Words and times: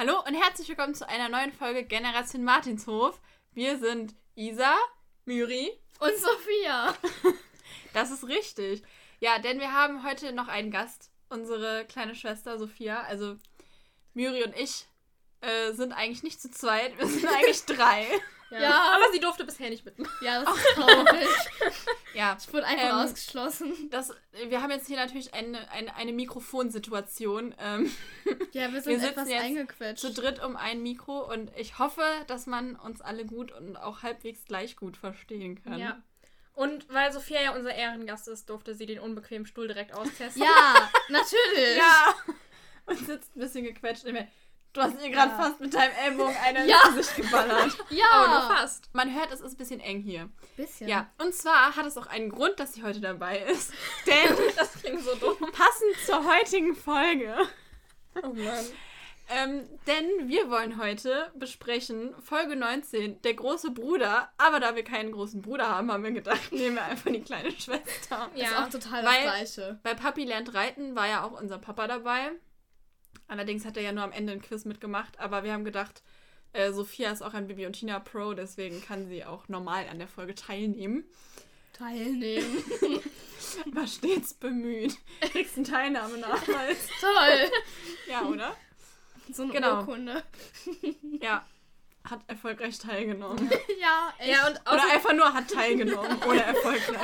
Hallo 0.00 0.22
und 0.28 0.34
herzlich 0.34 0.68
willkommen 0.68 0.94
zu 0.94 1.08
einer 1.08 1.28
neuen 1.28 1.52
Folge 1.52 1.82
Generation 1.82 2.44
Martinshof. 2.44 3.20
Wir 3.52 3.80
sind 3.80 4.14
Isa, 4.36 4.76
Myri 5.24 5.72
und 5.98 6.16
Sophia. 6.16 6.94
Das 7.94 8.12
ist 8.12 8.28
richtig. 8.28 8.84
Ja, 9.18 9.40
denn 9.40 9.58
wir 9.58 9.72
haben 9.72 10.04
heute 10.04 10.32
noch 10.32 10.46
einen 10.46 10.70
Gast, 10.70 11.10
unsere 11.30 11.84
kleine 11.84 12.14
Schwester 12.14 12.60
Sophia. 12.60 13.00
Also 13.00 13.38
Myri 14.14 14.44
und 14.44 14.56
ich 14.56 14.86
äh, 15.40 15.72
sind 15.72 15.92
eigentlich 15.92 16.22
nicht 16.22 16.40
zu 16.40 16.48
zweit, 16.48 16.96
wir 16.96 17.08
sind 17.08 17.26
eigentlich 17.34 17.64
drei. 17.64 18.06
Ja. 18.50 18.60
ja. 18.60 18.94
Aber 18.94 19.12
sie 19.12 19.20
durfte 19.20 19.44
bisher 19.44 19.70
nicht 19.70 19.84
mitmachen. 19.84 20.12
Ja, 20.22 20.42
das 20.42 20.56
ist 20.56 20.66
traurig. 20.74 21.28
ja. 22.14 22.36
Ich 22.40 22.52
wurde 22.52 22.66
einfach 22.66 22.84
ähm, 22.84 22.94
ausgeschlossen. 22.94 23.90
Das, 23.90 24.12
wir 24.48 24.62
haben 24.62 24.70
jetzt 24.70 24.86
hier 24.86 24.96
natürlich 24.96 25.34
eine, 25.34 25.70
eine, 25.70 25.94
eine 25.96 26.12
Mikrofonsituation. 26.12 27.54
Ähm, 27.58 27.90
ja, 28.52 28.72
wir 28.72 28.82
sind 28.82 29.00
wir 29.00 29.08
etwas 29.08 29.28
eingequetscht. 29.28 30.00
Zu 30.00 30.12
dritt 30.12 30.42
um 30.42 30.56
ein 30.56 30.82
Mikro 30.82 31.30
und 31.30 31.50
ich 31.56 31.78
hoffe, 31.78 32.02
dass 32.26 32.46
man 32.46 32.76
uns 32.76 33.00
alle 33.00 33.26
gut 33.26 33.52
und 33.52 33.76
auch 33.76 34.02
halbwegs 34.02 34.44
gleich 34.44 34.76
gut 34.76 34.96
verstehen 34.96 35.62
kann. 35.62 35.78
Ja. 35.78 36.02
Und 36.54 36.92
weil 36.92 37.12
Sophia 37.12 37.40
ja 37.40 37.54
unser 37.54 37.72
Ehrengast 37.72 38.26
ist, 38.26 38.50
durfte 38.50 38.74
sie 38.74 38.86
den 38.86 38.98
unbequemen 38.98 39.46
Stuhl 39.46 39.68
direkt 39.68 39.94
austesten. 39.94 40.42
Ja, 40.42 40.90
natürlich. 41.08 41.76
Ja. 41.76 42.14
Und 42.86 42.98
sitzt 42.98 43.36
ein 43.36 43.40
bisschen 43.40 43.64
gequetscht. 43.64 44.04
Du 44.72 44.82
hast 44.82 45.02
ihr 45.02 45.10
gerade 45.10 45.30
ja. 45.32 45.36
fast 45.36 45.60
mit 45.60 45.74
deinem 45.74 45.92
Ellbogen 46.04 46.36
eine 46.44 46.66
ja. 46.66 46.76
ins 46.86 46.96
Gesicht 46.96 47.16
geballert. 47.16 47.76
ja. 47.90 48.06
Aber 48.12 48.28
nur 48.28 48.56
fast. 48.56 48.88
Man 48.92 49.14
hört, 49.14 49.32
es 49.32 49.40
ist 49.40 49.54
ein 49.54 49.56
bisschen 49.56 49.80
eng 49.80 50.00
hier. 50.00 50.28
Bisschen. 50.56 50.88
Ja. 50.88 51.10
Und 51.18 51.34
zwar 51.34 51.74
hat 51.74 51.86
es 51.86 51.96
auch 51.96 52.06
einen 52.06 52.28
Grund, 52.28 52.60
dass 52.60 52.74
sie 52.74 52.82
heute 52.82 53.00
dabei 53.00 53.40
ist. 53.40 53.72
Denn, 54.06 54.36
das 54.56 54.74
klingt 54.74 55.02
so 55.02 55.14
dumm. 55.16 55.36
Passend 55.52 55.96
zur 56.04 56.24
heutigen 56.24 56.74
Folge. 56.74 57.34
Oh 58.22 58.28
Mann. 58.28 58.66
Ähm, 59.30 59.68
denn 59.86 60.28
wir 60.28 60.48
wollen 60.48 60.80
heute 60.80 61.30
besprechen 61.34 62.14
Folge 62.22 62.56
19, 62.56 63.20
der 63.20 63.34
große 63.34 63.72
Bruder. 63.72 64.30
Aber 64.38 64.58
da 64.58 64.74
wir 64.74 64.84
keinen 64.84 65.12
großen 65.12 65.42
Bruder 65.42 65.68
haben, 65.68 65.92
haben 65.92 66.02
wir 66.02 66.12
gedacht, 66.12 66.50
nehmen 66.50 66.76
wir 66.76 66.84
einfach 66.84 67.10
die 67.10 67.20
kleine 67.20 67.50
Schwester. 67.52 68.30
Ja, 68.34 68.46
ist 68.46 68.56
auch 68.56 68.70
total 68.70 69.02
das 69.02 69.20
Gleiche. 69.20 69.80
Bei 69.82 69.92
Papi 69.92 70.24
lernt 70.24 70.54
reiten 70.54 70.96
war 70.96 71.06
ja 71.08 71.24
auch 71.24 71.38
unser 71.38 71.58
Papa 71.58 71.86
dabei. 71.86 72.30
Allerdings 73.28 73.64
hat 73.66 73.76
er 73.76 73.82
ja 73.82 73.92
nur 73.92 74.04
am 74.04 74.12
Ende 74.12 74.32
ein 74.32 74.42
Quiz 74.42 74.64
mitgemacht, 74.64 75.20
aber 75.20 75.44
wir 75.44 75.52
haben 75.52 75.64
gedacht, 75.64 76.02
äh, 76.54 76.72
Sophia 76.72 77.12
ist 77.12 77.22
auch 77.22 77.34
ein 77.34 77.46
Bibi 77.46 77.66
und 77.66 77.74
Tina 77.74 78.00
Pro, 78.00 78.32
deswegen 78.32 78.82
kann 78.82 79.06
sie 79.06 79.24
auch 79.24 79.48
normal 79.48 79.86
an 79.90 79.98
der 79.98 80.08
Folge 80.08 80.34
teilnehmen. 80.34 81.04
Teilnehmen. 81.74 82.64
War 83.72 83.86
stets 83.86 84.34
bemüht. 84.34 84.96
Kriegst 85.20 85.56
einen 85.56 85.66
Teilnahmenachweis. 85.66 86.88
Toll. 87.00 87.50
Ja, 88.08 88.22
oder? 88.24 88.56
So 89.30 89.42
eine 89.42 89.52
genau. 89.52 89.80
Urkunde. 89.80 90.22
Ja. 91.20 91.46
Hat 92.04 92.20
erfolgreich 92.26 92.78
teilgenommen. 92.78 93.50
Ja, 93.78 94.14
echt. 94.18 94.30
Ja, 94.30 94.46
und 94.46 94.60
oder 94.60 94.92
einfach 94.92 95.12
nur 95.12 95.34
hat 95.34 95.50
teilgenommen, 95.50 96.16
ohne 96.26 96.42
erfolgreich. 96.42 96.96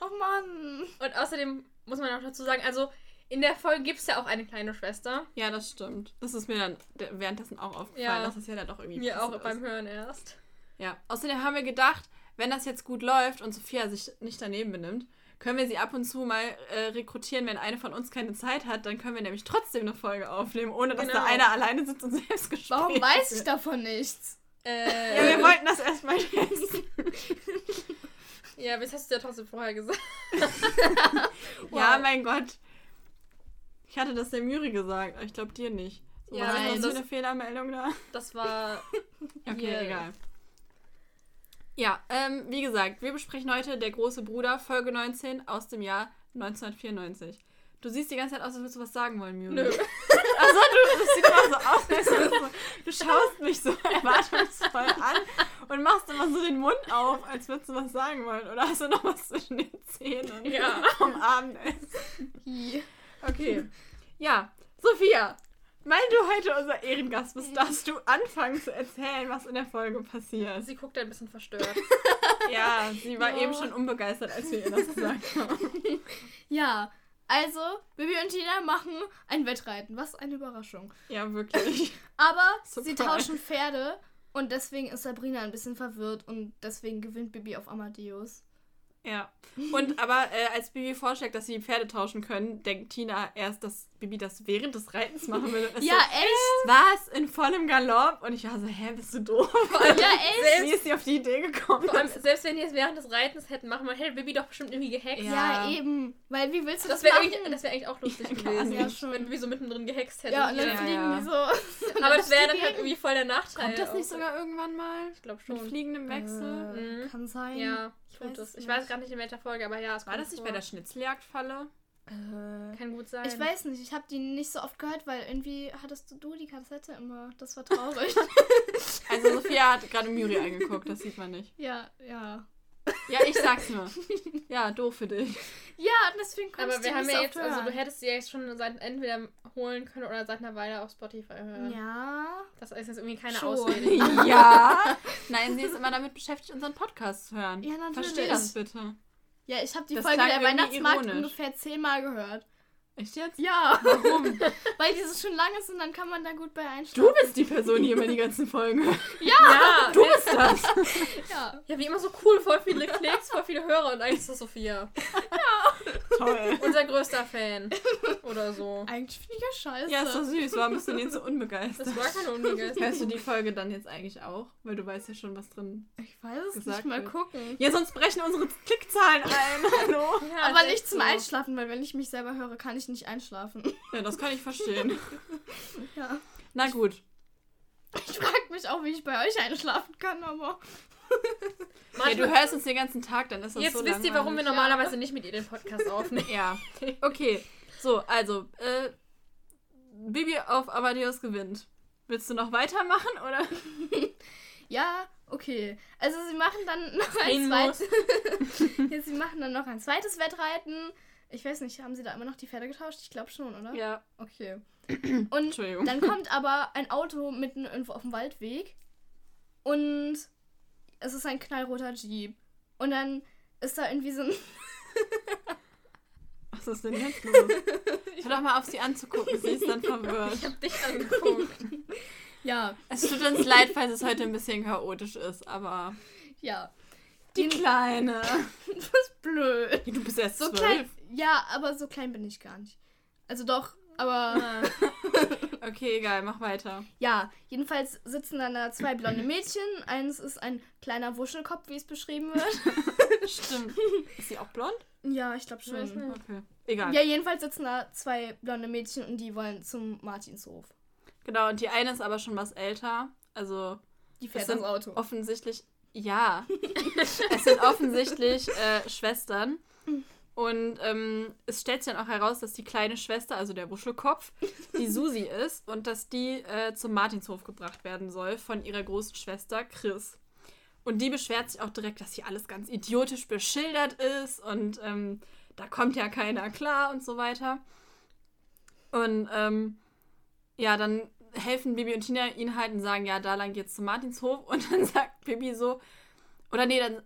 oh 0.00 0.10
Mann. 0.18 0.82
Und 0.98 1.16
außerdem 1.16 1.64
muss 1.86 1.98
man 1.98 2.12
auch 2.12 2.22
dazu 2.22 2.44
sagen, 2.44 2.62
also 2.66 2.90
in 3.28 3.40
der 3.40 3.54
Folge 3.54 3.82
gibt 3.82 3.98
es 3.98 4.06
ja 4.06 4.20
auch 4.20 4.26
eine 4.26 4.44
kleine 4.44 4.74
Schwester. 4.74 5.26
Ja, 5.34 5.50
das 5.50 5.70
stimmt. 5.70 6.14
Das 6.20 6.34
ist 6.34 6.48
mir 6.48 6.58
dann 6.58 6.76
währenddessen 7.12 7.58
auch 7.58 7.76
aufgefallen, 7.76 8.04
ja. 8.04 8.22
dass 8.22 8.36
es 8.36 8.46
ja 8.46 8.54
dann 8.54 8.66
doch 8.66 8.78
irgendwie 8.78 9.00
Mir 9.00 9.22
auch 9.22 9.32
ist. 9.32 9.42
beim 9.42 9.60
Hören 9.60 9.86
erst. 9.86 10.36
Ja. 10.78 10.96
Außerdem 11.08 11.42
haben 11.42 11.54
wir 11.54 11.62
gedacht, 11.62 12.08
wenn 12.36 12.50
das 12.50 12.64
jetzt 12.64 12.84
gut 12.84 13.02
läuft 13.02 13.42
und 13.42 13.54
Sophia 13.54 13.88
sich 13.88 14.10
nicht 14.20 14.40
daneben 14.40 14.72
benimmt, 14.72 15.06
können 15.38 15.58
wir 15.58 15.68
sie 15.68 15.78
ab 15.78 15.94
und 15.94 16.04
zu 16.04 16.24
mal 16.24 16.42
äh, 16.74 16.86
rekrutieren, 16.88 17.46
wenn 17.46 17.58
eine 17.58 17.78
von 17.78 17.92
uns 17.92 18.10
keine 18.10 18.32
Zeit 18.32 18.64
hat, 18.66 18.86
dann 18.86 18.98
können 18.98 19.14
wir 19.14 19.22
nämlich 19.22 19.44
trotzdem 19.44 19.82
eine 19.82 19.94
Folge 19.94 20.30
aufnehmen, 20.30 20.72
ohne 20.72 20.94
dass 20.94 21.06
genau. 21.06 21.20
da 21.20 21.24
einer 21.24 21.50
alleine 21.50 21.86
sitzt 21.86 22.02
und 22.02 22.10
selbst 22.28 22.50
gesprochen 22.50 22.80
Warum 22.80 23.00
weiß 23.00 23.32
ich 23.32 23.44
davon 23.44 23.82
nichts? 23.82 24.38
Äh, 24.64 25.16
ja, 25.16 25.36
wir 25.36 25.44
wollten 25.44 25.64
das 25.64 25.78
erstmal 25.78 26.18
testen. 26.18 26.84
ja, 28.56 28.74
aber 28.74 28.82
jetzt 28.82 28.92
hast 28.92 29.10
du 29.10 29.14
ja 29.14 29.20
trotzdem 29.20 29.46
vorher 29.46 29.74
gesagt. 29.74 30.00
wow. 31.70 31.80
Ja, 31.80 31.98
mein 31.98 32.24
Gott. 32.24 32.58
Ich 33.88 33.98
hatte 33.98 34.14
das 34.14 34.30
der 34.30 34.42
Müri 34.42 34.70
gesagt, 34.70 35.16
aber 35.16 35.24
ich 35.24 35.32
glaube 35.32 35.52
dir 35.52 35.70
nicht. 35.70 36.02
So, 36.30 36.36
ja, 36.36 36.48
war 36.48 36.72
das, 36.74 36.80
das 36.80 36.94
eine 36.94 37.04
Fehlermeldung 37.04 37.72
da? 37.72 37.88
Das 38.12 38.34
war. 38.34 38.82
okay, 39.46 39.70
yeah. 39.70 39.82
egal. 39.82 40.12
Ja, 41.76 42.00
ähm, 42.08 42.46
wie 42.48 42.60
gesagt, 42.60 43.02
wir 43.02 43.12
besprechen 43.12 43.54
heute 43.54 43.78
Der 43.78 43.92
große 43.92 44.22
Bruder, 44.22 44.58
Folge 44.58 44.92
19 44.92 45.46
aus 45.46 45.68
dem 45.68 45.80
Jahr 45.80 46.10
1994. 46.34 47.44
Du 47.80 47.88
siehst 47.88 48.10
die 48.10 48.16
ganze 48.16 48.34
Zeit 48.34 48.42
aus, 48.42 48.48
als 48.48 48.56
würdest 48.56 48.76
du 48.76 48.80
was 48.80 48.92
sagen 48.92 49.20
wollen, 49.20 49.38
Müri. 49.38 49.54
Nö. 49.54 49.68
Achso, 49.68 49.78
du, 49.78 50.98
das 50.98 51.14
sieht 51.14 51.28
immer 51.28 51.48
so 51.48 51.68
aus, 51.68 51.90
als 51.90 52.06
du, 52.06 52.50
du 52.84 52.92
schaust 52.92 53.40
mich 53.40 53.60
so 53.60 53.70
erwartungsvoll 53.70 54.80
an 54.80 55.16
und 55.68 55.82
machst 55.84 56.10
immer 56.10 56.28
so 56.28 56.44
den 56.44 56.58
Mund 56.58 56.76
auf, 56.90 57.24
als 57.28 57.48
würdest 57.48 57.68
du 57.68 57.76
was 57.76 57.92
sagen 57.92 58.26
wollen. 58.26 58.48
Oder 58.48 58.62
hast 58.62 58.80
du 58.80 58.88
noch 58.88 59.04
was 59.04 59.28
zwischen 59.28 59.58
den 59.58 59.70
Zähnen 59.86 60.44
ja. 60.44 60.82
vom 60.96 61.14
Abendessen? 61.14 62.32
Okay. 63.26 63.64
Ja, 64.18 64.52
Sophia, 64.80 65.36
weil 65.84 66.00
du 66.10 66.16
heute 66.36 66.60
unser 66.60 66.82
Ehrengast 66.82 67.34
bist, 67.34 67.56
darfst 67.56 67.88
du 67.88 67.96
anfangen 68.04 68.60
zu 68.60 68.72
erzählen, 68.72 69.28
was 69.28 69.46
in 69.46 69.54
der 69.54 69.64
Folge 69.64 70.02
passiert. 70.02 70.64
Sie 70.64 70.74
guckt 70.74 70.98
ein 70.98 71.08
bisschen 71.08 71.28
verstört. 71.28 71.74
ja, 72.52 72.92
sie 72.92 73.18
war 73.18 73.30
ja. 73.30 73.42
eben 73.42 73.54
schon 73.54 73.72
unbegeistert, 73.72 74.30
als 74.32 74.50
wir 74.50 74.64
ihr 74.64 74.70
das 74.70 74.94
gesagt 74.94 75.36
haben. 75.36 76.00
Ja, 76.48 76.92
also, 77.28 77.60
Bibi 77.96 78.14
und 78.22 78.30
Tina 78.30 78.62
machen 78.64 78.92
ein 79.28 79.44
Wettreiten. 79.44 79.96
Was 79.96 80.14
eine 80.14 80.34
Überraschung. 80.34 80.92
Ja, 81.08 81.30
wirklich. 81.32 81.92
Aber 82.16 82.54
sie 82.64 82.94
tauschen 82.94 83.38
Pferde 83.38 83.98
und 84.32 84.50
deswegen 84.50 84.88
ist 84.88 85.02
Sabrina 85.02 85.40
ein 85.40 85.50
bisschen 85.50 85.76
verwirrt 85.76 86.26
und 86.26 86.54
deswegen 86.62 87.00
gewinnt 87.02 87.32
Bibi 87.32 87.56
auf 87.56 87.68
Amadeus. 87.68 88.42
Ja. 89.08 89.30
Und 89.72 89.98
aber 89.98 90.26
äh, 90.32 90.54
als 90.54 90.70
Bibi 90.70 90.94
vorschlägt, 90.94 91.34
dass 91.34 91.46
sie 91.46 91.56
die 91.56 91.62
Pferde 91.62 91.86
tauschen 91.88 92.20
können, 92.20 92.62
denkt 92.62 92.90
Tina 92.90 93.30
erst, 93.34 93.64
dass 93.64 93.88
Bibi 93.98 94.16
das 94.16 94.46
während 94.46 94.74
des 94.74 94.94
Reitens 94.94 95.26
machen 95.26 95.52
will. 95.52 95.68
ja, 95.80 95.94
so, 95.94 96.18
echt? 96.20 96.66
Was? 96.66 97.08
In 97.08 97.28
vollem 97.28 97.66
Galopp? 97.66 98.22
Und 98.22 98.32
ich 98.32 98.44
war 98.44 98.58
so, 98.58 98.66
hä, 98.66 98.92
bist 98.94 99.12
du 99.14 99.20
doof? 99.20 99.52
ja, 99.72 99.88
echt? 99.88 100.42
Selbst, 100.42 100.62
Wie 100.62 100.74
ist 100.74 100.84
sie 100.84 100.92
auf 100.92 101.02
die 101.02 101.16
Idee 101.16 101.40
gekommen? 101.40 101.88
Vor 101.88 101.98
allem, 101.98 102.08
selbst 102.08 102.44
wenn 102.44 102.56
die 102.56 102.62
es 102.62 102.72
während 102.72 102.96
des 102.96 103.10
Reitens 103.10 103.50
hätten 103.50 103.68
machen 103.68 103.86
wollen, 103.86 103.96
hätte 103.96 104.12
Bibi 104.12 104.32
doch 104.32 104.46
bestimmt 104.46 104.70
irgendwie 104.72 104.90
gehext. 104.90 105.24
Ja, 105.24 105.64
ja 105.64 105.70
eben. 105.70 106.14
Weil 106.28 106.52
wie 106.52 106.64
willst 106.64 106.84
du 106.84 106.88
das, 106.88 107.02
das 107.02 107.12
machen? 107.12 107.30
Das 107.50 107.62
wäre 107.64 107.72
eigentlich 107.72 107.88
auch 107.88 108.00
lustig 108.00 108.28
gewesen, 108.28 108.72
ja, 108.72 108.88
schon. 108.88 109.10
wenn 109.10 109.24
Bibi 109.24 109.38
so 109.38 109.48
mittendrin 109.48 109.86
gehext 109.86 110.22
hätte. 110.22 110.34
Ja, 110.34 110.50
und 110.50 110.56
dann 110.56 110.76
fliegen 110.76 111.18
die 111.18 111.24
so. 111.24 111.30
Aber 112.04 112.16
das 112.16 112.30
wäre 112.30 112.46
dann 112.46 112.60
halt 112.60 112.76
irgendwie 112.76 112.96
voll 112.96 113.14
der 113.14 113.24
Nachteil. 113.24 113.64
Kommt 113.64 113.78
das 113.78 113.94
nicht 113.94 114.08
sogar 114.08 114.38
irgendwann 114.38 114.76
mal? 114.76 115.10
Ich 115.12 115.22
glaube 115.22 115.40
schon. 115.44 115.56
Mit 115.56 115.66
fliegendem 115.66 116.08
Wechsel? 116.08 116.76
Äh, 116.76 117.04
mhm. 117.04 117.10
Kann 117.10 117.26
sein. 117.26 117.58
Ja, 117.58 117.92
ich, 118.20 118.38
weiß, 118.38 118.54
ich 118.56 118.68
weiß 118.68 118.88
gar 118.88 118.98
nicht 118.98 119.12
in 119.12 119.18
welcher 119.18 119.38
Folge, 119.38 119.64
aber 119.66 119.78
ja, 119.78 119.96
es 119.96 120.06
War 120.06 120.16
das 120.16 120.30
nicht 120.30 120.40
vor. 120.40 120.46
bei 120.46 120.52
der 120.52 120.62
Schnitzeljagdfalle? 120.62 121.66
Äh, 122.06 122.76
Kann 122.76 122.92
gut 122.92 123.08
sein. 123.08 123.26
Ich 123.26 123.38
weiß 123.38 123.66
nicht, 123.66 123.82
ich 123.82 123.92
habe 123.92 124.04
die 124.10 124.18
nicht 124.18 124.50
so 124.50 124.60
oft 124.60 124.78
gehört, 124.78 125.06
weil 125.06 125.22
irgendwie 125.28 125.70
hattest 125.82 126.14
du 126.22 126.34
die 126.36 126.46
Kassette 126.46 126.92
immer. 126.92 127.30
Das 127.38 127.56
war 127.56 127.64
traurig. 127.64 128.14
also 129.10 129.32
Sophia 129.34 129.74
hat 129.74 129.90
gerade 129.90 130.08
Miri 130.08 130.38
eingeguckt, 130.38 130.88
das 130.88 131.00
sieht 131.00 131.18
man 131.18 131.32
nicht. 131.32 131.52
Ja, 131.58 131.90
ja. 132.06 132.46
Ja, 133.08 133.20
ich 133.26 133.36
sag's 133.36 133.70
nur. 133.70 133.90
Ja, 134.48 134.70
doof 134.70 134.96
für 134.96 135.06
dich. 135.06 135.36
Ja, 135.76 135.92
deswegen 136.18 136.50
kannst 136.50 136.74
Aber 136.76 136.84
wir 136.84 136.94
haben 136.94 137.08
ja 137.08 137.22
jetzt, 137.22 137.36
hören. 137.36 137.52
also 137.52 137.64
du 137.64 137.70
hättest 137.70 138.00
sie 138.00 138.06
ja 138.06 138.14
jetzt 138.14 138.30
schon 138.30 138.56
seit 138.56 138.80
entweder 138.80 139.28
holen 139.54 139.84
können 139.84 140.06
oder 140.06 140.24
seit 140.24 140.40
einer 140.40 140.54
Weile 140.54 140.82
auf 140.82 140.90
Spotify 140.90 141.34
hören. 141.34 141.72
Ja. 141.72 142.26
Das 142.58 142.72
ist 142.72 142.88
jetzt 142.88 142.96
irgendwie 142.96 143.16
keine 143.16 143.34
schon. 143.34 143.48
Ausrede. 143.48 143.94
ja. 144.26 144.96
Nein, 145.28 145.56
sie 145.56 145.62
ist 145.62 145.74
immer 145.76 145.90
damit 145.90 146.14
beschäftigt, 146.14 146.50
unseren 146.50 146.74
Podcast 146.74 147.28
zu 147.28 147.36
hören. 147.36 147.62
Ja, 147.62 147.76
natürlich. 147.76 147.94
Versteh 148.08 148.28
das 148.28 148.52
bitte. 148.52 148.94
Ja, 149.46 149.62
ich 149.62 149.74
habe 149.74 149.86
die 149.86 149.94
das 149.94 150.04
Folge 150.04 150.22
der 150.26 150.42
Weihnachtsmarkt 150.42 151.06
ironisch. 151.06 151.16
ungefähr 151.16 151.54
zehnmal 151.54 152.02
gehört. 152.02 152.46
Echt 152.98 153.14
jetzt? 153.14 153.38
Ja. 153.38 153.78
Warum? 153.80 154.24
Weil 154.78 154.92
dieses 154.92 155.22
schon 155.22 155.34
lang 155.36 155.50
ist 155.56 155.70
und 155.70 155.78
dann 155.78 155.92
kann 155.92 156.08
man 156.08 156.24
da 156.24 156.32
gut 156.32 156.52
bei 156.52 156.68
einsteigen. 156.68 157.08
Du 157.08 157.20
bist 157.20 157.36
die 157.36 157.44
Person, 157.44 157.80
die 157.80 157.92
immer 157.92 158.08
die 158.08 158.16
ganzen 158.16 158.44
Folgen 158.46 158.84
hört. 158.84 158.98
Ja. 159.20 159.34
ja 159.40 159.92
du 159.92 160.04
bist 160.04 160.26
das. 160.26 160.62
ja. 161.30 161.62
Ja, 161.68 161.78
wie 161.78 161.86
immer 161.86 162.00
so 162.00 162.10
cool, 162.24 162.40
voll 162.40 162.60
viele 162.64 162.88
Klicks, 162.88 163.30
voll 163.30 163.44
viele 163.44 163.64
Hörer 163.64 163.92
und 163.92 164.02
eigentlich 164.02 164.18
ist 164.18 164.30
das 164.30 164.38
Sophia. 164.38 164.88
Ja. 165.30 165.67
Toll. 166.18 166.58
Unser 166.62 166.84
größter 166.84 167.24
Fan. 167.24 167.70
Oder 168.22 168.52
so. 168.52 168.84
Eigentlich 168.88 169.18
finde 169.18 169.34
ich 169.36 169.40
ja 169.40 169.70
scheiße. 169.70 169.90
Ja, 169.92 170.02
ist 170.02 170.12
so 170.12 170.24
süß. 170.24 170.52
Warum 170.56 170.74
bist 170.74 170.88
du 170.88 170.96
denn 170.96 171.10
so 171.10 171.22
unbegeistert? 171.22 171.86
Das 171.86 171.96
war 171.96 172.04
keine 172.04 172.32
unbegeistert. 172.32 172.84
Hörst 172.84 173.00
du 173.00 173.06
die 173.06 173.18
Folge 173.18 173.52
dann 173.52 173.70
jetzt 173.70 173.86
eigentlich 173.86 174.20
auch? 174.22 174.46
Weil 174.64 174.76
du 174.76 174.84
weißt 174.84 175.08
ja 175.08 175.14
schon, 175.14 175.36
was 175.36 175.48
drin 175.48 175.88
Ich 175.98 176.22
weiß 176.22 176.38
es 176.56 176.66
nicht. 176.66 176.84
Mal 176.84 177.02
wird. 177.02 177.12
gucken. 177.12 177.56
Ja, 177.58 177.70
sonst 177.70 177.94
brechen 177.94 178.22
unsere 178.22 178.46
Klickzahlen 178.66 179.22
ein. 179.22 179.30
Hallo. 179.86 180.20
Ja, 180.36 180.50
Aber 180.50 180.66
nicht 180.66 180.88
zum 180.88 180.98
so. 180.98 181.04
Einschlafen, 181.04 181.56
weil 181.56 181.68
wenn 181.68 181.82
ich 181.82 181.94
mich 181.94 182.10
selber 182.10 182.34
höre, 182.34 182.56
kann 182.56 182.76
ich 182.76 182.88
nicht 182.88 183.06
einschlafen. 183.08 183.62
Ja, 183.92 184.02
das 184.02 184.18
kann 184.18 184.32
ich 184.32 184.42
verstehen. 184.42 184.98
ja. 185.96 186.18
Na 186.54 186.68
gut. 186.68 187.02
Ich 188.06 188.18
frage 188.18 188.50
mich 188.50 188.68
auch, 188.68 188.84
wie 188.84 188.90
ich 188.90 189.02
bei 189.04 189.26
euch 189.26 189.38
einschlafen 189.40 189.96
kann, 189.98 190.22
aber. 190.22 190.58
Ja, 192.08 192.14
du 192.14 192.28
hörst 192.28 192.54
uns 192.54 192.64
den 192.64 192.76
ganzen 192.76 193.02
Tag, 193.02 193.28
dann 193.28 193.42
ist 193.42 193.56
das 193.56 193.62
Jetzt 193.62 193.76
so 193.76 193.84
wisst 193.84 194.04
ihr, 194.04 194.14
warum 194.14 194.36
wir 194.36 194.44
normalerweise 194.44 194.96
nicht 194.96 195.12
mit 195.12 195.24
ihr 195.24 195.32
den 195.32 195.46
Podcast 195.46 195.88
aufnehmen. 195.90 196.28
Ja. 196.30 196.58
Okay. 197.00 197.42
So, 197.80 197.98
also, 198.06 198.46
äh, 198.58 198.90
Bibi 199.92 200.38
auf 200.46 200.68
Amadeus 200.68 201.20
gewinnt. 201.20 201.66
Willst 202.06 202.28
du 202.30 202.34
noch 202.34 202.52
weitermachen 202.52 203.10
oder? 203.20 203.46
Ja, 204.70 205.08
okay. 205.28 205.78
Also 205.98 206.18
sie 206.28 206.36
machen 206.36 206.58
dann 206.66 206.96
noch 206.96 207.16
ein 207.22 207.46
zweites. 207.46 208.68
ja, 208.90 209.02
sie 209.02 209.14
machen 209.14 209.40
dann 209.40 209.52
noch 209.52 209.66
ein 209.66 209.80
zweites 209.80 210.18
Wettreiten. 210.18 210.92
Ich 211.30 211.44
weiß 211.44 211.62
nicht, 211.62 211.80
haben 211.80 211.96
sie 211.96 212.02
da 212.02 212.12
immer 212.12 212.26
noch 212.26 212.36
die 212.36 212.46
Pferde 212.46 212.68
getauscht? 212.68 212.98
Ich 213.00 213.08
glaube 213.08 213.30
schon, 213.30 213.54
oder? 213.54 213.72
Ja. 213.72 214.02
Okay. 214.18 214.60
Und 215.30 215.58
dann 215.58 216.00
kommt 216.00 216.30
aber 216.30 216.74
ein 216.74 216.90
Auto 216.90 217.30
mitten 217.30 217.64
irgendwo 217.64 217.92
auf 217.92 218.02
dem 218.02 218.12
Waldweg 218.12 218.74
und 219.62 220.16
es 221.00 221.14
ist 221.14 221.26
ein 221.26 221.38
knallroter 221.38 221.92
Jeep. 221.92 222.34
Und 222.78 222.90
dann 222.90 223.22
ist 223.60 223.78
da 223.78 223.90
irgendwie 223.90 224.12
so 224.12 224.22
ein. 224.22 224.32
Was 226.52 226.66
ist 226.68 226.84
denn 226.84 226.94
jetzt 226.94 227.24
los? 227.24 227.34
Hör 228.22 228.30
doch 228.30 228.40
mal 228.40 228.58
auf, 228.58 228.64
sie 228.64 228.80
anzugucken. 228.80 229.38
Sie 229.40 229.50
ist 229.50 229.68
dann 229.68 229.82
verwirrt. 229.82 230.34
Ich 230.34 230.44
hab 230.44 230.60
dich 230.60 230.84
angeguckt. 230.84 231.60
Ja, 232.44 232.76
Es 232.88 233.00
tut 233.02 233.20
uns 233.20 233.44
leid, 233.44 233.72
falls 233.74 233.90
es 233.92 234.04
heute 234.04 234.22
ein 234.22 234.30
bisschen 234.30 234.62
chaotisch 234.64 235.16
ist, 235.16 235.46
aber. 235.48 235.94
ja. 236.40 236.72
Die 237.36 237.48
Kleine. 237.48 238.22
Das 238.22 238.84
ist 238.86 239.20
blöd. 239.22 239.82
Du 239.86 240.02
bist 240.04 240.20
erst 240.20 240.38
So 240.38 240.46
zwölf. 240.50 240.60
klein. 240.60 240.90
Ja, 241.10 241.44
aber 241.52 241.76
so 241.76 241.88
klein 241.88 242.12
bin 242.12 242.24
ich 242.24 242.38
gar 242.38 242.56
nicht. 242.58 242.78
Also 243.26 243.42
doch, 243.44 243.74
aber. 243.96 244.62
Okay, 245.62 245.98
egal, 245.98 246.22
mach 246.22 246.40
weiter. 246.40 246.84
Ja, 246.98 247.30
jedenfalls 247.48 248.00
sitzen 248.04 248.38
dann 248.38 248.54
da 248.54 248.70
zwei 248.72 248.94
blonde 248.94 249.22
Mädchen. 249.22 249.62
Eins 249.86 250.18
ist 250.20 250.42
ein 250.42 250.60
kleiner 250.82 251.16
Wuschelkopf, 251.16 251.68
wie 251.68 251.76
es 251.76 251.84
beschrieben 251.84 252.32
wird. 252.34 253.28
Stimmt. 253.30 253.76
Ist 254.16 254.28
sie 254.28 254.38
auch 254.38 254.48
blond? 254.48 254.74
ja, 255.02 255.34
ich 255.34 255.46
glaube 255.46 255.62
Weiß 255.62 255.88
schon. 255.90 256.08
nicht. 256.08 256.20
Okay. 256.22 256.42
Egal. 256.66 256.94
Ja, 256.94 257.02
jedenfalls 257.02 257.40
sitzen 257.42 257.64
da 257.64 257.90
zwei 257.92 258.34
blonde 258.42 258.68
Mädchen 258.68 259.04
und 259.04 259.16
die 259.18 259.34
wollen 259.34 259.62
zum 259.62 259.98
Martinshof. 260.02 260.66
Genau, 261.24 261.48
und 261.48 261.60
die 261.60 261.68
eine 261.68 261.92
ist 261.92 262.00
aber 262.02 262.18
schon 262.18 262.36
was 262.36 262.52
älter. 262.52 263.08
Also 263.34 263.78
Die 264.20 264.26
es 264.26 264.32
fährt 264.32 264.46
sind 264.46 264.60
das 264.62 264.68
Auto. 264.68 264.92
offensichtlich. 264.96 265.64
Ja. 265.92 266.46
es 267.00 267.44
sind 267.44 267.60
offensichtlich 267.62 268.48
äh, 268.48 268.88
Schwestern. 268.88 269.58
Und 270.38 270.78
ähm, 270.84 271.34
es 271.46 271.62
stellt 271.62 271.82
sich 271.82 271.92
dann 271.92 272.00
auch 272.00 272.08
heraus, 272.08 272.38
dass 272.38 272.52
die 272.52 272.62
kleine 272.62 272.96
Schwester, 272.96 273.36
also 273.36 273.52
der 273.52 273.72
Wuschelkopf, 273.72 274.30
die 274.78 274.86
Susi 274.88 275.22
ist 275.22 275.66
und 275.66 275.88
dass 275.88 276.08
die 276.08 276.44
äh, 276.44 276.72
zum 276.74 276.92
Martinshof 276.92 277.42
gebracht 277.42 277.82
werden 277.82 278.12
soll 278.12 278.38
von 278.38 278.64
ihrer 278.64 278.84
großen 278.84 279.16
Schwester 279.16 279.64
Chris. 279.64 280.16
Und 280.84 280.98
die 280.98 281.10
beschwert 281.10 281.50
sich 281.50 281.60
auch 281.60 281.70
direkt, 281.70 282.00
dass 282.00 282.12
hier 282.12 282.28
alles 282.28 282.46
ganz 282.46 282.68
idiotisch 282.68 283.26
beschildert 283.26 283.94
ist 283.94 284.38
und 284.38 284.78
ähm, 284.84 285.18
da 285.56 285.66
kommt 285.66 285.96
ja 285.96 286.08
keiner 286.08 286.50
klar 286.50 286.92
und 286.92 287.02
so 287.02 287.16
weiter. 287.16 287.58
Und 288.92 289.28
ähm, 289.34 289.76
ja, 290.56 290.76
dann 290.76 291.02
helfen 291.32 291.74
Bibi 291.74 291.94
und 291.94 292.02
Tina 292.02 292.28
ihnen 292.36 292.54
halt 292.54 292.72
und 292.74 292.80
sagen, 292.80 293.06
ja, 293.06 293.18
da 293.18 293.34
lang 293.34 293.54
geht's 293.54 293.74
zum 293.74 293.86
Martinshof. 293.86 294.46
Und 294.46 294.70
dann 294.70 294.84
sagt 294.84 295.24
Bibi 295.24 295.52
so, 295.56 295.80
oder 296.52 296.64
nee, 296.64 296.78
dann, 296.78 297.02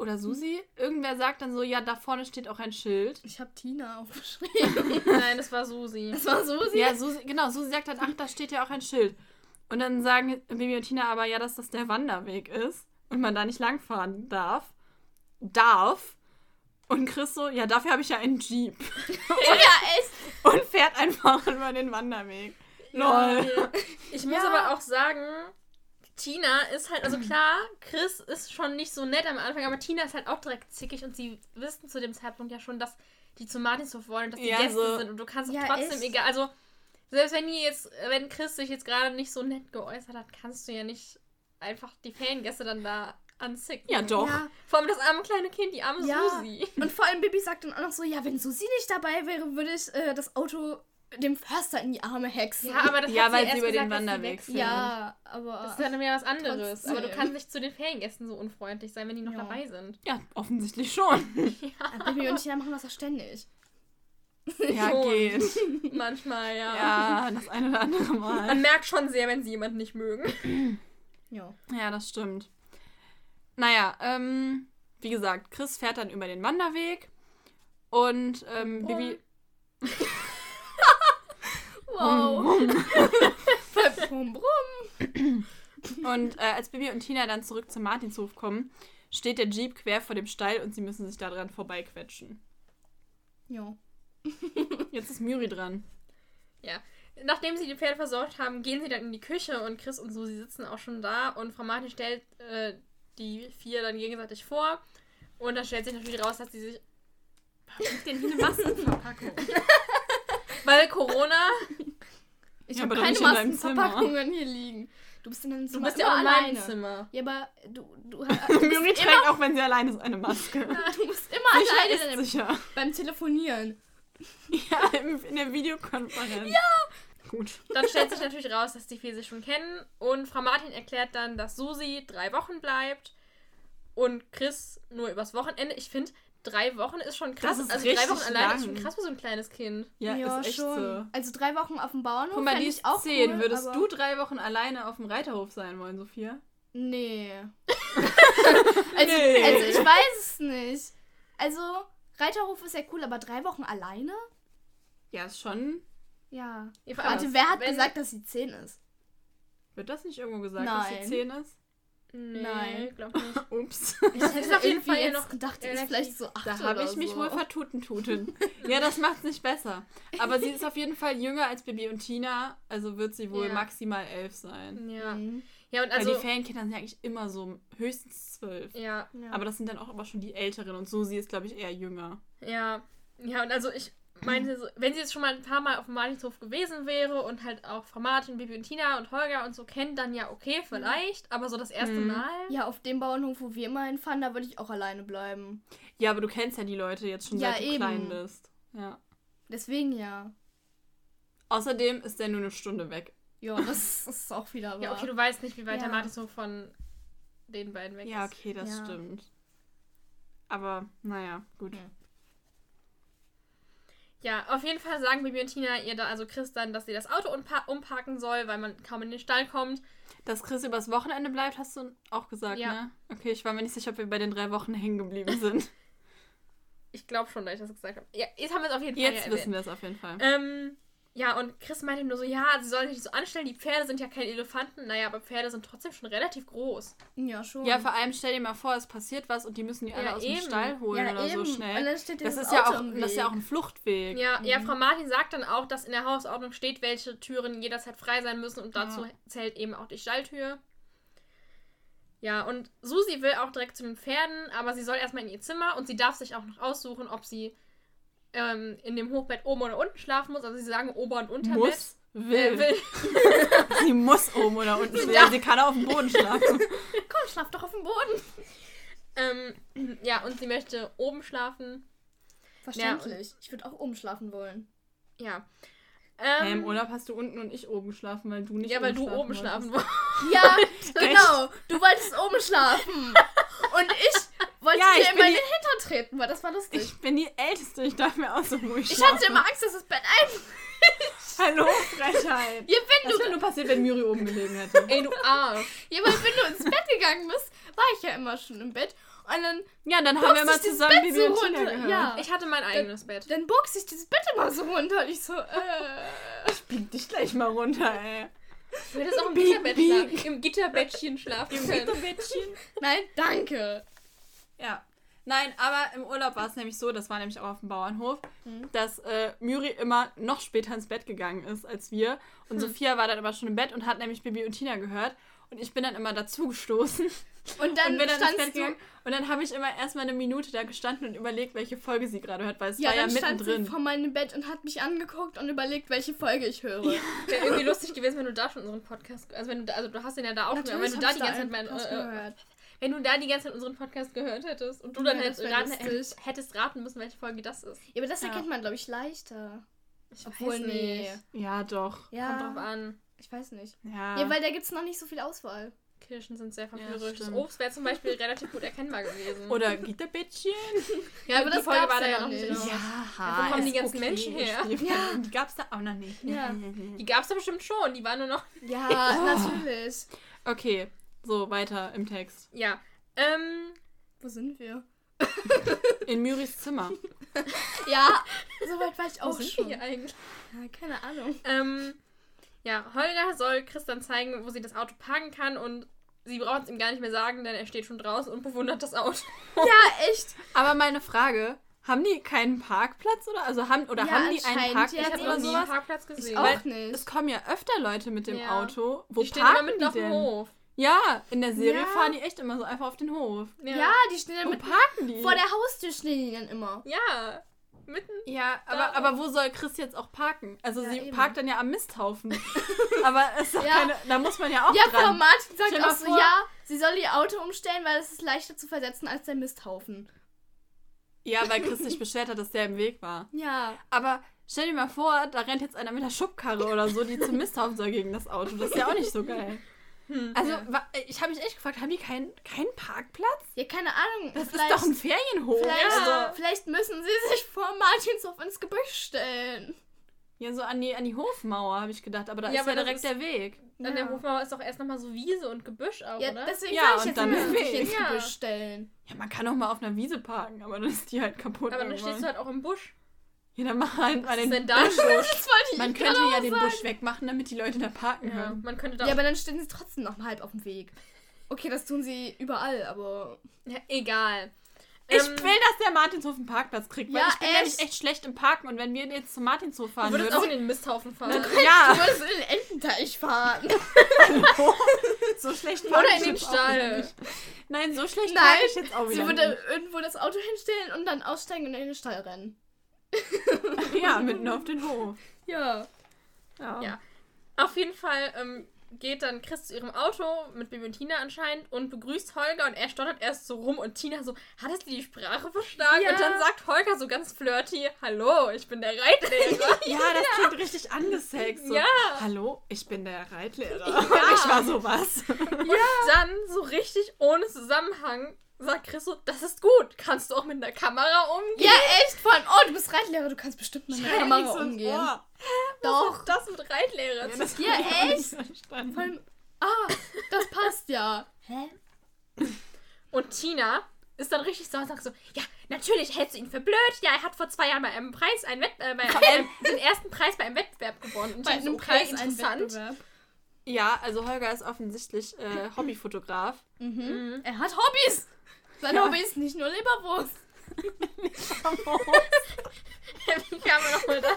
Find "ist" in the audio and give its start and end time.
12.48-12.86, 26.74-26.90, 28.20-28.52, 30.02-30.14, 55.72-55.80, 95.10-95.20, 119.90-120.00, 121.94-122.02, 137.00-137.16, 137.66-137.72, 138.54-138.64, 140.38-140.46, 142.76-142.84, 152.64-152.74, 155.24-155.40, 158.50-158.80, 161.30-161.56, 165.68-165.82, 170.50-170.64, 181.16-181.28, 202.02-202.20, 204.06-204.32, 208.26-208.34, 242.36-242.52, 243.10-243.16, 321.44-321.66, 347.62-347.80, 413.48-413.56, 418.12-418.22, 428.70-428.76, 434.70-434.80, 442.60-442.66, 443.04-443.10, 444.42-444.52, 450.90-451.10, 509.42-509.60, 524.16-524.30, 534.52-534.62, 539.20-539.36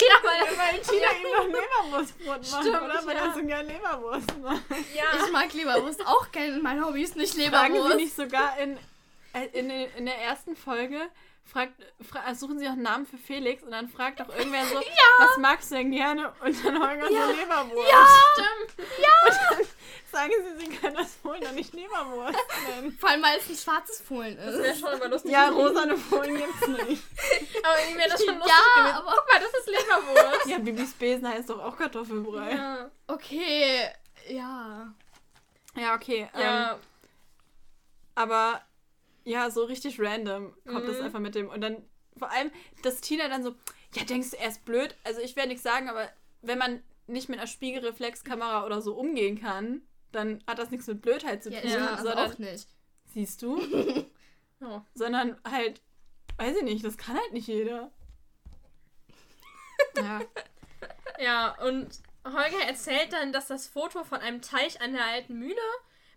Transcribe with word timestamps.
Ja, 0.00 0.14
weil, 0.22 0.58
Weil 0.58 0.80
Tina 0.80 1.08
ihm 1.12 1.32
noch 1.36 1.46
Leberwurstbrot 1.60 2.26
macht, 2.26 2.46
Stimmt, 2.46 2.82
oder? 2.82 3.00
Weil 3.06 3.16
ja. 3.16 3.24
er 3.26 3.34
so 3.34 3.42
gerne 3.44 3.72
Leberwurst 3.72 4.38
macht. 4.38 4.62
ja. 4.94 5.04
Ich 5.26 5.32
mag 5.32 5.52
Leberwurst 5.52 6.06
auch 6.06 6.30
gerne. 6.32 6.58
Mein 6.62 6.82
Hobby 6.84 7.02
ist 7.02 7.16
nicht 7.16 7.34
Fragen 7.34 7.74
Sie 7.74 7.78
Leberwurst. 7.78 7.96
nicht 7.96 8.16
sogar 8.16 8.56
in, 8.58 8.78
äh, 9.34 9.46
in, 9.52 9.70
in 9.70 10.06
der 10.06 10.16
ersten 10.18 10.56
Folge, 10.56 11.10
fragt, 11.44 11.74
fra 12.08 12.34
suchen 12.34 12.58
Sie 12.58 12.66
auch 12.66 12.72
einen 12.72 12.82
Namen 12.82 13.06
für 13.06 13.18
Felix 13.18 13.62
und 13.62 13.72
dann 13.72 13.88
fragt 13.88 14.20
doch 14.20 14.28
irgendwer 14.34 14.64
so, 14.66 14.76
was 14.76 15.36
magst 15.38 15.70
du 15.70 15.74
denn 15.76 15.90
gerne? 15.90 16.32
Und 16.44 16.64
dann 16.64 16.80
Holger 16.80 17.08
so 17.08 17.32
Leberwurst. 17.32 17.90
Ja, 17.90 18.06
Stimmt. 18.34 18.88
Und 18.88 19.36
dann 19.50 19.66
sagen 20.12 20.32
Sie, 20.58 20.64
Sie 20.64 20.69
können 20.80 20.96
das 20.96 21.14
Fohlen 21.16 21.40
doch 21.42 21.52
nicht 21.52 21.72
Leberwurst 21.74 22.38
nennen. 22.68 22.92
vor 22.98 23.08
allem, 23.10 23.22
weil 23.22 23.38
es 23.38 23.48
ein 23.48 23.56
schwarzes 23.56 24.00
Fohlen 24.00 24.36
Das 24.36 24.54
wäre 24.58 24.66
ist. 24.68 24.80
schon 24.80 24.92
immer 24.92 25.08
lustig. 25.08 25.30
Ja, 25.32 25.48
rosane 25.50 25.96
Fohlen 25.96 26.36
gibt's 26.36 26.66
nicht. 26.66 27.02
Aber 27.64 27.78
irgendwie 27.80 27.98
wäre 27.98 28.08
das 28.10 28.24
schon 28.24 28.38
lustig 28.38 28.52
Ja, 28.76 28.82
gewesen. 28.82 28.96
aber- 28.96 29.16
Guck 29.16 29.32
mal, 29.32 29.40
das 29.40 29.54
ist 29.60 29.66
Leberwurst. 29.68 30.46
Ja, 30.46 30.58
Bibis 30.58 30.92
Besen 30.94 31.28
heißt 31.28 31.50
doch 31.50 31.58
auch 31.62 31.76
Kartoffelbrei. 31.76 32.52
Ja. 32.52 32.90
Okay, 33.06 33.88
ja. 34.28 34.92
Ja, 35.76 35.94
okay. 35.94 36.28
Ähm, 36.34 36.40
ja. 36.40 36.78
aber 38.14 38.60
ja, 39.24 39.50
so 39.50 39.64
richtig 39.64 40.00
random 40.00 40.54
kommt 40.66 40.88
das 40.88 40.98
Mhm. 40.98 41.04
einfach 41.04 41.20
mit 41.20 41.34
dem. 41.34 41.48
Und 41.48 41.60
dann 41.60 41.84
vor 42.18 42.30
allem, 42.30 42.50
dass 42.82 43.00
Tina 43.00 43.28
dann 43.28 43.42
so, 43.42 43.54
ja, 43.94 44.04
denkst 44.04 44.30
du, 44.32 44.38
er 44.38 44.48
ist 44.48 44.64
blöd? 44.64 44.96
Also 45.04 45.20
ich 45.20 45.36
werde 45.36 45.48
nichts 45.50 45.62
sagen, 45.62 45.88
aber 45.88 46.08
wenn 46.42 46.58
man 46.58 46.82
nicht 47.06 47.28
mit 47.28 47.38
einer 47.38 47.46
Spiegelreflexkamera 47.46 48.64
oder 48.64 48.80
so 48.82 48.94
umgehen 48.94 49.40
kann, 49.40 49.82
dann 50.12 50.42
hat 50.46 50.58
das 50.58 50.70
nichts 50.70 50.86
mit 50.86 51.02
Blödheit 51.02 51.42
zu 51.42 51.50
Ja, 51.50 51.60
tun, 51.60 51.70
kann 51.70 51.86
das 51.86 52.02
sondern 52.02 52.32
auch 52.32 52.38
nicht. 52.38 52.68
siehst 53.12 53.42
du, 53.42 53.60
Oh. 54.62 54.80
sondern 54.94 55.40
halt, 55.50 55.80
weiß 56.36 56.56
ich 56.58 56.62
nicht, 56.64 56.84
das 56.84 56.96
kann 56.98 57.16
halt 57.16 57.32
nicht 57.32 57.46
jeder. 57.48 57.90
ja. 59.96 60.20
Ja, 61.18 61.54
und 61.62 62.00
Holger 62.24 62.64
erzählt 62.66 63.12
dann, 63.12 63.30
dass 63.34 63.46
das 63.48 63.66
Foto 63.66 64.04
von 64.04 64.20
einem 64.20 64.40
Teich 64.40 64.80
an 64.80 64.94
der 64.94 65.04
alten 65.04 65.38
Mühle 65.38 65.54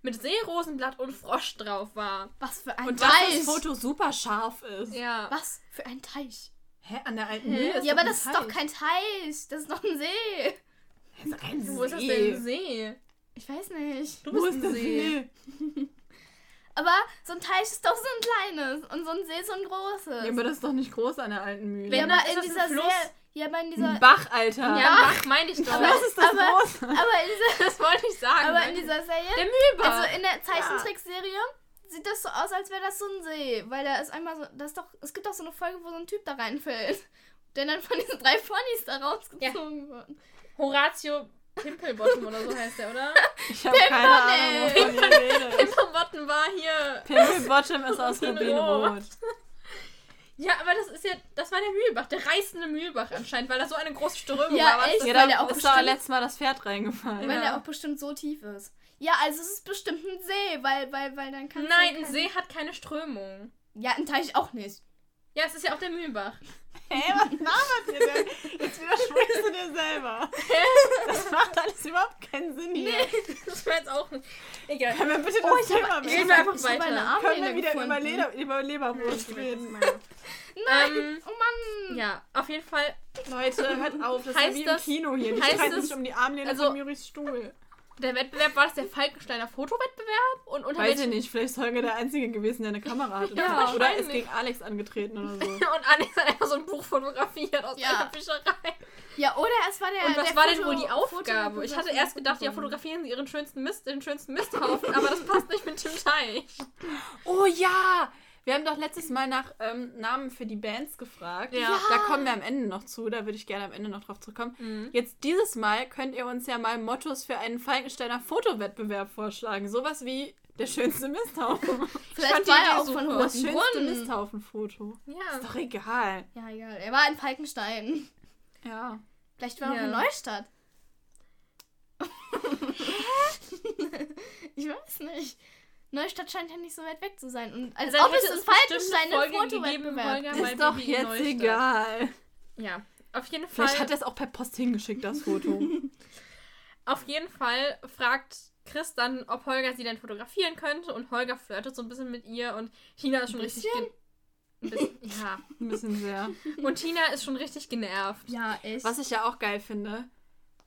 mit 0.02 0.22
Seerosenblatt 0.22 0.98
und 0.98 1.12
Frosch 1.12 1.58
drauf 1.58 1.94
war. 1.98 2.30
Was 2.40 2.62
für 2.62 2.78
ein 2.80 2.88
Und 2.88 3.02
dass 3.02 3.10
Teich. 3.12 3.36
das 3.36 3.44
Foto 3.46 3.74
super 3.74 4.14
scharf 4.14 4.62
ist. 4.64 4.96
Ja. 4.96 5.28
Was 5.30 5.60
für 5.72 5.86
ein 5.88 6.02
Teich. 6.02 6.54
Hä, 6.80 7.02
an 7.04 7.18
der 7.18 7.28
alten 7.28 7.52
Hä? 7.52 7.58
Mühle 7.58 7.78
ist 7.80 7.86
ja, 7.86 7.94
doch 7.96 8.00
aber 8.00 8.02
ein 8.02 8.08
das 8.16 8.26
ist 8.26 8.34
doch 8.34 8.46
Teich. 8.46 8.56
kein 8.56 8.68
Teich. 8.68 9.48
Das 9.50 9.62
ist 9.62 9.72
doch 9.72 9.84
ein 9.84 9.98
See. 9.98 10.56
Das 11.18 11.26
ist 11.26 11.34
doch 11.34 11.40
kein 11.42 11.68
Wo 11.68 11.84
ist 11.84 11.92
das 11.92 12.00
See. 12.00 12.08
denn 12.08 12.36
ein 12.36 12.44
See? 12.44 12.96
Ich 13.36 13.50
weiß 13.50 13.70
nicht. 13.72 14.26
Du 14.26 14.32
bist 14.32 14.46
ist 14.58 14.64
ein 14.64 14.74
See. 14.74 15.30
See? 15.46 15.88
Aber 16.76 16.92
so 17.24 17.34
ein 17.34 17.40
Teich 17.40 17.62
ist 17.64 17.86
doch 17.86 17.96
so 17.96 18.02
ein 18.04 18.56
kleines 18.56 18.84
und 18.86 19.06
so 19.06 19.12
ein 19.12 19.26
See 19.26 19.40
ist 19.40 19.48
so 19.48 19.54
ein 19.54 19.64
großes. 19.64 20.24
Ja, 20.26 20.32
aber 20.32 20.44
das 20.44 20.54
ist 20.54 20.64
doch 20.64 20.72
nicht 20.74 20.92
groß 20.92 21.20
an 21.20 21.30
der 21.32 21.44
alten 21.44 21.72
Mühle. 21.72 21.96
Ja, 21.96 22.04
Wenn- 22.04 22.12
aber 22.12 22.24
ist 22.28 22.32
in 22.34 22.38
ein 22.40 22.44
dieser 22.46 22.68
Fluss? 22.68 22.94
See. 23.04 23.10
Ja, 23.40 23.46
aber 23.48 23.60
in 23.62 23.72
dieser. 23.72 23.90
Ein 23.90 24.00
Bach, 24.00 24.32
Alter. 24.32 24.62
Ja, 24.80 24.96
Bach 25.02 25.26
meine 25.26 25.52
ich 25.52 25.58
doch. 25.58 25.80
Was 25.82 26.02
ist 26.08 26.18
das 26.18 26.26
aber- 26.26 26.60
groß? 26.60 26.84
Aber 26.84 26.92
in 27.24 27.30
dieser, 27.30 27.66
Das 27.66 27.80
wollte 27.80 28.08
ich 28.12 28.20
sagen. 28.20 28.48
aber 28.48 28.68
in 28.70 28.76
dieser 28.76 29.04
Serie. 29.04 29.30
Der 29.38 29.46
Mühlbach. 29.46 29.92
Also 30.04 30.16
in 30.16 30.22
der 30.22 30.44
Zeichentrickserie 30.44 31.40
sieht 31.88 32.06
das 32.08 32.22
so 32.24 32.30
aus, 32.30 32.52
als 32.52 32.70
wäre 32.72 32.82
das 32.82 32.98
so 33.00 33.06
ein 33.06 33.24
See. 33.24 33.64
Weil 33.68 33.84
da 33.84 33.96
ist 33.98 34.12
einmal 34.12 34.36
so. 34.38 34.46
Das 34.54 34.68
ist 34.72 34.78
doch, 34.78 34.86
es 35.02 35.14
gibt 35.14 35.26
doch 35.26 35.34
so 35.34 35.44
eine 35.44 35.52
Folge, 35.52 35.78
wo 35.84 35.90
so 35.90 35.96
ein 35.96 36.08
Typ 36.08 36.24
da 36.26 36.34
reinfällt. 36.34 37.00
Der 37.56 37.66
dann 37.66 37.82
von 37.84 37.98
diesen 38.00 38.18
drei 38.20 38.38
Ponys 38.38 38.84
da 38.86 38.98
rausgezogen 38.98 39.90
wird. 39.90 40.08
Horatio 40.58 41.30
Pimpelbottom 41.56 42.26
oder 42.28 42.42
so 42.44 42.56
heißt 42.58 42.80
der, 42.80 42.92
oder? 42.92 43.14
Ich 43.50 43.66
habe 43.66 43.78
keine 43.78 44.08
Ahnung, 44.10 44.64
wovon 44.76 44.94
ihr 44.96 45.02
redet. 45.04 45.58
Pimpelbottom 45.58 46.28
war 46.28 46.46
hier. 46.56 47.02
Pimmelbottom 47.06 47.84
ist 47.86 48.00
aus 48.00 48.22
Rubinrot. 48.24 49.04
Ja, 50.38 50.54
aber 50.60 50.72
das 50.74 50.88
ist 50.96 51.06
ja, 51.06 51.12
das 51.36 51.52
war 51.52 51.60
der 51.60 51.70
Mühlbach, 51.72 52.08
der 52.08 52.26
reißende 52.26 52.68
Mühlbach 52.68 53.12
anscheinend, 53.12 53.50
weil 53.52 53.60
da 53.60 53.68
so 53.68 53.76
eine 53.76 53.94
große 53.94 54.18
Strömung 54.18 54.56
Ja, 54.56 54.78
war. 54.80 54.88
Echt? 54.88 55.02
Ja, 55.02 55.06
Weil 55.06 55.14
da 55.14 55.28
der 55.28 55.42
auch 55.42 55.50
ist 55.50 55.62
bestimmt- 55.62 55.84
letztes 55.86 56.10
Mal 56.10 56.22
das 56.22 56.38
Pferd 56.38 56.66
reingefallen. 56.66 57.20
Weil 57.28 57.36
Ja. 57.36 57.42
der 57.42 57.58
auch 57.58 57.62
bestimmt 57.62 58.00
so 58.00 58.14
tief 58.14 58.42
ist. 58.42 58.74
Ja, 58.98 59.14
also 59.24 59.42
es 59.42 59.48
ist 59.52 59.66
bestimmt 59.66 60.00
ein 60.04 60.24
See, 60.24 60.64
weil, 60.64 60.92
weil, 60.92 61.16
weil 61.16 61.32
dann 61.32 61.50
kann 61.50 61.66
Nein, 61.66 61.98
ein 61.98 62.06
See 62.12 62.30
hat 62.36 62.50
keine 62.50 62.74
Strömung. 62.74 63.52
Ja, 63.76 63.92
ein 63.98 64.06
Teich 64.08 64.36
auch 64.36 64.54
nicht. 64.54 64.82
Ja, 65.36 65.44
es 65.48 65.56
ist 65.56 65.64
ja 65.64 65.74
auch 65.74 65.80
der 65.80 65.90
Mühlbach. 65.90 66.34
Hä, 66.90 67.02
was 67.16 67.32
labert 67.32 67.88
ihr 67.88 68.00
denn? 68.08 68.60
Jetzt 68.60 68.82
widersprichst 68.82 69.44
du 69.46 69.52
dir 69.52 69.74
selber. 69.74 70.30
Das 71.08 71.32
macht 71.32 71.58
alles 71.60 71.86
überhaupt 71.86 72.32
keinen 72.32 72.56
Sinn 72.56 72.76
hier. 72.76 72.94
Das 73.46 73.66
war 73.66 73.76
jetzt 73.78 73.90
auch 73.90 74.12
nicht. 74.12 74.24
Egal. 74.68 74.94
Können 74.96 75.10
wir 75.10 75.18
bitte 75.20 75.40
das 75.42 75.52
Oh, 75.52 75.56
ich 75.60 75.68
Thema 75.68 75.90
hab- 75.90 76.06
wechseln? 76.06 76.28
wir 76.28 76.36
einfach 76.36 76.56
Ich 76.56 76.64
weiter. 76.64 76.86
eine 76.86 77.20
Können 77.22 77.44
wir 77.46 77.56
wieder 77.56 77.72
gefunden. 77.72 77.86
über, 77.88 78.00
Leder, 78.00 78.34
über 78.36 78.64
Leberwurst 78.64 79.36
reden? 79.36 79.72
Nein, 80.68 80.92
Ähm, 80.96 81.22
oh 81.26 81.32
Mann. 81.90 81.98
Ja, 81.98 82.22
auf 82.34 82.48
jeden 82.50 82.64
Fall. 82.68 82.94
Leute, 83.30 83.76
hört 83.78 84.04
auf, 84.04 84.24
das 84.26 84.36
Heißt 84.36 84.50
ist 84.50 84.56
wie 84.56 84.62
im 84.62 84.66
das- 84.68 84.84
Kino 84.84 85.16
hier. 85.16 85.36
Die 85.36 85.42
heißt 85.42 85.54
streiten 85.54 85.74
es- 85.80 85.88
sich 85.88 85.96
um 85.98 86.04
die 86.04 86.14
Armlehne 86.14 86.50
also- 86.50 86.66
von 86.66 86.76
Juris 86.76 87.08
Stuhl. 87.08 87.54
Der 88.00 88.16
Wettbewerb 88.16 88.56
war 88.56 88.66
das 88.66 88.74
der 88.74 88.86
Falkensteiner 88.88 89.48
Fotowettbewerb 89.48 90.46
und 90.48 90.66
unter 90.66 90.82
Weiß 90.82 91.00
ich 91.00 91.08
nicht, 91.08 91.30
vielleicht 91.30 91.52
ist 91.52 91.58
Holger 91.60 91.82
der 91.84 91.96
Einzige 91.96 92.30
gewesen, 92.32 92.64
der 92.64 92.70
eine 92.70 92.82
Kamera 92.82 93.20
hatte. 93.20 93.34
Ja, 93.36 93.72
oder 93.74 93.74
ist 93.74 93.80
wahrscheinlich. 93.80 94.08
gegen 94.14 94.30
Alex 94.30 94.62
angetreten 94.64 95.18
oder 95.18 95.34
so. 95.46 95.52
Und 95.54 95.62
Alex 95.94 96.16
hat 96.16 96.28
einfach 96.28 96.48
so 96.48 96.56
ein 96.56 96.66
Buch 96.66 96.84
fotografiert 96.84 97.64
aus 97.64 97.80
Ja. 97.80 97.90
einer 97.90 98.12
Fischerei. 98.12 98.42
Ja, 99.16 99.36
oder 99.38 99.50
es 99.70 99.80
war 99.80 99.90
der. 99.92 100.08
Und 100.08 100.18
was 100.18 100.28
der 100.28 100.36
war 100.36 100.48
denn 100.48 100.56
Foto- 100.56 100.68
wohl 100.70 100.76
die 100.76 100.90
Aufgabe? 100.90 101.64
Ich 101.66 101.78
hatte 101.78 101.92
erst 101.92 102.16
gedacht, 102.16 102.42
ja, 102.42 102.50
Foto. 102.50 102.62
fotografieren 102.64 103.04
Sie 103.04 103.10
Ihren 103.12 103.28
schönsten 103.28 103.62
Mist, 103.64 103.86
den 103.86 104.02
schönsten 104.02 104.34
Misthaufen, 104.34 104.94
aber 104.96 105.08
das 105.10 105.24
passt 105.26 105.50
nicht 105.50 105.66
mit 105.66 105.84
dem 105.84 105.92
Teich. 106.04 106.46
Oh 107.26 107.46
ja! 107.46 108.12
Wir 108.46 108.56
haben 108.56 108.66
doch 108.66 108.78
letztes 108.78 109.10
Mal 109.10 109.28
nach 109.28 109.54
ähm, 109.60 109.98
Namen 110.00 110.30
für 110.30 110.46
die 110.46 110.58
Bands 110.58 110.98
gefragt. 110.98 111.54
Ja. 111.54 111.80
Da 111.90 111.98
kommen 112.00 112.26
wir 112.26 112.34
am 112.34 112.42
Ende 112.42 112.68
noch 112.68 112.84
zu, 112.84 113.10
da 113.10 113.26
würde 113.26 113.38
ich 113.38 113.48
gerne 113.48 113.66
am 113.66 113.72
Ende 113.72 113.90
noch 113.90 114.04
drauf 114.04 114.20
zurückkommen. 114.20 114.56
Mhm. 114.60 114.90
Jetzt 114.92 115.24
dieses 115.24 115.56
Mal 115.56 115.88
könnt 115.88 116.14
ihr 116.16 116.26
uns 116.26 116.46
ja 116.48 116.58
mal 116.58 116.78
Mottos 116.78 117.24
für 117.26 117.38
einen 117.38 117.60
Falkensteiner 117.60 118.20
Fotowettbewerb 118.20 119.10
vorschlagen. 119.12 119.70
Sowas 119.70 120.04
wie 120.04 120.36
der 120.60 120.68
schönste 120.68 121.08
Misthaufen. 121.08 121.88
Vielleicht 122.16 122.48
war 122.48 122.58
er 122.66 122.82
auch 122.82 122.86
super. 122.86 123.00
von 123.00 123.10
Das 123.18 123.40
schönste. 123.40 123.82
Misthaufen-Foto. 123.82 125.00
Ja. 125.06 125.38
Ist 125.38 125.44
doch 125.46 125.56
egal. 125.56 126.26
Ja, 126.36 126.50
egal. 126.50 126.76
Er 126.78 126.92
war 126.92 127.08
in 127.10 127.18
Falkenstein. 127.18 128.10
Ja. 128.66 129.00
Vielleicht 129.38 129.62
war 129.62 129.70
er 129.70 129.76
Ja. 129.76 129.82
auch 129.82 129.86
in 129.86 129.92
Neustadt. 130.04 130.46
ich 134.56 134.68
weiß 134.68 135.00
nicht. 135.16 135.38
Neustadt 135.94 136.32
scheint 136.32 136.50
ja 136.50 136.58
nicht 136.58 136.76
so 136.76 136.82
weit 136.82 137.02
weg 137.02 137.20
zu 137.20 137.30
sein. 137.30 137.54
Und 137.54 137.78
als 137.78 137.94
Dann 137.94 138.06
ob 138.06 138.14
es 138.14 138.24
in 138.24 138.38
es 138.38 138.46
bestimmt 138.46 138.58
Falkenstein 138.58 139.14
eine 139.14 139.22
einen 139.22 139.50
Folge 139.50 140.30
gegeben, 140.30 140.46
Ist 140.46 140.60
doch 140.60 140.76
Baby 140.76 140.92
jetzt 140.92 141.04
Neustadt. 141.04 141.28
egal. 141.28 142.10
Ja. 142.58 142.82
Auf 143.14 143.28
jeden 143.28 143.48
Fall. 143.48 143.68
Vielleicht 143.68 143.80
hat 143.80 143.90
er 143.92 143.96
es 143.98 144.04
auch 144.04 144.16
per 144.16 144.28
Post 144.28 144.56
hingeschickt, 144.56 145.04
das 145.04 145.22
Foto. 145.22 145.62
Auf 146.86 147.08
jeden 147.08 147.30
Fall 147.30 147.80
fragt 147.96 148.36
Chris 148.66 148.94
dann, 148.96 149.24
ob 149.30 149.46
Holger 149.46 149.74
sie 149.74 149.84
denn 149.84 149.98
fotografieren 149.98 150.56
könnte 150.56 150.94
und 150.94 151.12
Holger 151.12 151.38
flirtet 151.38 151.76
so 151.76 151.82
ein 151.82 151.90
bisschen 151.90 152.12
mit 152.12 152.26
ihr 152.26 152.56
und 152.56 152.72
Tina 152.98 153.20
ist 153.20 153.32
schon 153.32 153.40
Ein 153.40 153.46
richtig. 153.46 153.66
Ein 154.62 154.70
bisschen, 154.70 154.98
ja. 155.02 155.40
Ein 155.62 155.70
bisschen 155.70 155.96
sehr. 155.96 156.30
Und 156.62 156.76
Tina 156.76 157.06
ist 157.14 157.24
schon 157.24 157.36
richtig 157.36 157.70
genervt. 157.70 158.30
Ja, 158.30 158.60
echt. 158.64 158.84
Was 158.84 158.98
ich 159.00 159.10
ja 159.12 159.26
auch 159.26 159.40
geil 159.40 159.60
finde, 159.60 160.06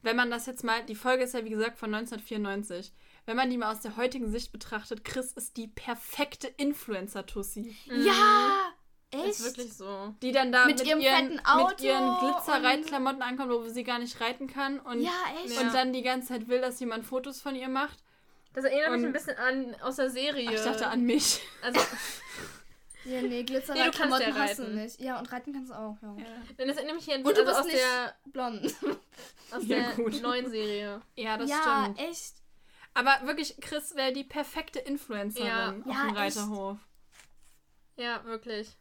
wenn 0.03 0.17
man 0.17 0.31
das 0.31 0.47
jetzt 0.47 0.65
mal, 0.65 0.85
die 0.85 0.95
Folge 0.95 1.25
ist 1.25 1.35
ja 1.35 1.45
wie 1.45 1.51
gesagt 1.51 1.79
von 1.79 1.93
1994, 1.95 2.93
wenn 3.27 3.37
man 3.37 3.51
die 3.51 3.59
mal 3.59 3.71
aus 3.73 3.81
der 3.81 3.97
heutigen 3.97 4.31
Sicht 4.31 4.53
betrachtet, 4.53 5.05
Chris 5.05 5.33
ist 5.33 5.57
die 5.57 5.69
perfekte 5.69 6.47
Influencer-Tussi. 6.49 7.77
Ja! 7.87 8.73
Echt? 9.13 9.27
Ist 9.29 9.45
wirklich 9.45 9.73
so. 9.73 10.15
Die 10.21 10.33
dann 10.33 10.51
da 10.51 10.67
Mit 10.67 10.79
mit, 10.79 10.87
ihrem 10.89 11.01
ihren, 11.01 11.15
fetten 11.17 11.47
Auto 11.47 11.69
mit 11.71 11.81
ihren 11.81 12.19
Glitzerreitklamotten 12.19 13.23
ankommt, 13.23 13.53
wo 13.53 13.63
sie 13.69 13.85
gar 13.85 13.99
nicht 14.01 14.21
reiten 14.21 14.49
kann. 14.49 14.81
Und, 14.81 15.01
ja, 15.01 15.13
echt? 15.45 15.55
Ja. 15.55 15.61
und 15.61 15.73
dann 15.75 15.93
die 15.93 16.03
ganze 16.03 16.29
Zeit 16.29 16.49
will, 16.49 16.61
dass 16.61 16.81
jemand 16.81 17.05
Fotos 17.07 17.41
von 17.41 17.55
ihr 17.55 17.69
macht. 17.69 17.99
Das 18.53 18.65
erinnert 18.65 18.91
mich 18.93 19.01
Und- 19.01 19.07
ein 19.07 19.13
bisschen 19.13 19.37
an 19.37 19.77
aus 19.83 19.97
der 19.97 20.11
Serie. 20.11 20.49
Ach, 20.49 20.55
ich 20.55 20.61
dachte 20.63 20.89
an 20.89 21.03
mich. 21.03 21.41
Also, 21.63 21.81
Ja, 23.05 23.23
nee, 23.23 23.45
Glitzer 23.45 23.75
Nee, 23.75 23.85
du 23.85 23.91
kannst 23.93 24.19
ja 24.21 24.35
hast 24.35 24.59
du 24.59 24.63
reiten. 24.65 24.75
nicht. 24.75 25.01
Ja, 25.01 25.21
und 25.21 25.31
reiten 25.31 25.53
kannst 25.53 25.71
du 25.71 25.75
auch, 25.75 25.97
ja. 26.03 26.09
denn 26.59 26.67
das 26.67 26.77
erinnert 26.77 26.97
mich 26.97 27.05
hier 27.05 27.15
an 27.15 27.23
Und 27.25 27.37
du 27.37 27.43
also 27.43 27.45
bist 27.45 27.59
aus 27.61 27.67
nicht 27.67 27.79
der, 27.79 28.15
blond. 28.33 28.75
aus 29.53 29.63
Ja, 29.69 29.77
der 29.77 29.91
gut. 29.93 30.21
neuen 30.23 30.51
Serie. 30.51 31.01
Ja, 31.15 31.37
das 31.39 31.49
ja, 31.49 31.83
stimmt. 31.95 32.01
echt. 32.11 32.35
Aber 32.97 33.27
wirklich, 33.27 33.57
Chris 33.61 33.95
wäre 33.95 34.13
die 34.13 34.25
perfekte 34.25 34.79
Influencerin 34.79 35.47
Ja. 35.47 35.69
auf 35.69 35.87
Ja, 35.87 36.07
dem 36.07 36.17
echt. 36.17 36.37
Reiterhof. 36.39 36.79
Ja, 37.97 38.25
wirklich. 38.25 38.77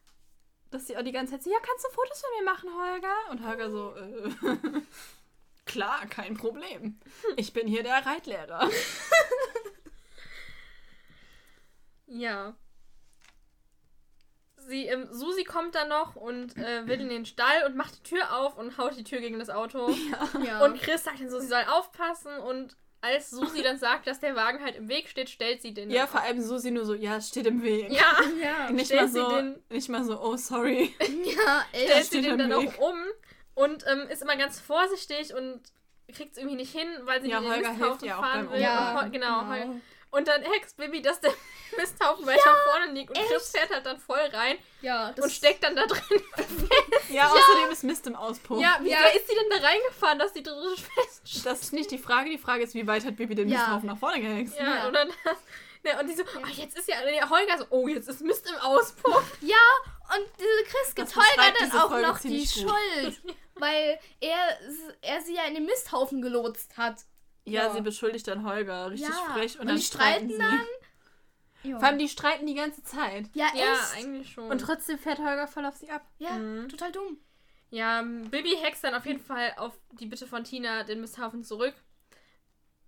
Dass 0.72 0.88
sie 0.88 0.98
auch 0.98 1.04
die 1.04 1.12
ganze 1.12 1.34
Zeit 1.34 1.44
so, 1.44 1.52
ja, 1.52 1.58
kannst 1.62 1.86
du 1.86 1.90
Fotos 1.92 2.22
von 2.22 2.30
mir 2.40 2.46
machen, 2.52 2.70
Holger? 2.74 3.16
Und 3.32 3.46
Holger 3.46 3.70
so, 3.72 3.96
äh, 3.96 4.82
klar, 5.66 6.06
kein 6.08 6.36
Problem. 6.38 7.00
Ich 7.36 7.54
bin 7.54 7.68
hier 7.68 7.84
der 7.84 8.06
Reitlehrer. 8.06 8.70
Ja. 12.08 12.56
Sie, 14.58 14.86
ähm, 14.88 15.08
Susi 15.12 15.44
kommt 15.44 15.76
dann 15.76 15.90
noch 15.90 16.16
und 16.16 16.56
äh, 16.58 16.88
will 16.88 17.02
in 17.02 17.10
den 17.10 17.26
Stall 17.26 17.66
und 17.66 17.76
macht 17.76 17.98
die 17.98 18.04
Tür 18.04 18.36
auf 18.38 18.58
und 18.58 18.78
haut 18.78 18.96
die 18.98 19.04
Tür 19.04 19.20
gegen 19.20 19.38
das 19.40 19.50
Auto. 19.50 19.90
Ja. 20.46 20.64
Und 20.64 20.80
Chris 20.82 21.04
sagt 21.04 21.20
dann 21.20 21.30
so, 21.30 21.40
sie 21.40 21.48
soll 21.48 21.64
aufpassen 21.68 22.38
und 22.38 22.76
als 23.06 23.30
Susi 23.30 23.62
dann 23.64 23.78
sagt, 23.78 24.08
dass 24.08 24.20
der 24.20 24.36
Wagen 24.36 24.64
halt 24.64 24.76
im 24.76 24.88
Weg 24.90 25.08
steht, 25.10 25.30
stellt 25.30 25.62
sie 25.62 25.74
den. 25.74 25.90
Ja, 25.92 26.08
vor 26.08 26.22
allem 26.22 26.42
Susi 26.42 26.72
nur 26.72 26.86
so, 26.86 26.94
ja, 26.94 27.18
es 27.18 27.30
steht 27.30 27.46
im 27.48 27.62
Weg. 27.64 27.92
Ja, 27.92 28.20
ja. 28.42 28.72
Nicht 28.72 28.94
mal, 28.94 29.08
sie 29.08 29.20
so, 29.20 29.30
den- 29.36 29.64
nicht 29.70 29.90
mal 29.90 30.04
so, 30.04 30.20
oh, 30.22 30.36
sorry. 30.38 30.94
ja, 31.00 31.66
echt. 31.72 31.90
stellt 31.90 32.06
sie 32.06 32.22
den 32.22 32.38
dann 32.38 32.50
Weg. 32.50 32.70
auch 32.80 32.90
um 32.92 32.98
und 33.54 33.86
ähm, 33.88 34.08
ist 34.10 34.22
immer 34.22 34.36
ganz 34.38 34.60
vorsichtig 34.60 35.34
und 35.34 35.62
kriegt 36.14 36.34
es 36.34 36.38
irgendwie 36.38 36.58
nicht 36.58 36.72
hin, 36.76 36.88
weil 37.04 37.22
sie 37.22 37.30
Ja, 37.30 37.40
den 37.40 37.50
Holger 37.52 37.72
hilft 37.74 38.04
ja 38.04 38.18
auch 38.18 38.22
beim 38.22 38.52
will. 38.52 38.60
Ja, 38.62 39.08
genau. 39.08 39.12
genau. 39.12 39.48
Holger- 39.50 39.76
Und 40.16 40.28
dann 40.28 40.42
hext 40.44 40.78
Bibi, 40.78 41.02
dass 41.02 41.20
der 41.20 41.32
Misthaufen 41.78 42.26
weiter 42.26 42.56
vorne 42.72 42.92
liegt 42.94 43.10
und 43.10 43.18
Chris 43.28 43.50
fährt 43.52 43.70
halt 43.70 43.86
dann 43.86 44.00
voll 44.00 44.20
rein 44.34 44.58
Ja, 44.82 45.12
das 45.12 45.26
und 45.26 45.32
steckt 45.32 45.64
dann 45.64 45.76
da 45.76 45.86
drin. 45.86 46.02
Ja, 47.10 47.28
außerdem 47.30 47.72
ist 47.72 47.84
Mist 47.84 48.08
im 48.08 48.16
Auspuff. 48.16 48.60
Ja, 48.62 48.78
wie 48.82 48.90
Ja. 48.90 49.00
ist 49.08 49.28
sie 49.28 49.36
denn 49.36 49.50
da 49.50 49.68
reingefahren, 49.68 50.18
dass 50.20 50.34
die 50.34 50.42
drin 50.44 50.56
feststeht? 50.96 51.46
Das 51.46 51.62
ist 51.62 51.74
nicht 51.74 51.92
die 51.92 51.98
Frage. 51.98 52.30
Die 52.30 52.38
Frage 52.38 52.64
ist, 52.64 52.74
wie 52.74 52.88
weit 52.88 53.06
hat 53.06 53.16
Bibi 53.18 53.36
den 53.36 53.50
Ja. 53.50 53.60
Misthaufen 53.60 53.88
nach 53.88 53.98
vorne 53.98 54.22
gehext? 54.22 54.56
Ja, 54.58 54.76
Ja. 54.76 54.88
oder 54.88 55.06
das. 55.06 55.38
Ja, 55.84 56.00
und 56.00 56.08
die 56.08 56.16
so, 56.16 56.24
oh, 56.24 56.48
jetzt 56.48 56.76
ist 56.78 56.88
ja, 56.88 56.96
nee, 57.06 57.22
Holger 57.22 57.58
so, 57.60 57.66
oh, 57.70 57.88
jetzt 57.88 58.10
ist 58.10 58.22
Mist 58.22 58.50
im 58.50 58.56
Auspuff. 58.56 59.24
Ja, 59.42 59.56
und 60.18 60.26
diese 60.40 60.64
Chris 60.76 60.96
gibt 60.96 61.16
Holger 61.16 61.54
dann 61.60 61.72
auch 61.74 61.90
Folge 61.90 62.08
noch 62.08 62.20
die. 62.20 62.48
Schuld. 62.48 63.22
Weil 63.56 64.00
er, 64.20 64.58
er 65.02 65.22
sie 65.22 65.36
ja 65.36 65.44
in 65.44 65.54
den 65.54 65.66
Misthaufen 65.66 66.22
gelotst 66.24 66.76
hat. 66.78 66.96
Ja, 67.46 67.68
Ja. 67.68 67.74
sie 67.74 67.82
beschuldigt 67.82 68.28
dann 68.28 68.44
Holger 68.46 68.90
richtig 68.92 69.10
Ja, 69.10 69.34
frech 69.34 69.56
und, 69.56 69.62
und 69.62 69.68
dann 69.68 69.78
die 69.78 69.84
streiten 69.84 70.30
streiten 70.30 70.30
sie. 70.32 70.38
dann. 70.38 70.68
Ja, 71.72 71.80
Vor 71.80 71.88
allem, 71.88 71.98
die 72.00 72.10
streiten 72.10 72.46
die 72.46 72.54
ganze 72.56 72.84
Zeit. 72.84 73.30
ja 73.34 73.48
Ja, 73.56 73.74
echt. 73.74 73.96
eigentlich 73.98 74.32
schon. 74.32 74.50
Und 74.52 74.60
trotzdem 74.60 74.98
fährt 75.00 75.20
Holger 75.20 75.48
voll 75.48 75.66
auf 75.66 75.76
sie 75.76 75.90
ab. 75.90 76.06
ja, 76.20 76.32
Mhm. 76.32 76.70
total 76.70 76.92
dumm. 76.92 77.18
ja, 77.72 78.02
Bibi 78.04 78.56
hext 78.62 78.84
dann 78.84 78.94
auf 78.96 79.06
jeden 79.06 79.20
Fall 79.20 79.54
auf 79.58 79.74
die 79.94 80.06
Bitte 80.06 80.28
von 80.28 80.44
Tina 80.44 80.84
den 80.84 81.02
Misthaufen 81.02 81.44
zurück. 81.44 81.74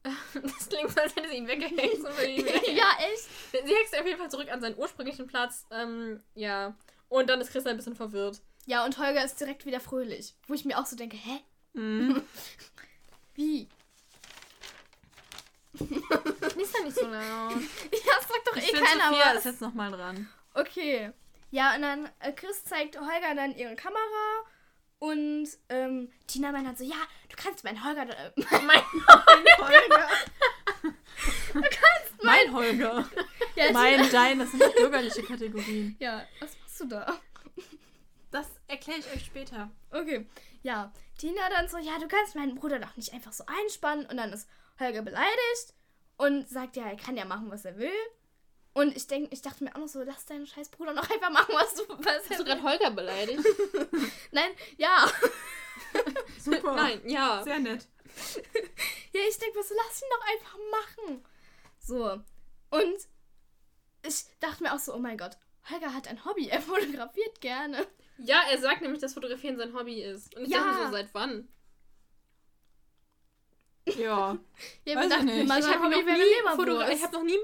Das 0.33 0.69
klingt 0.69 0.89
so, 0.91 1.01
als 1.01 1.15
hätte 1.15 1.29
sie 1.29 1.35
ihn 1.37 1.47
weggehext. 1.47 2.03
ja, 2.73 2.91
echt. 2.99 3.27
Sie 3.51 3.75
hext 3.75 3.97
auf 3.99 4.05
jeden 4.05 4.17
Fall 4.19 4.31
zurück 4.31 4.49
an 4.51 4.61
seinen 4.61 4.77
ursprünglichen 4.77 5.27
Platz. 5.27 5.65
Ähm, 5.71 6.21
ja. 6.35 6.75
Und 7.09 7.29
dann 7.29 7.41
ist 7.41 7.51
Chris 7.51 7.65
ein 7.65 7.75
bisschen 7.77 7.95
verwirrt. 7.95 8.41
Ja, 8.65 8.85
und 8.85 8.97
Holger 8.97 9.23
ist 9.23 9.39
direkt 9.39 9.65
wieder 9.65 9.79
fröhlich. 9.79 10.35
Wo 10.47 10.53
ich 10.53 10.65
mir 10.65 10.77
auch 10.79 10.85
so 10.85 10.95
denke, 10.95 11.17
hä? 11.17 11.41
Mhm. 11.73 12.21
Wie? 13.33 13.67
Ist 16.61 16.77
ja 16.77 16.83
nicht 16.83 16.95
so 16.95 17.07
laut. 17.07 17.53
Ja, 17.91 18.13
das 18.17 18.27
sagt 18.27 18.47
doch 18.47 18.55
Ich 18.55 18.63
eh 18.63 18.75
finde, 18.75 18.85
keiner 18.85 19.09
Sophia 19.09 19.25
was. 19.29 19.35
ist 19.37 19.45
jetzt 19.45 19.61
nochmal 19.61 19.91
dran. 19.91 20.29
Okay. 20.53 21.11
Ja, 21.51 21.75
und 21.75 21.81
dann 21.81 22.09
äh, 22.19 22.31
Chris 22.33 22.63
zeigt 22.65 22.99
Holger 22.99 23.35
dann 23.35 23.55
ihre 23.55 23.75
Kamera 23.75 24.43
und 24.99 25.47
ähm, 25.69 26.11
Tina 26.27 26.51
meint 26.51 26.67
dann 26.67 26.75
so, 26.75 26.83
ja, 26.83 26.95
du 27.29 27.35
kannst 27.35 27.63
meinen 27.63 27.83
Holger... 27.83 28.01
Äh, 28.09 28.31
mein 28.65 28.81
Holger. 29.59 30.07
mein 32.23 32.53
Holger. 32.53 33.09
ja, 33.55 33.71
Mein, 33.71 34.09
dein, 34.11 34.39
das 34.39 34.51
sind 34.51 34.75
bürgerliche 34.75 35.23
Kategorien. 35.23 35.95
ja, 35.99 36.23
was 36.39 36.57
machst 36.59 36.79
du 36.81 36.85
da? 36.85 37.19
Das 38.31 38.47
erkläre 38.67 38.99
ich 38.99 39.07
euch 39.13 39.25
später. 39.25 39.69
Okay, 39.91 40.25
ja. 40.63 40.91
Tina 41.17 41.41
dann 41.49 41.67
so, 41.67 41.77
ja, 41.77 41.97
du 41.99 42.07
kannst 42.07 42.35
meinen 42.35 42.55
Bruder 42.55 42.77
doch 42.79 42.95
nicht 42.95 43.13
einfach 43.13 43.31
so 43.33 43.43
einspannen. 43.47 44.05
Und 44.05 44.17
dann 44.17 44.31
ist 44.33 44.47
Holger 44.79 45.01
beleidigt 45.01 45.73
und 46.17 46.47
sagt, 46.49 46.75
ja, 46.75 46.85
er 46.87 46.95
kann 46.97 47.17
ja 47.17 47.25
machen, 47.25 47.49
was 47.51 47.65
er 47.65 47.77
will. 47.77 47.91
Und 48.73 48.95
ich 48.95 49.07
denk, 49.07 49.33
ich 49.33 49.41
dachte 49.41 49.63
mir 49.63 49.71
auch 49.75 49.79
noch 49.79 49.87
so, 49.87 50.03
lass 50.03 50.25
deinen 50.25 50.45
scheiß 50.45 50.69
Bruder 50.69 50.93
noch 50.93 51.09
einfach 51.09 51.31
machen, 51.31 51.53
was 51.55 51.73
du 51.75 51.83
was 51.89 52.29
Hast 52.29 52.39
du 52.39 52.43
gerade 52.45 52.61
Holger 52.63 52.91
beleidigt? 52.91 53.43
Nein, 54.31 54.51
ja. 54.77 55.09
Super. 56.39 56.75
Nein, 56.75 57.01
ja. 57.07 57.41
Sehr 57.43 57.59
nett. 57.59 57.87
Ja, 59.13 59.21
ich 59.29 59.37
denke 59.37 59.57
mir 59.57 59.63
so, 59.63 59.73
lass 59.75 60.01
ihn 60.01 60.07
doch 60.11 60.27
einfach 60.27 60.57
machen. 60.71 61.25
So. 61.79 62.21
Und 62.69 63.07
ich 64.05 64.25
dachte 64.39 64.63
mir 64.63 64.73
auch 64.73 64.79
so, 64.79 64.93
oh 64.93 64.99
mein 64.99 65.17
Gott, 65.17 65.37
Holger 65.69 65.93
hat 65.93 66.07
ein 66.07 66.23
Hobby, 66.25 66.47
er 66.49 66.61
fotografiert 66.61 67.41
gerne. 67.41 67.85
Ja, 68.19 68.41
er 68.49 68.57
sagt 68.59 68.81
nämlich, 68.81 69.01
dass 69.01 69.13
Fotografieren 69.13 69.57
sein 69.57 69.73
Hobby 69.73 70.01
ist. 70.01 70.35
Und 70.35 70.43
ich 70.43 70.49
Ja. 70.49 70.59
dachte 70.59 70.77
mir 70.79 70.85
so, 70.85 70.91
seit 70.91 71.13
wann? 71.13 71.47
Ja. 73.95 74.37
Ja, 74.85 74.95
Weiß 74.95 75.11
ich 75.11 75.23
nicht. 75.23 75.43
Ich 75.45 75.67
habe 75.67 75.83
Hobby 75.85 76.03
noch 76.03 76.17
Leberwurst. 76.17 77.03
habe 77.03 77.13
noch 77.17 77.23
nie. 77.23 77.37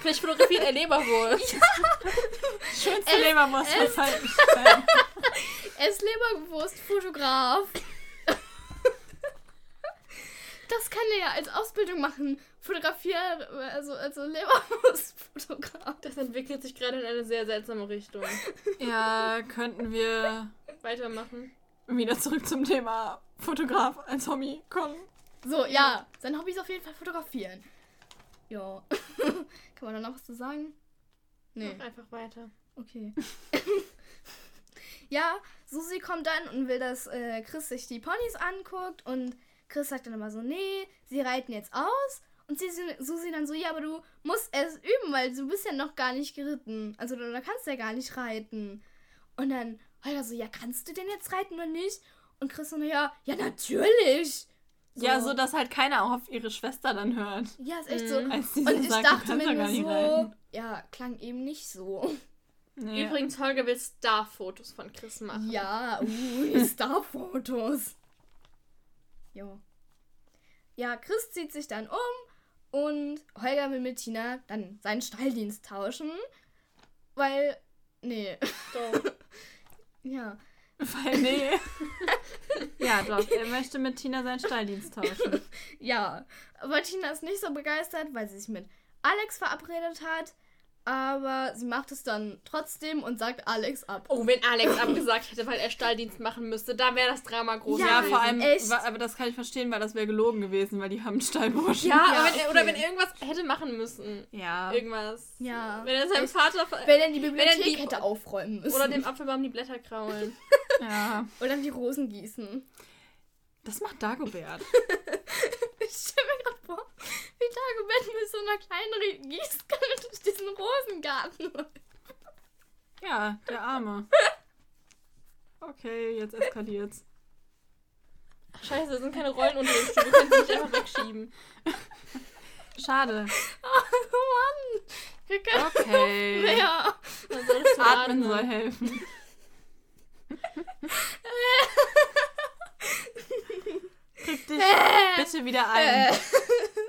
Vielleicht 0.00 0.20
fotografiert 0.20 0.62
er 0.64 0.72
Leberwurst. 0.72 1.54
Schönste 2.82 3.16
Leberwurst 3.18 3.70
es- 3.76 3.94
von 3.94 4.04
Zeiten. 4.04 4.28
Er 5.78 5.88
ist 5.88 6.02
Leberwurst-Fotograf. 6.02 7.66
Das 10.68 10.88
kann 10.88 11.02
er 11.12 11.18
ja 11.18 11.30
als 11.32 11.48
Ausbildung 11.48 12.00
machen. 12.00 12.38
Fotografier, 12.60 13.16
also, 13.74 13.92
also 13.94 14.22
Leberwurst-Fotograf. 14.24 15.96
Das 16.00 16.16
entwickelt 16.16 16.62
sich 16.62 16.74
gerade 16.74 17.00
in 17.00 17.06
eine 17.06 17.24
sehr 17.24 17.44
seltsame 17.44 17.88
Richtung. 17.88 18.22
Ja, 18.78 19.40
könnten 19.42 19.92
wir 19.92 20.48
Weitermachen. 20.82 21.50
wieder 21.88 22.18
zurück 22.18 22.46
zum 22.46 22.64
Thema 22.64 23.20
Fotograf 23.38 23.98
als 24.06 24.28
Hobby 24.28 24.62
kommen. 24.70 24.96
So, 25.44 25.66
ja, 25.66 26.06
sein 26.20 26.38
Hobby 26.38 26.52
ist 26.52 26.60
auf 26.60 26.68
jeden 26.68 26.84
Fall 26.84 26.94
fotografieren. 26.94 27.62
Ja. 28.48 28.82
kann 29.18 29.46
man 29.80 29.94
da 29.94 30.00
noch 30.00 30.14
was 30.14 30.24
zu 30.24 30.34
sagen? 30.34 30.72
Nee. 31.54 31.74
Mach 31.76 31.86
einfach 31.86 32.10
weiter. 32.10 32.50
Okay. 32.76 33.12
ja, 35.08 35.36
Susi 35.66 35.98
kommt 35.98 36.26
dann 36.26 36.56
und 36.56 36.68
will, 36.68 36.78
dass 36.78 37.06
äh, 37.06 37.42
Chris 37.42 37.68
sich 37.68 37.86
die 37.86 37.98
Ponys 37.98 38.36
anguckt 38.36 39.04
und 39.04 39.36
Chris 39.68 39.88
sagt 39.88 40.06
dann 40.06 40.14
immer 40.14 40.30
so, 40.30 40.42
nee, 40.42 40.86
sie 41.08 41.20
reiten 41.20 41.52
jetzt 41.52 41.72
aus. 41.72 42.22
Und 42.46 42.58
sie, 42.58 42.68
Susi 42.98 43.30
dann 43.30 43.46
so, 43.46 43.54
ja, 43.54 43.70
aber 43.70 43.80
du 43.80 44.02
musst 44.22 44.48
es 44.52 44.76
üben, 44.76 45.12
weil 45.12 45.34
du 45.34 45.48
bist 45.48 45.64
ja 45.64 45.72
noch 45.72 45.94
gar 45.94 46.12
nicht 46.12 46.34
geritten. 46.34 46.94
Also 46.98 47.16
du, 47.16 47.32
da 47.32 47.40
kannst 47.40 47.66
du 47.66 47.70
ja 47.70 47.76
gar 47.76 47.92
nicht 47.92 48.16
reiten. 48.16 48.82
Und 49.36 49.50
dann 49.50 49.80
Holger 50.04 50.24
so, 50.24 50.34
ja, 50.34 50.48
kannst 50.48 50.88
du 50.88 50.92
denn 50.92 51.08
jetzt 51.08 51.32
reiten 51.32 51.54
oder 51.54 51.66
nicht? 51.66 52.00
Und 52.40 52.52
Chris 52.52 52.70
so, 52.70 52.76
ja, 52.76 53.12
ja, 53.24 53.36
natürlich. 53.36 54.46
Ja, 54.94 55.20
so 55.20 55.32
dass 55.34 55.52
halt 55.54 55.70
keiner 55.70 56.04
auf 56.14 56.28
ihre 56.30 56.50
Schwester 56.50 56.92
dann 56.94 57.16
hört. 57.16 57.46
Ja, 57.58 57.78
ist 57.80 57.88
echt 57.90 58.04
Mhm. 58.04 58.08
so. 58.08 58.16
Als 58.30 58.54
sie 58.54 58.60
Und 58.60 58.82
ich 58.82 58.88
sagt, 58.90 59.04
dachte 59.04 59.34
mir 59.36 59.52
nur 59.54 59.66
nicht 59.68 59.82
so, 59.82 59.88
reiten. 59.88 60.34
ja, 60.52 60.82
klang 60.90 61.18
eben 61.18 61.44
nicht 61.44 61.68
so. 61.68 62.14
Nee. 62.76 63.06
Übrigens, 63.06 63.38
Holger 63.38 63.66
will 63.66 63.78
Star-Fotos 63.78 64.72
von 64.72 64.92
Chris 64.92 65.20
machen. 65.20 65.50
Ja, 65.50 66.00
uh, 66.02 66.64
Starfotos. 66.66 67.96
Ja. 69.34 69.58
Ja, 70.76 70.96
Chris 70.96 71.30
zieht 71.32 71.52
sich 71.52 71.68
dann 71.68 71.86
um 71.88 72.80
und 72.80 73.20
Holger 73.40 73.70
will 73.70 73.80
mit 73.80 73.96
Tina 73.98 74.38
dann 74.46 74.78
seinen 74.82 75.02
Stalldienst 75.02 75.64
tauschen. 75.64 76.10
Weil, 77.14 77.58
nee, 78.00 78.38
Doch. 78.72 79.12
ja. 80.02 80.38
Weil, 80.78 81.18
nee. 81.18 81.50
ja, 82.78 83.02
doch. 83.02 83.28
Er 83.30 83.46
möchte 83.46 83.78
mit 83.78 83.96
Tina 83.96 84.22
seinen 84.22 84.40
Stalldienst 84.40 84.94
tauschen. 84.94 85.40
Ja, 85.78 86.24
aber 86.60 86.82
Tina 86.82 87.10
ist 87.10 87.22
nicht 87.22 87.40
so 87.40 87.52
begeistert, 87.52 88.08
weil 88.12 88.28
sie 88.28 88.38
sich 88.38 88.48
mit 88.48 88.68
Alex 89.02 89.38
verabredet 89.38 90.00
hat. 90.04 90.34
Aber 90.84 91.52
sie 91.54 91.66
macht 91.66 91.92
es 91.92 92.02
dann 92.02 92.40
trotzdem 92.44 93.02
und 93.02 93.18
sagt 93.18 93.46
Alex 93.46 93.84
ab. 93.84 94.06
Oh, 94.08 94.26
wenn 94.26 94.40
Alex 94.44 94.78
abgesagt 94.80 95.30
hätte, 95.30 95.46
weil 95.46 95.58
er 95.58 95.70
Stalldienst 95.70 96.18
machen 96.20 96.48
müsste, 96.48 96.74
da 96.74 96.94
wäre 96.94 97.10
das 97.10 97.22
Drama 97.22 97.56
groß 97.56 97.80
Ja, 97.80 97.98
gewesen. 98.00 98.10
vor 98.10 98.20
allem, 98.20 98.40
echt. 98.40 98.68
wa- 98.70 98.82
aber 98.84 98.98
das 98.98 99.16
kann 99.16 99.28
ich 99.28 99.34
verstehen, 99.34 99.70
weil 99.70 99.80
das 99.80 99.94
wäre 99.94 100.06
gelogen 100.06 100.40
gewesen, 100.40 100.80
weil 100.80 100.88
die 100.88 101.00
haben 101.02 101.12
einen 101.12 101.20
Stallburschen. 101.20 101.90
Ja, 101.90 101.96
Ja, 102.12 102.24
wenn 102.26 102.40
er, 102.40 102.50
oder 102.50 102.60
okay. 102.60 102.68
wenn 102.68 102.74
er 102.76 102.82
irgendwas 102.90 103.08
hätte 103.20 103.44
machen 103.44 103.76
müssen. 103.76 104.26
Ja. 104.32 104.72
Irgendwas. 104.72 105.34
Ja. 105.38 105.82
Wenn 105.84 105.94
er 105.94 106.08
seinem 106.08 106.24
Echt. 106.24 106.32
Vater 106.32 106.66
Wenn 106.86 107.00
er 107.00 107.08
die 107.10 107.22
Wenn 107.22 107.24
er 107.36 107.44
Bibliothek 107.44 107.64
die- 107.64 107.76
hätte 107.82 108.02
aufräumen 108.02 108.60
müssen. 108.60 108.74
oder 108.74 108.88
dem 108.88 109.04
Apfelbaum 109.04 109.42
die 109.42 109.48
Blätter 109.50 109.78
kraulen. 109.78 110.36
ja. 110.80 111.26
Oder 111.40 111.56
die 111.56 111.68
Rosen 111.68 112.08
gießen. 112.08 112.66
Das 113.64 113.80
macht 113.80 114.02
Dagobert. 114.02 114.62
Ich 115.84 115.96
stelle 115.98 116.26
mir 116.28 116.38
gerade 116.44 116.58
vor, 116.64 116.86
wie 116.96 117.54
Dagobert 117.54 118.06
mit 118.06 118.30
so 118.30 118.38
einer 118.38 118.56
kleinen 118.58 119.28
Gießkanne 119.28 119.96
durch 120.00 120.20
diesen 120.22 120.48
Rosengarten 120.48 121.52
läuft. 121.52 121.80
Ja, 123.02 123.38
der 123.48 123.60
Arme. 123.60 124.06
Okay, 125.60 126.18
jetzt 126.18 126.34
eskaliert's. 126.34 127.04
Ach, 128.52 128.62
scheiße, 128.64 128.92
das 128.92 129.00
sind 129.00 129.12
keine 129.14 129.30
Rollenunterrichtsstücke, 129.30 130.06
wir 130.06 130.12
können 130.12 130.30
sie 130.32 130.40
nicht 130.40 130.50
einfach 130.52 130.72
wegschieben. 130.72 131.32
Schade. 132.86 133.26
Oh 133.62 133.82
Mann. 134.32 134.82
Wir 135.26 135.42
können 135.42 135.66
Okay. 135.66 136.40
mehr. 136.42 136.96
Atmen 137.78 138.22
soll 138.22 138.46
helfen. 138.46 139.02
Krieg 144.16 144.46
dich 144.46 144.60
bitte 145.16 145.44
wieder 145.44 145.70
ein. 145.70 146.14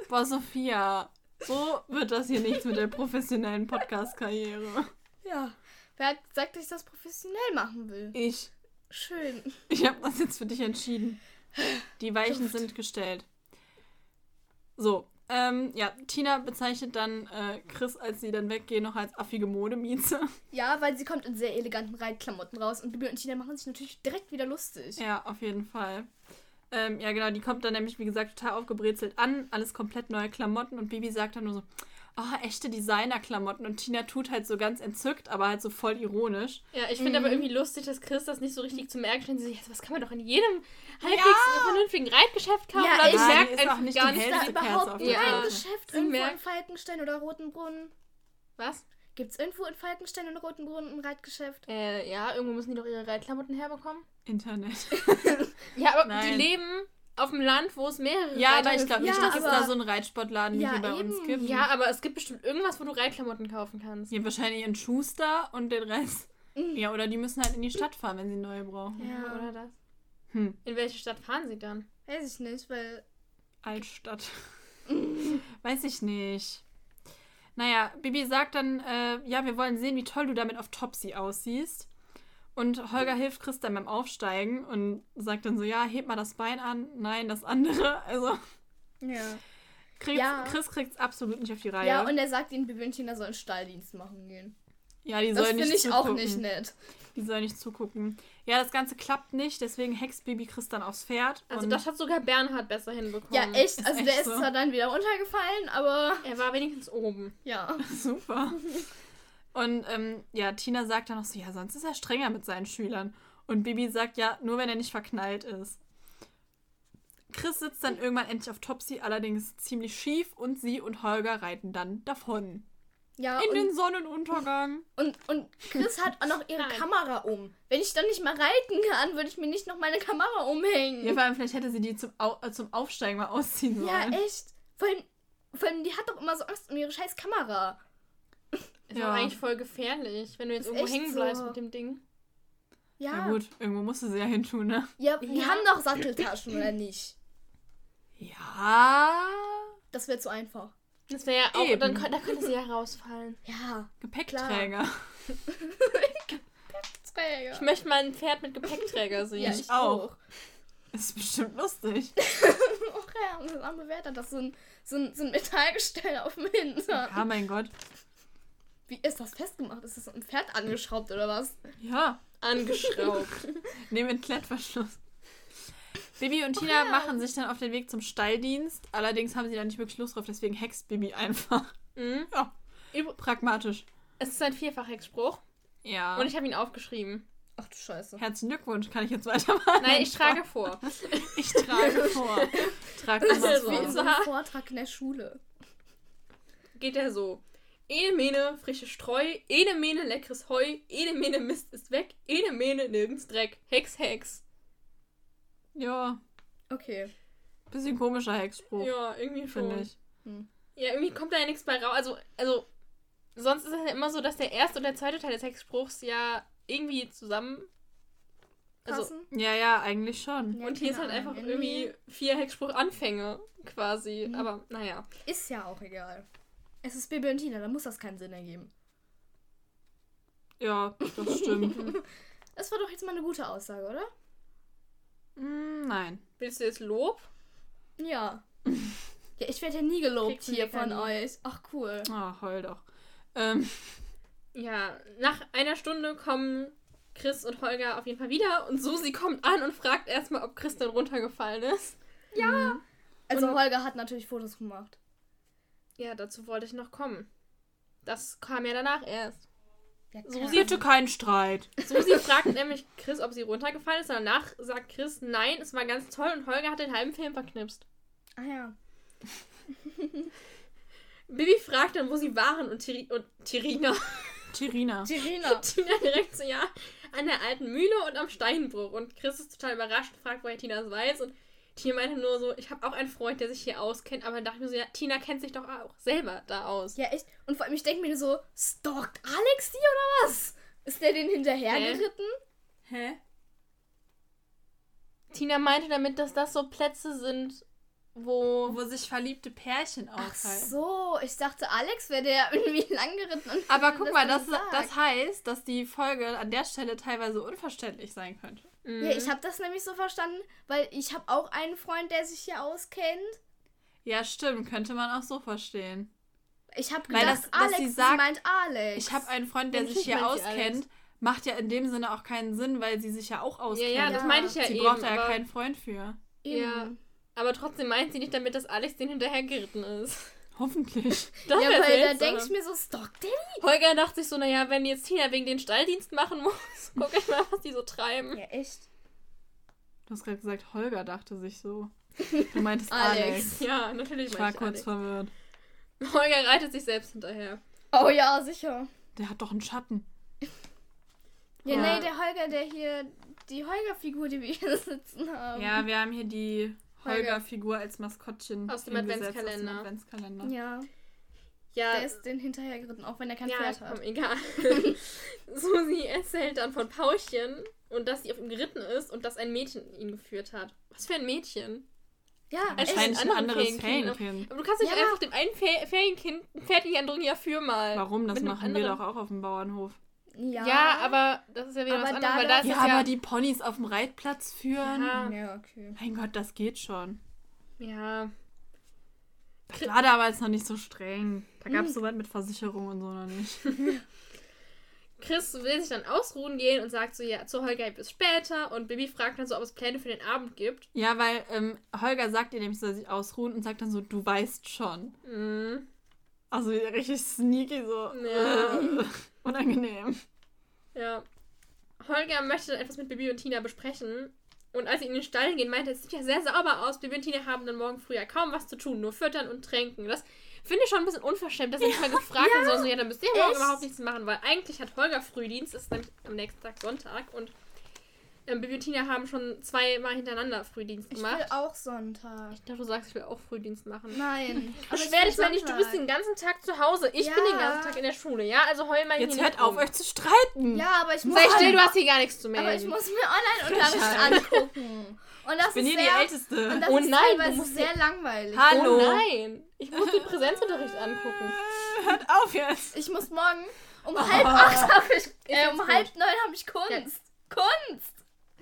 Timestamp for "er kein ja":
363.29-363.57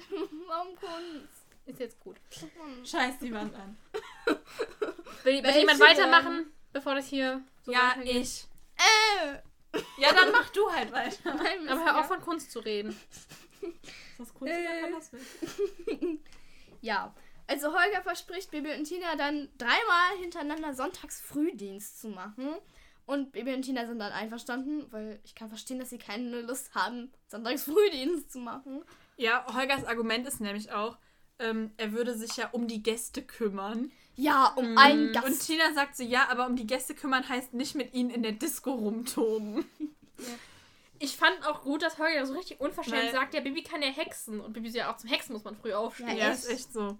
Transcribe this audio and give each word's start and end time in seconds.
Warum 0.48 0.76
Kunst? 0.76 1.46
Ist 1.66 1.80
jetzt 1.80 2.00
gut. 2.00 2.18
Scheiß 2.84 3.20
die 3.20 3.34
Wand 3.34 3.54
an. 3.56 3.78
Will, 5.24 5.44
will 5.44 5.56
jemand 5.56 5.80
denn? 5.80 5.88
weitermachen, 5.88 6.52
bevor 6.74 6.96
das 6.96 7.08
hier 7.08 7.42
so 7.64 7.72
Ja, 7.72 7.92
weitergeht? 7.92 8.16
ich. 8.16 8.48
Äh. 8.78 9.80
Ja, 10.02 10.12
dann 10.14 10.32
mach 10.32 10.50
du 10.50 10.70
halt 10.72 10.92
weiter. 10.92 11.18
Nein, 11.36 11.70
Aber 11.70 11.86
hör 11.86 12.00
auf 12.00 12.08
von 12.08 12.20
Kunst 12.22 12.52
zu 12.52 12.60
reden. 12.60 12.90
Ist 13.62 14.20
das 14.20 14.34
Kunst 14.34 14.52
Äh. 14.54 14.60
oder 14.60 14.82
kann 14.82 14.92
das 14.94 15.14
nicht? 15.14 16.20
Ja. 16.82 17.14
Also 17.48 17.68
Holger 17.74 18.02
verspricht 18.02 18.50
Bibi 18.52 18.74
und 18.74 18.86
Tina 18.86 19.16
dann 19.16 19.50
dreimal 19.58 20.18
hintereinander 20.20 20.74
sonntags 20.74 21.22
Frühdienst 21.22 22.02
zu 22.02 22.08
machen. 22.10 22.56
Und 23.06 23.34
Bibi 23.34 23.54
und 23.54 23.64
Tina 23.64 23.86
sind 23.86 24.00
dann 24.00 24.14
einverstanden, 24.14 24.92
weil 24.92 25.20
ich 25.26 25.36
kann 25.36 25.50
verstehen, 25.50 25.80
dass 25.80 25.90
sie 25.90 25.98
keine 25.98 26.42
Lust 26.42 26.74
haben, 26.76 27.12
sonntags 27.28 27.64
Frühdienst 27.64 28.32
zu 28.32 28.40
machen. 28.40 28.84
Ja, 29.22 29.46
Holgers 29.54 29.86
Argument 29.86 30.28
ist 30.28 30.42
nämlich 30.42 30.72
auch, 30.72 30.98
ähm, 31.40 31.72
er 31.78 31.92
würde 31.92 32.16
sich 32.16 32.36
ja 32.38 32.50
um 32.52 32.68
die 32.68 32.82
Gäste 32.84 33.22
kümmern. 33.22 33.92
Ja, 34.16 34.48
um 34.56 34.78
einen 34.78 35.08
Und 35.08 35.14
Gast. 35.14 35.46
Tina 35.48 35.74
sagt 35.74 35.96
so, 35.96 36.04
ja, 36.04 36.28
aber 36.30 36.46
um 36.48 36.56
die 36.56 36.68
Gäste 36.68 36.94
kümmern 36.96 37.28
heißt 37.30 37.54
nicht 37.54 37.76
mit 37.76 37.94
ihnen 37.94 38.10
in 38.10 38.24
der 38.24 38.34
Disco 38.34 38.72
rumtoben. 38.72 39.66
Ich 41.04 41.18
fand 41.18 41.44
auch 41.48 41.64
gut, 41.64 41.82
dass 41.82 41.98
Holger 41.98 42.24
so 42.28 42.36
richtig 42.36 42.60
unverschämt 42.60 42.96
Weil- 43.06 43.12
sagt, 43.12 43.34
ja, 43.34 43.40
Bibi 43.42 43.64
kann 43.64 43.82
ja 43.82 43.88
hexen. 43.90 44.40
Und 44.40 44.54
Bibi 44.54 44.70
so, 44.70 44.78
ja, 44.78 44.92
auch 44.94 44.98
zum 44.98 45.10
Hexen 45.10 45.34
muss 45.34 45.44
man 45.44 45.56
früh 45.56 45.74
aufstehen. 45.74 46.10
Ja, 46.10 46.28
Ja, 46.28 46.30
ist 46.32 46.48
echt 46.48 46.72
so. 46.72 46.96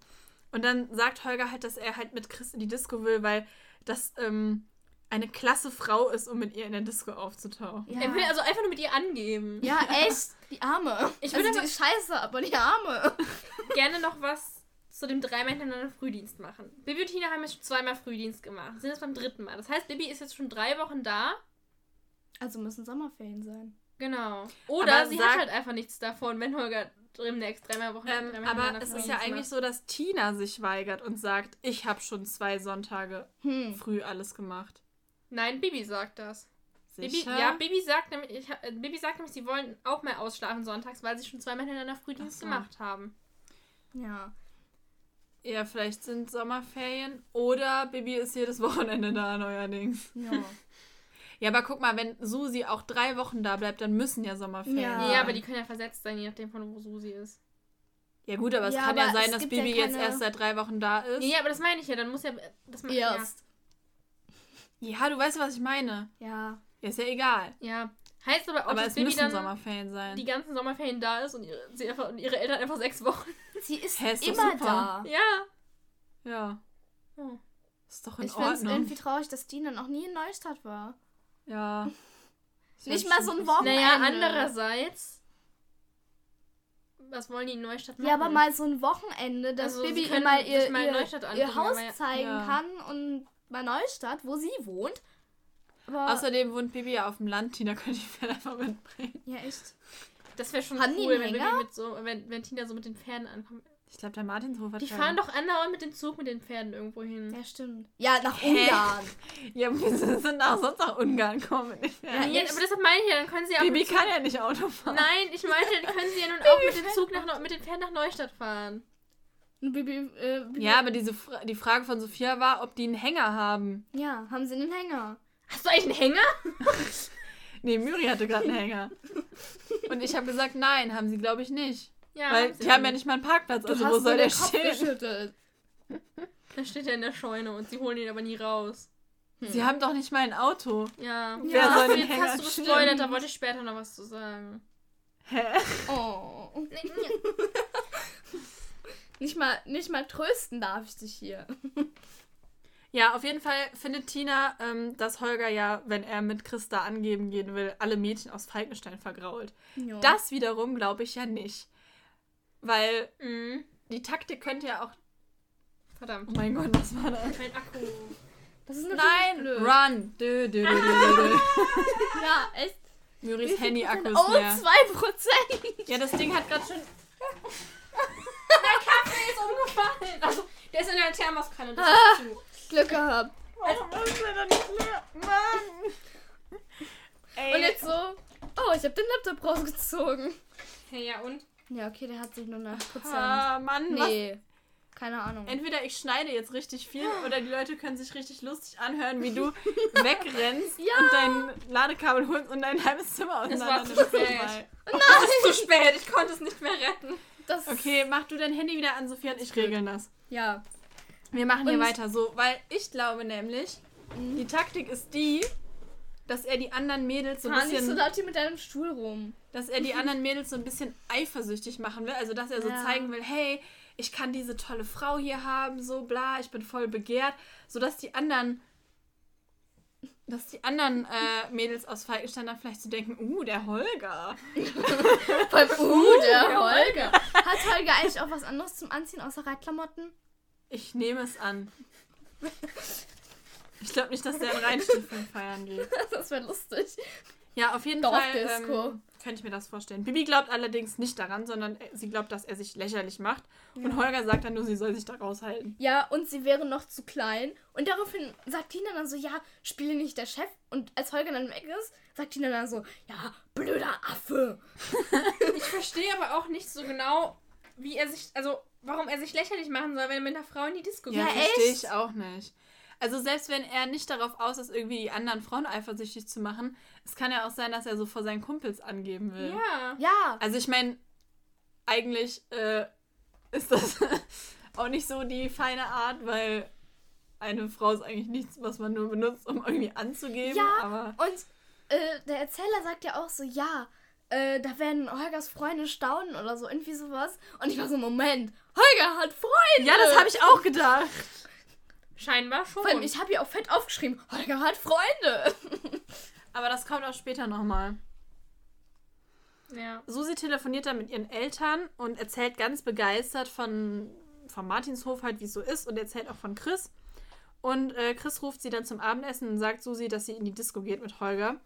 Und 0.52 0.66
dann 0.66 0.92
sagt 0.92 1.24
Holger 1.24 1.52
halt, 1.52 1.64
dass 1.64 1.78
er 1.78 1.98
halt 1.98 2.12
mit 2.12 2.28
Chris 2.28 2.52
in 2.56 2.60
die 2.60 2.68
Disco 2.68 3.04
will, 3.04 3.22
weil 3.22 3.46
das 3.86 4.12
ähm, 4.18 4.66
eine 5.12 5.28
klasse 5.28 5.70
Frau 5.70 6.10
ist, 6.10 6.28
um 6.28 6.40
mit 6.40 6.56
ihr 6.56 6.66
in 6.66 6.72
der 6.72 6.82
Disco 6.82 7.12
aufzutauchen. 7.12 7.86
Ja. 7.88 8.02
Er 8.02 8.14
will 8.14 8.24
also 8.24 8.42
einfach 8.42 8.62
nur 8.62 8.70
mit 8.70 8.80
ihr 8.80 8.94
angeben. 8.94 9.60
Ja, 9.62 9.80
echt. 10.06 10.30
Die 10.50 10.62
Arme. 10.62 11.12
Ich 11.20 11.28
Ich 11.28 11.34
würde 11.36 11.50
also, 11.50 11.62
die 11.62 11.68
scheiße, 11.68 12.20
aber 12.20 12.42
die 12.42 12.56
Arme. 12.56 13.16
gerne 13.76 14.00
noch 14.00 14.20
was 14.22 14.62
zu 14.90 15.08
dem 15.08 15.22
dreimal 15.22 15.50
hintereinander 15.50 15.92
Frühdienst 15.92 16.40
machen. 16.40 16.70
Bibi 16.86 17.02
und 17.02 17.08
Tina 17.08 17.28
haben 17.28 17.42
jetzt 17.42 17.54
schon 17.56 17.64
zweimal 17.64 17.96
Frühdienst 17.96 18.42
gemacht. 18.44 18.80
Sind 18.80 18.90
jetzt 18.90 19.00
beim 19.02 19.14
dritten 19.14 19.44
Mal. 19.44 19.58
Das 19.58 19.70
heißt, 19.70 19.88
Bibi 19.88 20.10
ist 20.10 20.20
jetzt 20.22 20.36
schon 20.36 20.50
drei 20.50 20.78
Wochen 20.78 21.04
da. 21.04 21.34
Also 22.40 22.60
müssen 22.60 22.86
Sommerferien 22.86 23.44
sein. 23.44 23.76
Genau. 23.98 24.48
Oder 24.68 25.02
Aber 25.02 25.10
sie 25.10 25.22
hat 25.22 25.38
halt 25.38 25.50
einfach 25.50 25.74
nichts 25.74 26.00
davon, 26.00 26.40
wenn 26.40 26.56
Holger 26.56 26.90
demnächst 27.18 27.68
dreimal 27.68 27.94
Wochen 27.94 28.08
Ähm, 28.08 28.32
dreimal 28.32 28.50
aber 28.50 28.82
es 28.82 28.94
ist 28.94 29.08
ja 29.08 29.20
eigentlich 29.20 29.48
so, 29.48 29.62
dass 29.62 29.86
Tina 29.86 30.34
sich 30.34 30.62
weigert 30.62 31.02
und 31.02 31.20
sagt, 31.20 31.58
ich 31.62 31.86
habe 31.86 32.02
schon 32.02 32.26
zwei 32.26 32.58
Sonntage 32.60 33.28
Hm. 33.42 33.76
früh 33.76 34.02
alles 34.02 34.34
gemacht. 34.34 34.81
Nein, 35.32 35.60
Bibi 35.60 35.84
sagt 35.84 36.20
das. 36.20 36.48
Bibi, 36.98 37.10
Sicher? 37.10 37.40
ja, 37.40 37.52
Bibi 37.54 37.82
sagt, 37.82 38.12
nämlich, 38.12 38.32
ich, 38.32 38.50
äh, 38.50 38.72
Bibi 38.74 38.98
sagt 38.98 39.18
nämlich, 39.18 39.34
sie 39.34 39.46
wollen 39.46 39.76
auch 39.84 40.04
mehr 40.04 40.20
ausschlafen 40.20 40.64
sonntags, 40.66 41.02
weil 41.02 41.18
sie 41.18 41.28
schon 41.28 41.40
zweimal 41.42 41.66
hintereinander 41.66 42.00
Frühdienst 42.00 42.40
so. 42.40 42.46
gemacht 42.46 42.80
haben. 42.80 43.16
Ja. 43.94 44.32
Ja, 45.44 45.66
vielleicht 45.66 46.04
sind 46.04 46.30
Sommerferien 46.30 47.24
oder 47.34 47.88
Bibi 47.88 48.16
ist 48.16 48.36
jedes 48.36 48.60
Wochenende 48.62 49.12
da 49.14 49.38
neuerdings. 49.38 50.12
Ja. 50.16 50.32
Ja, 51.40 51.50
aber 51.50 51.64
guck 51.64 51.82
mal, 51.82 51.98
wenn 51.98 52.16
Susi 52.24 52.66
auch 52.66 52.84
drei 52.84 53.18
Wochen 53.18 53.42
da 53.42 53.56
bleibt, 53.56 53.82
dann 53.82 53.94
müssen 53.98 54.24
ja 54.24 54.36
Sommerferien 54.36 54.82
Ja. 54.84 55.00
sein. 55.00 55.12
Ja, 55.14 55.22
aber 55.22 55.34
die 55.34 55.42
können 55.42 55.58
ja 55.58 55.66
versetzt 55.66 56.04
sein, 56.04 56.20
je 56.20 56.28
nachdem 56.28 56.52
von 56.52 56.76
wo 56.76 56.80
Susi 56.80 57.10
ist. 57.10 57.40
Ja 58.28 58.36
gut, 58.36 58.54
aber 58.54 58.68
es 58.68 58.76
Ja, 58.76 58.82
kann 58.84 58.98
ja 58.98 59.06
aber 59.06 59.14
sein, 59.14 59.26
es 59.26 59.32
dass 59.32 59.40
gibt 59.42 59.54
ja 59.54 59.64
Bibi 59.64 59.76
jetzt 59.78 59.94
keine- 59.94 60.04
erst 60.04 60.20
seit 60.20 60.38
drei 60.38 60.56
Wochen 60.56 60.80
da 60.80 61.00
ist. 61.00 61.24
Ja, 61.24 61.40
aber 61.40 61.50
das 61.50 61.58
meine 61.58 61.82
ich 61.82 61.88
ja, 61.88 61.96
dann 61.96 62.10
muss 62.12 62.22
ja. 62.22 62.34
Das 62.68 62.84
Erst. 62.84 63.40
Ja, 63.40 63.46
du 64.82 65.18
weißt, 65.18 65.40
was 65.40 65.56
ich 65.56 65.62
meine. 65.62 66.10
Ja. 66.20 66.60
Ja, 66.82 66.90
ist 66.90 66.98
ja 66.98 67.06
egal. 67.06 67.54
Ja. 67.60 67.70
ja. 67.70 67.90
Heißt 68.26 68.48
aber 68.50 68.62
auch, 68.62 68.72
aber 68.72 68.76
dass 68.82 68.88
es 68.90 68.94
Bibi 68.96 69.06
müssen 69.06 69.20
dann 69.20 69.32
Sommerferien 69.32 69.92
sein. 69.94 70.16
die 70.16 70.26
ganzen 70.26 70.56
Sommerferien 70.56 71.00
da 71.02 71.20
ist 71.22 71.34
und 71.34 71.44
ihre, 71.44 71.60
sie 71.74 71.90
einfach, 71.90 72.10
und 72.10 72.20
ihre 72.20 72.38
Eltern 72.40 72.60
einfach 72.60 72.78
sechs 72.78 73.04
Wochen. 73.04 73.30
Sie 73.62 73.76
ist 73.78 74.00
Hä, 74.00 74.14
ist 74.14 74.28
immer 74.28 74.56
da. 74.58 75.04
Ja. 75.08 75.20
Ja, 76.24 76.62
Oh. 77.18 77.40
ist 77.88 78.06
doch 78.06 78.20
in 78.20 78.26
Ich 78.26 78.32
finde 78.32 78.50
es 78.52 78.60
Ordnung. 78.60 78.74
irgendwie 78.74 78.96
traurig, 78.96 79.28
dass 79.28 79.48
Dina 79.48 79.72
noch 79.72 79.88
nie 79.88 80.06
in 80.06 80.14
Neustadt 80.14 80.64
war. 80.64 80.94
Ja. 81.48 81.90
Nicht 82.86 83.10
mal 83.10 83.22
so 83.24 83.32
ein 83.32 83.46
Wochenende. 83.48 83.80
Naja, 83.82 83.96
andererseits. 84.04 85.22
Was 87.10 87.30
wollen 87.30 87.48
die 87.48 87.54
in 87.54 87.62
Neustadt 87.62 87.98
machen? 88.00 88.08
Ja, 88.08 88.14
aber 88.16 88.30
mal 88.30 88.54
so 88.54 88.64
ein 88.64 88.82
Wochenende, 88.82 89.54
dass 89.54 89.76
Also, 89.78 89.84
können 89.84 90.24
mal 90.24 90.46
ihr, 90.46 90.70
mal 90.72 90.86
ihr, 90.86 90.92
Neustadt 90.92 91.24
ihr 91.24 91.30
angucken, 91.46 91.56
Haus 91.56 91.82
ja- 91.82 91.94
zeigen 91.94 92.28
Ja. 92.28 92.46
kann 92.46 92.66
und 92.90 93.28
mal 93.52 93.64
Neustadt, 93.64 94.20
wo 94.24 94.36
sie 94.38 94.52
wohnt. 94.62 95.02
Aber 95.88 96.14
Außerdem 96.14 96.54
wohnt 96.54 96.72
Bibi 96.74 96.94
ja 96.94 97.08
auf 97.10 97.18
dem 97.18 97.28
Land. 97.28 97.54
Tina 97.56 97.74
könnte 97.76 98.00
ich 98.00 98.08
vielleicht 98.08 98.36
einfach 98.36 98.58
mitbringen. 98.58 99.22
ja, 99.26 99.38
echt. 99.38 99.76
Das 100.38 100.54
wäre 100.54 100.64
schon 100.64 100.80
Haben 100.80 100.96
die 100.96 101.04
cool, 101.06 101.14
einen 101.14 101.24
wenn, 101.24 101.34
Hänger? 101.36 101.52
Bibi 101.52 101.64
mit 101.66 101.74
so, 101.74 101.98
wenn, 102.02 102.30
wenn 102.30 102.44
Tina 102.44 102.66
so 102.66 102.74
mit 102.74 102.86
den 102.86 102.96
Pferden 102.96 103.28
ankommt. 103.28 103.64
Ich 103.94 103.98
glaube, 103.98 104.14
der 104.14 104.24
Martinshof 104.24 104.72
hat 104.72 104.82
Die 104.82 104.88
fahren 104.88 105.18
doch 105.18 105.28
andauernd 105.28 105.74
mit 105.74 105.82
dem 105.82 105.92
Zug 105.94 106.18
mit 106.18 106.26
den 106.26 106.40
Pferden 106.40 106.72
irgendwo 106.72 107.04
hin. 107.04 107.34
Ja, 107.36 107.44
stimmt. 107.44 107.90
Ja, 107.98 108.22
nach 108.24 108.42
Hä? 108.42 108.62
Ungarn. 108.64 109.06
Ja, 109.54 109.70
wir 109.78 109.98
sind 109.98 110.42
auch 110.42 110.58
sonst 110.62 110.80
nach 110.80 110.98
Ungarn 110.98 111.40
gekommen. 111.42 111.78
Ja, 112.02 112.26
Ja, 112.26 112.42
aber 112.50 112.60
deshalb 112.62 112.82
meine 112.82 113.02
ich 113.04 113.10
ja, 113.10 113.16
dann 113.18 113.28
können 113.28 113.48
sie 113.48 113.54
ja 113.54 113.60
auch 113.60 113.64
Bibi 113.64 113.80
mit 113.80 113.90
kann 113.90 114.08
ja 114.08 114.20
nicht 114.20 114.40
Auto 114.40 114.70
fahren. 114.70 114.96
Nein, 114.96 115.28
ich 115.34 115.44
meine, 115.44 115.66
dann 115.84 115.94
können 115.94 116.10
sie 116.16 116.22
ja 116.22 116.28
nun 116.28 116.40
auch 116.40 116.60
mit 116.66 116.78
dem 116.86 116.92
Zug 116.94 117.12
nach, 117.12 117.26
Neu- 117.26 117.40
mit 117.42 117.52
den 117.52 117.62
Pferden 117.62 117.82
nach 117.82 117.92
Neustadt 117.92 118.32
fahren. 118.32 118.82
Bibi, 119.62 120.10
äh, 120.20 120.42
Bibi, 120.52 120.64
Ja, 120.66 120.80
aber 120.80 120.92
diese 120.92 121.14
Fra 121.14 121.44
die 121.46 121.56
Frage 121.56 121.86
von 121.86 122.02
Sophia 122.02 122.40
war, 122.40 122.62
ob 122.64 122.76
die 122.76 122.84
einen 122.86 122.94
Hänger 122.96 123.34
haben. 123.34 123.86
ja, 123.94 124.28
haben 124.32 124.46
sie 124.48 124.56
einen 124.56 124.72
Hänger. 124.72 125.18
Hast 125.48 125.66
du 125.66 125.70
eigentlich 125.70 126.02
einen 126.02 126.14
Hänger? 126.14 126.66
Nee, 127.64 127.78
Müri 127.78 128.06
hatte 128.06 128.26
gerade 128.28 128.46
einen 128.46 128.56
Hänger. 128.56 128.90
Und 129.92 130.02
ich 130.02 130.16
habe 130.16 130.26
gesagt, 130.26 130.56
nein, 130.56 130.96
haben 130.96 131.10
sie, 131.10 131.20
glaube 131.20 131.44
ich, 131.44 131.52
nicht. 131.52 131.94
Ja, 132.16 132.32
Weil 132.32 132.54
sie 132.56 132.62
die 132.64 132.72
haben 132.72 132.84
ja 132.84 132.92
nicht. 132.92 133.06
mal 133.06 133.14
einen 133.14 133.22
Parkplatz. 133.22 133.62
Du 133.62 133.74
Also 133.74 133.86
hast 133.86 133.94
wo 133.94 134.00
soll 134.00 134.18
der 134.18 134.32
stehen? 134.32 135.32
Der 136.58 136.66
steht 136.66 136.88
ja 136.88 136.94
in 136.94 137.02
der 137.02 137.12
Scheune 137.14 137.56
und 137.56 137.70
sie 137.70 137.78
holen 137.78 137.98
ihn 138.00 138.10
aber 138.10 138.24
nie 138.24 138.36
raus. 138.36 138.90
Sie 139.42 139.64
haben 139.64 139.80
doch 139.80 139.94
nicht 139.94 140.12
mal 140.12 140.24
ein 140.24 140.34
Auto. 140.34 140.88
Ja. 140.98 141.40
Wer 141.44 141.70
Ach, 141.70 141.78
soll 141.78 141.88
den 141.90 142.00
jetzt 142.00 142.10
Hänger 142.10 142.24
hast 142.32 142.40
du 142.40 142.44
gespoilert, 142.64 143.00
da 143.00 143.12
wollte 143.12 143.28
ich 143.28 143.34
später 143.34 143.62
noch 143.62 143.76
was 143.76 143.94
zu 143.94 144.06
sagen. 144.06 144.62
Hä? 145.26 145.44
Oh. 145.88 146.50
Nicht 149.22 149.38
mal, 149.38 149.56
nicht 149.66 149.90
mal 149.92 150.06
trösten 150.08 150.60
darf 150.60 150.84
ich 150.88 150.98
dich 150.98 151.14
hier. 151.14 151.46
Ja, 152.94 153.16
auf 153.16 153.24
jeden 153.24 153.40
Fall 153.40 153.56
findet 153.74 154.08
Tina, 154.08 154.54
ähm, 154.60 154.98
dass 154.98 155.22
Holger 155.22 155.48
ja, 155.48 155.82
wenn 155.86 156.04
er 156.04 156.22
mit 156.22 156.44
Christa 156.44 156.80
angeben 156.80 157.30
gehen 157.32 157.56
will, 157.56 157.74
alle 157.80 157.96
Mädchen 157.96 158.32
aus 158.32 158.48
Falkenstein 158.48 159.00
vergrault. 159.00 159.54
Ja. 159.78 159.98
Das 160.02 160.30
wiederum 160.30 160.76
glaube 160.76 161.04
ich 161.04 161.16
ja 161.16 161.26
nicht. 161.26 161.70
Weil 162.60 163.08
Mhm. 163.20 163.64
die 163.90 164.02
Taktik 164.02 164.42
könnte 164.42 164.68
ja 164.68 164.84
auch. 164.84 164.92
Verdammt. 166.00 166.28
Oh 166.28 166.34
mein 166.36 166.54
Gott, 166.54 166.68
was 166.74 166.94
war 167.02 167.12
das? 167.12 167.38
Mein 167.38 167.56
Akku. 167.56 167.80
das 168.68 168.76
ist 168.76 168.90
Nein! 168.90 169.38
blöd. 169.38 169.62
Run! 169.62 170.14
Dö, 170.20 170.50
dö, 170.50 170.66
dö, 170.66 170.82
dö, 170.82 171.16
dö. 171.16 171.30
Ja, 172.22 172.52
echt. 172.62 172.76
Müris 173.22 173.58
Handy-Akku 173.58 174.10
ist 174.10 174.18
Oh, 174.18 174.34
leer. 174.34 174.52
2%. 174.52 175.90
Ja, 175.90 175.98
das 175.98 176.12
Ding 176.12 176.36
hat 176.36 176.46
gerade 176.50 176.66
schon. 176.66 176.76
Umgefallen. 179.42 180.22
Also, 180.24 180.48
der 180.74 180.82
ist 180.82 180.90
in 180.90 180.98
der 180.98 181.12
Thermoskanne. 181.12 181.74
Das 181.76 181.86
Ah. 181.88 182.22
ist. 182.22 182.70
Glück 182.70 182.90
gehabt. 182.90 183.32
Warum 183.60 184.04
ist 184.06 184.22
der 184.22 184.34
denn 184.34 184.48
nicht 184.48 184.70
leer? 184.80 185.04
Mann! 185.14 186.60
Ey, 187.36 187.54
Und 187.56 187.62
jetzt 187.62 187.82
so, 187.82 187.90
oh, 187.92 188.72
ich 188.76 188.84
habe 188.84 188.90
den 188.90 189.06
Laptop 189.26 189.44
rausgezogen. 189.44 190.34
Hey, 190.90 191.08
ja 191.08 191.20
und? 191.22 191.44
Ja, 191.70 191.88
okay, 191.88 192.08
der 192.08 192.20
hat 192.20 192.36
sich 192.36 192.48
nur 192.48 192.60
nach 192.60 192.78
Prozent. 192.92 193.16
ah, 193.16 193.60
Mann, 193.60 193.98
was? 193.98 194.08
Nee, 194.08 194.38
keine 194.94 195.22
Ahnung. 195.22 195.48
Entweder 195.48 195.84
ich 195.86 195.96
schneide 195.98 196.32
jetzt 196.32 196.52
richtig 196.54 196.88
viel 196.90 197.08
oder 197.26 197.40
die 197.40 197.48
Leute 197.48 197.78
können 197.78 197.96
sich 197.98 198.14
richtig 198.14 198.42
lustig 198.42 198.78
anhören, 198.80 199.22
wie 199.24 199.34
du 199.34 199.52
wegrennst 199.94 200.78
Ja. 200.80 200.94
und 201.00 201.14
dein 201.14 201.72
Ladekabel 201.72 202.28
holst 202.28 202.50
und 202.52 202.62
dein 202.62 202.84
halbes 202.84 203.14
Zimmer 203.16 203.44
Es 203.50 203.54
auseinander 203.62 203.68
war 203.76 203.86
zu 203.86 204.06
spät. 204.06 204.30
dabei. 204.42 204.68
Das 204.86 205.24
ist 205.24 205.44
zu 205.44 205.64
spät. 205.64 205.94
Ich 205.96 206.12
konnte 206.12 206.34
es 206.34 206.42
nicht 206.42 206.60
mehr 206.60 206.74
retten. 206.74 207.14
Das 207.48 207.68
Okay, 207.68 208.06
mach 208.10 208.24
du 208.26 208.38
dein 208.38 208.54
Handy 208.54 208.78
wieder 208.78 208.96
an, 208.96 209.08
Sophia, 209.08 209.34
und 209.34 209.42
ich 209.42 209.56
regeln 209.56 209.86
das. 209.86 210.10
Ja. 210.30 210.64
Wir 211.32 211.46
machen 211.46 211.68
hier 211.68 211.78
Und- 211.80 211.86
weiter 211.86 212.10
so, 212.10 212.32
weil 212.36 212.58
ich 212.70 212.92
glaube 212.92 213.24
nämlich, 213.26 213.78
Mhm. 214.18 214.36
die 214.38 214.46
Taktik 214.48 214.90
ist 214.90 215.14
die, 215.14 215.42
dass 216.28 216.46
er 216.46 216.58
die 216.58 216.72
anderen 216.72 217.08
Mädels 217.08 217.44
so 217.44 217.50
ein 217.50 217.56
nicht 217.56 217.70
so 217.70 217.76
bisschen, 217.78 217.96
laut 217.98 218.16
hier 218.16 218.26
mit 218.26 218.36
deinem 218.36 218.58
Stuhl 218.58 218.90
rum. 218.92 219.34
dass 219.54 219.68
er 219.68 219.82
die 219.82 219.94
anderen 219.94 220.22
Mädels 220.22 220.50
so 220.50 220.56
ein 220.56 220.64
bisschen 220.64 220.96
eifersüchtig 221.10 221.78
machen 221.80 222.06
will. 222.06 222.14
Also 222.14 222.34
dass 222.34 222.52
er 222.52 222.62
so 222.62 222.70
Ja. 222.70 222.84
zeigen 222.86 223.12
will, 223.12 223.22
hey, 223.22 223.60
ich 223.98 224.14
kann 224.14 224.32
diese 224.32 224.56
tolle 224.56 224.86
Frau 224.86 225.18
hier 225.18 225.44
haben, 225.44 225.84
so 225.84 226.04
bla, 226.04 226.40
ich 226.40 226.50
bin 226.52 226.62
voll 226.62 226.88
begehrt, 226.88 227.34
sodass 227.68 227.98
die 227.98 228.14
anderen, 228.16 228.62
dass 230.32 230.48
die 230.48 230.64
anderen 230.64 231.06
äh, 231.06 231.52
Mädels 231.52 231.86
aus 231.86 232.06
Falkenstein 232.06 232.46
dann 232.46 232.58
vielleicht 232.58 232.82
so 232.82 232.90
denken, 232.90 233.18
uh, 233.20 233.44
der 233.44 233.66
Holger. 233.66 234.36
Beim 235.52 235.70
Uh, 235.80 236.22
der 236.22 236.48
der 236.48 236.60
Holger. 236.60 237.12
Hat 237.12 237.76
Holger 237.76 237.94
eigentlich 238.00 238.20
auch 238.22 238.30
was 238.30 238.44
anderes 238.44 238.76
zum 238.76 238.92
Anziehen 238.92 239.22
außer 239.22 239.46
Reitklamotten? 239.46 240.12
Ich 240.70 240.96
nehme 240.96 241.22
es 241.22 241.40
an. 241.40 241.72
Ich 243.82 243.94
glaube 243.94 244.10
nicht, 244.10 244.26
dass 244.26 244.40
der 244.40 244.54
in 244.54 244.64
Reinstiefeln 244.64 245.28
feiern 245.28 245.66
geht. 245.66 245.90
Das 246.12 246.30
wäre 246.32 246.44
lustig. 246.44 246.96
Ja, 247.56 247.76
auf 247.76 247.86
jeden 247.86 248.04
Fall 248.04 248.22
ähm, 248.36 249.02
könnte 249.24 249.40
ich 249.40 249.44
mir 249.44 249.50
das 249.52 249.68
vorstellen. 249.68 250.04
Bibi 250.04 250.24
glaubt 250.24 250.50
allerdings 250.50 250.98
nicht 250.98 251.18
daran, 251.20 251.46
sondern 251.48 251.76
äh, 251.80 251.90
sie 251.94 252.10
glaubt, 252.10 252.32
dass 252.32 252.46
er 252.46 252.56
sich 252.56 252.76
lächerlich 252.76 253.20
macht. 253.20 253.44
Und 253.76 253.96
Holger 253.96 254.24
sagt 254.24 254.44
dann 254.46 254.54
nur, 254.54 254.64
sie 254.64 254.76
soll 254.76 254.94
sich 254.96 255.06
da 255.06 255.16
raushalten. 255.16 255.76
Ja, 255.80 256.08
und 256.08 256.30
sie 256.30 256.44
wäre 256.44 256.66
noch 256.66 256.88
zu 256.88 257.04
klein. 257.04 257.52
Und 257.74 257.88
daraufhin 257.88 258.34
sagt 258.46 258.70
Tina 258.70 258.90
dann 258.94 259.08
so, 259.08 259.16
ja, 259.16 259.32
spiele 259.64 259.96
nicht 259.96 260.18
der 260.18 260.26
Chef. 260.26 260.50
Und 260.70 260.92
als 260.96 261.14
Holger 261.14 261.32
dann 261.32 261.50
weg 261.50 261.66
ist, 261.80 261.94
sagt 262.16 262.32
Tina 262.32 262.50
dann 262.50 262.68
so, 262.68 262.84
ja, 263.08 263.34
blöder 263.56 264.00
Affe. 264.10 264.60
Ich 265.56 265.64
verstehe 265.64 266.14
aber 266.20 266.38
auch 266.38 266.48
nicht 266.48 266.70
so 266.70 266.84
genau, 266.84 267.38
wie 267.78 267.98
er 267.98 268.08
sich, 268.10 268.30
also 268.34 268.58
warum 268.82 269.08
er 269.08 269.20
sich 269.20 269.34
lächerlich 269.34 269.70
machen 269.70 269.96
soll, 269.96 270.04
wenn 270.10 270.18
er 270.18 270.22
mit 270.22 270.36
einer 270.36 270.44
Frau 270.46 270.66
in 270.66 270.74
die 270.76 270.82
Disco 270.84 271.12
Ja, 271.12 271.26
geht. 271.26 271.34
verstehe 271.34 271.72
echt? 271.72 271.84
ich 271.84 271.92
auch 271.92 272.12
nicht. 272.12 272.54
Also 273.02 273.20
selbst 273.20 273.50
wenn 273.50 273.64
er 273.64 273.88
nicht 273.88 274.10
darauf 274.12 274.40
aus 274.40 274.60
ist, 274.60 274.70
irgendwie 274.70 275.00
die 275.00 275.12
anderen 275.12 275.42
Frauen 275.42 275.66
eifersüchtig 275.66 276.28
zu 276.28 276.40
machen, 276.40 276.78
es 277.04 277.16
kann 277.16 277.32
ja 277.32 277.48
auch 277.48 277.50
sein, 277.50 277.72
dass 277.72 277.88
er 277.88 277.98
so 277.98 278.06
vor 278.06 278.22
seinen 278.22 278.42
Kumpels 278.42 278.80
angeben 278.80 279.34
will. 279.34 279.50
Ja. 279.50 279.96
Ja. 279.98 280.38
Also 280.40 280.58
ich 280.60 280.68
meine, 280.68 280.98
eigentlich 281.88 282.44
äh, 282.52 282.86
ist 283.52 283.72
das 283.72 283.98
auch 284.78 284.88
nicht 284.88 285.08
so 285.08 285.24
die 285.24 285.50
feine 285.50 285.86
Art, 285.88 286.24
weil 286.28 286.70
eine 287.40 287.70
Frau 287.70 287.92
ist 287.92 288.04
eigentlich 288.04 288.28
nichts, 288.28 288.62
was 288.62 288.78
man 288.78 288.94
nur 288.94 289.10
benutzt, 289.10 289.48
um 289.48 289.66
irgendwie 289.66 289.92
anzugeben. 289.96 290.56
Ja, 290.56 290.70
aber 290.84 291.16
Und 291.26 291.46
äh, 291.90 292.20
der 292.28 292.38
Erzähler 292.38 292.84
sagt 292.84 293.04
ja 293.04 293.20
auch 293.20 293.30
so, 293.30 293.42
ja, 293.42 293.88
äh, 294.30 294.60
da 294.60 294.78
werden 294.78 295.12
Holgers 295.12 295.50
Freunde 295.50 295.88
staunen 295.88 296.36
oder 296.36 296.56
so, 296.56 296.70
irgendwie 296.70 296.94
sowas. 296.94 297.40
Und 297.60 297.72
ich 297.72 297.80
war 297.80 297.88
so, 297.90 297.98
Moment, 297.98 298.54
Holger 298.76 299.18
hat 299.18 299.34
Freunde. 299.34 299.90
ja, 299.90 299.94
das 300.06 300.16
habe 300.16 300.30
ich 300.30 300.42
auch 300.44 300.62
gedacht. 300.62 301.10
Scheinbar 302.22 302.66
schon. 302.66 302.84
Vor 302.84 302.92
allem, 302.92 303.02
ich 303.02 303.18
habe 303.18 303.30
hier 303.30 303.42
auch 303.42 303.48
fett 303.48 303.72
aufgeschrieben, 303.72 304.22
Holger 304.32 304.60
hat 304.60 304.78
Freunde. 304.78 305.56
Aber 306.54 306.70
das 306.70 306.86
kommt 306.86 307.04
auch 307.04 307.14
später 307.14 307.48
nochmal. 307.48 307.96
ja. 309.76 310.04
Susi 310.06 310.36
telefoniert 310.36 310.86
dann 310.86 310.98
mit 311.00 311.10
ihren 311.10 311.30
Eltern 311.30 311.90
und 311.98 312.20
erzählt 312.20 312.58
ganz 312.58 312.84
begeistert 312.84 313.48
von, 313.48 314.12
von 314.48 314.68
Martinshof 314.68 315.24
halt, 315.24 315.40
wie 315.40 315.46
es 315.46 315.54
so 315.54 315.62
ist 315.62 315.88
und 315.88 315.98
erzählt 315.98 316.30
auch 316.30 316.36
von 316.36 316.54
Chris. 316.54 316.92
Und 317.62 317.96
äh, 317.96 318.14
Chris 318.14 318.42
ruft 318.42 318.62
sie 318.62 318.70
dann 318.70 318.86
zum 318.86 319.00
Abendessen 319.00 319.48
und 319.50 319.58
sagt 319.58 319.82
Susi, 319.82 320.08
dass 320.08 320.26
sie 320.26 320.34
in 320.34 320.46
die 320.46 320.54
Disco 320.54 320.82
geht 320.82 321.02
mit 321.02 321.20
Holger. 321.20 321.60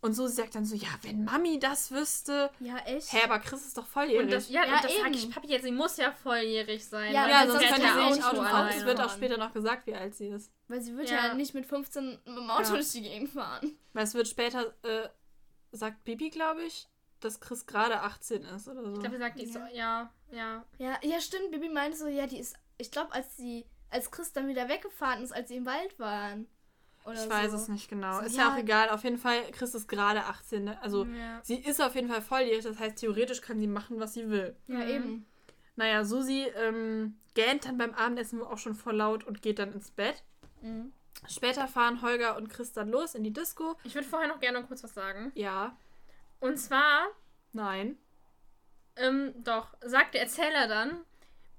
Und 0.00 0.12
Susi 0.14 0.34
sagt 0.36 0.54
dann 0.54 0.64
so, 0.64 0.76
ja, 0.76 0.88
wenn 1.02 1.24
Mami 1.24 1.58
das 1.58 1.90
wüsste. 1.90 2.50
Ja, 2.60 2.76
echt? 2.78 3.12
Hä, 3.12 3.18
aber 3.24 3.40
Chris 3.40 3.66
ist 3.66 3.76
doch 3.76 3.86
volljährig. 3.86 4.26
Und 4.26 4.32
das, 4.32 4.48
ja, 4.48 4.64
Ja, 4.64 4.76
und 4.76 4.84
das 4.84 4.96
sag 4.96 5.06
eben. 5.06 5.14
ich 5.14 5.30
Papi 5.30 5.48
jetzt, 5.48 5.64
sie 5.64 5.72
muss 5.72 5.96
ja 5.96 6.12
volljährig 6.12 6.84
sein. 6.86 7.12
Ja, 7.12 7.28
ja, 7.28 7.46
sonst 7.48 7.66
könnte 7.66 7.80
sie 7.92 8.10
nicht 8.10 8.24
Auto 8.24 8.42
fahren. 8.44 8.68
Es 8.76 8.84
wird 8.84 9.00
auch 9.00 9.10
später 9.12 9.36
noch 9.38 9.52
gesagt, 9.52 9.86
wie 9.88 9.94
alt 9.96 10.14
sie 10.14 10.28
ist. 10.28 10.52
Weil 10.68 10.80
sie 10.80 10.96
wird 10.96 11.10
Ja. 11.10 11.26
ja, 11.26 11.34
nicht 11.34 11.52
mit 11.54 11.66
15 11.66 12.10
mit 12.10 12.26
dem 12.26 12.48
Auto 12.50 12.62
Ja. 12.62 12.70
durch 12.70 12.90
die 12.92 13.02
Gegend 13.02 13.30
fahren. 13.30 13.76
Weil 13.92 14.04
es 14.04 14.14
wird 14.14 14.28
später, 14.28 14.72
äh, 14.84 15.08
sagt 15.72 16.04
Bibi, 16.04 16.30
glaube 16.30 16.62
ich, 16.62 16.88
dass 17.18 17.40
Chris 17.40 17.66
gerade 17.66 18.00
18 18.00 18.42
ist 18.42 18.68
oder 18.68 18.82
so. 18.84 18.92
Ich 18.92 19.00
glaube, 19.00 19.16
er 19.16 19.20
sagt, 19.20 19.38
die 19.40 19.44
ist 19.46 19.52
so, 19.54 19.60
ja, 19.72 20.12
ja. 20.30 20.64
Ja, 20.78 20.96
ja, 21.02 21.20
stimmt. 21.20 21.50
Bibi 21.50 21.68
meinte 21.70 21.98
so, 21.98 22.06
ja, 22.06 22.28
die 22.28 22.38
ist. 22.38 22.54
Ich 22.76 22.92
glaube, 22.92 23.12
als 23.12 23.36
sie, 23.36 23.66
als 23.90 24.12
Chris 24.12 24.32
dann 24.32 24.46
wieder 24.46 24.68
weggefahren 24.68 25.24
ist, 25.24 25.32
als 25.32 25.48
sie 25.48 25.56
im 25.56 25.66
Wald 25.66 25.98
waren. 25.98 26.46
Oder 27.08 27.24
ich 27.24 27.30
weiß 27.30 27.50
so. 27.52 27.56
es 27.56 27.68
nicht 27.68 27.88
genau. 27.88 28.18
So, 28.20 28.26
ist 28.26 28.36
ja. 28.36 28.44
ja. 28.48 28.54
auch 28.54 28.58
egal. 28.58 28.90
Auf 28.90 29.04
jeden 29.04 29.18
Fall, 29.18 29.50
Chris 29.52 29.74
ist 29.74 29.88
gerade 29.88 30.24
18. 30.24 30.64
Ne? 30.64 30.82
Also, 30.82 31.04
ja. 31.04 31.40
sie 31.42 31.56
ist 31.56 31.80
auf 31.80 31.94
jeden 31.94 32.08
Fall 32.08 32.22
volljährig. 32.22 32.64
Das 32.64 32.78
heißt, 32.78 32.96
theoretisch 32.98 33.40
kann 33.40 33.58
sie 33.58 33.66
machen, 33.66 33.98
was 34.00 34.14
sie 34.14 34.28
will. 34.30 34.56
Ja, 34.66 34.76
Mhm. 34.78 34.88
eben. 34.88 35.26
Naja, 35.76 36.04
Susi 36.04 36.46
ähm, 36.56 37.18
gähnt 37.34 37.64
dann 37.66 37.78
beim 37.78 37.94
Abendessen 37.94 38.42
auch 38.42 38.58
schon 38.58 38.74
voll 38.74 38.96
laut 38.96 39.24
und 39.24 39.42
geht 39.42 39.58
dann 39.60 39.72
ins 39.72 39.90
Bett. 39.90 40.22
Mhm. 40.60 40.92
Später 41.28 41.66
fahren 41.68 42.02
Holger 42.02 42.36
und 42.36 42.48
Chris 42.48 42.72
dann 42.72 42.90
los 42.90 43.14
in 43.14 43.24
die 43.24 43.32
Disco. 43.32 43.76
Ich 43.84 43.94
würde 43.94 44.06
vorher 44.06 44.28
noch 44.28 44.40
gerne 44.40 44.60
noch 44.60 44.68
kurz 44.68 44.82
was 44.84 44.94
sagen. 44.94 45.32
Ja, 45.34 45.76
Und 46.40 46.56
zwar, 46.58 47.06
nein. 47.52 47.96
ähm, 48.96 49.32
doch, 49.44 49.74
sagt 49.80 50.14
der 50.14 50.22
Erzähler 50.22 50.66
dann, 50.68 51.00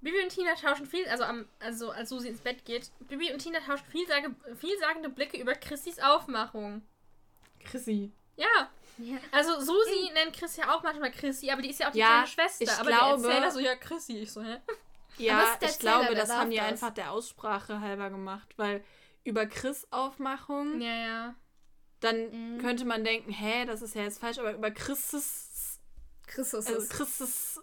Bibi 0.01 0.21
und 0.23 0.29
Tina 0.29 0.55
tauschen 0.55 0.85
viel, 0.85 1.05
also, 1.07 1.23
am, 1.25 1.47
also 1.59 1.91
als 1.91 2.09
Susi 2.09 2.29
ins 2.29 2.39
Bett 2.39 2.63
geht, 2.65 2.89
Bibi 3.01 3.33
und 3.33 3.39
Tina 3.39 3.59
tauschen 3.59 3.85
vielsage, 3.91 4.33
vielsagende 4.55 5.09
Blicke 5.09 5.37
über 5.37 5.55
Chrissys 5.55 5.99
Aufmachung. 5.99 6.81
Chrissy. 7.65 8.11
Ja, 8.37 8.69
Ja. 8.97 9.17
also 9.31 9.59
Susi 9.59 10.11
nennt 10.13 10.33
Chris 10.33 10.55
ja 10.55 10.73
auch 10.73 10.81
manchmal 10.83 11.11
Chrissy, 11.11 11.49
aber 11.51 11.61
die 11.61 11.69
ist 11.71 11.79
ja 11.79 11.89
auch 11.89 11.91
die 11.91 11.99
Ja, 11.99 12.07
kleine 12.23 12.27
Schwester. 12.27 12.63
ich 12.63 12.71
aber 12.71 12.85
glaube- 12.89 13.21
der 13.23 13.31
Erzähler 13.31 13.51
so, 13.51 13.59
ja, 13.59 13.75
Chrissy. 13.75 14.17
Ich 14.19 14.31
so, 14.31 14.41
hä? 14.41 14.57
Ja, 15.17 15.57
ich 15.61 15.79
glaube, 15.79 16.03
Erzähler, 16.05 16.21
das 16.21 16.29
haben 16.29 16.49
die 16.51 16.55
das. 16.57 16.65
einfach 16.65 16.91
der 16.91 17.11
Aussprache 17.11 17.81
halber 17.81 18.09
gemacht, 18.09 18.53
weil 18.55 18.81
über 19.25 19.45
Chris 19.47 19.85
Aufmachung, 19.91 20.79
Ja, 20.79 20.93
ja. 20.95 21.35
dann 21.99 22.55
Mhm. 22.55 22.61
könnte 22.61 22.85
man 22.85 23.03
denken, 23.03 23.31
hä, 23.33 23.65
das 23.65 23.81
ist 23.81 23.95
ja 23.95 24.03
jetzt 24.03 24.19
falsch, 24.19 24.37
aber 24.39 24.53
über 24.53 24.71
Christus, 24.71 25.79
Christus 26.27 26.67
also 26.67 26.79
ist. 26.79 26.89
Christus, 26.91 27.58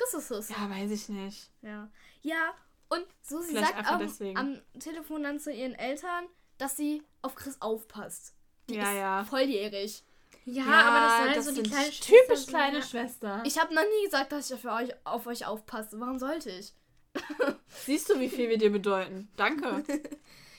Christus 0.00 0.30
ist. 0.30 0.50
ja, 0.50 0.68
weiß 0.70 0.90
ich 0.90 1.08
nicht. 1.08 1.50
Ja. 1.62 1.88
Ja, 2.22 2.54
und 2.88 3.04
Susi 3.22 3.48
Vielleicht 3.52 3.72
sagt 3.74 3.88
auch 3.88 3.98
deswegen. 3.98 4.36
am 4.38 4.60
Telefon 4.78 5.22
dann 5.22 5.38
zu 5.38 5.52
ihren 5.52 5.74
Eltern, 5.74 6.26
dass 6.58 6.76
sie 6.76 7.02
auf 7.22 7.34
Chris 7.34 7.56
aufpasst. 7.60 8.34
Die 8.68 8.74
Ja, 8.74 8.90
ist 8.90 8.96
ja. 8.98 9.24
volljährig. 9.24 10.02
Ja, 10.44 10.64
aber 10.64 11.00
das 11.00 11.16
soll 11.18 11.34
das 11.34 11.44
so 11.56 11.62
die 11.62 11.68
kleine 11.70 11.90
typisch 11.90 12.16
Schwester 12.16 12.36
sein, 12.36 12.60
kleine 12.60 12.78
ja. 12.78 12.82
Schwester. 12.84 13.42
Ich 13.46 13.58
habe 13.60 13.74
noch 13.74 13.82
nie 13.82 14.04
gesagt, 14.04 14.32
dass 14.32 14.50
ich 14.50 14.54
auf 14.56 14.64
euch, 14.64 14.90
auf 15.04 15.26
euch 15.26 15.46
aufpasse. 15.46 16.00
Warum 16.00 16.18
sollte 16.18 16.50
ich? 16.50 16.72
Siehst 17.68 18.08
du, 18.10 18.18
wie 18.18 18.28
viel 18.28 18.48
wir 18.48 18.58
dir 18.58 18.70
bedeuten? 18.70 19.28
Danke. 19.36 19.84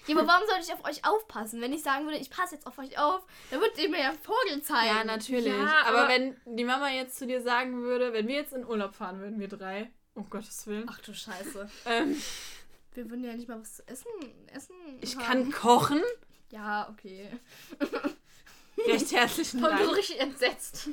Ja, 0.07 0.17
aber 0.17 0.27
warum 0.27 0.47
sollte 0.47 0.63
ich 0.67 0.73
auf 0.73 0.83
euch 0.85 1.05
aufpassen? 1.05 1.61
Wenn 1.61 1.73
ich 1.73 1.83
sagen 1.83 2.05
würde, 2.05 2.17
ich 2.17 2.29
passe 2.29 2.55
jetzt 2.55 2.65
auf 2.67 2.77
euch 2.79 2.97
auf, 2.97 3.21
dann 3.51 3.59
würdet 3.61 3.77
ihr 3.77 3.89
mir 3.89 3.99
ja 3.99 4.09
einen 4.09 4.19
Vogel 4.19 4.61
zeigen. 4.63 4.95
Ja, 4.95 5.03
natürlich. 5.03 5.45
Ja, 5.53 5.83
aber, 5.85 5.99
aber- 6.03 6.09
wenn 6.09 6.35
die 6.45 6.63
Mama 6.65 6.89
jetzt 6.89 7.17
zu 7.17 7.27
dir 7.27 7.41
sagen 7.41 7.81
würde, 7.83 8.11
wenn 8.13 8.27
wir 8.27 8.35
jetzt 8.35 8.53
in 8.53 8.65
Urlaub 8.65 8.95
fahren 8.95 9.19
würden, 9.19 9.39
wir 9.39 9.47
drei, 9.47 9.91
um 10.15 10.29
Gottes 10.29 10.65
Willen, 10.67 10.87
Ach 10.89 10.99
du 11.01 11.13
Scheiße. 11.13 11.69
ähm, 11.85 12.21
Wir 12.93 13.09
würden 13.09 13.23
ja 13.23 13.33
nicht 13.33 13.47
mal 13.47 13.61
was 13.61 13.75
zu 13.77 13.87
essen, 13.87 14.07
essen 14.53 14.75
ich 15.01 15.15
haben. 15.17 15.25
kann 15.25 15.51
kochen. 15.51 16.01
Ja, 16.49 16.89
okay. 16.89 17.29
Recht 18.87 19.11
herzlichen 19.11 19.63
Und 19.63 19.69
so 19.71 19.77
Dank. 19.85 19.95
richtig 19.97 20.19
entsetzt. 20.19 20.89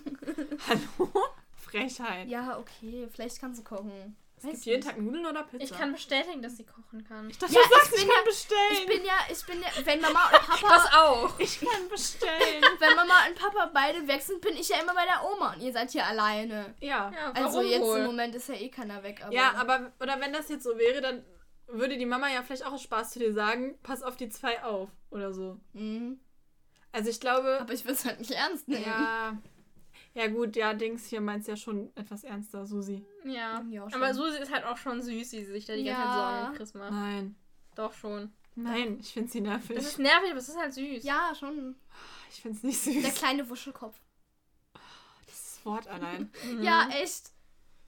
Hallo? 0.68 1.10
Frechheit. 1.56 2.28
Ja, 2.28 2.58
okay. 2.58 3.08
Vielleicht 3.12 3.40
kannst 3.40 3.60
du 3.60 3.64
kochen. 3.64 4.16
Es 4.38 4.50
gibt 4.52 4.64
jeden 4.64 4.82
Tag 4.82 4.98
Nudeln 4.98 5.26
oder 5.26 5.42
Pizza. 5.44 5.64
Ich 5.64 5.70
kann 5.70 5.92
bestätigen, 5.92 6.40
dass 6.42 6.56
sie 6.56 6.64
kochen 6.64 7.04
kann. 7.06 7.28
Ich 7.30 7.38
dachte, 7.38 7.52
Ja, 7.54 7.60
du 7.62 7.68
sagst, 7.74 7.92
ich 7.94 8.02
ich, 8.02 8.08
kann 8.08 8.16
ja- 8.16 8.24
bestellen. 8.24 8.72
Ich 8.72 8.86
bin 8.86 9.04
ja, 9.04 9.12
ich 9.30 9.46
bin 9.46 9.60
ja, 9.62 9.68
wenn 9.86 10.00
Mama 10.00 10.20
und 10.32 10.46
Papa, 10.46 10.74
Was 10.76 10.92
auch. 10.94 11.38
Ich 11.38 11.60
kann 11.60 11.88
bestellen. 11.90 12.62
wenn 12.78 12.96
Mama 12.96 13.26
und 13.28 13.34
Papa 13.38 13.70
beide 13.72 14.06
weg 14.08 14.22
sind, 14.22 14.40
bin 14.40 14.56
ich 14.56 14.68
ja 14.68 14.78
immer 14.80 14.94
bei 14.94 15.04
der 15.04 15.22
Oma 15.30 15.54
und 15.54 15.60
ihr 15.62 15.72
seid 15.72 15.90
hier 15.90 16.06
alleine. 16.06 16.74
ja. 16.80 17.10
Ja, 17.12 17.32
Also 17.34 17.58
warum 17.58 17.70
jetzt 17.70 17.82
wohl? 17.82 17.98
im 17.98 18.06
Moment 18.06 18.34
ist 18.34 18.48
ja 18.48 18.54
eh 18.54 18.68
keiner 18.68 19.02
weg. 19.02 19.22
Aber 19.24 19.32
Ja, 19.32 19.54
aber, 19.56 19.92
oder 20.00 20.20
wenn 20.20 20.32
das 20.32 20.48
jetzt 20.48 20.64
so 20.64 20.76
wäre, 20.78 21.00
dann 21.00 21.24
würde 21.66 21.98
die 21.98 22.06
Mama 22.06 22.28
ja 22.30 22.42
vielleicht 22.42 22.64
auch 22.64 22.72
aus 22.72 22.82
Spaß 22.82 23.10
zu 23.10 23.18
dir 23.18 23.32
sagen, 23.32 23.78
pass 23.82 24.02
auf 24.02 24.16
die 24.16 24.28
zwei 24.30 24.62
auf 24.64 24.88
oder 25.10 25.32
so. 25.34 25.58
Mhm. 25.74 26.20
Also 26.92 27.10
ich 27.10 27.20
glaube, 27.20 27.58
Aber 27.60 27.72
ich 27.74 27.84
will 27.84 27.92
es 27.92 28.04
halt 28.06 28.18
nicht 28.18 28.30
ernst 28.30 28.66
nehmen. 28.68 28.84
ja, 28.86 29.36
ja 30.18 30.26
gut, 30.28 30.56
ja, 30.56 30.74
Dings 30.74 31.06
hier 31.06 31.20
meint's 31.20 31.46
ja 31.46 31.56
schon 31.56 31.90
etwas 31.96 32.24
ernster, 32.24 32.66
Susi. 32.66 33.04
Ja. 33.24 33.62
Ja, 33.70 33.88
schon. 33.90 33.94
aber 34.02 34.12
Susi 34.14 34.38
ist 34.38 34.52
halt 34.52 34.64
auch 34.64 34.76
schon 34.76 35.00
süß, 35.00 35.32
wie 35.32 35.44
sie 35.44 35.44
sich 35.52 35.64
da 35.66 35.74
die 35.74 35.84
ganze 35.84 36.02
Zeit 36.02 36.08
Ja. 36.10 36.30
Sorgen 36.32 36.48
um 36.50 36.54
Chris 36.56 36.74
macht. 36.74 36.90
Nein, 36.90 37.36
Doch 37.74 37.92
schon. 37.92 38.32
nein, 38.56 38.98
ich 39.00 39.12
find's 39.12 39.32
sie 39.32 39.40
nervig. 39.40 39.76
Das 39.76 39.86
ist 39.86 39.98
nervig, 39.98 40.30
aber 40.30 40.38
es 40.38 40.48
ist 40.48 40.56
halt 40.58 40.74
süß. 40.74 41.04
Ja, 41.04 41.32
schon. 41.38 41.76
Ich 42.32 42.42
find's 42.42 42.62
nicht 42.62 42.84
Der 42.86 42.92
süß. 42.94 43.14
kleine 43.14 43.48
Wuschelkopf. 43.48 43.96
Das 45.26 45.60
Wort 45.64 45.86
allein. 45.88 46.30
Mhm. 46.44 46.62
Ja, 46.62 46.88
echt. 46.90 47.30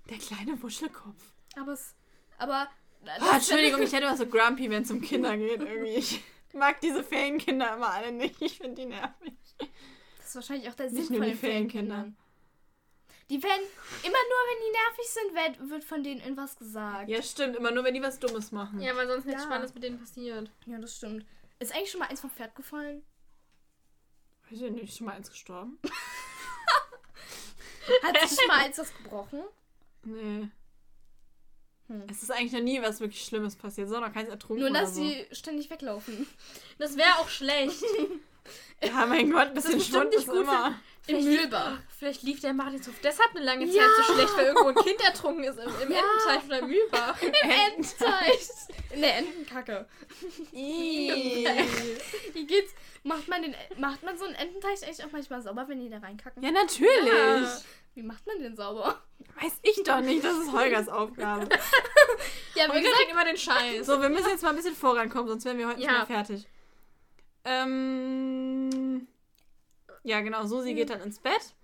Der 0.08 0.18
kleine 0.18 0.60
Wuschelkopf. 0.62 1.32
Aber 1.56 1.72
es. 1.72 1.94
Aber. 2.38 2.68
Ah, 3.20 3.34
Entschuldigung, 3.36 3.82
ich 3.82 3.92
hätte 3.92 4.06
was 4.06 4.18
so 4.18 4.26
grumpy, 4.26 4.68
wenn 4.70 4.82
es 4.82 4.90
um 4.90 5.00
Kinder 5.00 5.36
geht. 5.36 5.60
Irgendwie. 5.60 5.94
Ich 5.96 6.22
mag 6.52 6.80
diese 6.80 7.02
Ferienkinder 7.04 7.74
immer 7.76 7.90
alle 7.90 8.12
nicht. 8.12 8.40
Ich 8.42 8.58
finde 8.58 8.82
die 8.82 8.86
nervig. 8.86 9.34
Ist 10.30 10.36
wahrscheinlich 10.36 10.68
auch 10.68 10.74
der 10.76 10.88
Sinn 10.88 10.98
Nicht 10.98 11.08
von 11.08 11.16
nur 11.16 11.24
die 11.24 11.30
den 11.32 11.38
Ferienkinder. 11.40 11.94
Ferienkindern. 11.96 12.16
Die 13.30 13.42
werden. 13.42 13.62
Immer 14.04 14.12
nur, 14.12 14.38
wenn 14.46 14.60
die 14.64 14.70
nervig 14.78 15.08
sind, 15.08 15.34
wird, 15.34 15.58
wird 15.70 15.82
von 15.84 16.04
denen 16.04 16.20
irgendwas 16.20 16.56
gesagt. 16.56 17.08
Ja, 17.08 17.20
stimmt. 17.20 17.56
Immer 17.56 17.72
nur, 17.72 17.82
wenn 17.82 17.94
die 17.94 18.02
was 18.02 18.20
Dummes 18.20 18.52
machen. 18.52 18.80
Ja, 18.80 18.94
weil 18.94 19.08
sonst 19.08 19.24
nichts 19.24 19.42
Ja. 19.42 19.48
Spannendes 19.48 19.74
mit 19.74 19.82
denen 19.82 19.98
passiert. 19.98 20.52
Ja, 20.66 20.78
das 20.78 20.94
stimmt. 20.96 21.26
Ist 21.58 21.74
eigentlich 21.74 21.90
schon 21.90 21.98
mal 21.98 22.06
eins 22.08 22.20
vom 22.20 22.30
Pferd 22.30 22.54
gefallen? 22.54 23.02
Weiß 24.48 24.60
ich 24.60 24.70
nicht, 24.70 24.84
ist 24.84 24.98
schon 24.98 25.08
mal 25.08 25.16
eins 25.16 25.28
gestorben? 25.30 25.80
Hat 28.04 28.20
sich 28.28 28.38
schon 28.38 28.46
mal 28.46 28.60
eins 28.64 28.78
was 28.78 28.94
gebrochen? 28.96 29.40
Nee. 30.04 30.48
Hm. 31.88 32.02
Es 32.08 32.22
ist 32.22 32.30
eigentlich 32.30 32.52
noch 32.52 32.60
nie 32.60 32.80
was 32.80 33.00
wirklich 33.00 33.24
Schlimmes 33.24 33.56
passiert, 33.56 33.88
sondern 33.88 34.12
keins 34.12 34.28
ertrunken 34.28 34.60
Nur, 34.62 34.70
oder 34.70 34.82
dass 34.82 34.94
so. 34.94 35.02
sie 35.02 35.26
ständig 35.32 35.68
weglaufen. 35.70 36.24
Das 36.78 36.96
wäre 36.96 37.16
auch 37.18 37.28
schlecht. 37.28 37.82
Ja, 38.82 39.04
mein 39.04 39.30
Gott, 39.30 39.48
ein 39.48 39.54
bisschen 39.54 39.74
bestimmt 39.74 40.04
Schwund 40.04 40.14
ist 40.14 40.26
gut 40.26 40.40
immer. 40.42 40.74
Im 41.06 41.24
Mühlbach. 41.24 41.78
Vielleicht 41.98 42.22
lief 42.22 42.40
der 42.40 42.52
Martinshof 42.54 42.94
deshalb 43.02 43.34
eine 43.34 43.44
lange 43.44 43.66
Zeit 43.66 43.74
Ja. 43.76 43.82
so 44.06 44.12
schlecht, 44.14 44.36
weil 44.36 44.46
irgendwo 44.46 44.68
ein 44.68 44.74
Kind 44.76 45.00
ertrunken 45.04 45.44
ist 45.44 45.58
im, 45.58 45.68
im 45.82 45.92
Ja. 45.92 45.98
Ententeich 45.98 46.44
oder 46.46 46.66
Mühlbach. 46.66 47.16
Ententeich. 47.22 48.48
In 48.94 49.00
der 49.02 49.18
Entenkacke. 49.18 49.86
Wie 50.52 52.46
geht's? 52.46 52.72
Macht 53.02 53.28
man, 53.28 53.42
den, 53.42 53.54
macht 53.78 54.02
man 54.02 54.16
so 54.18 54.24
einen 54.26 54.34
Ententeich 54.34 54.82
echt 54.82 55.04
auch 55.04 55.10
manchmal 55.10 55.42
sauber, 55.42 55.66
wenn 55.68 55.80
die 55.80 55.88
da 55.90 55.98
reinkacken? 55.98 56.42
Ja, 56.42 56.50
natürlich. 56.50 57.06
Ja. 57.06 57.60
Wie 57.94 58.02
macht 58.02 58.26
man 58.26 58.38
den 58.40 58.54
sauber? 58.56 59.02
Weiß 59.40 59.52
ich 59.62 59.82
doch 59.84 60.00
nicht, 60.00 60.22
das 60.24 60.36
ist 60.38 60.52
Holgers 60.52 60.88
Aufgabe. 60.88 61.48
Ja, 62.54 62.66
gesagt, 62.66 62.84
kriegt 62.84 63.10
immer 63.10 63.24
den 63.24 63.36
Scheiß. 63.36 63.86
So, 63.86 64.00
wir 64.00 64.10
müssen 64.10 64.28
jetzt 64.28 64.42
mal 64.42 64.50
ein 64.50 64.56
bisschen 64.56 64.76
vorankommen, 64.76 65.28
sonst 65.28 65.44
werden 65.44 65.58
wir 65.58 65.68
heute 65.68 65.78
nicht 65.78 65.90
mehr 65.90 66.06
fertig. 66.06 66.46
Ähm. 67.44 69.06
Ja, 70.02 70.20
genau, 70.20 70.44
Susi 70.46 70.74
geht 70.74 70.90
dann 70.90 71.00
ins 71.02 71.18
Bett. 71.18 71.54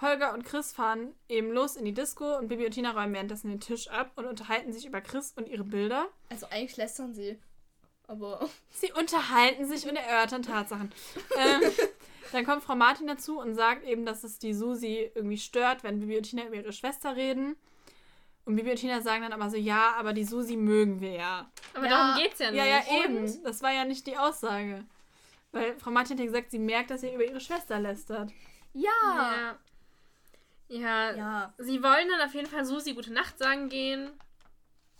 Holger 0.00 0.34
und 0.34 0.44
Chris 0.44 0.72
fahren 0.72 1.14
eben 1.28 1.50
los 1.52 1.76
in 1.76 1.84
die 1.84 1.94
Disco 1.94 2.36
und 2.36 2.48
Bibi 2.48 2.66
und 2.66 2.72
Tina 2.72 2.90
räumen 2.92 3.14
währenddessen 3.14 3.48
den 3.48 3.60
Tisch 3.60 3.88
ab 3.88 4.12
und 4.16 4.26
unterhalten 4.26 4.72
sich 4.72 4.86
über 4.86 5.00
Chris 5.00 5.32
und 5.36 5.48
ihre 5.48 5.64
Bilder. 5.64 6.08
also 6.30 6.46
eigentlich 6.50 6.76
lästern 6.76 7.14
sie. 7.14 7.38
Aber. 8.06 8.48
Sie 8.70 8.92
unterhalten 8.92 9.66
sich 9.66 9.88
und 9.88 9.96
erörtern 9.96 10.42
Tatsachen. 10.42 10.92
ähm, 11.38 11.60
dann 12.32 12.44
kommt 12.44 12.62
Frau 12.62 12.74
Martin 12.74 13.06
dazu 13.06 13.38
und 13.38 13.54
sagt 13.54 13.84
eben, 13.86 14.04
dass 14.04 14.24
es 14.24 14.38
die 14.38 14.52
Susi 14.52 15.10
irgendwie 15.14 15.38
stört, 15.38 15.84
wenn 15.84 16.00
Bibi 16.00 16.18
und 16.18 16.24
Tina 16.24 16.44
über 16.44 16.56
ihre 16.56 16.72
Schwester 16.72 17.16
reden. 17.16 17.56
Und 18.44 18.56
Bibi 18.56 18.72
und 18.72 18.76
Tina 18.76 19.00
sagen 19.00 19.22
dann 19.22 19.32
aber 19.32 19.48
so, 19.48 19.56
ja, 19.56 19.94
aber 19.96 20.12
die 20.12 20.24
Susi 20.24 20.56
mögen 20.56 21.00
wir 21.00 21.12
ja. 21.12 21.50
Aber 21.72 21.86
Ja. 21.86 21.90
darum 21.90 22.22
geht's 22.22 22.40
ja 22.40 22.50
nicht. 22.50 22.58
Ja, 22.58 22.66
ja, 22.66 23.04
eben. 23.04 23.42
Das 23.42 23.62
war 23.62 23.72
ja 23.72 23.84
nicht 23.86 24.06
die 24.06 24.18
Aussage. 24.18 24.84
Weil 25.54 25.78
Frau 25.78 25.90
Martin 25.90 26.16
hat 26.16 26.20
ja 26.24 26.26
gesagt, 26.30 26.50
sie 26.50 26.58
merkt, 26.58 26.90
dass 26.90 27.02
ihr 27.02 27.14
über 27.14 27.24
ihre 27.24 27.40
Schwester 27.40 27.78
lästert. 27.80 28.30
Ja. 28.72 28.90
Ja. 29.04 29.58
Ja. 30.68 31.14
Ja. 31.14 31.54
Sie 31.58 31.82
wollen 31.82 32.08
dann 32.08 32.26
auf 32.26 32.34
jeden 32.34 32.48
Fall 32.48 32.64
Susi 32.64 32.94
gute 32.94 33.12
Nacht 33.12 33.38
sagen 33.38 33.68
gehen. 33.68 34.10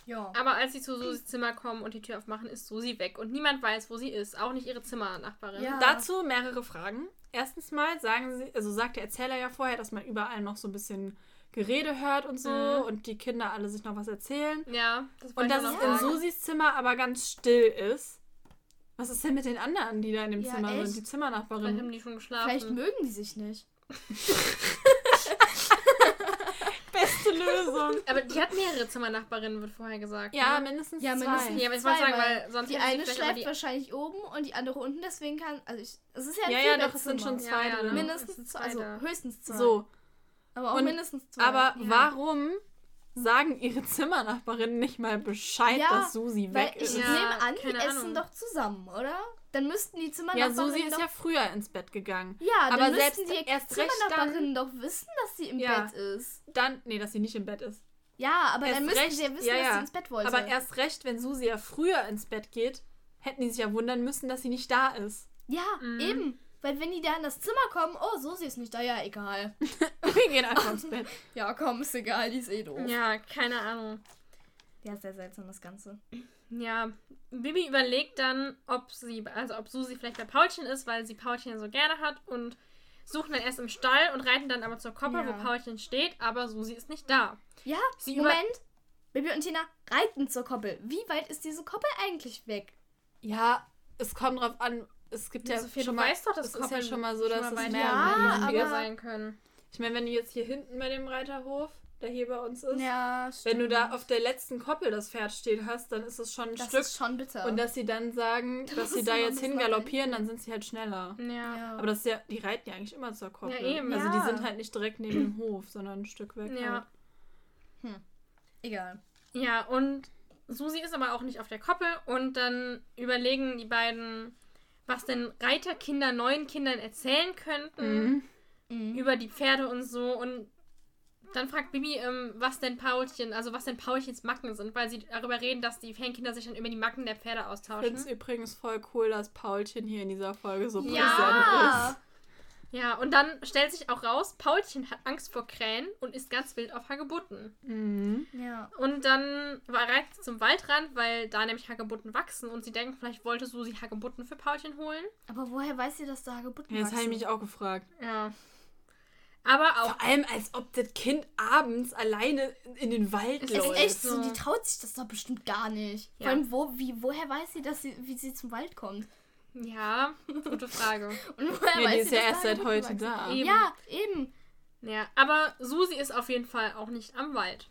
Ja. 0.06 0.32
Aber 0.38 0.54
als 0.54 0.72
sie 0.74 0.80
zu 0.82 0.96
Susis 0.96 1.24
Zimmer 1.24 1.54
kommen 1.54 1.82
und 1.82 1.94
die 1.94 2.02
Tür 2.02 2.18
aufmachen, 2.18 2.46
ist 2.46 2.66
Susi 2.66 2.98
weg. 2.98 3.18
Und 3.18 3.32
niemand 3.32 3.62
weiß, 3.62 3.88
wo 3.90 3.96
sie 3.96 4.10
ist. 4.10 4.38
Auch 4.38 4.52
nicht 4.52 4.66
ihre 4.66 4.82
Zimmernachbarin. 4.82 5.62
Ja. 5.62 5.78
Dazu 5.80 6.22
mehrere 6.22 6.62
Fragen. 6.62 7.08
Erstens 7.32 7.72
mal 7.72 7.98
sagen 8.00 8.36
sie, 8.36 8.54
also 8.54 8.70
sagt 8.70 8.96
der 8.96 9.04
Erzähler 9.04 9.36
ja 9.36 9.48
vorher, 9.50 9.76
dass 9.76 9.90
man 9.92 10.04
überall 10.04 10.40
noch 10.42 10.56
so 10.56 10.68
ein 10.68 10.72
bisschen 10.72 11.16
Gerede 11.52 11.98
hört 12.00 12.26
und 12.26 12.38
so 12.38 12.50
Mhm. 12.50 12.82
und 12.86 13.06
die 13.06 13.16
Kinder 13.16 13.52
alle 13.52 13.68
sich 13.68 13.82
noch 13.84 13.96
was 13.96 14.06
erzählen. 14.08 14.64
Ja, 14.70 15.08
das 15.20 15.32
Und 15.32 15.48
dass 15.50 15.62
es 15.64 15.72
in. 15.82 15.98
Susis 15.98 16.40
Zimmer 16.42 16.74
aber 16.74 16.96
ganz 16.96 17.30
still 17.30 17.66
ist. 17.92 18.20
Was 18.96 19.10
ist 19.10 19.24
denn 19.24 19.34
mit 19.34 19.44
den 19.44 19.58
anderen, 19.58 20.00
die 20.02 20.12
da 20.12 20.24
in 20.24 20.30
dem 20.32 20.40
Ja, 20.42 20.54
Zimmer 20.54 20.68
echt? 20.68 20.76
sind? 20.78 20.86
Die 20.86 20.92
Vielleicht 20.92 21.06
Zimmernachbarin. 21.08 21.78
haben 21.78 21.90
die 21.90 22.00
schon 22.00 22.14
geschlafen. 22.14 22.48
Vielleicht 22.48 22.70
mögen 22.70 22.96
die 23.02 23.10
sich 23.10 23.36
nicht. 23.36 23.66
Beste 26.92 27.30
Lösung. 27.32 27.96
aber 28.06 28.20
die 28.20 28.40
hat 28.40 28.54
mehrere 28.54 28.88
Zimmernachbarinnen, 28.88 29.60
wird 29.60 29.72
vorher 29.72 29.98
gesagt. 29.98 30.32
Ja, 30.34 30.60
ne? 30.60 30.68
mindestens 30.70 31.02
Ja, 31.02 31.16
zwei. 31.16 31.24
mindestens. 31.26 31.60
Ja, 31.60 31.66
aber 31.66 31.74
ich 31.76 31.82
Zwei, 31.82 31.90
wollte 31.90 32.02
sagen, 32.04 32.18
weil 32.18 32.52
sonst 32.52 32.68
Die 32.70 32.76
eine 32.76 33.02
vielleicht 33.02 33.18
schläft 33.20 33.38
die- 33.38 33.46
wahrscheinlich 33.46 33.92
oben 33.94 34.18
und 34.20 34.46
die 34.46 34.54
andere 34.54 34.78
unten, 34.78 35.00
deswegen 35.02 35.36
kann. 35.38 35.60
Also 35.64 35.82
ich. 35.82 35.98
Es 36.12 36.26
ist 36.28 36.36
ja 36.38 36.44
ein 36.46 36.52
Ja, 36.52 36.58
ja, 36.60 36.78
doch, 36.78 36.94
es 36.94 37.02
sind 37.04 37.20
schon 37.20 37.38
zwei 37.40 37.68
Ja, 37.68 37.80
ja. 37.82 37.86
Es 37.88 37.92
Mindestens 37.92 38.48
zwei, 38.48 38.60
also 38.60 38.84
höchstens 39.00 39.42
zwei. 39.42 39.56
So, 39.56 39.86
Aber 40.54 40.72
auch 40.72 40.76
Und- 40.78 40.84
mindestens 40.84 41.28
zwei. 41.30 41.42
aber 41.42 41.74
Ja. 41.80 41.88
warum 41.88 42.50
sagen 43.14 43.58
ihre 43.60 43.82
Zimmernachbarinnen 43.82 44.78
nicht 44.78 44.98
mal 44.98 45.18
Bescheid, 45.18 45.78
Ja, 45.78 45.88
dass 46.00 46.12
Susi 46.12 46.50
Weil 46.52 46.66
weg 46.66 46.74
ich 46.76 46.82
ist? 46.82 46.98
Ja, 46.98 47.08
nehme 47.12 47.42
an, 47.42 47.54
die 47.54 47.60
keine 47.72 47.78
essen 47.84 47.98
Ahnung. 48.00 48.14
doch 48.14 48.30
zusammen, 48.30 48.88
oder? 48.88 49.16
Dann 49.52 49.68
müssten 49.68 49.98
die 50.00 50.06
Ja, 50.06 50.12
Zimmernachbarinnen 50.12 50.72
Susi 50.72 50.88
ist 50.88 50.98
ja 50.98 51.08
früher 51.08 51.50
ins 51.52 51.68
Bett 51.68 51.92
gegangen. 51.92 52.36
Ja, 52.40 52.68
aber 52.68 52.76
dann 52.78 52.94
selbst 52.94 53.18
müssten 53.20 53.34
die 53.44 53.48
erst 53.48 53.70
Zimmernachbarinnen 53.70 54.54
doch 54.54 54.68
wissen, 54.74 55.06
dass 55.22 55.36
sie 55.36 55.48
im 55.48 55.58
Ja. 55.58 55.80
Bett 55.82 55.92
ist. 55.92 56.42
Dann, 56.48 56.82
nee, 56.84 56.98
dass 56.98 57.12
sie 57.12 57.20
nicht 57.20 57.36
im 57.36 57.44
Bett 57.46 57.62
ist. 57.62 57.82
Ja, 58.16 58.50
aber 58.54 58.66
Erst 58.66 58.78
dann 58.78 58.86
müssten 58.86 59.00
recht, 59.00 59.16
sie 59.16 59.22
ja 59.24 59.34
wissen, 59.34 59.46
ja, 59.46 59.54
dass 59.54 59.66
ja. 59.66 59.72
sie 59.74 59.80
ins 59.80 59.90
Bett 59.92 60.10
wollte. 60.10 60.28
Aber 60.28 60.46
erst 60.46 60.76
recht, 60.76 61.04
wenn 61.04 61.18
Susi 61.18 61.46
ja 61.46 61.58
früher 61.58 62.02
ins 62.08 62.26
Bett 62.26 62.52
geht, 62.52 62.82
hätten 63.20 63.40
die 63.42 63.48
sich 63.50 63.58
ja 63.58 63.72
wundern 63.72 64.02
müssen, 64.04 64.28
dass 64.28 64.42
sie 64.42 64.48
nicht 64.50 64.70
da 64.70 64.88
ist. 64.90 65.28
ja, 65.46 65.62
Mhm. 65.80 66.00
eben. 66.00 66.40
Weil 66.64 66.80
wenn 66.80 66.92
die 66.92 67.02
da 67.02 67.14
in 67.14 67.22
das 67.22 67.38
Zimmer 67.40 67.60
kommen, 67.72 67.94
oh, 68.00 68.16
so 68.18 68.34
sie 68.36 68.46
ist 68.46 68.56
nicht 68.56 68.72
da, 68.72 68.80
ja, 68.80 69.02
egal. 69.04 69.54
Wir 69.60 70.28
gehen 70.30 70.46
einfach 70.46 70.72
ins 70.72 70.88
Bett. 70.88 71.06
Ja, 71.34 71.52
komm, 71.52 71.82
ist 71.82 71.94
egal, 71.94 72.30
die 72.30 72.38
ist 72.38 72.48
eh 72.48 72.62
doof. 72.62 72.80
Ja, 72.86 73.18
keine 73.18 73.60
Ahnung. 73.60 74.00
Ja, 74.82 74.96
sehr 74.96 75.12
seltsam 75.12 75.46
das 75.46 75.60
Ganze. 75.60 75.98
Ja, 76.48 76.90
Bibi 77.30 77.68
überlegt 77.68 78.18
dann, 78.18 78.56
ob 78.66 78.90
sie, 78.90 79.22
also 79.26 79.58
ob 79.58 79.68
Susi 79.68 79.94
vielleicht 79.96 80.16
bei 80.16 80.24
Paulchen 80.24 80.64
ist, 80.64 80.86
weil 80.86 81.04
sie 81.04 81.14
Paulchen 81.14 81.52
ja 81.52 81.58
so 81.58 81.68
gerne 81.68 81.98
hat 81.98 82.16
und 82.24 82.56
suchen 83.04 83.32
dann 83.34 83.42
erst 83.42 83.58
im 83.58 83.68
Stall 83.68 84.14
und 84.14 84.22
reiten 84.22 84.48
dann 84.48 84.62
aber 84.62 84.78
zur 84.78 84.94
Koppel, 84.94 85.20
Ja. 85.20 85.26
wo 85.38 85.42
Paulchen 85.44 85.76
steht, 85.78 86.18
aber 86.18 86.48
Susi 86.48 86.72
ist 86.72 86.88
nicht 86.88 87.10
da. 87.10 87.36
Ja, 87.64 87.78
Sie 87.98 88.16
Moment. 88.16 88.36
Baby 89.12 89.32
und 89.32 89.42
Tina 89.42 89.60
reiten 89.90 90.28
zur 90.28 90.44
Koppel. 90.46 90.78
Wie 90.82 91.02
weit 91.08 91.28
ist 91.28 91.44
diese 91.44 91.62
Koppel 91.62 91.90
eigentlich 92.06 92.46
weg? 92.46 92.72
Ja, 93.20 93.66
es 93.98 94.14
kommt 94.14 94.40
drauf 94.40 94.58
an. 94.62 94.86
Es 95.10 95.30
gibt 95.30 95.48
ja, 95.48 95.56
Ja, 95.56 95.60
Sophia, 95.62 95.84
schon 95.84 95.94
du 95.96 96.00
mal, 96.02 96.10
weißt 96.10 96.26
doch, 96.26 96.34
dass 96.34 96.46
es 96.48 96.54
ist 96.56 96.70
ja 96.70 96.82
schon 96.82 97.00
mal 97.00 97.16
so, 97.16 97.28
dass 97.28 97.52
mal 97.52 97.66
es 97.66 97.72
mehr 97.72 97.80
Ja, 97.80 98.38
aber- 98.48 98.68
sein 98.70 98.96
können. 98.96 99.38
Ich 99.72 99.78
meine, 99.78 99.94
wenn 99.94 100.06
du 100.06 100.12
jetzt 100.12 100.32
hier 100.32 100.44
hinten 100.44 100.78
bei 100.78 100.88
dem 100.88 101.06
Reiterhof, 101.08 101.70
der 102.00 102.10
hier 102.10 102.28
bei 102.28 102.38
uns 102.38 102.62
ist, 102.64 102.80
Ja, 102.80 103.30
wenn 103.44 103.58
du 103.58 103.68
da 103.68 103.90
auf 103.92 104.06
der 104.06 104.20
letzten 104.20 104.58
Koppel 104.58 104.90
das 104.90 105.10
Pferd 105.10 105.32
stehen 105.32 105.66
hast, 105.66 105.90
dann 105.90 106.02
ist 106.04 106.18
es 106.18 106.32
schon 106.34 106.50
ein 106.50 106.56
Das 106.56 106.66
Stück. 106.68 106.80
ist 106.80 106.96
schon 106.96 107.16
bitter. 107.16 107.46
Und 107.46 107.56
dass 107.56 107.74
sie 107.74 107.84
dann 107.84 108.12
sagen, 108.12 108.66
dass 108.76 108.92
sie 108.92 109.02
da 109.04 109.16
jetzt 109.16 109.40
hingaloppieren, 109.40 110.12
dann 110.12 110.26
sind 110.26 110.40
sie 110.42 110.50
halt 110.52 110.64
schneller. 110.64 111.16
Ja. 111.18 111.56
ja. 111.56 111.76
Aber 111.78 111.86
das 111.86 111.98
ist 111.98 112.06
ja, 112.06 112.20
die 112.28 112.38
reiten 112.38 112.68
ja 112.70 112.76
eigentlich 112.76 112.94
immer 112.94 113.14
zur 113.14 113.30
Koppel. 113.30 113.56
Ja, 113.60 113.78
eben. 113.78 113.92
Also 113.92 114.06
Ja. 114.06 114.12
die 114.20 114.26
sind 114.26 114.42
halt 114.44 114.56
nicht 114.58 114.74
direkt 114.74 115.00
neben 115.00 115.20
dem 115.20 115.38
Hof, 115.38 115.68
sondern 115.70 116.00
ein 116.02 116.06
Stück 116.06 116.36
weg. 116.36 116.52
Ja. 116.60 116.86
Halt. 117.82 117.94
Egal. 118.62 119.02
Ja, 119.32 119.66
und 119.66 120.08
Susi 120.48 120.80
ist 120.80 120.94
aber 120.94 121.14
auch 121.14 121.22
nicht 121.22 121.40
auf 121.40 121.48
der 121.48 121.58
Koppel 121.58 121.86
und 122.06 122.34
dann 122.36 122.82
überlegen 122.96 123.58
die 123.58 123.64
beiden, 123.66 124.36
was 124.86 125.04
denn 125.04 125.32
Reiterkinder 125.40 126.12
neuen 126.12 126.46
Kindern 126.46 126.78
erzählen 126.78 127.34
könnten 127.36 128.04
Mhm. 128.04 128.22
Mhm. 128.68 128.98
über 128.98 129.16
die 129.16 129.28
Pferde 129.28 129.68
und 129.68 129.82
so 129.82 130.18
und 130.20 130.48
dann 131.32 131.48
fragt 131.48 131.72
Bibi, 131.72 131.96
ähm, 131.96 132.32
was 132.36 132.60
denn 132.60 132.76
Paulchen, 132.76 133.32
also 133.32 133.52
was 133.52 133.64
denn 133.64 133.76
Paulchens 133.76 134.22
Macken 134.22 134.54
sind, 134.54 134.74
weil 134.74 134.88
sie 134.88 135.00
darüber 135.00 135.40
reden, 135.40 135.62
dass 135.62 135.80
die 135.80 135.92
Fankinder 135.92 136.32
sich 136.32 136.44
dann 136.44 136.54
über 136.54 136.68
die 136.68 136.76
Macken 136.76 137.06
der 137.06 137.16
Pferde 137.16 137.40
Ich 137.40 137.46
austauschen. 137.46 137.84
finde 137.84 138.00
es 138.00 138.06
übrigens 138.06 138.54
voll 138.54 138.80
cool, 138.94 139.08
dass 139.08 139.30
Paulchen 139.30 139.86
hier 139.86 140.02
in 140.02 140.10
dieser 140.10 140.34
Folge 140.34 140.70
so 140.70 140.80
präsent 140.80 141.00
Ja. 141.00 141.88
ist. 141.90 141.98
Ja, 142.74 142.94
und 142.96 143.12
dann 143.12 143.28
stellt 143.44 143.70
sich 143.70 143.88
auch 143.88 144.02
raus, 144.02 144.34
Paulchen 144.36 144.90
hat 144.90 144.98
Angst 145.04 145.32
vor 145.32 145.46
Krähen 145.46 145.86
und 146.00 146.14
ist 146.14 146.28
ganz 146.28 146.56
wild 146.56 146.72
auf 146.74 146.88
Hagebutten. 146.88 147.56
Mhm. 147.62 148.26
Ja. 148.32 148.68
Und 148.78 149.04
dann 149.04 149.60
war- 149.68 149.88
reitet 149.88 150.14
sie 150.16 150.22
zum 150.22 150.40
Waldrand, 150.40 150.94
weil 150.94 151.28
da 151.28 151.46
nämlich 151.46 151.68
Hagebutten 151.68 152.12
wachsen 152.14 152.48
und 152.50 152.64
sie 152.64 152.72
denken, 152.72 152.94
vielleicht 152.98 153.24
wollte 153.24 153.46
Susi 153.46 153.74
Hagebutten 153.74 154.24
für 154.26 154.34
Paulchen 154.34 154.76
holen. 154.76 155.04
Aber 155.28 155.50
woher 155.50 155.78
weiß 155.78 155.98
sie, 155.98 156.06
dass 156.06 156.24
da 156.24 156.34
Hagebutten 156.36 156.74
Ja, 156.74 156.82
das 156.82 156.90
habe 156.90 157.02
ich 157.02 157.06
wachsen? 157.08 157.18
mich 157.20 157.26
auch 157.28 157.38
gefragt. 157.38 157.86
Ja. 158.02 158.32
Aber 159.46 159.68
auch. 159.82 159.90
Vor 159.98 160.02
allem, 160.02 160.24
als 160.34 160.52
ob 160.54 160.72
das 160.72 160.94
Kind 160.94 161.26
abends 161.36 161.92
alleine 161.92 162.56
in 162.76 162.90
den 162.90 163.12
Wald 163.12 163.42
Es 163.44 163.50
Es 163.50 163.58
ist 163.58 163.66
läuft. 163.66 163.78
echt 163.80 164.02
so, 164.02 164.16
so. 164.16 164.22
die 164.22 164.32
traut 164.32 164.64
sich 164.66 164.80
das 164.80 164.94
doch 164.94 165.04
bestimmt 165.04 165.44
gar 165.44 165.68
nicht. 165.68 166.10
Ja. 166.18 166.24
Vor 166.24 166.30
allem, 166.30 166.50
wo, 166.50 166.72
wie, 166.78 166.94
woher 167.02 167.28
weiß 167.28 167.52
sie, 167.52 167.62
dass 167.62 167.82
sie, 167.82 167.94
wie 168.06 168.16
sie 168.16 168.32
zum 168.34 168.50
Wald 168.50 168.74
kommt? 168.74 169.06
Ja, 169.54 170.14
gute 170.26 170.68
Frage. 170.68 171.08
Und 171.36 171.60
woher 171.60 171.80
Ja, 171.80 171.90
die 171.90 171.98
ist 171.98 172.10
ja 172.12 172.20
erst 172.20 172.42
seit 172.42 172.64
heute 172.64 172.94
da. 172.96 173.30
Eben. 173.30 173.46
Ja, 173.46 173.72
eben. 173.88 174.34
Ja, 174.82 175.06
aber 175.14 175.54
Susi 175.60 175.94
ist 175.94 176.14
auf 176.14 176.28
jeden 176.28 176.44
Fall 176.44 176.72
auch 176.74 176.88
nicht 176.88 177.16
am 177.16 177.34
Wald. 177.34 177.66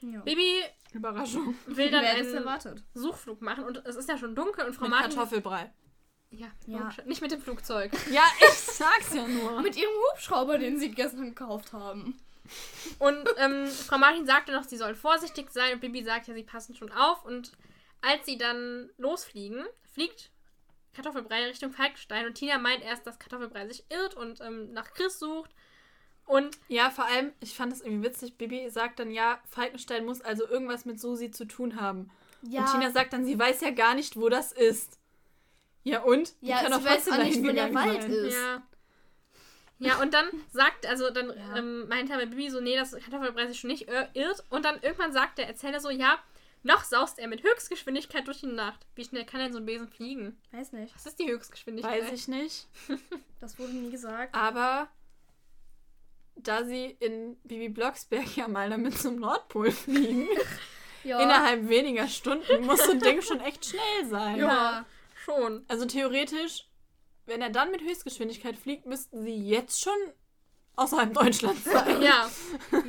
Ja. 0.00 0.20
Bibi 0.20 0.62
Überraschung. 0.94 1.54
will 1.66 1.90
dann 1.90 2.04
einen 2.04 2.32
erwartet? 2.34 2.82
Suchflug 2.94 3.42
machen 3.42 3.64
und 3.64 3.84
es 3.84 3.96
ist 3.96 4.08
ja 4.08 4.16
schon 4.16 4.34
dunkel 4.34 4.64
und 4.64 4.74
Frau 4.74 4.84
Mit 4.84 4.92
Martin. 4.92 5.10
Kartoffelbrei. 5.14 5.70
Ja, 6.30 6.46
Ja. 6.66 6.90
nicht 7.04 7.20
mit 7.20 7.32
dem 7.32 7.40
Flugzeug. 7.42 7.90
Ja, 8.10 8.22
ich 8.40 8.54
sag's 8.54 9.12
ja 9.14 9.26
nur. 9.26 9.60
Mit 9.60 9.76
ihrem 9.76 9.90
Hubschrauber, 10.12 10.58
den 10.58 10.78
sie 10.78 10.90
gestern 10.92 11.24
gekauft 11.24 11.72
haben. 11.72 12.18
Und 12.98 13.28
ähm, 13.36 13.66
Frau 13.66 13.98
Martin 13.98 14.24
sagte 14.24 14.52
noch, 14.52 14.64
sie 14.64 14.76
soll 14.76 14.94
vorsichtig 14.94 15.50
sein 15.50 15.74
und 15.74 15.80
Bibi 15.80 16.02
sagt 16.04 16.28
ja, 16.28 16.34
sie 16.34 16.44
passen 16.44 16.74
schon 16.76 16.92
auf. 16.92 17.24
Und 17.24 17.52
als 18.00 18.24
sie 18.24 18.38
dann 18.38 18.88
losfliegen, 18.98 19.66
fliegt 19.92 20.30
Kartoffelbrei 21.02 21.44
Richtung 21.46 21.72
Falkenstein 21.72 22.26
und 22.26 22.34
Tina 22.34 22.58
meint 22.58 22.82
erst, 22.82 23.06
dass 23.06 23.18
Kartoffelbrei 23.20 23.68
sich 23.68 23.84
irrt 23.88 24.14
und 24.16 24.40
ähm, 24.40 24.72
nach 24.72 24.92
Chris 24.94 25.18
sucht. 25.20 25.50
Und 26.26 26.58
Ja, 26.66 26.90
vor 26.90 27.04
allem, 27.06 27.32
ich 27.40 27.54
fand 27.54 27.72
es 27.72 27.80
irgendwie 27.80 28.08
witzig. 28.08 28.36
Bibi 28.36 28.68
sagt 28.68 28.98
dann, 28.98 29.10
ja, 29.12 29.38
Falkenstein 29.48 30.04
muss 30.04 30.20
also 30.20 30.46
irgendwas 30.48 30.84
mit 30.84 30.98
Susi 31.00 31.30
zu 31.30 31.46
tun 31.46 31.80
haben. 31.80 32.10
Ja, 32.42 32.62
Und 32.62 32.72
Tina 32.72 32.90
sagt 32.90 33.12
dann, 33.12 33.24
sie 33.24 33.38
weiß 33.38 33.60
ja 33.60 33.70
gar 33.70 33.94
nicht, 33.94 34.16
wo 34.16 34.28
das 34.28 34.52
ist. 34.52 34.98
Ja, 35.84 36.02
und? 36.02 36.34
Die 36.42 36.48
ja 36.48 36.62
kann 36.62 36.72
sie 36.72 36.78
doch 36.80 36.84
weiß 36.84 37.08
auch 37.12 37.18
nicht, 37.22 37.42
wo 37.42 37.52
der 37.52 37.72
Wald 37.74 38.02
sein. 38.02 38.10
ist. 38.12 38.34
ja. 38.34 38.62
Ja, 39.80 40.00
und 40.02 40.12
dann 40.12 40.26
sagt, 40.50 40.86
also 40.86 41.08
dann 41.10 41.28
Ja. 41.28 41.56
ähm, 41.56 41.86
meint 41.88 42.10
er 42.10 42.18
bei 42.18 42.26
Bibi 42.26 42.50
so, 42.50 42.60
nee, 42.60 42.74
das 42.76 42.90
Kartoffelbrei 42.92 43.46
sich 43.46 43.60
schon 43.60 43.70
nicht 43.70 43.88
ir- 43.88 44.08
irrt. 44.14 44.42
Und 44.50 44.64
dann 44.64 44.82
irgendwann 44.82 45.12
sagt 45.12 45.38
der 45.38 45.46
Erzähler 45.46 45.78
so, 45.78 45.88
ja, 45.88 46.18
noch 46.62 46.84
saust 46.84 47.18
er 47.18 47.28
mit 47.28 47.42
Höchstgeschwindigkeit 47.42 48.26
durch 48.26 48.40
die 48.40 48.46
Nacht. 48.46 48.86
Wie 48.94 49.04
schnell 49.04 49.24
kann 49.24 49.40
denn 49.40 49.52
so 49.52 49.58
ein 49.58 49.66
Besen 49.66 49.88
fliegen? 49.88 50.40
Weiß 50.52 50.72
nicht. 50.72 50.94
Was 50.94 51.06
ist 51.06 51.18
die 51.18 51.30
Höchstgeschwindigkeit? 51.30 52.02
Weiß 52.04 52.12
ich 52.12 52.28
nicht. 52.28 52.66
Das 53.40 53.56
wurde 53.56 53.72
nie 53.72 53.90
gesagt. 53.92 54.34
Aber 54.34 54.88
da 56.34 56.64
sie 56.64 56.86
in 56.98 57.36
Bibi 57.44 57.68
Blocksberg 57.68 58.36
ja 58.36 58.48
mal 58.48 58.68
damit 58.68 58.98
zum 58.98 59.16
Nordpol 59.16 59.70
fliegen, 59.70 60.26
Ja. 61.04 61.20
innerhalb 61.22 61.68
weniger 61.68 62.08
Stunden 62.08 62.66
muss 62.66 62.84
so 62.84 62.90
ein 62.90 62.98
Ding 63.00 63.22
schon 63.22 63.40
echt 63.40 63.64
schnell 63.64 64.06
sein. 64.08 64.38
Ja, 64.38 64.84
schon. 65.24 65.64
Also 65.68 65.86
theoretisch, 65.86 66.66
wenn 67.26 67.40
er 67.40 67.50
dann 67.50 67.70
mit 67.70 67.80
Höchstgeschwindigkeit 67.82 68.56
fliegt, 68.56 68.84
müssten 68.86 69.22
sie 69.22 69.36
jetzt 69.36 69.80
schon 69.80 69.94
außerhalb 70.78 71.12
Deutschlands 71.12 71.64
sein. 71.64 72.00
Ja, 72.02 72.30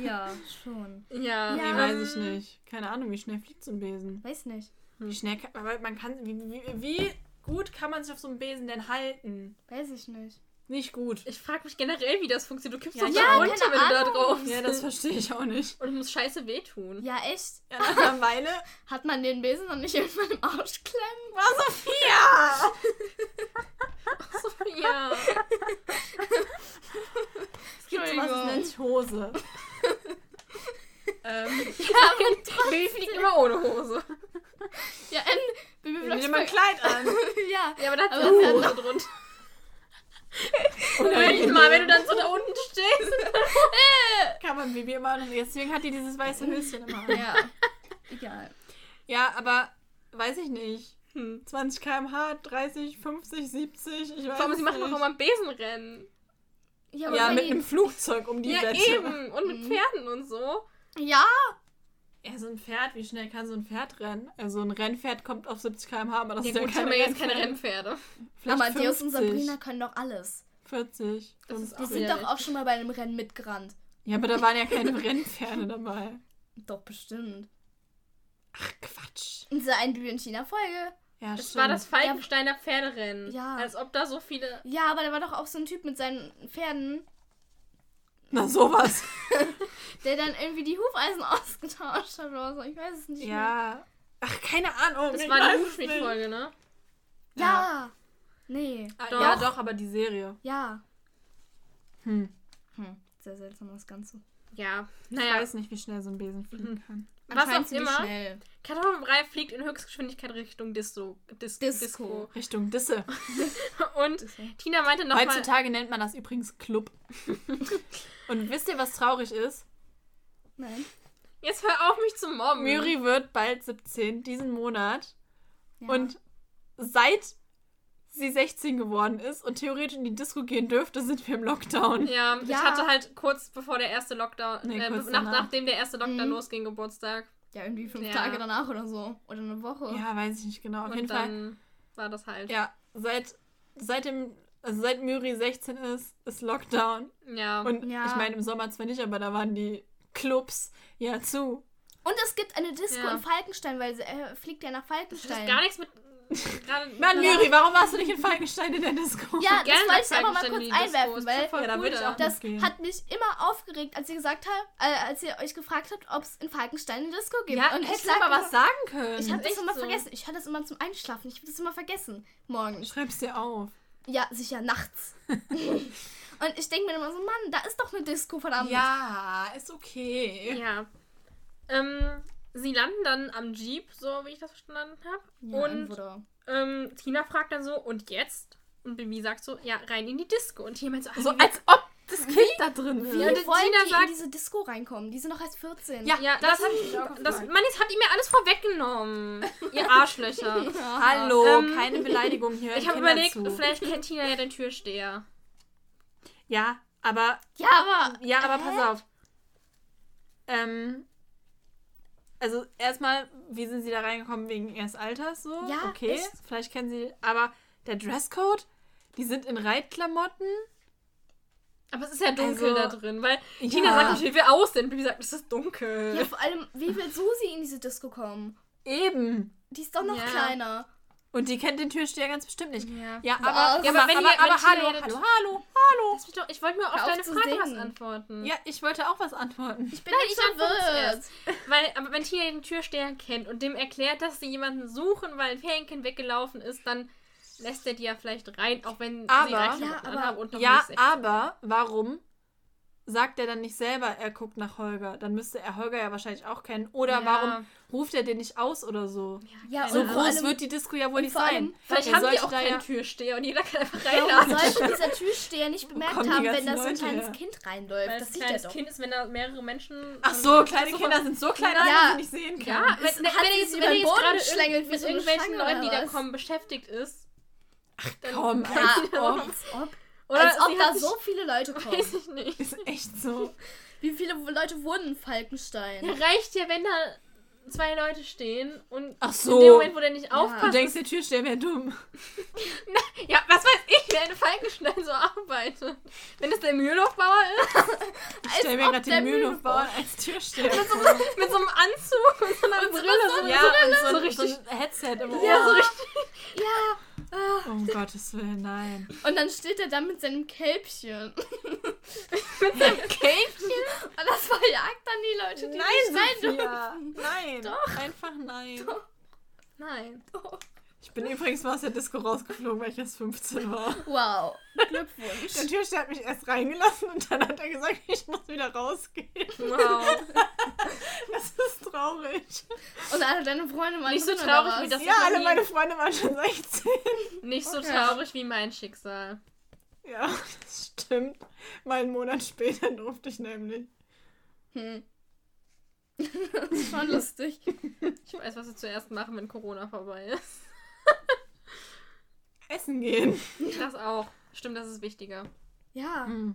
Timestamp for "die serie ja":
99.72-100.82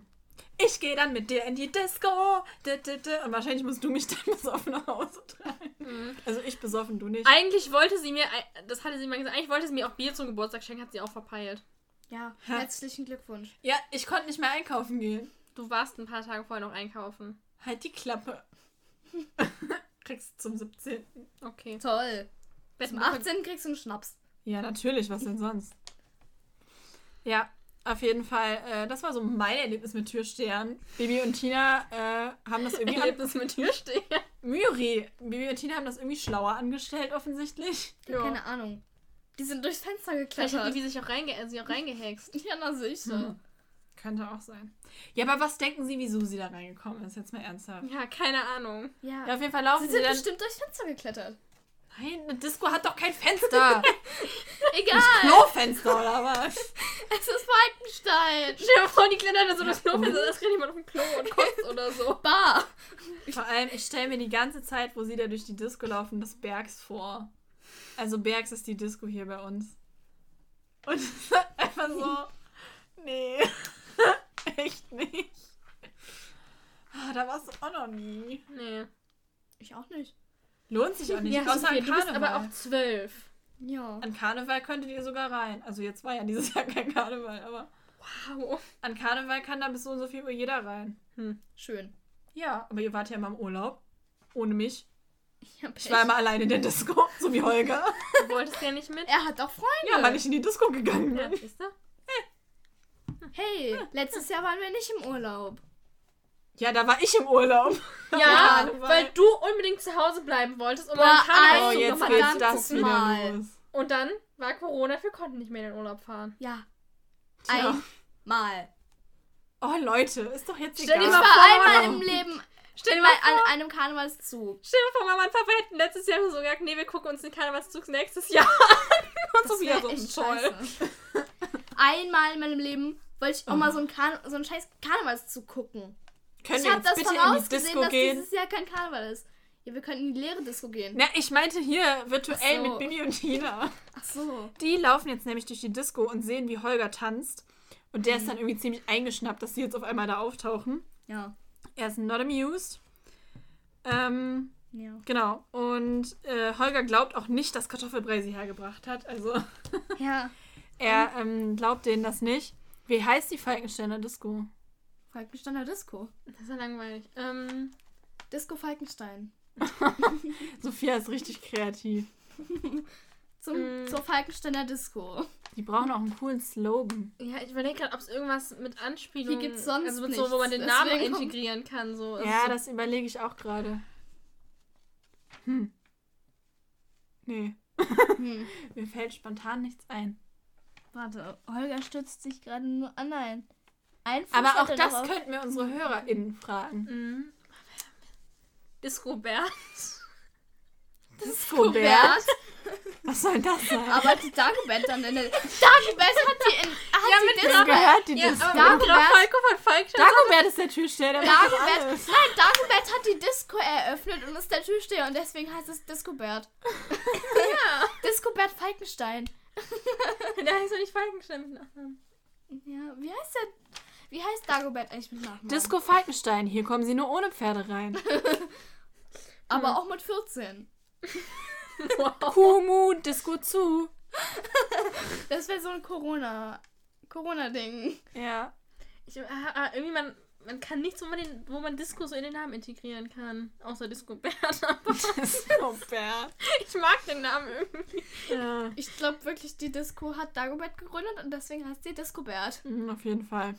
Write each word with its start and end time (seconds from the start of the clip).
Ich 0.58 0.80
gehe 0.80 0.96
dann 0.96 1.12
mit 1.12 1.30
dir 1.30 1.44
in 1.44 1.54
die 1.54 1.70
Disco. 1.70 2.08
Und 2.08 3.32
wahrscheinlich 3.32 3.62
musst 3.62 3.84
du 3.84 3.90
mich 3.90 4.06
dann 4.06 4.18
besoffen 4.26 4.72
nach 4.72 4.86
Hause 4.86 5.22
tragen. 5.26 5.74
Mhm. 5.78 6.16
Also 6.24 6.40
ich 6.40 6.58
besoffen, 6.58 6.98
du 6.98 7.08
nicht. 7.08 7.26
Eigentlich 7.26 7.72
wollte 7.72 7.98
sie 7.98 8.12
mir, 8.12 8.24
das 8.66 8.84
hatte 8.84 8.98
sie 8.98 9.06
mal 9.06 9.18
gesagt, 9.18 9.36
eigentlich 9.36 9.50
wollte 9.50 9.66
sie 9.66 9.74
mir 9.74 9.86
auch 9.86 9.94
Bier 9.94 10.14
zum 10.14 10.26
Geburtstag 10.26 10.62
schenken, 10.62 10.82
hat 10.82 10.92
sie 10.92 11.00
auch 11.00 11.10
verpeilt. 11.10 11.62
Ja, 12.08 12.36
Ha. 12.48 12.58
herzlichen 12.58 13.04
Glückwunsch. 13.04 13.58
Ja, 13.62 13.74
ich 13.90 14.06
konnte 14.06 14.26
nicht 14.26 14.38
mehr 14.38 14.50
einkaufen 14.50 15.00
gehen. 15.00 15.30
Du 15.54 15.68
warst 15.70 15.98
ein 15.98 16.06
paar 16.06 16.24
Tage 16.24 16.44
vorher 16.44 16.66
noch 16.66 16.74
einkaufen. 16.74 17.40
Halt 17.64 17.82
die 17.84 17.92
Klappe. 17.92 18.42
Kriegst 20.04 20.34
du 20.38 20.50
zum 20.50 20.56
17. 20.56 21.04
Okay. 21.42 21.78
Toll. 21.78 22.28
Zum 22.28 22.78
Betten 22.78 22.98
18. 23.02 23.42
kriegst 23.42 23.64
du 23.64 23.70
einen 23.70 23.76
Schnaps. 23.76 24.16
Ja, 24.46 24.62
natürlich, 24.62 25.10
was 25.10 25.24
denn 25.24 25.36
sonst? 25.38 25.74
Ja, 27.24 27.50
auf 27.84 28.02
jeden 28.02 28.22
Fall. 28.22 28.58
Äh, 28.70 28.86
das 28.86 29.02
war 29.02 29.12
so 29.12 29.20
mein 29.20 29.56
Erlebnis 29.58 29.94
mit 29.94 30.08
Türstehern. 30.08 30.78
Bibi 30.96 31.22
und 31.22 31.32
Tina 31.32 31.80
äh, 31.90 32.30
haben 32.48 32.62
das 32.62 32.74
irgendwie. 32.74 32.96
Erlebnis 33.00 33.34
mit 33.34 33.52
Türstehen. 33.52 34.04
Myri. 34.42 35.08
Bibi 35.18 35.48
und 35.48 35.56
Tina 35.56 35.74
haben 35.74 35.84
das 35.86 35.96
irgendwie 35.96 36.16
schlauer 36.16 36.52
angestellt, 36.52 37.12
offensichtlich. 37.12 37.96
Ja. 38.06 38.22
keine 38.22 38.44
Ahnung. 38.44 38.80
Die 39.40 39.44
sind 39.44 39.64
durchs 39.64 39.80
Fenster 39.80 40.12
Vielleicht 40.12 40.30
geklettert. 40.30 40.74
die 40.76 40.82
sich 40.82 41.00
auch, 41.00 41.08
reinge 41.08 41.32
äh, 41.36 41.48
sie 41.48 41.60
auch 41.60 41.68
reingehext. 41.68 42.32
Ja, 42.36 42.54
na 42.60 42.72
sicher. 42.72 43.16
Mhm. 43.18 43.40
Könnte 43.96 44.30
auch 44.30 44.40
sein. 44.40 44.72
Ja, 45.14 45.26
aber 45.26 45.40
was 45.44 45.58
denken 45.58 45.84
Sie, 45.84 45.98
wie 45.98 46.06
Susi 46.06 46.36
da 46.36 46.46
reingekommen 46.46 47.02
ist? 47.04 47.16
Jetzt 47.16 47.32
mal 47.32 47.42
ernsthaft. 47.42 47.90
Ja, 47.90 48.06
keine 48.06 48.44
Ahnung. 48.54 48.90
Ja. 49.02 49.26
Ja, 49.26 49.34
auf 49.34 49.40
jeden 49.40 49.52
Fall 49.52 49.64
laufen 49.64 49.82
Sie 49.82 49.88
sie, 49.88 49.94
sind 49.94 50.04
dann. 50.04 50.12
bestimmt 50.12 50.40
durchs 50.40 50.58
Fenster 50.58 50.86
geklettert. 50.86 51.36
Nein, 51.98 52.20
eine 52.28 52.34
Disco 52.34 52.66
hat 52.66 52.84
doch 52.84 52.94
kein 52.94 53.12
Fenster. 53.12 53.82
Egal. 54.72 55.00
Klofenster 55.20 55.98
oder 55.98 56.24
was? 56.24 56.56
Es 57.08 57.28
ist 57.28 57.46
Falkenstein. 57.46 58.56
Stell 58.56 58.82
dir 58.82 58.88
vor, 58.88 59.08
die 59.08 59.16
klettern 59.16 59.46
da 59.48 59.56
so 59.56 59.64
das 59.64 59.80
Klo, 59.80 59.96
das 59.96 60.42
rennt 60.42 60.50
jemand 60.50 60.70
auf 60.70 60.76
dem 60.76 60.86
Klo 60.86 61.02
und 61.20 61.30
kotzt 61.30 61.64
oder 61.70 61.92
so. 61.92 62.14
Bar. 62.22 62.66
Vor 63.30 63.46
allem, 63.46 63.70
ich 63.72 63.84
stelle 63.84 64.08
mir 64.08 64.18
die 64.18 64.28
ganze 64.28 64.60
Zeit, 64.62 64.96
wo 64.96 65.04
sie 65.04 65.14
da 65.14 65.28
durch 65.28 65.44
die 65.44 65.54
Disco 65.54 65.86
laufen, 65.86 66.20
das 66.20 66.34
Bergs 66.34 66.82
vor. 66.82 67.30
Also 67.96 68.18
Bergs 68.18 68.50
ist 68.50 68.66
die 68.66 68.76
Disco 68.76 69.06
hier 69.06 69.24
bei 69.24 69.38
uns. 69.38 69.76
Und 70.84 70.96
ist 70.96 71.32
einfach 71.56 71.88
so. 71.88 72.16
Nee. 73.04 73.38
Echt 74.56 74.90
nicht. 74.90 75.30
Ah, 76.92 77.12
da 77.14 77.26
warst 77.28 77.46
du 77.46 77.52
auch 77.64 77.72
noch 77.72 77.86
nie. 77.86 78.44
Nee. 78.50 78.84
Ich 79.60 79.74
auch 79.74 79.88
nicht. 79.90 80.14
Lohnt 80.68 80.96
sich 80.96 81.14
auch 81.14 81.20
nicht. 81.20 81.34
Ja, 81.34 81.42
außer 81.42 81.68
an 81.68 81.74
du 81.76 81.80
bist 81.82 82.06
Karneval. 82.06 82.24
aber 82.24 82.36
auch 82.44 82.50
zwölf. 82.50 83.12
Ja. 83.60 83.98
An 84.02 84.14
Karneval 84.16 84.60
könntet 84.62 84.90
ihr 84.90 85.02
sogar 85.02 85.30
rein. 85.30 85.62
Also 85.64 85.82
jetzt 85.82 86.04
war 86.04 86.14
ja 86.14 86.24
dieses 86.24 86.52
Jahr 86.54 86.64
kein 86.64 86.92
Karneval, 86.92 87.40
aber 87.40 87.68
Wow. 88.28 88.60
an 88.82 88.94
Karneval 88.94 89.42
kann 89.42 89.60
da 89.60 89.68
bis 89.68 89.82
so 89.84 89.90
und 89.90 89.98
so 89.98 90.06
viel 90.06 90.22
Uhr 90.22 90.30
jeder 90.30 90.64
rein. 90.64 91.00
Schön. 91.56 91.92
Ja, 92.34 92.66
aber 92.70 92.80
ihr 92.80 92.92
wart 92.92 93.10
ja 93.10 93.16
immer 93.16 93.28
im 93.28 93.36
Urlaub. 93.36 93.80
Ohne 94.34 94.54
mich. 94.54 94.86
Ich, 95.40 95.64
hab 95.64 95.76
Ich 95.76 95.90
war 95.90 96.02
immer 96.02 96.16
alleine 96.16 96.42
in 96.44 96.48
der 96.48 96.58
Disco, 96.58 97.08
so 97.20 97.32
wie 97.32 97.42
Holger. 97.42 97.82
Du 98.28 98.34
wolltest 98.34 98.60
ja 98.62 98.70
nicht 98.72 98.90
mit. 98.90 99.06
Er 99.08 99.24
hat 99.24 99.40
auch 99.40 99.50
Freunde. 99.50 99.90
Ja, 99.90 100.02
weil 100.02 100.14
ich 100.14 100.24
in 100.26 100.32
die 100.32 100.40
Disco 100.40 100.70
gegangen 100.70 101.16
Ja, 101.16 101.28
bin. 101.28 101.38
siehst 101.38 101.58
du? 101.60 101.64
Hey, 103.32 103.76
letztes 103.92 104.28
Jahr 104.28 104.42
waren 104.42 104.58
wir 104.60 104.70
nicht 104.70 104.90
im 104.98 105.10
Urlaub. 105.10 105.58
Ja, 106.58 106.72
da 106.72 106.86
war 106.86 107.00
ich 107.02 107.14
im 107.18 107.26
Urlaub. 107.26 107.76
Ja, 108.12 108.68
weil 108.80 109.10
du 109.14 109.24
unbedingt 109.26 109.80
zu 109.80 109.94
Hause 109.94 110.22
bleiben 110.22 110.58
wolltest 110.58 110.88
und 110.90 110.96
Boah, 110.96 111.04
mal 111.04 111.20
Oh, 111.22 111.26
Karneval 111.32 111.70
Ein 111.72 111.78
jetzt 111.78 112.00
noch 112.00 112.08
geht 112.08 112.20
mal 112.20 112.38
das 112.38 112.70
wieder 112.70 112.82
Mal. 112.82 113.34
los. 113.36 113.46
Und 113.72 113.90
dann 113.90 114.10
war 114.38 114.54
Corona, 114.54 115.02
wir 115.02 115.10
konnten 115.10 115.38
nicht 115.38 115.50
mehr 115.50 115.64
in 115.64 115.70
den 115.70 115.78
Urlaub 115.78 116.02
fahren. 116.02 116.34
Ja. 116.38 116.62
Tja. 117.44 117.76
Einmal. 118.24 118.68
Oh, 119.60 119.74
Leute, 119.82 120.22
ist 120.22 120.48
doch 120.48 120.56
jetzt 120.58 120.82
Stell 120.82 120.98
dir 120.98 121.02
Ich 121.02 121.08
egal. 121.08 121.20
mal 121.20 121.26
war 121.26 121.34
vor, 121.34 121.66
einmal 121.76 121.84
im 121.94 122.00
Leben 122.02 122.42
Stell 122.78 122.94
dir 122.94 123.02
mal 123.02 123.08
an 123.22 123.52
einem 123.52 123.68
Karnevalszug. 123.68 124.60
stell 124.62 124.78
dir 124.80 124.92
mal 124.92 124.98
vor, 124.98 125.06
Mama 125.16 125.24
und 125.24 125.32
Papa 125.32 125.50
hätten 125.62 125.76
letztes 125.76 126.06
Jahr 126.06 126.20
so 126.30 126.36
gesagt, 126.36 126.60
nee, 126.60 126.76
wir 126.76 126.84
gucken 126.84 127.10
uns 127.10 127.22
den 127.22 127.32
Karnevalszug 127.32 127.88
nächstes 127.88 128.28
Jahr 128.28 128.44
an. 128.70 129.06
Und 129.32 129.44
Das 129.44 129.52
Sophia 129.52 129.74
wär 129.74 129.80
so, 129.82 129.88
echt 129.88 130.14
toll. 130.14 130.54
Einmal 131.76 132.34
in 132.34 132.40
meinem 132.40 132.58
Leben 132.58 133.00
wollte 133.20 133.38
ich 133.38 133.48
auch 133.48 133.56
mal 133.56 133.72
so 133.72 133.78
einen, 133.78 133.88
Karne 133.88 134.20
so 134.26 134.34
einen 134.36 134.44
scheiß 134.44 134.68
Karnevalszug 134.82 135.46
gucken. 135.46 135.96
Können 136.46 136.58
ich 136.60 136.64
wir 136.64 136.72
jetzt 136.74 136.86
das 136.86 136.94
bitte 136.94 137.10
in 137.14 137.42
die 137.42 137.48
Disco 137.48 137.80
dass 137.80 137.90
gehen? 137.90 138.16
dieses 138.16 138.30
Jahr 138.32 138.46
kein 138.46 138.64
Karneval 138.66 139.12
ist. 139.12 139.26
Ja, 139.64 139.74
wir 139.74 139.80
könnten 139.80 140.08
in 140.08 140.14
die 140.14 140.20
leere 140.20 140.42
Disco 140.42 140.68
gehen. 140.68 140.94
Na, 140.96 141.06
ich 141.14 141.30
meinte 141.32 141.58
hier 141.60 141.82
virtuell 142.06 142.56
so. 142.64 142.68
mit 142.68 142.78
Bibi 142.78 143.02
und 143.02 143.10
Tina. 143.10 143.70
Ach 143.96 144.04
so. 144.04 144.48
Die 144.60 144.76
laufen 144.76 145.08
jetzt 145.08 145.26
nämlich 145.26 145.44
durch 145.46 145.60
die 145.60 145.72
Disco 145.72 146.02
und 146.08 146.22
sehen, 146.22 146.48
wie 146.48 146.58
Holger 146.58 146.90
tanzt. 146.90 147.44
Und 147.92 148.06
der 148.06 148.14
Mhm. 148.14 148.20
ist 148.20 148.28
dann 148.28 148.36
irgendwie 148.38 148.56
ziemlich 148.58 148.82
eingeschnappt, 148.86 149.42
dass 149.42 149.54
sie 149.54 149.62
jetzt 149.62 149.74
auf 149.74 149.82
einmal 149.82 150.06
da 150.06 150.18
auftauchen. 150.18 150.84
Ja. 151.08 151.34
Er 151.74 151.88
ist 151.88 151.98
not 151.98 152.20
amused. 152.20 152.80
Ähm, 153.84 154.50
Ja. 154.72 154.92
genau. 155.04 155.44
Und 155.52 156.16
äh, 156.24 156.54
Holger 156.58 156.82
glaubt 156.84 157.14
auch 157.16 157.28
nicht, 157.28 157.54
dass 157.56 157.68
Kartoffelbrei 157.68 158.20
sie 158.22 158.32
hergebracht 158.34 158.86
hat. 158.86 159.06
Also 159.06 159.34
Ja. 159.98 160.30
er 160.78 161.10
ähm, 161.18 161.56
glaubt 161.56 161.86
denen 161.86 162.02
das 162.02 162.20
nicht. 162.22 162.54
Wie 162.86 163.02
heißt 163.02 163.30
die 163.32 163.38
Falkensteiner 163.38 163.98
Disco? 163.98 164.44
Falkensteiner 165.20 165.64
Disco. 165.64 166.08
Das 166.26 166.40
ist 166.42 166.50
ja 166.50 166.56
langweilig. 166.56 167.08
Ähm, 167.16 167.70
Disco 168.30 168.54
Falkenstein. 168.54 169.32
Sophia 170.60 170.96
ist 170.96 171.08
richtig 171.08 171.40
kreativ. 171.40 172.04
Zum, 173.40 173.56
Mm. 173.84 173.86
Zur 173.86 174.02
Falkensteiner 174.02 174.66
Disco. 174.66 175.24
Die 175.54 175.62
brauchen 175.62 175.90
auch 175.90 176.00
einen 176.00 176.14
coolen 176.18 176.40
Slogan. 176.40 177.12
ja, 177.18 177.38
ich 177.42 177.52
überlege 177.52 177.78
gerade, 177.78 177.94
ob 177.94 178.00
es 178.00 178.08
irgendwas 178.08 178.58
mit 178.58 178.78
Anspielung 178.82 179.38
Hier 179.38 179.48
gibt's 179.48 179.64
sonst 179.64 179.86
also 179.88 180.02
mit 180.02 180.14
so, 180.16 180.30
wo 180.30 180.36
man 180.38 180.50
den 180.50 180.60
nichts, 180.60 180.74
Namen 180.76 180.90
deswegen- 180.92 181.14
integrieren 181.14 181.64
kann. 181.64 181.96
So. 181.96 182.16
Also 182.16 182.28
Ja, 182.28 182.42
so, 182.42 182.48
das 182.48 182.68
überlege 182.68 183.06
ich 183.06 183.18
auch 183.20 183.36
gerade. 183.36 183.80
Hm. 185.44 185.72
Nee, 187.24 187.54
Hm. 187.78 188.46
mir 188.74 188.86
fällt 188.86 189.14
spontan 189.14 189.62
nichts 189.62 189.84
ein. 189.88 190.18
Warte, 190.92 191.38
Holger 191.48 191.80
stützt 191.80 192.22
sich 192.22 192.42
gerade 192.42 192.66
nur 192.66 192.92
an 192.98 193.12
ein. 193.14 193.46
Ein 194.06 194.24
Fuß 194.26 194.34
Aber 194.34 194.62
auch 194.62 194.66
das 194.68 194.76
darauf. 194.92 195.08
könnten 195.08 195.32
wir 195.32 195.42
unsere 195.42 195.68
HörerInnen 195.68 196.36
fragen. 196.40 196.78
Mhm. 196.88 197.32
Disco 198.82 199.16
Bär. 199.16 199.44
Disco-Bert? 201.24 202.26
Was 203.04 203.22
soll 203.22 203.40
das 203.40 203.68
sein? 203.68 203.90
Aber 203.90 204.16
die 204.16 204.30
Dagobert 204.30 204.86
dann 204.88 205.02
in 205.04 205.14
der. 205.14 205.24
Dagobert 205.24 206.16
hat 206.28 206.38
die 206.46 206.66
in. 206.66 206.70
Hat 206.70 207.10
Ja, 207.10 207.16
die 207.20 207.26
mit 207.26 207.42
Disco. 207.42 207.64
Gehört 207.64 208.08
die 208.08 208.18
Ja, 208.18 208.28
Disco? 208.30 208.46
Dagobert- 208.46 209.12
Falco 209.12 209.38
von. 209.64 209.74
Dagobert 209.94 210.46
ist 210.46 210.58
der 210.58 210.68
Türsteher, 210.68 211.12
der 211.12 211.22
Dagobert, 211.22 211.80
nein, 211.86 212.30
Dagobert 212.36 212.94
hat 212.94 213.06
die 213.08 213.18
Disco 213.18 213.56
eröffnet 213.58 214.26
und 214.28 214.36
ist 214.36 214.50
der 214.50 214.62
Türsteher 214.62 215.06
und 215.06 215.14
deswegen 215.16 215.54
heißt 215.54 215.68
es 215.68 215.84
Discobert. 215.84 216.48
Ja. 216.70 217.88
Discobert 218.08 218.50
Falkenstein. 218.52 219.24
Der 220.44 220.54
heißt 220.54 220.72
doch 220.72 220.78
nicht 220.78 220.92
Falkenstein 220.92 221.40
mit 221.42 221.52
Nachnamen. 221.62 222.02
Ja, 222.66 222.94
wie 222.98 223.10
heißt 223.10 223.34
der? 223.36 223.48
Wie 224.16 224.22
heißt 224.22 224.48
Dagobert 224.48 224.92
eigentlich 224.92 225.12
mit 225.12 225.20
Nachnamen? 225.20 225.48
Disco 225.48 225.78
Falkenstein, 225.78 226.46
hier 226.46 226.64
kommen 226.64 226.84
sie 226.84 226.94
nur 226.94 227.10
ohne 227.10 227.30
Pferde 227.30 227.68
rein. 227.68 227.98
Aber 229.48 229.76
auch 229.76 229.86
mit 229.90 230.00
14. 230.00 230.66
Wow. 231.98 232.18
Kumu, 232.32 232.94
Disco 232.94 233.36
zu. 233.36 233.90
Das 235.28 235.48
wäre 235.48 235.60
so 235.60 235.68
ein 235.68 235.82
Corona. 235.82 236.62
Corona-Ding. 237.10 237.98
Ja. 238.14 238.54
Ich, 239.04 239.20
ah, 239.20 239.70
irgendwie 239.74 239.92
man, 239.92 240.16
man 240.46 240.60
kann 240.60 240.80
nichts, 240.80 241.02
wo 241.02 241.06
man, 241.06 241.18
den, 241.18 241.44
wo 241.46 241.60
man 241.60 241.76
Disco 241.76 242.06
so 242.06 242.14
in 242.14 242.22
den 242.22 242.32
Namen 242.32 242.54
integrieren 242.54 243.10
kann. 243.10 243.52
Außer 243.62 243.86
Disco 243.86 244.14
Bert. 244.14 244.34
Aber 244.62 244.92
Disco-Bert. 244.92 246.34
ich 246.66 246.74
mag 246.74 247.04
den 247.06 247.20
Namen 247.20 247.48
irgendwie. 247.48 248.02
Ja. 248.30 248.70
Ich 248.76 248.96
glaube 248.96 249.22
wirklich, 249.26 249.58
die 249.58 249.70
Disco 249.70 250.16
hat 250.16 250.34
Dagobert 250.34 250.78
gegründet 250.78 251.22
und 251.22 251.30
deswegen 251.30 251.68
heißt 251.68 251.84
sie 251.84 251.92
Discobert. 251.92 252.64
Mhm, 252.64 252.88
Auf 252.88 253.04
jeden 253.04 253.26
Fall. 253.26 253.54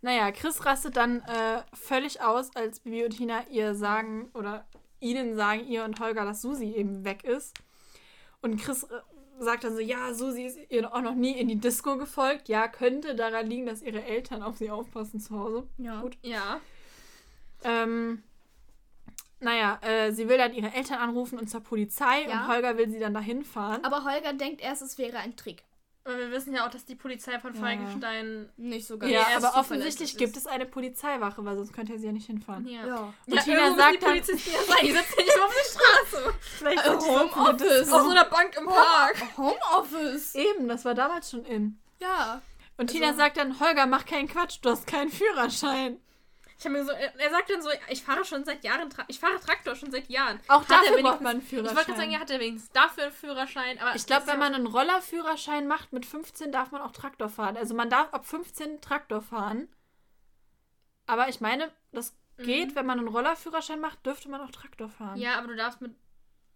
Naja, 0.00 0.30
Chris 0.30 0.64
rastet 0.64 0.96
dann 0.96 1.20
äh, 1.22 1.62
völlig 1.74 2.20
aus, 2.20 2.54
als 2.54 2.80
Bibi 2.80 3.04
und 3.04 3.10
Tina 3.16 3.44
ihr 3.50 3.74
sagen 3.74 4.30
oder 4.34 4.64
ihnen 5.00 5.36
sagen, 5.36 5.66
ihr 5.66 5.84
und 5.84 5.98
Holger, 6.00 6.24
dass 6.24 6.42
Susi 6.42 6.72
eben 6.72 7.04
weg 7.04 7.24
ist. 7.24 7.56
Und 8.40 8.60
Chris 8.60 8.84
äh, 8.84 9.00
sagt 9.40 9.64
dann 9.64 9.74
so, 9.74 9.80
ja, 9.80 10.14
Susi 10.14 10.44
ist 10.44 10.58
ihr 10.70 10.92
auch 10.94 11.00
noch 11.02 11.14
nie 11.14 11.32
in 11.32 11.48
die 11.48 11.56
Disco 11.58 11.96
gefolgt. 11.96 12.48
Ja, 12.48 12.68
könnte 12.68 13.16
daran 13.16 13.46
liegen, 13.48 13.66
dass 13.66 13.82
ihre 13.82 14.04
Eltern 14.04 14.42
auf 14.42 14.56
sie 14.56 14.70
aufpassen 14.70 15.18
zu 15.20 15.36
Hause. 15.38 15.66
Ja. 15.78 16.00
Gut. 16.00 16.16
Ja. 16.22 16.60
Ähm, 17.64 18.22
naja, 19.40 19.78
äh, 19.82 20.12
sie 20.12 20.28
will 20.28 20.38
dann 20.38 20.54
ihre 20.54 20.72
Eltern 20.74 20.98
anrufen 20.98 21.38
und 21.38 21.48
zur 21.48 21.60
Polizei 21.60 22.22
Ja. 22.22 22.42
und 22.42 22.48
Holger 22.48 22.76
will 22.76 22.88
sie 22.90 22.98
dann 23.00 23.14
dahin 23.14 23.44
fahren. 23.44 23.84
Aber 23.84 24.04
Holger 24.04 24.32
denkt 24.32 24.60
erst, 24.60 24.82
es 24.82 24.98
wäre 24.98 25.18
ein 25.18 25.36
Trick. 25.36 25.64
Aber 26.08 26.16
wir 26.18 26.30
wissen 26.30 26.54
ja 26.54 26.66
auch, 26.66 26.70
dass 26.70 26.86
die 26.86 26.94
Polizei 26.94 27.38
von 27.38 27.54
Ja. 27.54 27.60
Falkenstein. 27.60 28.48
Nicht 28.56 28.86
so 28.86 28.96
ganz. 28.98 29.12
ja, 29.12 29.26
erst 29.30 29.44
aber 29.44 29.60
offensichtlich 29.60 30.12
ist. 30.12 30.18
gibt 30.18 30.36
es 30.38 30.46
eine 30.46 30.64
Polizeiwache, 30.64 31.44
weil 31.44 31.56
sonst 31.56 31.72
könnte 31.74 31.92
er 31.92 31.98
sie 31.98 32.06
ja 32.06 32.12
nicht 32.12 32.26
hinfahren. 32.26 32.66
Ja. 32.66 32.86
Ja. 32.86 33.12
Und 33.26 33.34
ja, 33.34 33.42
Tina 33.42 33.74
sagt 33.76 33.94
die 33.94 33.98
dann- 33.98 34.08
Polizisten 34.10 34.50
ja 34.52 34.62
sein. 34.66 34.78
Die 34.82 34.92
sitzen 34.92 35.14
ja 35.18 35.24
nicht 35.24 35.40
auf 35.40 35.54
der 35.54 35.70
Straße. 35.70 36.34
Vielleicht 36.40 36.78
Äh, 36.78 36.82
der 36.82 36.98
Homeoffice. 37.00 37.92
Auf 37.92 38.02
so 38.02 38.10
einer 38.10 38.24
Bank 38.24 38.56
im 38.58 38.64
Park. 38.66 39.16
Homeoffice. 39.36 40.34
Eben, 40.34 40.66
das 40.68 40.84
war 40.84 40.94
damals 40.94 41.30
schon 41.30 41.44
in. 41.44 41.78
Ja. 42.00 42.40
Und 42.78 42.88
Also- 42.88 42.94
Tina 42.98 43.12
sagt 43.14 43.36
dann, 43.36 43.60
Holger, 43.60 43.86
mach 43.86 44.06
keinen 44.06 44.28
Quatsch, 44.28 44.58
du 44.62 44.70
hast 44.70 44.86
keinen 44.86 45.10
Führerschein. 45.10 45.98
Ich 46.58 46.64
habe 46.64 46.76
mir 46.76 46.84
so, 46.84 46.90
er 46.90 47.14
er 47.20 47.30
sagt 47.30 47.50
dann 47.50 47.62
so, 47.62 47.70
ich 47.88 48.02
fahre 48.02 48.24
schon 48.24 48.44
seit 48.44 48.64
Jahren, 48.64 48.88
ich 49.06 49.20
fahre 49.20 49.38
Traktor 49.38 49.76
schon 49.76 49.92
seit 49.92 50.08
Jahren. 50.08 50.40
Auch 50.48 50.62
Hat 50.62 50.70
er 50.70 50.90
dafür 50.90 51.02
braucht 51.02 51.20
man 51.20 51.36
einen 51.36 51.40
Ich 51.40 51.52
wollte 51.52 51.68
Führerschein. 51.68 51.84
gerade 51.86 51.98
sagen, 52.00 52.12
er 52.12 52.20
hat 52.20 52.30
ja 52.30 52.40
wenigstens 52.40 52.72
dafür 52.72 53.04
einen 53.04 53.12
Führerschein, 53.12 53.78
aber 53.78 53.94
Ich 53.94 54.06
glaube, 54.06 54.26
wenn 54.26 54.40
man 54.40 54.54
einen 54.54 54.66
Rollerführerschein 54.66 55.68
macht 55.68 55.92
mit 55.92 56.04
15, 56.04 56.50
darf 56.50 56.72
man 56.72 56.82
auch 56.82 56.90
Traktor 56.90 57.28
fahren. 57.28 57.56
Also 57.56 57.74
man 57.74 57.88
darf 57.90 58.12
ab 58.12 58.26
15 58.26 58.80
Traktor 58.80 59.22
fahren. 59.22 59.68
Aber 61.06 61.28
ich 61.28 61.40
meine, 61.40 61.70
das 61.92 62.16
geht, 62.38 62.74
wenn 62.74 62.86
man 62.86 62.98
einen 62.98 63.08
Rollerführerschein 63.08 63.80
macht, 63.80 64.04
dürfte 64.04 64.28
man 64.28 64.40
auch 64.40 64.50
Traktor 64.50 64.88
fahren. 64.88 65.16
Mhm. 65.16 65.22
Ja, 65.22 65.38
aber 65.38 65.46
du 65.48 65.56
darfst 65.56 65.80
mit 65.80 65.94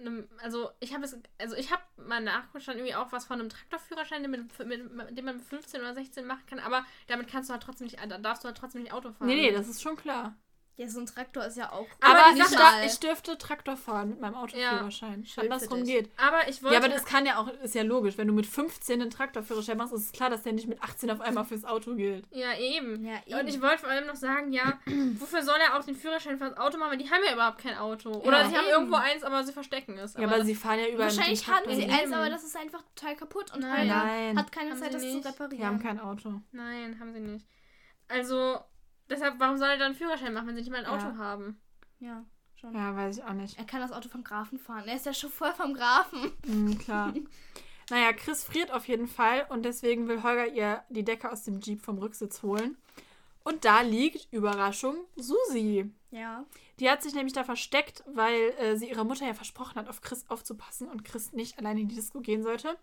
einem, 0.03 0.29
also 0.43 0.71
ich 0.81 0.93
habe 0.95 1.05
es, 1.05 1.17
also 1.39 1.57
ich 1.57 1.71
habe 1.71 1.83
mal 1.97 2.21
nachgeguckt, 2.21 2.63
stand 2.63 2.79
irgendwie 2.79 2.95
auch 2.95 3.13
was 3.13 3.25
von 3.25 3.41
einem 3.41 3.49
Traktorführerschein, 3.49 4.23
den, 4.23 4.31
mit, 4.31 4.59
mit, 4.59 5.17
den 5.17 5.25
man 5.25 5.37
mit 5.37 5.45
15 5.45 5.81
oder 5.81 5.95
16 5.95 6.27
machen 6.27 6.45
kann, 6.47 6.59
aber 6.59 6.85
damit 7.07 7.29
kannst 7.29 7.49
du 7.49 7.53
halt 7.53 7.63
trotzdem 7.63 7.87
nicht, 7.87 7.99
da 7.99 8.19
darfst 8.19 8.45
du 8.45 8.49
halt 8.49 8.57
trotzdem 8.57 8.83
nicht 8.83 8.93
Auto 8.93 9.13
fahren. 9.13 9.29
Nee, 9.29 9.37
nee, 9.37 9.53
das 9.53 9.69
ist 9.69 9.83
schon 9.83 9.97
klar. 9.97 10.37
Ja, 10.77 10.89
so 10.89 11.01
ein 11.01 11.07
Traktor 11.07 11.45
ist 11.45 11.59
ja 11.59 11.71
auch. 11.71 11.87
Aber 12.01 12.19
Aber, 12.27 12.35
ich, 12.35 12.57
dar 12.57 12.85
ich 12.85 12.99
dürfte 12.99 13.37
Traktor 13.37 13.77
fahren 13.77 14.09
mit 14.09 14.21
meinem 14.21 14.35
Autoführerschein. 14.35 15.27
Schön 15.27 15.45
Andersrum 15.45 15.85
geht. 15.85 16.11
Aber 16.17 16.49
ich 16.49 16.63
wollte. 16.63 16.75
Ja, 16.75 16.81
aber 16.83 16.89
das 16.89 17.05
kann 17.05 17.27
ja 17.27 17.37
auch, 17.39 17.49
ist 17.63 17.75
ja 17.75 17.83
logisch. 17.83 18.17
Wenn 18.17 18.27
du 18.29 18.33
mit 18.33 18.47
15 18.47 19.01
einen 19.03 19.11
Traktorführerschein 19.11 19.77
machst, 19.77 19.93
ist 19.93 20.07
es 20.07 20.13
klar, 20.13 20.31
dass 20.31 20.43
der 20.45 20.55
nicht 20.55 20.67
mit 20.69 20.83
18 20.83 21.11
auf 21.11 21.21
einmal 21.21 21.45
fürs 21.45 21.67
Auto 21.67 21.95
gilt. 21.95 22.27
ja, 22.31 22.57
eben. 22.59 23.05
Ja, 23.05 23.17
Und 23.27 23.41
eben. 23.41 23.49
ich 23.49 23.61
wollte 23.61 23.81
vor 23.81 23.91
allem 23.91 24.07
noch 24.07 24.17
sagen, 24.17 24.53
ja, 24.55 24.79
wofür 25.19 25.43
soll 25.43 25.59
er 25.61 25.79
auch 25.79 25.85
den 25.85 25.95
Führerschein 25.95 26.39
fürs 26.39 26.57
Auto 26.57 26.79
machen? 26.79 26.93
Weil 26.93 26.99
die 26.99 27.11
haben 27.11 27.23
ja 27.27 27.35
überhaupt 27.35 27.59
kein 27.59 27.77
Auto. 27.77 28.11
Oder 28.11 28.41
Ja, 28.41 28.49
sie 28.49 28.57
haben 28.57 28.65
eben. 28.65 28.73
irgendwo 28.73 28.97
eins, 28.97 29.23
aber 29.25 29.45
sie 29.45 29.53
verstecken 29.53 29.99
es. 29.99 30.15
Ja, 30.15 30.27
aber 30.27 30.43
sie 30.43 30.55
fahren 30.55 30.79
ja 30.79 30.87
überall 30.89 31.11
Wahrscheinlich 31.15 31.47
mit 31.47 31.49
dem 31.49 31.55
haben 31.55 31.75
sie 31.77 31.85
eins, 31.87 32.13
aber 32.13 32.31
das 32.31 32.45
ist 32.45 32.57
einfach 32.57 32.83
total 32.95 33.17
kaputt 33.17 33.53
und 33.55 33.61
Nein. 33.61 33.89
Nein. 33.89 34.39
hat 34.39 34.51
keine 34.51 34.71
Haben 34.71 34.79
Zeit, 34.81 34.95
das 34.95 35.03
nicht. 35.03 35.23
zu 35.23 35.29
reparieren. 35.29 35.59
Die 35.59 35.65
haben 35.67 35.83
kein 35.83 36.01
Auto. 36.01 36.41
Nein, 36.53 36.97
haben 36.99 37.13
sie 37.13 37.21
nicht. 37.21 37.47
Also, 38.09 38.59
deshalb, 39.13 39.39
warum 39.39 39.57
soll 39.59 39.69
er 39.69 39.77
dann 39.79 39.87
einen 39.89 39.95
Führerschein 39.95 40.33
machen, 40.33 40.49
wenn 40.49 40.57
sie 40.57 40.63
nicht 40.63 40.71
mal 40.71 40.81
ein 40.85 40.87
Auto 40.87 41.07
Ja. 41.09 41.17
haben? 41.17 41.61
Ja, 42.01 42.25
schon. 42.57 42.75
Ja, 42.75 42.97
weiß 42.97 43.19
ich 43.19 43.25
auch 43.25 43.33
nicht. 43.33 43.59
Er 43.59 43.65
kann 43.65 43.81
das 43.81 43.93
Auto 43.93 44.09
vom 44.09 44.25
Grafen 44.25 44.59
fahren. 44.59 44.89
Er 44.89 44.97
ist 44.97 45.07
der 45.07 45.15
Chauffeur 45.15 45.53
vom 45.55 45.75
Grafen. 45.75 46.33
Hm, 46.47 46.79
klar. 46.79 47.13
naja, 47.91 48.13
Chris 48.13 48.45
friert 48.45 48.73
auf 48.73 48.87
jeden 48.89 49.07
Fall 49.09 49.47
und 49.51 49.65
deswegen 49.65 50.09
will 50.09 50.23
Holger 50.23 50.47
ihr 50.49 50.83
die 50.89 51.05
Decke 51.05 51.31
aus 51.31 51.45
dem 51.45 51.61
Jeep 51.61 51.83
vom 51.83 51.99
Rücksitz 51.99 52.43
holen. 52.43 52.77
Und 53.45 53.65
da 53.65 53.81
liegt, 53.81 54.33
Überraschung, 54.33 54.97
Susi. 55.17 55.91
Ja. 56.11 56.45
Die 56.79 56.89
hat 56.89 57.03
sich 57.03 57.15
nämlich 57.15 57.33
da 57.33 57.43
versteckt, 57.43 58.05
weil 58.07 58.55
äh, 58.59 58.77
sie 58.77 58.89
ihrer 58.89 59.03
Mutter 59.05 59.27
ja 59.27 59.35
versprochen 59.35 59.77
hat, 59.77 59.89
auf 59.89 60.01
Chris 60.01 60.25
aufzupassen 60.29 60.89
und 60.89 61.05
Chris 61.05 61.33
nicht 61.33 61.59
alleine 61.59 61.81
in 61.81 61.89
die 61.89 61.95
Disco 61.97 62.21
gehen 62.21 62.43
sollte. 62.45 62.77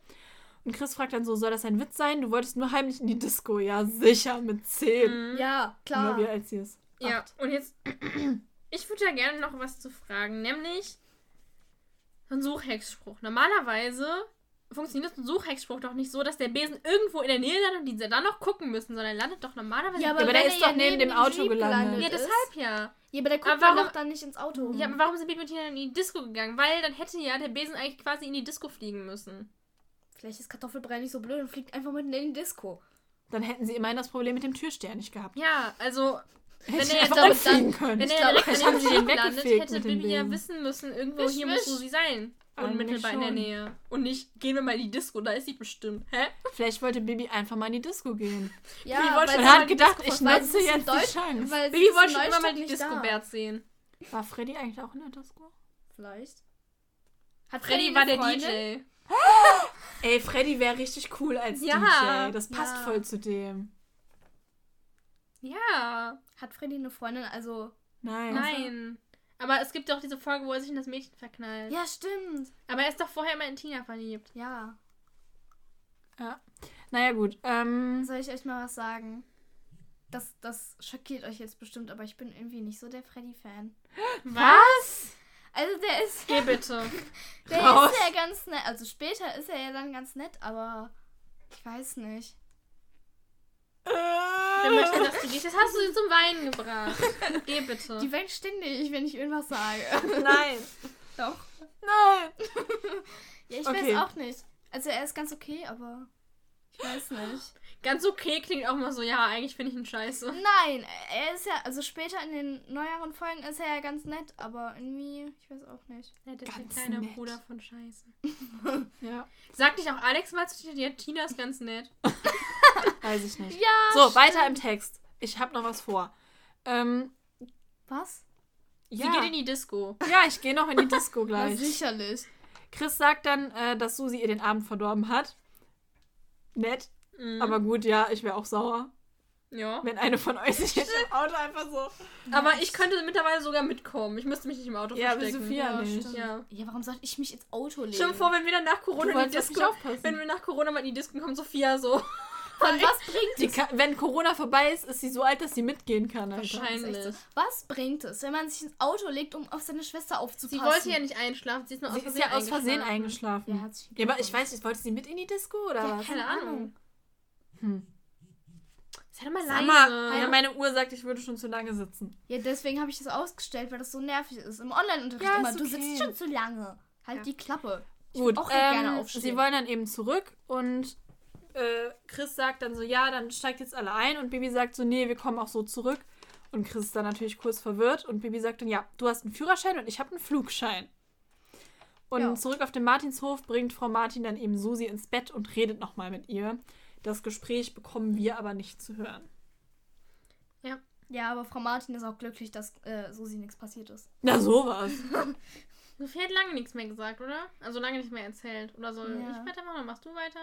Und 0.69 0.75
Chris 0.75 0.93
fragt 0.93 1.13
dann 1.13 1.25
so, 1.25 1.35
soll 1.35 1.49
das 1.49 1.65
ein 1.65 1.79
Witz 1.79 1.97
sein? 1.97 2.21
Du 2.21 2.29
wolltest 2.29 2.55
nur 2.55 2.71
heimlich 2.71 3.01
in 3.01 3.07
die 3.07 3.17
Disco. 3.17 3.57
Ja, 3.57 3.85
sicher, 3.85 4.39
mit 4.39 4.67
10. 4.67 5.35
Ja, 5.39 5.75
klar. 5.83 6.13
Nur 6.13 6.17
wie 6.23 6.29
alt 6.29 6.47
sie 6.47 6.57
ist. 6.57 6.77
Ja, 6.99 7.21
Acht. 7.21 7.33
und 7.39 7.49
jetzt, 7.49 7.73
ich 8.69 8.87
würde 8.87 9.05
da 9.05 9.11
gerne 9.11 9.39
noch 9.39 9.57
was 9.57 9.79
zu 9.79 9.89
fragen, 9.89 10.43
nämlich 10.43 10.97
so 12.29 12.35
ein 12.35 12.43
Suchhexspruch. 12.43 13.19
Normalerweise 13.23 14.05
funktioniert 14.71 15.15
so 15.15 15.23
ein 15.23 15.25
Suchhexspruch 15.25 15.79
doch 15.79 15.93
nicht 15.93 16.11
so, 16.11 16.21
dass 16.21 16.37
der 16.37 16.49
Besen 16.49 16.77
irgendwo 16.83 17.21
in 17.21 17.29
der 17.29 17.39
Nähe 17.39 17.59
landet 17.63 17.79
und 17.79 17.85
die 17.87 17.97
dann 17.97 18.23
noch 18.23 18.39
gucken 18.39 18.69
müssen, 18.69 18.89
sondern 18.95 19.07
er 19.07 19.13
landet 19.15 19.43
doch 19.43 19.55
normalerweise. 19.55 20.03
Ja, 20.03 20.11
aber, 20.11 20.19
aber 20.19 20.27
wenn 20.27 20.33
der 20.35 20.45
ist 20.45 20.61
doch 20.61 20.75
neben 20.75 20.99
dem 20.99 21.11
Auto 21.11 21.41
Jeep 21.41 21.49
gelandet. 21.49 21.99
ja 22.03 22.09
deshalb 22.09 22.53
ja. 22.53 22.93
Ja, 23.11 23.21
aber 23.21 23.29
der 23.29 23.39
guckt 23.39 23.49
Aber 23.53 23.61
warum- 23.61 23.75
dann 23.77 23.85
doch 23.87 23.91
dann 23.91 24.07
nicht 24.09 24.21
ins 24.21 24.37
Auto. 24.37 24.71
Ja, 24.73 24.85
aber 24.85 24.99
warum 24.99 25.17
sind 25.17 25.25
Bibi 25.27 25.39
und 25.41 25.47
Tina 25.47 25.61
dann 25.63 25.69
in 25.75 25.87
die 25.87 25.93
Disco 25.93 26.21
gegangen? 26.21 26.55
Weil 26.59 26.83
dann 26.83 26.93
hätte 26.93 27.17
ja 27.17 27.39
der 27.39 27.47
Besen 27.47 27.73
eigentlich 27.73 27.97
quasi 27.97 28.27
in 28.27 28.33
die 28.33 28.43
Disco 28.43 28.69
fliegen 28.69 29.07
müssen. 29.07 29.49
Vielleicht 30.19 30.39
ist 30.39 30.49
Kartoffelbrei 30.49 30.99
nicht 30.99 31.11
so 31.11 31.19
blöd 31.19 31.39
und 31.41 31.47
fliegt 31.49 31.73
einfach 31.73 31.91
mitten 31.91 32.11
in 32.13 32.33
die 32.33 32.39
Disco. 32.39 32.81
Dann 33.31 33.41
hätten 33.41 33.65
sie 33.65 33.75
immerhin 33.75 33.97
das 33.97 34.09
Problem 34.09 34.33
mit 34.35 34.43
dem 34.43 34.53
Türsteher 34.53 34.95
nicht 34.95 35.11
gehabt. 35.13 35.37
Ja, 35.37 35.73
also 35.79 36.19
Hätte 36.65 36.89
Wenn 36.89 36.97
er 36.97 37.07
damit 37.07 37.31
umfliegen 37.31 37.71
dann- 37.71 37.79
können. 37.79 37.99
wenn 38.01 38.09
er 38.09 38.31
direkt 38.33 38.47
an 38.65 38.73
dem 38.73 38.79
sie 38.81 38.87
den 38.89 39.07
Jeep 39.07 39.15
landet, 39.15 39.37
weggefegt 39.45 39.71
hätte 39.71 39.79
Bibi 39.79 40.07
ja 40.13 40.29
wissen 40.29 40.61
müssen, 40.61 40.93
irgendwo 40.93 41.23
Wisch, 41.23 41.31
hier 41.31 41.47
muss 41.47 41.55
wisch. 41.59 41.63
Susi 41.65 41.87
sein. 41.89 42.35
Unmittelbar 42.57 43.13
in 43.13 43.19
der 43.21 43.31
Nähe. 43.31 43.75
Und 43.87 44.01
nicht, 44.03 44.29
gehen 44.37 44.55
wir 44.55 44.61
mal 44.61 44.75
in 44.75 44.81
die 44.81 44.91
Disco, 44.91 45.21
da 45.21 45.31
ist 45.31 45.45
sie 45.45 45.53
bestimmt. 45.53 46.05
Hä? 46.11 46.27
Vielleicht 46.51 46.81
wollte 46.81 46.99
Bibi 46.99 47.29
einfach 47.29 47.55
mal 47.55 47.67
in 47.67 47.73
die 47.73 47.81
Disco 47.81 48.13
gehen. 48.13 48.51
Ja, 48.83 48.99
Bibi 48.99 49.15
wollte 49.15 49.31
schon 49.31 49.41
sie 49.41 49.47
hat 49.47 49.63
die 49.63 49.67
gedacht, 49.67 49.97
ich 50.05 50.19
nutze 50.19 50.43
sie 50.43 50.57
jetzt 50.65 50.79
die 50.79 50.85
Deutsch- 50.85 51.13
Chance. 51.13 51.49
Weil 51.49 51.71
Bibi 51.71 51.85
sie 51.85 51.95
wollte 51.95 52.11
schon 52.11 52.21
immer 52.23 52.39
mal 52.41 52.53
die 52.53 52.59
nicht 52.59 52.73
Disco 52.73 52.89
da. 52.89 52.99
Bert 52.99 53.25
sehen. 53.25 53.63
War 54.11 54.23
Freddy 54.25 54.57
eigentlich 54.57 54.81
auch 54.83 54.93
in 54.93 54.99
der 54.99 55.21
Disco? 55.21 55.53
Vielleicht. 55.95 56.43
Hat 57.53 57.63
Freddy 57.63 57.95
war 57.95 58.01
eine 58.01 58.17
der? 58.17 58.75
DJ. 58.75 58.83
Ey, 60.01 60.19
Freddy 60.19 60.59
wäre 60.59 60.77
richtig 60.77 61.19
cool 61.19 61.37
als 61.37 61.61
Ja, 61.61 62.27
DJ. 62.27 62.31
Das 62.33 62.47
passt 62.49 62.75
ja. 62.75 62.83
voll 62.83 63.03
zu 63.03 63.19
dem. 63.19 63.71
Ja. 65.41 66.21
Hat 66.37 66.53
Freddy 66.53 66.75
eine 66.75 66.89
Freundin? 66.89 67.23
Also. 67.25 67.71
Nein. 68.01 68.33
Nein. 68.33 68.97
Aber 69.39 69.61
es 69.61 69.71
gibt 69.71 69.89
doch 69.89 70.01
diese 70.01 70.17
Folge, 70.17 70.45
wo 70.45 70.53
er 70.53 70.59
sich 70.59 70.69
in 70.69 70.75
das 70.75 70.87
Mädchen 70.87 71.15
verknallt. 71.15 71.71
Ja, 71.71 71.85
stimmt. 71.87 72.51
Aber 72.67 72.81
er 72.83 72.89
ist 72.89 72.99
doch 72.99 73.07
vorher 73.07 73.35
immer 73.35 73.47
in 73.47 73.55
Tina 73.55 73.83
verliebt. 73.83 74.31
Ja. 74.35 74.77
Ja. 76.19 76.41
Naja, 76.91 77.13
gut. 77.13 77.37
Ähm, 77.43 78.03
Soll 78.03 78.17
ich 78.17 78.29
euch 78.29 78.43
mal 78.43 78.65
was 78.65 78.75
sagen? 78.75 79.23
Das, 80.11 80.35
das 80.41 80.75
schockiert 80.79 81.23
euch 81.23 81.39
jetzt 81.39 81.59
bestimmt, 81.59 81.91
aber 81.91 82.03
ich 82.03 82.17
bin 82.17 82.33
irgendwie 82.35 82.61
nicht 82.61 82.79
so 82.79 82.89
der 82.89 83.03
Freddy-Fan. 83.03 83.75
Was? 84.25 85.13
Also 85.53 85.77
der 85.79 86.05
ist, 86.05 86.27
Geh 86.27 86.41
bitte. 86.41 86.89
der 87.49 87.59
Raus. 87.65 87.91
ist 87.91 87.99
ja 87.99 88.11
ganz 88.13 88.45
nett. 88.47 88.65
Also 88.65 88.85
später 88.85 89.35
ist 89.35 89.49
er 89.49 89.59
ja 89.59 89.71
dann 89.73 89.91
ganz 89.91 90.15
nett, 90.15 90.31
aber 90.41 90.89
ich 91.51 91.65
weiß 91.65 91.97
nicht. 91.97 92.35
Wir 93.85 94.71
möchten, 94.71 95.03
dass 95.03 95.19
du 95.21 95.27
gehst. 95.27 95.45
Jetzt 95.45 95.57
hast 95.57 95.73
du 95.75 95.79
sie 95.79 95.93
zum 95.93 96.09
Weinen 96.09 96.51
gebracht. 96.51 97.01
Geh 97.45 97.61
bitte. 97.61 97.97
Die 97.99 98.11
weint 98.11 98.29
ständig, 98.29 98.91
wenn 98.91 99.05
ich 99.05 99.15
irgendwas 99.15 99.47
sage. 99.47 99.81
Nein. 100.21 100.57
Doch. 101.17 101.35
Nein. 101.81 102.31
Ja, 103.47 103.59
ich 103.59 103.67
Okay. 103.67 103.95
weiß 103.95 104.03
auch 104.03 104.15
nicht. 104.15 104.39
Also 104.69 104.89
er 104.89 105.03
ist 105.03 105.15
ganz 105.15 105.31
okay, 105.31 105.65
aber 105.65 106.05
ich 106.79 106.85
weiß 106.85 107.11
nicht. 107.11 107.53
Ganz 107.81 108.05
okay 108.05 108.41
klingt 108.41 108.67
auch 108.67 108.75
mal 108.75 108.91
so, 108.91 109.01
ja, 109.01 109.25
eigentlich 109.25 109.55
finde 109.55 109.71
ich 109.71 109.77
ihn 109.77 109.85
scheiße. 109.85 110.25
Nein, 110.27 110.85
er 111.13 111.33
ist 111.33 111.45
ja, 111.45 111.53
also 111.63 111.81
später 111.81 112.17
in 112.25 112.33
den 112.33 112.73
neueren 112.73 113.13
Folgen 113.13 113.41
ist 113.43 113.59
er 113.61 113.75
ja 113.75 113.79
ganz 113.79 114.03
nett, 114.03 114.33
aber 114.35 114.73
irgendwie, 114.75 115.33
ich 115.39 115.49
weiß 115.49 115.63
auch 115.65 115.87
nicht. 115.87 116.13
Ja, 116.25 116.35
der 116.35 116.47
ist 116.49 116.57
der 116.57 116.65
kleine 116.65 116.99
nett. 116.99 117.15
Bruder 117.15 117.41
von 117.47 117.61
Scheiße. 117.61 118.05
Ja, 119.01 119.27
Sagt 119.53 119.77
nicht 119.77 119.89
auch 119.89 120.01
Alex 120.01 120.33
mal 120.33 120.47
zu 120.49 120.73
dir, 120.73 120.73
ja, 120.73 120.89
Tina 120.89 121.23
ist 121.23 121.37
ganz 121.37 121.61
nett. 121.61 121.89
weiß 123.01 123.23
ich 123.23 123.39
nicht. 123.39 123.59
Ja. 123.59 123.67
So, 123.93 124.13
weiter 124.13 124.45
im 124.45 124.55
Text. 124.55 124.99
Ich 125.21 125.39
habe 125.39 125.53
noch 125.53 125.63
was 125.63 125.79
vor. 125.79 126.13
Ähm, 126.65 127.11
Was? 127.87 128.25
Sie 128.89 128.97
ja. 128.97 129.11
geht 129.11 129.23
in 129.25 129.33
die 129.33 129.45
Disco. 129.45 129.95
ja, 130.09 130.23
ich 130.27 130.41
gehe 130.41 130.53
noch 130.53 130.67
in 130.69 130.77
die 130.77 130.87
Disco 130.87 131.25
gleich. 131.25 131.57
sicherlich. 131.57 132.25
Chris 132.71 132.97
sagt 132.97 133.25
dann, 133.25 133.51
äh, 133.51 133.77
dass 133.77 133.95
Susi 133.97 134.17
ihr 134.21 134.27
den 134.27 134.41
Abend 134.41 134.67
verdorben 134.67 135.07
hat. 135.07 135.37
Nett. 136.59 136.89
Mhm. 137.17 137.41
Aber 137.41 137.59
gut, 137.59 137.85
ja, 137.85 138.07
ich 138.11 138.23
wäre 138.23 138.35
auch 138.35 138.45
sauer, 138.45 138.89
ja. 139.51 139.81
wenn 139.83 139.97
eine 139.97 140.17
von 140.17 140.37
euch 140.37 140.55
sich 140.55 140.75
jetzt 140.75 140.91
im 141.05 141.11
Auto 141.11 141.35
einfach 141.35 141.65
so. 141.69 141.89
Aber 142.31 142.53
ich 142.61 142.71
könnte 142.71 142.95
mittlerweile 143.05 143.41
sogar 143.41 143.63
mitkommen. 143.63 144.17
Ich 144.17 144.25
müsste 144.25 144.47
mich 144.47 144.57
nicht 144.57 144.67
im 144.67 144.75
Auto 144.75 144.95
Ja, 144.95 145.11
aber 145.11 145.21
verstecken. 145.21 145.43
Sophia 145.45 145.71
Ja, 145.71 145.81
nicht. 145.81 146.13
Ja. 146.13 146.45
Ja, 146.49 146.67
warum 146.67 146.83
sollte 146.83 146.99
ich 147.01 147.17
mich 147.17 147.33
ins 147.33 147.45
Auto 147.51 147.81
legen? 147.81 147.93
Stell 147.93 148.09
dir 148.09 148.13
vor, 148.13 148.31
wenn 148.31 148.45
wir 148.45 148.51
dann 148.51 148.63
nach 148.63 148.79
Du 148.79 148.91
Corona 148.91 149.23
in 149.23 149.31
die 149.31 149.37
Disco, 149.37 149.61
wenn 150.01 150.17
wir 150.17 150.25
nach 150.25 150.41
Corona 150.41 150.71
mal 150.71 150.79
in 150.79 150.85
die 150.85 150.93
Disco 150.93 151.17
kommen, 151.19 151.35
Sophia 151.35 151.77
so. 151.77 152.01
Von 152.59 152.81
was 152.81 152.97
bringt 153.05 153.37
Die 153.39 153.45
es? 153.45 153.53
kann, 153.53 153.67
wenn 153.71 153.95
Corona 153.97 154.35
vorbei 154.35 154.71
ist, 154.73 154.85
ist 154.85 154.99
sie 155.01 155.09
so 155.09 155.23
alt, 155.23 155.41
dass 155.41 155.55
sie 155.55 155.61
mitgehen 155.61 156.07
kann. 156.07 156.31
Alter. 156.33 156.37
Wahrscheinlich. 156.59 157.15
Was 157.33 157.63
bringt 157.67 158.03
es, 158.03 158.21
wenn 158.21 158.31
man 158.33 158.49
sich 158.49 158.63
ins 158.63 158.73
Auto 158.79 159.07
legt, 159.09 159.33
um 159.33 159.49
auf 159.51 159.61
seine 159.61 159.83
Schwester 159.83 160.19
aufzupassen? 160.19 160.59
Sie 160.59 160.65
wollte 160.65 160.89
ja 160.89 160.99
nicht 160.99 161.17
einschlafen, 161.17 161.65
sie 161.67 161.75
ist 161.75 161.81
nur 161.81 161.91
Sie 161.91 161.97
aus 161.99 162.05
ist 162.05 162.11
Versehen 162.13 162.29
ja 162.31 162.37
aus 162.37 162.49
Versehen 162.49 162.81
eingeschlafen. 162.81 163.51
eingeschlafen. 163.53 163.55
Ja, 163.55 163.61
hat 163.61 163.75
sich 163.75 163.89
Ja, 163.97 164.07
aber 164.09 164.19
ich 164.19 164.31
weiß 164.33 164.51
nicht, 164.51 164.63
wollte 164.63 164.79
sie 164.79 164.91
mit 164.91 165.07
in 165.07 165.17
die 165.17 165.27
Disco 165.27 165.57
oder 165.69 165.83
Ja, 165.87 165.97
was? 165.99 166.05
Keine 166.05 166.25
Ahnung. 166.27 166.75
Hm. 167.59 167.87
Sei 169.11 169.25
doch 169.25 169.31
mal 169.31 169.43
Sag 169.45 169.55
leise. 169.61 169.65
mal, 169.67 170.19
ja, 170.19 170.27
meine 170.29 170.53
Uhr 170.55 170.73
sagt, 170.73 170.93
ich 170.93 171.03
würde 171.03 171.19
schon 171.19 171.37
zu 171.37 171.47
lange 171.47 171.73
sitzen. 171.73 172.15
Ja, 172.27 172.37
deswegen 172.37 172.79
habe 172.79 172.89
ich 172.89 172.97
das 172.99 173.07
ausgestellt, 173.07 173.69
weil 173.71 173.79
das 173.79 173.91
so 173.91 173.99
nervig 173.99 174.37
ist. 174.37 174.59
Im 174.59 174.71
Online-Unterricht 174.71 175.29
Ja, 175.29 175.39
immer, 175.39 175.49
ist 175.49 175.59
du 175.59 175.65
okay. 175.65 175.73
sitzt 175.75 176.03
schon 176.03 176.15
zu 176.15 176.25
lange. 176.25 176.77
Halt 177.05 177.17
Ja. 177.17 177.23
die 177.23 177.35
Klappe. 177.35 177.83
Ich 178.13 178.21
Gut, 178.21 178.37
auch 178.37 178.49
ähm, 178.49 178.73
gerne 178.83 178.99
aufstehen. 178.99 179.21
sie 179.21 179.35
wollen 179.37 179.51
dann 179.51 179.65
eben 179.67 179.85
zurück 179.87 180.31
und 180.47 180.95
äh, 181.53 181.89
Chris 182.07 182.35
sagt 182.35 182.61
dann 182.61 182.75
so, 182.75 182.81
ja, 182.81 183.11
dann 183.11 183.31
steigt 183.31 183.59
jetzt 183.59 183.75
alle 183.75 183.93
ein 183.93 184.17
und 184.17 184.29
Bibi 184.29 184.49
sagt 184.49 184.75
so, 184.75 184.83
nee, 184.83 185.07
wir 185.07 185.15
kommen 185.15 185.39
auch 185.39 185.47
so 185.47 185.63
zurück. 185.63 185.99
Und 186.51 186.65
Chris 186.67 186.85
ist 186.85 186.95
dann 186.95 187.05
natürlich 187.05 187.37
kurz 187.37 187.59
verwirrt 187.59 188.05
und 188.05 188.19
Bibi 188.21 188.39
sagt 188.39 188.61
dann, 188.61 188.67
ja, 188.67 188.87
du 188.97 189.07
hast 189.07 189.23
einen 189.23 189.33
Führerschein 189.33 189.77
und 189.77 189.87
ich 189.87 189.99
habe 189.99 190.11
einen 190.11 190.19
Flugschein. 190.19 190.87
Und 192.09 192.21
Ja. 192.21 192.35
zurück 192.35 192.61
auf 192.61 192.71
den 192.71 192.83
Martinshof 192.83 193.43
bringt 193.43 193.71
Frau 193.71 193.87
Martin 193.87 194.23
dann 194.23 194.35
eben 194.37 194.57
Susi 194.57 194.85
ins 194.85 195.05
Bett 195.07 195.29
und 195.29 195.55
redet 195.55 195.79
nochmal 195.79 196.09
mit 196.09 196.27
ihr. 196.29 196.57
Das 197.03 197.21
Gespräch 197.23 197.75
bekommen 197.75 198.17
wir 198.17 198.39
aber 198.39 198.53
nicht 198.55 198.81
zu 198.81 198.95
hören. 198.97 199.29
Ja, 201.11 201.31
aber 201.31 201.43
Frau 201.43 201.59
Martin 201.59 201.95
ist 201.95 202.03
auch 202.03 202.19
glücklich, 202.19 202.51
dass 202.51 202.75
äh, 202.83 203.11
Susi 203.11 203.37
nichts 203.37 203.55
passiert 203.55 203.89
ist. 203.89 204.07
Na 204.21 204.37
sowas. 204.39 204.91
Sophia 205.97 206.21
hat 206.21 206.29
lange 206.31 206.53
nichts 206.53 206.75
mehr 206.75 206.85
gesagt, 206.87 207.19
oder? 207.19 207.47
Also 207.61 207.79
lange 207.79 207.97
nicht 207.97 208.11
mehr 208.11 208.25
erzählt. 208.25 208.77
Oder 208.77 208.93
soll 208.93 209.19
Ja. 209.19 209.41
ich 209.41 209.49
weitermachen 209.49 209.75
oder 209.77 209.85
machst 209.85 210.05
du 210.05 210.13
weiter? 210.13 210.39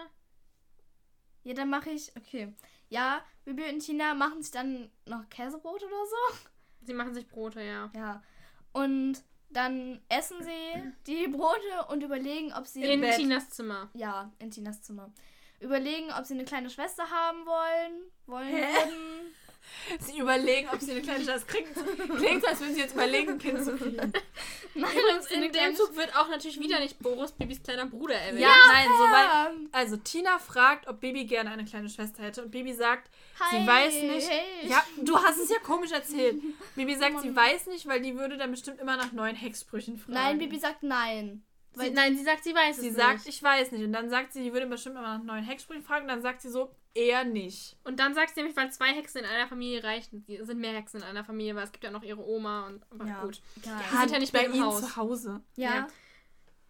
Ja, 1.43 1.53
dann 1.53 1.69
mache 1.69 1.89
ich. 1.91 2.11
Okay. 2.17 2.53
Ja, 2.89 3.21
Bibi 3.45 3.69
und 3.69 3.79
Tina 3.79 4.13
machen 4.13 4.41
sich 4.41 4.51
dann 4.51 4.89
noch 5.05 5.29
Käsebrot 5.29 5.83
oder 5.83 6.05
so. 6.05 6.37
Sie 6.81 6.93
machen 6.93 7.13
sich 7.13 7.27
Brote, 7.27 7.61
ja. 7.61 7.91
Ja. 7.95 8.23
Und 8.71 9.23
dann 9.49 10.01
essen 10.09 10.37
sie 10.43 10.93
die 11.05 11.27
Brote 11.27 11.85
und 11.89 12.03
überlegen, 12.03 12.53
ob 12.53 12.67
sie. 12.67 12.83
In. 12.83 13.01
Tinas 13.01 13.49
Zimmer. 13.49 13.89
ja, 13.93 14.31
in 14.39 14.51
Tinas 14.51 14.81
Zimmer. 14.81 15.11
Überlegen, 15.59 16.11
ob 16.11 16.25
sie 16.25 16.35
eine 16.35 16.45
kleine 16.45 16.69
Schwester 16.69 17.09
haben 17.09 17.45
wollen. 17.45 18.11
Wollen. 18.25 19.33
Sie 19.99 20.19
überlegen, 20.19 20.67
ob 20.73 20.81
sie 20.81 20.91
eine 20.91 21.01
kleine 21.01 21.23
Schwester 21.23 21.47
kriegen. 21.47 21.67
Klingt, 22.17 22.41
so, 22.41 22.47
als 22.47 22.59
würden 22.59 22.73
sie 22.75 22.81
jetzt 22.81 22.93
überlegen, 22.93 23.31
ein 23.33 23.37
Kind 23.37 23.63
zu 23.63 23.75
kriegen. 23.77 23.95
Nein, 24.75 24.91
Übrigens, 24.91 25.27
sie 25.29 25.35
eine 25.35 25.45
in 25.47 25.51
dem 25.51 25.75
Zug 25.75 25.95
wird 25.95 26.15
auch 26.15 26.29
natürlich 26.29 26.59
wieder 26.59 26.79
nicht 26.79 26.99
Boris, 26.99 27.31
Bibis 27.31 27.63
kleiner 27.63 27.85
Bruder 27.85 28.15
erwähnt. 28.15 28.41
Ja, 28.41 28.53
nein, 28.71 28.85
so 28.85 29.03
weit. 29.03 29.27
Ja. 29.27 29.51
Also 29.71 29.97
Tina 29.97 30.37
fragt, 30.39 30.87
ob 30.87 30.99
Bibi 30.99 31.25
gerne 31.25 31.49
eine 31.51 31.65
kleine 31.65 31.89
Schwester 31.89 32.21
hätte 32.23 32.43
und 32.43 32.51
Bibi 32.51 32.73
sagt, 32.73 33.09
Hi, 33.39 33.59
sie 33.59 33.67
weiß 33.67 33.93
nicht. 34.03 34.29
hey. 34.29 34.69
Ja, 34.69 34.83
du 35.01 35.17
hast 35.17 35.39
es 35.39 35.49
ja 35.49 35.57
komisch 35.59 35.91
erzählt. 35.91 36.41
Bibi 36.75 36.95
sagt, 36.95 37.21
sie 37.21 37.35
weiß 37.35 37.67
nicht, 37.67 37.87
weil 37.87 38.01
die 38.01 38.17
würde 38.17 38.37
dann 38.37 38.51
bestimmt 38.51 38.79
immer 38.79 38.97
nach 38.97 39.11
neuen 39.13 39.35
Hexsprüchen 39.35 39.97
fragen. 39.97 40.13
Nein, 40.13 40.37
Bibi 40.37 40.59
sagt 40.59 40.83
nein. 40.83 41.43
Sie, 41.73 41.91
nein, 41.91 42.17
sie 42.17 42.23
sagt, 42.23 42.43
sie 42.43 42.55
weiß 42.55 42.77
Sie 42.77 42.89
es 42.89 42.95
sagt, 42.95 43.25
nicht. 43.25 43.29
ich 43.37 43.43
weiß 43.43 43.71
nicht. 43.71 43.83
Und 43.83 43.93
dann 43.93 44.09
sagt 44.09 44.33
sie, 44.33 44.43
die 44.43 44.51
würde 44.53 44.65
bestimmt 44.67 44.95
immer 44.97 45.17
nach 45.17 45.23
neuen 45.23 45.43
Hexsprüchen 45.43 45.83
fragen. 45.83 46.03
Und 46.03 46.09
dann 46.09 46.21
sagt 46.23 46.41
sie 46.41 46.49
so, 46.49 46.71
eher 46.97 47.23
nicht. 47.23 47.77
Und 47.83 47.99
dann 47.99 48.13
sagt 48.13 48.33
sie 48.33 48.41
nämlich, 48.41 48.57
weil 48.57 48.71
zwei 48.71 48.87
Hexen 48.93 49.19
in 49.21 49.25
einer 49.25 49.47
Familie 49.47 49.83
reichen. 49.83 50.25
Sind 50.27 50.59
mehr 50.59 50.73
Hexen 50.73 51.01
in 51.01 51.05
einer 51.07 51.23
Familie, 51.23 51.55
weil 51.55 51.63
es 51.63 51.71
gibt 51.71 51.83
ja 51.83 51.91
noch 51.91 52.03
ihre 52.03 52.25
Oma 52.25 52.67
und 52.67 52.83
aber 52.91 53.05
Ja. 53.05 53.21
gut. 53.21 53.39
Ja. 53.63 53.79
Die 53.91 53.97
sind 53.97 54.11
ja 54.11 54.19
nicht 54.19 54.33
bei 54.33 54.39
mehr 54.39 54.47
im 54.49 54.55
ihnen 54.55 54.65
Haus. 54.65 54.81
zu 54.81 54.95
Hause. 54.95 55.41
Ja. 55.55 55.75
Ja. 55.75 55.87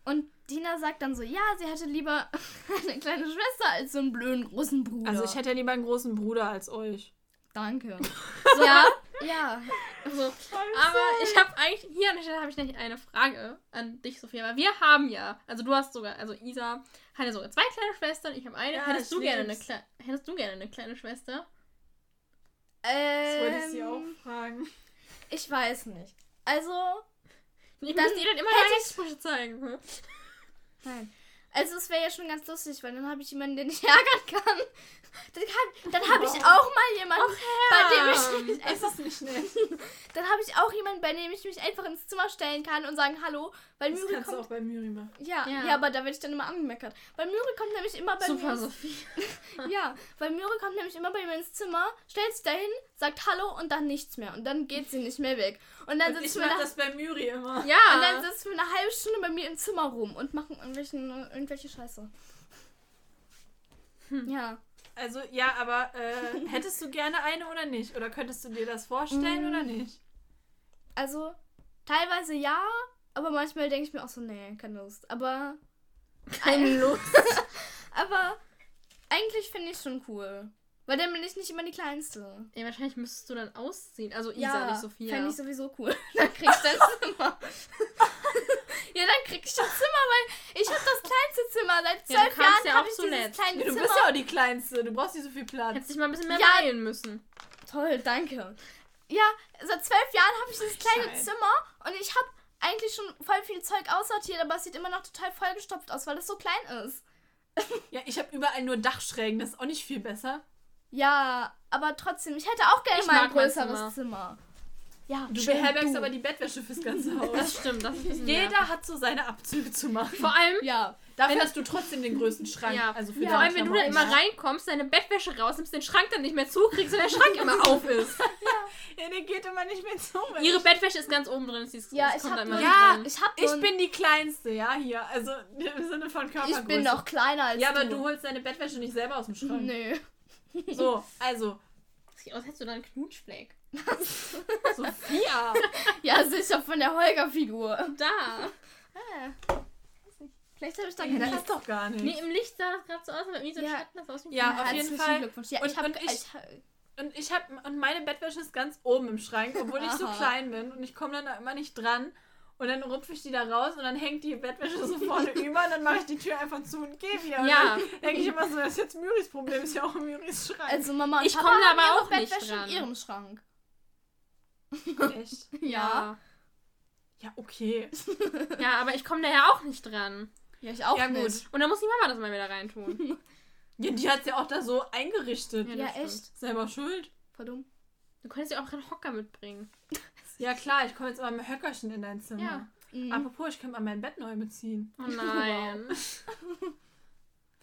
Und 0.04 0.26
Tina 0.48 0.78
sagt 0.78 1.02
dann 1.02 1.16
so, 1.16 1.24
ja, 1.24 1.42
sie 1.58 1.66
hätte 1.66 1.86
lieber 1.86 2.30
eine 2.90 3.00
kleine 3.00 3.26
Schwester 3.26 3.70
als 3.72 3.92
so 3.92 4.00
einen 4.00 4.12
blöden 4.12 4.46
großen 4.50 4.84
Bruder. 4.84 5.10
Also 5.10 5.24
ich 5.24 5.36
hätte 5.36 5.50
ja 5.50 5.56
lieber 5.56 5.72
einen 5.72 5.84
großen 5.84 6.16
Bruder 6.16 6.50
als 6.50 6.70
euch. 6.70 7.14
Danke. 7.54 7.98
ja, 8.64 8.86
ja. 9.26 9.62
Also, 10.06 10.22
aber 10.24 11.00
ich 11.24 11.36
habe 11.36 11.58
eigentlich, 11.58 11.88
hier 11.92 12.10
an 12.12 12.16
der 12.18 12.22
Stelle 12.24 12.38
habe 12.40 12.50
ich 12.50 12.56
nämlich 12.58 12.78
eine 12.78 12.98
Frage 12.98 13.58
an 13.72 14.00
dich, 14.04 14.20
Sophia. 14.22 14.46
Weil 14.46 14.56
wir 14.56 14.80
haben 14.80 15.10
ja, 15.10 15.40
also 15.48 15.64
du 15.64 15.74
hast 15.74 15.92
sogar, 15.92 16.16
also 16.18 16.34
Isa 16.34 16.84
hat 17.18 17.26
ja 17.26 17.32
sogar 17.32 17.50
zwei 17.52 17.64
kleine 17.74 17.96
Schwestern, 17.98 18.36
ich 18.36 18.46
habe 18.46 18.56
eine. 18.58 18.74
Ja, 18.78 18.86
hättest, 18.86 19.12
du 19.12 19.20
gerne 19.20 19.42
eine. 19.44 19.56
Kle 19.58 19.84
hättest 20.06 20.28
du 20.28 20.36
gerne 20.36 20.54
eine 20.54 20.70
kleine 20.70 20.96
Schwester? 20.96 21.48
Das 22.82 22.92
Ähm, 22.94 23.42
wollte 23.42 23.58
ich 23.66 23.72
sie 23.72 23.84
auch 23.84 24.02
fragen. 24.24 24.68
Ich 25.30 25.50
weiß 25.50 25.88
nicht. 25.88 26.14
Also, 26.46 26.72
Ich 27.82 27.96
Dann 27.96 28.08
dir 28.16 28.26
dann 28.26 28.38
immer 28.38 28.50
Hexsprüche 28.76 29.20
zeigen. 29.20 29.62
hm? 29.62 29.80
nein. 30.84 31.14
Also 31.52 31.76
es 31.76 31.90
wäre 31.90 32.04
ja 32.04 32.12
schon 32.12 32.28
ganz 32.28 32.46
lustig, 32.48 32.82
weil 32.84 32.94
dann 32.94 33.08
habe 33.10 33.22
ich 33.22 33.32
jemanden, 33.32 33.56
den 33.58 33.70
ich 33.70 33.84
ärgern 33.88 34.44
kann. 34.44 34.60
Dann, 35.34 35.44
kann, 35.44 35.92
dann 35.92 36.02
habe 36.14 36.24
ich 36.26 36.32
auch 36.44 36.76
mal 36.76 36.98
jemanden, 36.98 37.34
bei 37.70 37.96
dem 37.96 38.74
ich 38.74 39.06
mich 39.06 39.22
nett. 39.22 39.46
dann 40.14 40.26
habe 40.30 40.42
ich 40.46 40.56
auch 40.56 40.72
jemanden, 40.74 41.02
bei 41.02 41.14
dem 41.14 41.32
ich 41.32 41.44
mich 41.44 41.62
einfach 41.62 41.86
ins 41.86 42.06
Zimmer 42.08 42.30
stellen 42.30 42.64
kann 42.64 42.86
und 42.86 42.96
sagen 42.96 43.18
Hallo, 43.24 43.52
weil 43.80 43.92
Das 43.92 44.00
Müri 44.02 44.14
kannst 44.14 44.30
du 44.30 44.34
kommt. 44.36 44.46
auch 44.46 44.50
bei 44.50 44.62
Miri 44.62 44.90
machen. 44.90 45.12
Ja, 45.20 45.48
Ja. 45.48 45.64
ja, 45.66 45.74
aber 45.76 45.90
da 45.90 46.00
werde 46.00 46.12
ich 46.12 46.20
dann 46.20 46.32
immer 46.34 46.46
angemeckert. 46.46 46.94
Weil 47.16 47.28
Müri 47.28 47.56
kommt 47.58 47.74
nämlich 47.74 47.98
immer 47.98 48.16
bei 48.16 48.28
mir. 48.28 48.36
Super, 48.38 48.52
ins- 48.52 48.62
Sophie. 48.62 48.96
Ja, 49.70 49.96
weil 50.20 50.30
Müri 50.32 50.58
kommt 50.60 50.76
nämlich 50.76 50.96
immer 50.96 51.12
bei 51.12 51.26
mir 51.26 51.36
ins 51.36 51.52
Zimmer, 51.54 51.88
stellt 52.08 52.34
sich 52.34 52.44
dahin, 52.44 52.70
sagt 52.96 53.26
Hallo 53.28 53.58
und 53.60 53.72
dann 53.72 53.88
nichts 53.88 54.18
mehr. 54.18 54.34
Und 54.36 54.44
dann 54.46 54.68
geht 54.68 54.90
sie 54.92 55.00
nicht 55.00 55.20
mehr 55.20 55.38
weg. 55.38 55.60
Und 55.88 56.00
dann 56.00 56.16
Und 56.16 56.22
ich 56.24 56.32
sitzen 56.32 56.42
wir 56.44 56.48
mach 56.54 56.60
das 56.60 56.76
bei 56.76 56.94
Miri 56.94 57.28
immer. 57.30 57.58
und 57.62 57.68
Ja. 57.68 57.78
dann 58.00 58.24
sitzen 58.24 58.52
wir 58.52 58.60
eine 58.60 58.72
halbe 58.72 58.92
Stunde 58.92 59.20
bei 59.22 59.30
mir 59.30 59.50
im 59.50 59.58
Zimmer 59.58 59.84
rum 59.90 60.16
und 60.16 60.34
machen 60.34 60.56
irgendwelchen, 60.58 61.10
irgendwelche 61.32 61.70
Scheiße. 61.70 62.10
Hm. 64.10 64.30
Ja. 64.30 64.58
Also, 64.98 65.22
ja, 65.32 65.54
aber 65.60 65.92
äh, 65.96 66.48
hättest 66.50 66.82
du 66.82 66.90
gerne 66.90 67.22
eine 67.24 67.48
oder 67.50 67.66
nicht? 67.66 67.96
Oder 67.96 68.10
könntest 68.10 68.44
du 68.46 68.50
dir 68.50 68.66
das 68.66 68.88
vorstellen 68.88 69.46
Mm. 69.46 69.50
oder 69.50 69.64
nicht? 69.64 70.02
Also, 70.96 71.34
teilweise 71.86 72.34
ja, 72.34 72.60
aber 73.14 73.30
manchmal 73.32 73.70
denke 73.70 73.88
ich 73.88 73.94
mir 73.94 74.04
auch 74.04 74.10
so, 74.10 74.22
nee, 74.22 74.56
keine 74.58 74.80
Lust. 74.80 75.10
Aber. 75.12 75.56
Keine 76.42 76.80
Lust. 76.80 77.02
aber 77.96 78.38
eigentlich 79.10 79.50
finde 79.50 79.72
ich 79.72 79.78
schon 79.78 80.04
cool. 80.08 80.50
Weil 80.88 80.98
dann 80.98 81.12
bin 81.14 81.22
ich 81.22 81.36
nicht 81.36 81.50
immer 81.52 81.64
die 81.64 81.72
Kleinste. 81.72 82.46
Ey, 82.56 82.64
wahrscheinlich 82.66 82.96
müsstest 82.96 83.30
du 83.30 83.36
dann 83.36 83.54
ausziehen. 83.56 84.14
Also 84.14 84.32
Isa, 84.32 84.72
nicht 84.72 84.80
Sophia. 84.82 85.14
Fände 85.16 85.30
ich 85.30 85.36
sowieso 85.36 85.72
cool. 85.78 85.94
Dann 86.16 86.34
krieg 86.34 86.50
ich 86.50 86.62
das 86.64 86.80
Zimmer. 87.02 87.38
ja, 88.96 89.06
dann 89.06 89.24
krieg 89.26 89.42
ich 89.46 89.54
das 89.54 89.68
Zimmer, 89.68 90.04
weil 90.10 90.62
ich 90.62 90.68
habe 90.70 90.80
das 90.80 91.02
kleinste 91.04 91.42
Zimmer. 91.52 91.82
Seit 91.84 92.10
Ja, 92.10 92.22
zwölf 92.22 92.36
kamst 92.36 92.40
Jahren 92.40 92.66
ja 92.68 92.74
habe 92.74 92.88
ich 92.90 92.96
so 92.96 93.04
dieses 93.04 93.20
nett. 93.20 93.34
kleine 93.36 93.58
Ja, 93.60 93.66
du 93.66 93.70
Zimmer. 93.74 93.82
bist 93.84 93.96
ja 94.02 94.08
auch 94.10 94.14
die 94.14 94.26
Kleinste. 94.26 94.84
Du 94.86 94.92
brauchst 94.94 95.16
nicht 95.16 95.24
so 95.26 95.30
viel 95.30 95.46
Platz. 95.46 95.76
Hättest 95.76 95.90
dich 95.92 95.98
mal 95.98 96.06
ein 96.06 96.12
bisschen 96.12 96.28
mehr 96.30 96.40
Ja. 96.40 96.48
beeilen 96.58 96.82
müssen. 96.84 97.28
Toll, 97.70 98.00
danke. 98.00 98.56
Ja, 99.10 99.24
seit 99.62 99.86
zwölf 99.86 100.14
Jahren 100.14 100.36
habe 100.42 100.52
ich 100.52 100.58
dieses 100.60 100.80
kleine 100.80 101.10
Scheiße. 101.10 101.26
Zimmer 101.26 101.54
und 101.86 101.96
ich 102.02 102.16
habe 102.16 102.28
eigentlich 102.62 102.96
schon 102.96 103.06
voll 103.26 103.44
viel 103.44 103.62
Zeug 103.62 103.84
aussortiert, 103.94 104.40
aber 104.42 104.56
es 104.56 104.64
sieht 104.64 104.76
immer 104.76 104.90
noch 104.90 105.04
total 105.04 105.32
vollgestopft 105.34 105.92
aus, 105.92 106.08
weil 106.08 106.18
es 106.18 106.28
so 106.28 106.38
klein 106.38 106.86
ist. 106.86 107.04
Ja, 107.92 108.02
ich 108.06 108.18
habe 108.20 108.30
überall 108.36 108.62
nur 108.64 108.78
Dachschrägen. 108.78 109.40
Das 109.40 109.50
ist 109.50 109.60
auch 109.60 109.66
nicht 109.66 109.84
viel 109.84 110.00
besser. 110.00 110.42
Ja, 110.92 111.54
aber 111.70 111.96
trotzdem, 111.98 112.36
ich 112.38 112.46
hätte 112.46 112.64
auch 112.74 112.84
gerne 112.84 113.02
Ich 113.02 113.08
mal 113.08 113.22
ein 113.24 113.30
größeres 113.32 113.54
Zimmer. 113.80 113.92
Zimmer. 113.94 114.38
Ja, 115.10 115.26
Du 115.32 115.46
beherbergst 115.46 115.94
du. 115.94 115.98
aber 116.00 116.10
die 116.10 116.20
Bettwäsche 116.20 116.62
fürs 116.62 116.82
ganze 116.82 117.12
Haus. 117.20 117.30
Das 117.34 117.54
stimmt, 117.60 117.82
das 117.84 117.96
ist 117.96 118.06
nervig. 118.06 118.26
Jeder 118.28 118.68
hat 118.68 118.86
so 118.86 118.98
seine 118.98 119.26
Abzüge 119.26 119.72
zu 119.72 119.88
machen. 119.88 120.14
Vor 120.18 120.34
allem, 120.36 120.58
Ja, 120.64 120.96
Dafür 121.16 121.42
hast 121.42 121.56
du 121.56 121.64
trotzdem 121.64 122.02
den 122.04 122.18
größten 122.20 122.46
Schrank. 122.46 122.76
ja, 122.76 122.92
Also 122.92 123.12
für 123.14 123.22
vor 123.22 123.30
deine 123.30 123.38
allem, 123.40 123.56
wenn 123.56 123.66
du 123.68 123.74
da 123.74 123.84
Klamotten. 123.86 124.06
immer 124.06 124.16
reinkommst, 124.18 124.68
deine 124.68 124.84
Bettwäsche 124.84 125.36
rausnimmst, 125.40 125.74
den 125.74 125.82
Schrank 125.82 126.08
dann 126.12 126.22
nicht 126.24 126.36
mehr 126.36 126.48
zukriegst 126.50 126.94
und 126.94 127.02
der 127.02 127.10
Schrank 127.10 127.36
immer 127.42 127.54
auf 127.70 127.86
ist. 127.90 128.20
Ja, 129.00 129.10
der 129.10 129.22
geht 129.22 129.46
immer 129.46 129.64
nicht 129.66 129.82
mehr 129.84 129.96
zu. 129.98 130.20
weil 130.34 130.44
Ihre 130.44 130.60
Bettwäsche 130.60 131.00
ist 131.00 131.10
ganz 131.10 131.30
oben 131.30 131.48
drin. 131.48 131.66
Sie 131.68 131.78
ist, 131.78 131.92
ja, 131.94 132.12
ich 132.16 132.22
kommt 132.22 132.34
habe 132.34 132.42
immer 132.48 132.60
Ja, 132.62 132.94
drin. 132.96 133.06
ich 133.06 133.16
habe 133.22 133.32
Ich 133.38 133.62
bin 133.62 133.78
die 133.78 133.90
Kleinste, 133.90 134.50
ja, 134.52 134.74
hier. 134.74 135.08
Also 135.08 135.32
im 135.58 135.88
Sinne 135.88 136.10
von 136.10 136.30
Körpergröße. 136.30 136.60
ich 136.60 136.68
bin 136.68 136.84
noch 136.84 137.06
kleiner 137.06 137.46
als 137.46 137.62
Ja, 137.62 137.70
aber 137.70 137.86
du. 137.86 137.96
du 137.96 138.04
holst 138.04 138.26
deine 138.26 138.42
Bettwäsche 138.42 138.78
nicht 138.80 138.92
selber 138.94 139.16
aus 139.18 139.26
dem 139.28 139.36
Schrank. 139.36 139.62
Nö. 139.64 139.96
So, 140.74 141.04
also, 141.20 141.60
Sieht 142.16 142.34
aus, 142.34 142.38
als 142.38 142.46
hättest 142.48 142.62
du 142.62 142.66
da 142.66 142.72
einen 142.74 142.84
Knutschfleck. 142.84 143.56
Sophia. 144.76 145.54
Ja, 146.02 146.24
sicher 146.24 146.62
von 146.62 146.80
der 146.80 146.96
Holger-Figur. 146.96 147.78
Da. 147.98 148.50
Ah. 148.96 149.60
Vielleicht 150.56 150.78
habe 150.80 150.88
ich 150.90 150.96
da 150.96 151.04
Das 151.06 151.14
keine 151.20 151.36
ist 151.36 151.50
doch 151.50 151.64
gar 151.64 151.90
nicht. 151.90 152.04
Nee, 152.04 152.20
im 152.20 152.30
Licht 152.30 152.58
sah 152.58 152.72
das 152.72 152.86
gerade 152.86 153.04
so 153.06 153.12
aus, 153.12 153.28
aber 153.28 153.44
wie 153.44 153.54
so 153.54 153.60
ein 153.60 153.66
Ja. 153.66 153.72
Schatten 153.78 153.98
das 154.00 154.10
aus 154.10 154.24
dem 154.24 154.32
Ja, 154.32 154.52
Knut- 154.52 154.62
auf 154.66 154.74
jeden 154.74 154.98
Fall. 154.98 155.20
Glückwunsch. 155.20 155.52
Ja, 155.52 155.62
Und- 155.62 155.72
ich 155.72 155.78
habe 155.78 155.88
und 155.90 155.98
ich- 155.98 156.12
ich, 156.12 156.26
Und 157.00 157.16
ich 157.20 157.32
habe 157.32 157.62
und 157.64 157.78
meine 157.78 158.02
Bettwäsche 158.04 158.40
ist 158.40 158.54
ganz 158.54 158.80
oben 158.84 159.08
im 159.10 159.18
Schrank, 159.20 159.56
obwohl 159.62 159.84
ich 159.84 159.92
so 159.92 160.08
klein 160.08 160.50
bin 160.50 160.72
und 160.72 160.82
ich 160.82 160.96
komme 160.96 161.14
dann 161.14 161.26
da 161.26 161.36
immer 161.36 161.54
nicht 161.54 161.76
dran. 161.76 162.12
Und 162.60 162.68
dann 162.68 162.82
rupfe 162.84 163.14
ich 163.14 163.22
die 163.22 163.32
da 163.32 163.44
raus 163.44 163.76
und 163.78 163.84
dann 163.84 163.96
hängt 163.96 164.24
die 164.24 164.36
Bettwäsche 164.36 164.86
so 164.88 164.98
vorne 164.98 165.30
über 165.34 165.64
und 165.66 165.70
dann 165.72 165.84
mache 165.84 165.98
ich 165.98 166.06
die 166.06 166.18
Tür 166.18 166.40
einfach 166.40 166.64
zu 166.64 166.80
und 166.80 167.00
gehe 167.00 167.24
wieder. 167.24 167.40
Und 167.42 167.48
Ja. 167.50 167.78
dann 167.78 168.02
denke 168.02 168.22
ich 168.22 168.28
immer 168.28 168.50
so, 168.50 168.56
das 168.58 168.70
ist 168.70 168.78
jetzt 168.78 168.96
Myris 168.96 169.30
Problem, 169.30 169.62
ist 169.64 169.76
ja 169.76 169.84
auch 169.84 169.94
Myris 169.94 170.48
Schrank. 170.48 170.74
also 170.74 170.94
Mama 170.94 171.20
und 171.20 171.26
Ich 171.28 171.36
Papa 171.36 171.50
komm 171.50 171.58
da 171.62 171.70
haben 171.70 171.80
aber 171.80 172.02
auch 172.02 172.10
nicht 172.10 172.30
Bettwäsche 172.32 172.54
dran. 172.56 172.70
in 172.70 172.76
ihrem 172.76 172.96
Schrank. 172.96 173.42
Echt? 175.16 175.48
Ja. 175.62 176.18
Ja, 177.20 177.34
okay. 177.36 177.90
Ja, 178.60 178.80
aber 178.82 178.94
ich 178.96 179.04
komme 179.06 179.22
da 179.22 179.30
ja 179.30 179.46
auch 179.52 179.64
nicht 179.64 179.86
dran. 179.86 180.30
Ja, 180.62 180.72
ich 180.72 180.84
auch 180.86 180.98
Ja, 180.98 181.08
gut. 181.08 181.18
nicht. 181.18 181.48
Und 181.54 181.60
dann 181.60 181.70
muss 181.70 181.80
die 181.80 181.86
Mama 181.86 182.12
das 182.14 182.20
mal 182.20 182.32
wieder 182.32 182.50
reintun. 182.50 183.18
Ja, 183.78 183.92
die 183.92 184.10
hat 184.10 184.26
ja 184.26 184.38
auch 184.42 184.48
da 184.48 184.62
so 184.64 184.84
eingerichtet. 184.92 185.68
Ja, 185.70 185.76
Ja, 185.76 185.88
echt. 186.04 186.38
Selber 186.38 186.68
schuld. 186.68 187.12
Voll 187.34 187.46
dumm. 187.46 187.66
Du 188.24 188.30
könntest 188.30 188.52
ja 188.54 188.64
auch 188.64 188.72
einen 188.74 188.90
Hocker 188.90 189.12
mitbringen. 189.12 189.72
Ja 190.38 190.54
klar, 190.54 190.86
ich 190.86 190.96
komme 190.96 191.10
jetzt 191.10 191.20
aber 191.20 191.36
mit 191.36 191.48
Höckerchen 191.48 191.92
in 191.92 192.02
dein 192.02 192.22
Zimmer. 192.22 192.44
Ja. 192.44 192.68
Mhm. 192.92 193.12
Apropos, 193.12 193.50
ich 193.50 193.60
könnte 193.60 193.74
mal 193.74 193.84
mein 193.84 194.02
Bett 194.02 194.18
neu 194.18 194.36
beziehen. 194.36 194.94
Oh 195.00 195.04
nein. 195.08 195.86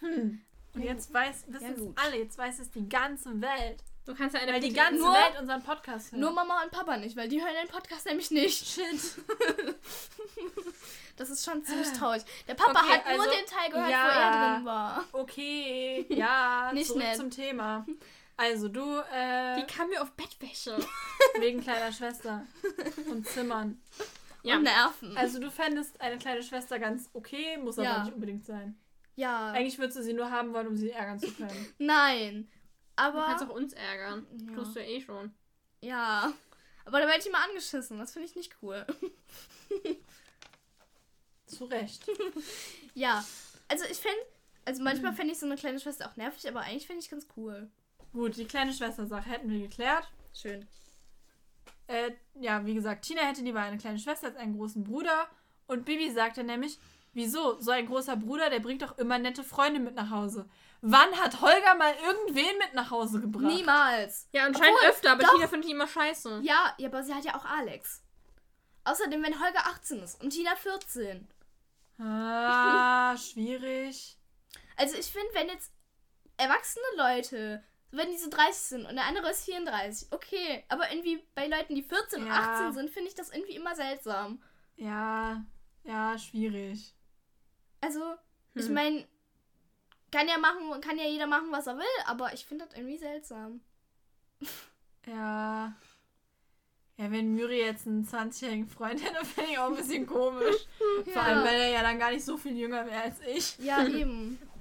Hm. 0.00 0.40
Und 0.74 0.82
jetzt 0.82 1.14
weiß, 1.14 1.44
wissen 1.48 1.64
Ja, 1.84 1.90
es 1.90 1.96
alle, 2.04 2.18
jetzt 2.18 2.36
weiß 2.36 2.58
es 2.58 2.70
die 2.70 2.86
ganze 2.88 3.40
Welt. 3.40 3.82
Du 4.04 4.14
kannst 4.14 4.34
ja 4.34 4.42
eine 4.42 4.52
Weil 4.52 4.60
die 4.60 4.72
ganze 4.72 5.00
Nur- 5.00 5.14
Welt 5.14 5.40
unseren 5.40 5.62
Podcast 5.62 6.12
hört. 6.12 6.20
Nur 6.20 6.32
Mama 6.32 6.62
und 6.62 6.70
Papa 6.72 6.96
nicht, 6.98 7.16
weil 7.16 7.28
die 7.28 7.40
hören 7.40 7.54
den 7.62 7.68
Podcast 7.70 8.04
nämlich 8.06 8.30
nicht. 8.30 8.66
Shit. 8.66 8.84
Das 11.16 11.30
ist 11.30 11.44
schon 11.44 11.64
ziemlich 11.64 11.92
traurig. 11.92 12.24
Der 12.48 12.54
Papa 12.54 12.80
Okay, 12.80 12.92
hat 12.92 13.04
nur 13.16 13.24
also- 13.24 13.36
den 13.36 13.46
Teil 13.46 13.70
gehört, 13.70 13.88
ja. 13.88 14.04
wo 14.04 14.18
er 14.20 14.54
drin 14.56 14.64
war. 14.66 15.04
Okay, 15.12 16.06
ja, 16.12 16.72
Nicht 16.74 16.88
zurück 16.88 17.02
nett. 17.04 17.16
zum 17.16 17.30
Thema. 17.30 17.86
Also 18.36 18.68
du, 18.68 18.80
äh, 19.12 19.56
Die 19.60 19.66
kam 19.72 19.88
mir 19.90 20.02
auf 20.02 20.10
Bettwäsche. 20.12 20.76
wegen 21.38 21.60
kleiner 21.62 21.92
Schwester 21.92 22.46
und 23.10 23.26
Zimmern. 23.28 23.80
Ja. 24.42 24.56
Und 24.56 24.64
Nerven. 24.64 25.16
Also 25.16 25.38
du 25.40 25.50
fändest 25.50 26.00
eine 26.00 26.18
kleine 26.18 26.42
Schwester 26.42 26.78
ganz 26.78 27.08
okay, 27.14 27.56
muss 27.58 27.78
aber 27.78 27.88
Ja. 27.88 28.04
nicht 28.04 28.14
unbedingt 28.14 28.44
sein. 28.44 28.78
ja. 29.16 29.52
Eigentlich 29.52 29.78
würdest 29.78 29.98
du 29.98 30.02
sie 30.02 30.12
nur 30.12 30.30
haben 30.30 30.52
wollen, 30.52 30.66
um 30.66 30.76
sie 30.76 30.90
ärgern 30.90 31.18
zu 31.20 31.30
können. 31.32 31.74
Nein. 31.78 32.48
Du 32.96 33.02
Aber. 33.02 33.24
kannst 33.26 33.44
auch 33.44 33.54
uns 33.54 33.72
ärgern. 33.72 34.26
Ja. 34.48 34.54
Tust 34.54 34.74
du 34.76 34.80
ja 34.80 34.86
eh 34.86 35.00
schon. 35.00 35.32
Ja. 35.80 36.32
Aber 36.84 37.00
da 37.00 37.06
werde 37.06 37.20
ich 37.20 37.26
immer 37.26 37.42
angeschissen. 37.44 37.98
Das 37.98 38.12
finde 38.12 38.28
ich 38.28 38.36
nicht 38.36 38.56
cool. 38.62 38.84
Zu 41.46 41.64
Recht. 41.66 42.04
Ja. 42.94 43.24
Also 43.68 43.84
ich 43.90 43.98
finde. 43.98 44.18
Also 44.66 44.82
manchmal 44.82 45.12
Mhm. 45.12 45.16
fände 45.16 45.32
ich 45.32 45.38
so 45.38 45.46
eine 45.46 45.56
kleine 45.56 45.78
Schwester 45.78 46.08
auch 46.10 46.16
nervig, 46.16 46.48
aber 46.48 46.60
eigentlich 46.60 46.86
finde 46.86 47.02
ich 47.02 47.10
ganz 47.10 47.26
cool. 47.36 47.70
Gut, 48.14 48.36
die 48.36 48.46
kleine 48.46 48.72
Schwester-Sache 48.72 49.28
hätten 49.28 49.50
wir 49.50 49.58
geklärt. 49.58 50.08
Schön. 50.32 50.66
äh, 51.88 52.12
ja, 52.34 52.64
wie 52.64 52.74
gesagt, 52.74 53.04
Tina 53.04 53.22
hätte 53.22 53.42
lieber 53.42 53.60
eine 53.60 53.76
kleine 53.76 53.98
Schwester 53.98 54.28
als 54.28 54.36
einen 54.36 54.56
großen 54.56 54.84
Bruder. 54.84 55.28
Und 55.66 55.84
Bibi 55.84 56.10
sagte 56.12 56.44
nämlich, 56.44 56.78
wieso? 57.12 57.60
So 57.60 57.72
ein 57.72 57.86
großer 57.86 58.16
Bruder, 58.16 58.50
der 58.50 58.60
bringt 58.60 58.82
doch 58.82 58.96
immer 58.98 59.18
nette 59.18 59.42
Freunde 59.42 59.80
mit 59.80 59.96
nach 59.96 60.10
Hause. 60.10 60.48
Wann 60.80 61.10
hat 61.20 61.40
Holger 61.40 61.74
mal 61.74 61.92
irgendwen 62.06 62.58
mit 62.58 62.74
nach 62.74 62.90
Hause 62.90 63.20
gebracht? 63.20 63.52
Niemals. 63.52 64.28
Ja, 64.32 64.44
anscheinend 64.44 64.76
Obwohl, 64.76 64.90
öfter, 64.90 65.12
aber 65.12 65.22
doch. 65.24 65.34
Tina 65.34 65.48
findet 65.48 65.68
die 65.68 65.72
immer 65.72 65.88
scheiße. 65.88 66.40
Ja, 66.44 66.74
ja, 66.78 66.88
aber 66.88 67.02
sie 67.02 67.14
hat 67.14 67.24
ja 67.24 67.34
auch 67.36 67.44
Alex. 67.44 68.02
Außerdem, 68.84 69.22
wenn 69.22 69.40
Holger 69.40 69.66
18 69.66 70.02
ist 70.02 70.22
und 70.22 70.30
Tina 70.30 70.54
14. 70.54 71.26
Ah, 71.98 73.16
schwierig. 73.32 74.18
Also 74.76 74.96
ich 74.98 75.06
finde, 75.06 75.28
wenn 75.32 75.48
jetzt 75.48 75.72
erwachsene 76.36 76.84
Leute, 76.96 77.64
wenn 77.96 78.10
die 78.10 78.18
so 78.18 78.28
30 78.30 78.54
sind 78.54 78.86
und 78.86 78.94
der 78.96 79.04
andere 79.06 79.30
ist 79.30 79.44
34, 79.44 80.08
okay. 80.12 80.64
Aber 80.68 80.90
irgendwie 80.90 81.22
bei 81.34 81.46
Leuten, 81.46 81.74
die 81.74 81.82
14 81.82 82.22
und 82.22 82.28
Ja. 82.28 82.54
18 82.54 82.72
sind, 82.72 82.90
finde 82.90 83.08
ich 83.08 83.14
das 83.14 83.30
irgendwie 83.30 83.56
immer 83.56 83.74
seltsam. 83.74 84.42
Ja, 84.76 85.44
ja, 85.84 86.18
schwierig. 86.18 86.94
Also, 87.80 88.00
ich 88.54 88.66
Hm. 88.66 88.74
meine, 88.74 89.08
kann 90.10 90.28
ja 90.28 90.38
machen, 90.38 90.80
kann 90.80 90.98
ja 90.98 91.04
jeder 91.04 91.26
machen, 91.26 91.50
was 91.50 91.66
er 91.66 91.76
will, 91.76 91.84
aber 92.06 92.32
ich 92.32 92.44
finde 92.46 92.64
das 92.66 92.74
irgendwie 92.74 92.98
seltsam. 92.98 93.60
Ja. 95.06 95.72
Ja, 96.96 97.10
wenn 97.10 97.34
Müri 97.34 97.58
jetzt 97.60 97.88
einen 97.88 98.06
20-jährigen 98.06 98.68
Freund 98.68 99.02
hätte, 99.02 99.24
fände 99.24 99.50
ich 99.50 99.58
auch 99.58 99.68
ein 99.68 99.74
bisschen 99.76 100.06
komisch. 100.06 100.54
Vor 101.12 101.22
allem, 101.22 101.44
weil 101.44 101.60
er 101.60 101.68
ja 101.70 101.82
dann 101.82 101.98
gar 101.98 102.12
nicht 102.12 102.24
so 102.24 102.36
viel 102.36 102.56
jünger 102.56 102.86
wäre 102.86 103.02
als 103.02 103.20
ich. 103.26 103.58
Ja, 103.58 103.84
eben. 103.84 104.38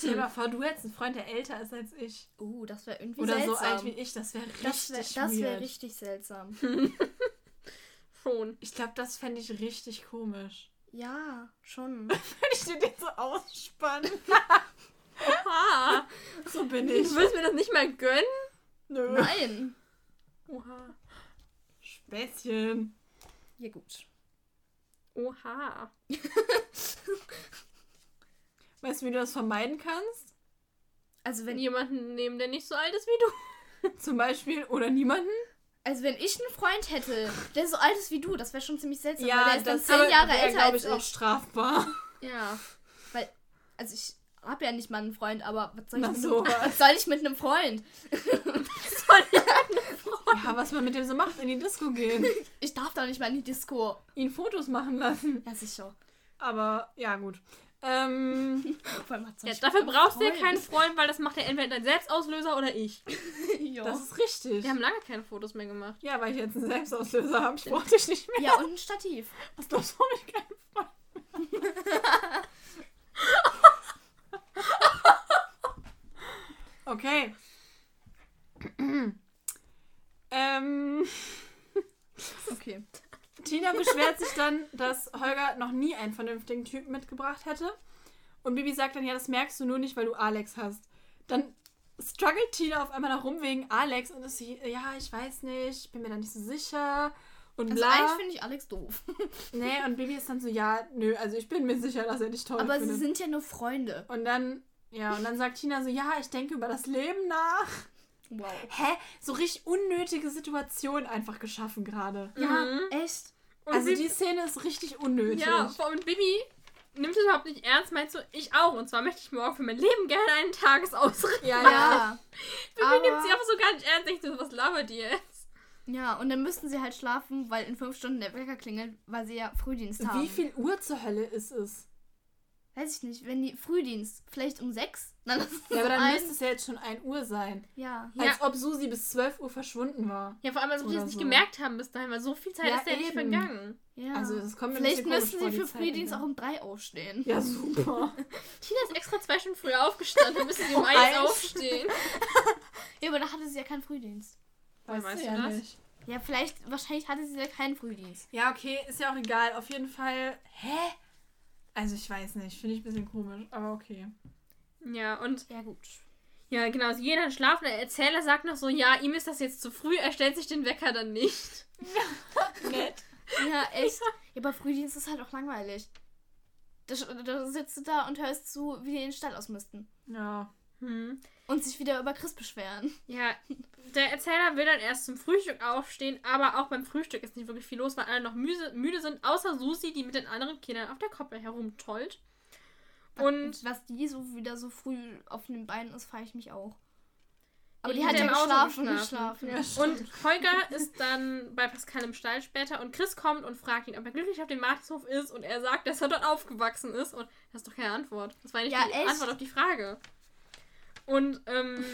Stell 0.00 0.14
dir 0.14 0.20
mal 0.20 0.28
vor, 0.30 0.48
du 0.48 0.62
hättest 0.62 0.86
einen 0.86 0.94
Freund, 0.94 1.14
der 1.14 1.28
älter 1.28 1.60
ist 1.60 1.74
als 1.74 1.92
ich. 1.92 2.30
Uh, 2.38 2.64
das 2.64 2.86
wäre 2.86 3.00
irgendwie 3.00 3.20
Oder 3.20 3.34
seltsam. 3.34 3.54
so 3.54 3.60
alt 3.60 3.84
wie 3.84 3.90
ich. 3.90 4.12
Das 4.14 4.32
wäre 4.32 4.46
richtig 4.46 4.62
das 4.62 4.90
wäre 4.90 5.02
das 5.26 5.38
wär 5.38 5.60
richtig 5.60 5.94
seltsam. 5.94 6.56
Schon. 8.22 8.56
Ich 8.60 8.74
glaube, 8.74 8.92
das 8.96 9.16
fände 9.18 9.40
ich 9.40 9.50
richtig 9.60 10.06
komisch. 10.06 10.70
ja, 10.92 11.50
schon. 11.62 12.08
Wenn 12.08 12.18
ich 12.52 12.64
dir 12.64 12.78
den 12.78 12.92
so 12.98 13.08
ausspanne. 13.08 14.10
Oha. 15.46 16.08
so 16.50 16.64
bin 16.64 16.86
Du 16.86 16.94
ich. 16.94 17.14
willst 17.14 17.34
mir 17.34 17.42
das 17.42 17.52
nicht 17.52 17.72
mal 17.72 17.92
gönnen? 17.92 18.24
Nö. 18.88 19.12
Nein. 19.12 19.74
Oha. 20.48 20.94
Späßchen. 21.80 22.94
Ja, 23.58 23.68
gut. 23.68 24.06
Oha. 25.14 25.92
Weißt 28.80 29.02
du, 29.02 29.06
wie 29.06 29.10
du 29.10 29.18
das 29.18 29.32
vermeiden 29.32 29.78
kannst? 29.78 30.34
Also 31.24 31.46
wenn, 31.46 31.58
jemanden 31.58 32.14
nehmen, 32.14 32.38
der 32.38 32.48
nicht 32.48 32.66
so 32.66 32.74
alt 32.74 32.94
ist 32.94 33.06
wie 33.06 33.88
du. 33.88 33.98
Zum 33.98 34.16
Beispiel, 34.16 34.64
oder 34.64 34.90
niemanden? 34.90 35.28
also 35.84 36.02
wenn 36.02 36.16
ich 36.16 36.38
einen 36.38 36.54
Freund 36.54 36.90
hätte, 36.90 37.30
der 37.54 37.66
so 37.66 37.76
alt 37.76 37.96
ist 37.96 38.10
wie 38.10 38.20
du, 38.20 38.36
das 38.36 38.52
wäre 38.52 38.62
schon 38.62 38.78
ziemlich 38.78 39.00
seltsam, 39.00 39.28
weil 39.28 39.44
der 39.44 39.56
ist 39.56 39.66
dann 39.66 39.80
zehn 39.80 40.10
Jahre 40.10 40.32
älter 40.32 40.64
als 40.64 40.84
ich, 40.84 40.90
auch 40.90 40.98
ich. 40.98 41.04
strafbar. 41.04 41.86
Ja. 42.22 42.58
Weil, 43.14 43.30
also 43.78 43.94
ich 43.94 44.12
habe 44.42 44.66
ja 44.66 44.72
nicht 44.72 44.90
mal 44.90 44.98
einen 44.98 45.14
Freund, 45.14 45.42
aber 45.42 45.72
was 45.74 45.90
soll 45.90 46.00
ich, 46.00 46.04
Na 46.04 46.12
mit, 46.12 46.20
so 46.20 46.42
einem, 46.42 46.52
was. 46.52 46.60
was 46.66 46.76
soll 46.78 46.90
ich 46.94 47.06
mit 47.06 47.20
einem 47.20 47.34
Freund? 47.34 47.82
Ja, 50.44 50.54
was 50.54 50.72
man 50.72 50.84
mit 50.84 50.94
dem 50.94 51.06
so 51.06 51.14
macht, 51.14 51.38
in 51.40 51.48
die 51.48 51.58
Disco 51.58 51.90
gehen. 51.92 52.26
Ich 52.60 52.74
darf 52.74 52.92
doch 52.92 53.06
nicht 53.06 53.18
mal 53.18 53.30
in 53.30 53.36
die 53.36 53.42
Disco. 53.44 53.96
Ihn 54.14 54.30
Fotos 54.30 54.68
machen 54.68 54.98
lassen. 54.98 55.42
Ja, 55.46 55.54
sicher. 55.54 55.94
Aber, 56.36 56.92
ja, 56.96 57.16
gut. 57.16 57.40
Ähm, 57.82 58.76
ja 59.42 59.54
dafür 59.54 59.84
brauchst 59.84 60.20
du 60.20 60.24
ja 60.24 60.32
keinen 60.32 60.58
Freund, 60.58 60.96
weil 60.96 61.08
das 61.08 61.18
macht 61.18 61.36
ja 61.38 61.44
entweder 61.44 61.68
dein 61.68 61.84
Selbstauslöser 61.84 62.56
oder 62.56 62.74
ich. 62.74 63.02
das 63.84 64.00
ist 64.00 64.18
richtig. 64.18 64.62
Wir 64.62 64.70
haben 64.70 64.80
lange 64.80 65.00
keine 65.06 65.22
Fotos 65.22 65.54
mehr 65.54 65.66
gemacht. 65.66 66.02
Ja, 66.02 66.20
weil 66.20 66.32
ich 66.32 66.38
jetzt 66.38 66.56
einen 66.56 66.66
Selbstauslöser 66.66 67.40
habe. 67.40 67.56
Ich 67.56 67.64
brauche 67.64 67.88
dich 67.88 68.08
nicht 68.08 68.28
mehr. 68.28 68.50
ja, 68.50 68.54
und 68.56 68.72
ein 68.72 68.78
Stativ. 68.78 69.28
Was 69.56 69.68
glaubst 69.68 69.96
du, 69.98 70.04
ich 70.14 70.32
keinen 70.32 70.46
Freund 70.72 71.52
mehr? 71.52 72.42
Okay. 76.84 77.34
ähm, 80.30 81.06
Okay. 82.50 82.82
Tina 83.44 83.72
beschwert 83.72 84.18
sich 84.18 84.32
dann, 84.36 84.64
dass 84.72 85.10
Holger 85.18 85.56
noch 85.56 85.72
nie 85.72 85.94
einen 85.94 86.12
vernünftigen 86.12 86.64
Typen 86.64 86.92
mitgebracht 86.92 87.44
hätte. 87.46 87.70
Und 88.42 88.54
Bibi 88.54 88.72
sagt 88.72 88.96
dann, 88.96 89.04
ja, 89.06 89.12
das 89.14 89.28
merkst 89.28 89.60
du 89.60 89.64
nur 89.66 89.78
nicht, 89.78 89.96
weil 89.96 90.06
du 90.06 90.14
Alex 90.14 90.56
hast. 90.56 90.82
Dann 91.26 91.54
struggelt 92.02 92.52
Tina 92.52 92.82
auf 92.82 92.90
einmal 92.90 93.10
darum 93.10 93.42
wegen 93.42 93.70
Alex 93.70 94.10
und 94.10 94.22
ist 94.24 94.38
sie, 94.38 94.58
ja, 94.64 94.94
ich 94.98 95.12
weiß 95.12 95.42
nicht, 95.42 95.84
ich 95.86 95.92
bin 95.92 96.02
mir 96.02 96.08
da 96.08 96.16
nicht 96.16 96.32
so 96.32 96.40
sicher. 96.40 97.12
Und 97.56 97.70
Also 97.70 97.82
bla. 97.82 97.90
eigentlich 97.92 98.10
finde 98.16 98.34
ich 98.34 98.42
Alex 98.42 98.68
doof. 98.68 99.02
nee, 99.52 99.84
und 99.84 99.96
Bibi 99.96 100.14
ist 100.14 100.28
dann 100.30 100.40
so, 100.40 100.48
ja, 100.48 100.80
nö, 100.94 101.14
also 101.16 101.36
ich 101.36 101.48
bin 101.48 101.66
mir 101.66 101.78
sicher, 101.78 102.04
dass 102.04 102.20
er 102.22 102.30
dich 102.30 102.44
toll 102.44 102.58
Aber 102.60 102.74
sie 102.80 102.86
findet. 102.86 102.98
sind 103.00 103.18
ja 103.18 103.26
nur 103.26 103.42
Freunde. 103.42 104.06
und 104.08 104.24
dann, 104.24 104.62
ja, 104.90 105.14
und 105.14 105.24
dann 105.24 105.36
sagt 105.36 105.58
Tina 105.58 105.82
so, 105.82 105.90
ja, 105.90 106.12
ich 106.18 106.30
denke 106.30 106.54
über 106.54 106.68
das 106.68 106.86
Leben 106.86 107.28
nach. 107.28 107.68
Wow. 108.30 108.50
Hä? 108.70 108.92
So 109.20 109.32
richtig 109.32 109.66
unnötige 109.66 110.30
Situation 110.30 111.04
einfach 111.06 111.38
geschaffen 111.40 111.84
gerade. 111.84 112.32
Ja, 112.36 112.48
Mhm. 112.64 112.80
echt. 113.02 113.32
Und 113.64 113.74
Also 113.74 113.88
Bibi- 113.90 114.02
die 114.02 114.08
Szene 114.08 114.44
ist 114.44 114.64
richtig 114.64 114.98
unnötig. 115.00 115.44
Ja, 115.44 115.66
allem 115.78 116.00
Bibi 116.00 116.40
nimmt 116.94 117.16
es 117.16 117.22
überhaupt 117.22 117.44
nicht 117.44 117.64
ernst, 117.64 117.92
meinst 117.92 118.14
du, 118.14 118.18
ich 118.32 118.54
auch. 118.54 118.72
Und 118.74 118.88
zwar 118.88 119.02
möchte 119.02 119.20
ich 119.22 119.32
morgen 119.32 119.54
für 119.56 119.62
mein 119.62 119.76
Leben 119.78 120.06
gerne 120.08 120.32
einen 120.38 120.52
Tagesausritt. 120.52 121.42
ja, 121.42 121.62
Ja. 121.62 122.18
Bibi 122.76 122.86
Aber- 122.86 123.00
nimmt 123.00 123.22
sie 123.22 123.30
einfach 123.32 123.46
so 123.50 123.56
gar 123.58 123.72
nicht 123.74 123.86
ernst. 123.86 124.10
Ich 124.10 124.22
so, 124.22 124.38
was 124.38 124.52
labert 124.52 124.90
ihr 124.90 125.10
jetzt? 125.10 125.48
Ja, 125.86 126.14
und 126.20 126.28
dann 126.28 126.42
müssten 126.42 126.68
sie 126.68 126.80
halt 126.80 126.94
schlafen, 126.94 127.50
weil 127.50 127.64
in 127.66 127.76
fünf 127.76 127.96
Stunden 127.96 128.20
der 128.20 128.32
Wecker 128.32 128.54
klingelt, 128.54 128.94
weil 129.06 129.26
sie 129.26 129.34
ja 129.34 129.50
Frühdienst 129.62 130.06
haben. 130.06 130.22
Wie 130.22 130.28
viel 130.28 130.52
Uhr 130.56 130.80
zur 130.80 131.02
Hölle 131.02 131.24
ist 131.24 131.50
es? 131.50 131.88
Weiß 132.76 132.96
ich 132.98 133.02
nicht, 133.02 133.26
wenn 133.26 133.42
die 133.42 133.56
Frühdienst, 133.56 134.22
vielleicht 134.30 134.60
um 134.62 134.72
sechs? 134.72 135.12
Dann 135.24 135.40
ist 135.40 135.50
es 135.52 135.60
Ja, 135.70 135.80
aber 135.80 135.88
dann 135.90 136.00
ein. 136.02 136.14
müsste 136.14 136.30
es 136.30 136.40
ja 136.40 136.46
jetzt 136.48 136.66
schon 136.66 136.78
1 136.78 137.02
Uhr 137.04 137.24
sein. 137.24 137.66
Ja. 137.74 138.10
Ja. 138.14 138.24
Als 138.30 138.40
ob 138.40 138.54
Susi 138.54 138.86
bis 138.88 139.10
12 139.10 139.38
Uhr 139.40 139.50
verschwunden 139.50 140.08
war. 140.08 140.38
Ja, 140.42 140.52
vor 140.52 140.62
allem, 140.62 140.70
als 140.70 140.82
ob 140.82 140.88
die 140.88 140.94
Oder 140.94 141.02
das 141.04 141.10
nicht 141.10 141.18
so. 141.18 141.24
gemerkt 141.24 141.58
haben 141.58 141.76
bis 141.76 141.90
dahin, 141.90 142.10
weil 142.10 142.20
so 142.20 142.34
viel 142.34 142.52
Zeit 142.52 142.68
Ja, 142.68 142.76
ist 142.76 142.86
ja 142.86 142.96
nicht 142.96 143.12
eben. 143.14 143.30
vergangen. 143.30 143.78
ja. 143.96 144.14
Also 144.14 144.36
das 144.38 144.56
kommt 144.56 144.74
mir 144.74 144.78
vielleicht 144.80 145.02
vor, 145.06 145.20
sie 145.20 145.58
für 145.60 145.66
Frühdienst 145.66 146.12
nicht. 146.12 146.14
auch 146.14 146.22
um 146.24 146.34
drei 146.36 146.62
aufstehen. 146.62 147.22
Ja, 147.26 147.40
super. 147.40 148.14
Tina 148.60 148.80
ist 148.88 148.96
extra 148.96 149.20
zwei 149.20 149.38
Stunden 149.38 149.58
früher 149.58 149.86
aufgestanden, 149.86 150.36
dann 150.36 150.46
müssen 150.46 150.64
sie 150.66 150.74
um 150.74 150.82
Um 150.82 150.88
eins 150.88 151.16
aufstehen. 151.18 151.88
Ja, 153.02 153.08
aber 153.10 153.18
da 153.18 153.30
hatte 153.30 153.48
sie 153.48 153.58
ja 153.58 153.64
keinen 153.64 153.82
Frühdienst. 153.82 154.38
Weißt, 154.86 155.04
weißt 155.04 155.22
du 155.22 155.28
du 155.28 155.34
ja 155.34 155.42
das? 155.48 155.54
nicht. 155.56 155.78
Ja, 156.06 156.18
vielleicht, 156.18 156.70
wahrscheinlich 156.70 157.08
hatte 157.08 157.26
sie 157.26 157.38
ja 157.38 157.46
keinen 157.46 157.76
Frühdienst. 157.76 158.26
Ja, 158.32 158.50
okay, 158.50 158.78
ist 158.88 158.98
ja 159.00 159.12
auch 159.12 159.16
egal. 159.16 159.52
Auf 159.54 159.68
jeden 159.70 159.88
Fall. 159.88 160.38
Hä? 160.54 160.76
Also 161.74 161.94
ich 161.94 162.08
weiß 162.10 162.34
nicht, 162.36 162.60
finde 162.60 162.74
ich 162.74 162.80
ein 162.80 162.84
bisschen 162.84 163.10
komisch, 163.10 163.46
aber 163.50 163.72
okay. 163.72 164.08
Ja, 164.84 165.20
und 165.22 165.48
Ja, 165.48 165.62
gut. 165.62 165.78
ja, 166.48 166.68
genau, 166.70 166.92
sie 166.92 167.02
gehen 167.02 167.16
dann 167.20 167.30
schlafen. 167.32 167.64
Der 167.64 167.80
Erzähler 167.80 168.22
sagt 168.22 168.44
noch 168.44 168.56
so, 168.56 168.68
ja, 168.68 169.00
ihm 169.00 169.14
ist 169.14 169.26
das 169.26 169.38
jetzt 169.40 169.60
zu 169.62 169.70
früh, 169.70 169.96
er 169.96 170.12
stellt 170.12 170.36
sich 170.36 170.46
den 170.46 170.64
Wecker 170.64 170.92
dann 170.92 171.12
nicht. 171.12 171.66
Nett. 172.70 173.02
Ja, 173.48 173.62
echt. 173.72 174.00
ja, 174.34 174.40
aber 174.42 174.52
Frühdienst 174.52 174.96
ist 174.96 175.08
halt 175.08 175.20
auch 175.20 175.30
langweilig. 175.32 175.88
Da, 176.86 176.94
da 177.22 177.46
sitzt 177.46 177.76
du 177.76 177.82
da 177.82 178.08
und 178.08 178.18
hörst 178.18 178.52
zu, 178.52 178.84
wie 178.84 178.90
die 178.92 178.98
den 178.98 179.12
Stall 179.12 179.36
ausmisten. 179.36 179.86
Ja. 180.06 180.52
Hm. 180.80 181.20
Und 181.50 181.64
sich 181.64 181.78
wieder 181.78 181.98
über 182.00 182.12
Chris 182.12 182.32
beschweren. 182.34 182.92
Ja, 183.06 183.30
der 183.94 184.12
Erzähler 184.12 184.54
will 184.56 184.64
dann 184.64 184.80
erst 184.80 185.04
zum 185.06 185.16
Frühstück 185.16 185.62
aufstehen, 185.64 186.20
aber 186.22 186.58
auch 186.60 186.68
beim 186.68 186.84
Frühstück 186.84 187.22
ist 187.24 187.36
nicht 187.36 187.48
wirklich 187.48 187.66
viel 187.66 187.78
los, 187.78 187.96
weil 187.96 188.04
alle 188.04 188.20
noch 188.20 188.34
müde, 188.34 188.72
müde 188.74 189.00
sind, 189.00 189.22
außer 189.24 189.58
Susi, 189.58 189.92
die 189.92 190.04
mit 190.04 190.14
den 190.14 190.26
anderen 190.28 190.60
Kindern 190.60 190.90
auf 190.90 190.98
der 190.98 191.08
Koppel 191.08 191.40
herumtollt. 191.40 192.20
Und 193.18 193.64
was 193.64 193.84
die 193.86 194.06
so 194.08 194.24
wieder 194.34 194.56
so 194.56 194.70
früh 194.70 194.96
auf 195.26 195.46
den 195.46 195.66
Beinen 195.66 195.92
ist, 195.92 196.04
frage 196.06 196.24
ich 196.24 196.34
mich 196.34 196.52
auch. 196.52 196.76
Aber 197.82 197.92
Die 197.94 198.00
die, 198.00 198.06
hat 198.06 198.14
ja 198.14 198.24
im 198.26 198.28
Auto 198.30 198.44
geschlafen, 198.44 198.86
geschlafen. 198.86 199.48
geschlafen. 199.48 199.76
Ja, 199.78 199.82
Und 199.84 200.24
Holger 200.24 200.76
ist 200.76 201.00
dann 201.00 201.54
bei 201.54 201.66
Pascal 201.66 202.04
im 202.04 202.12
Stall 202.14 202.42
später 202.42 202.80
und 202.80 202.92
Chris 202.92 203.16
kommt 203.16 203.44
und 203.44 203.56
fragt 203.56 203.88
ihn, 203.88 203.98
ob 203.98 204.04
er 204.04 204.10
glücklich 204.12 204.40
auf 204.40 204.48
dem 204.48 204.60
Martinshof 204.60 205.04
ist 205.06 205.30
und 205.32 205.42
er 205.42 205.60
sagt, 205.62 205.86
dass 205.86 206.00
er 206.02 206.08
dort 206.08 206.24
aufgewachsen 206.24 206.92
ist 206.94 207.14
und 207.14 207.26
das 207.52 207.62
ist 207.62 207.68
doch 207.68 207.74
keine 207.74 207.92
Antwort. 207.92 208.36
Das 208.42 208.52
war 208.52 208.60
nicht 208.62 208.72
Ja, 208.72 208.84
die 208.86 208.92
echt? 208.92 209.08
Antwort 209.08 209.30
auf 209.30 209.38
die 209.38 209.46
Frage. 209.46 209.98
Und 211.10 211.40
ähm, 211.46 211.84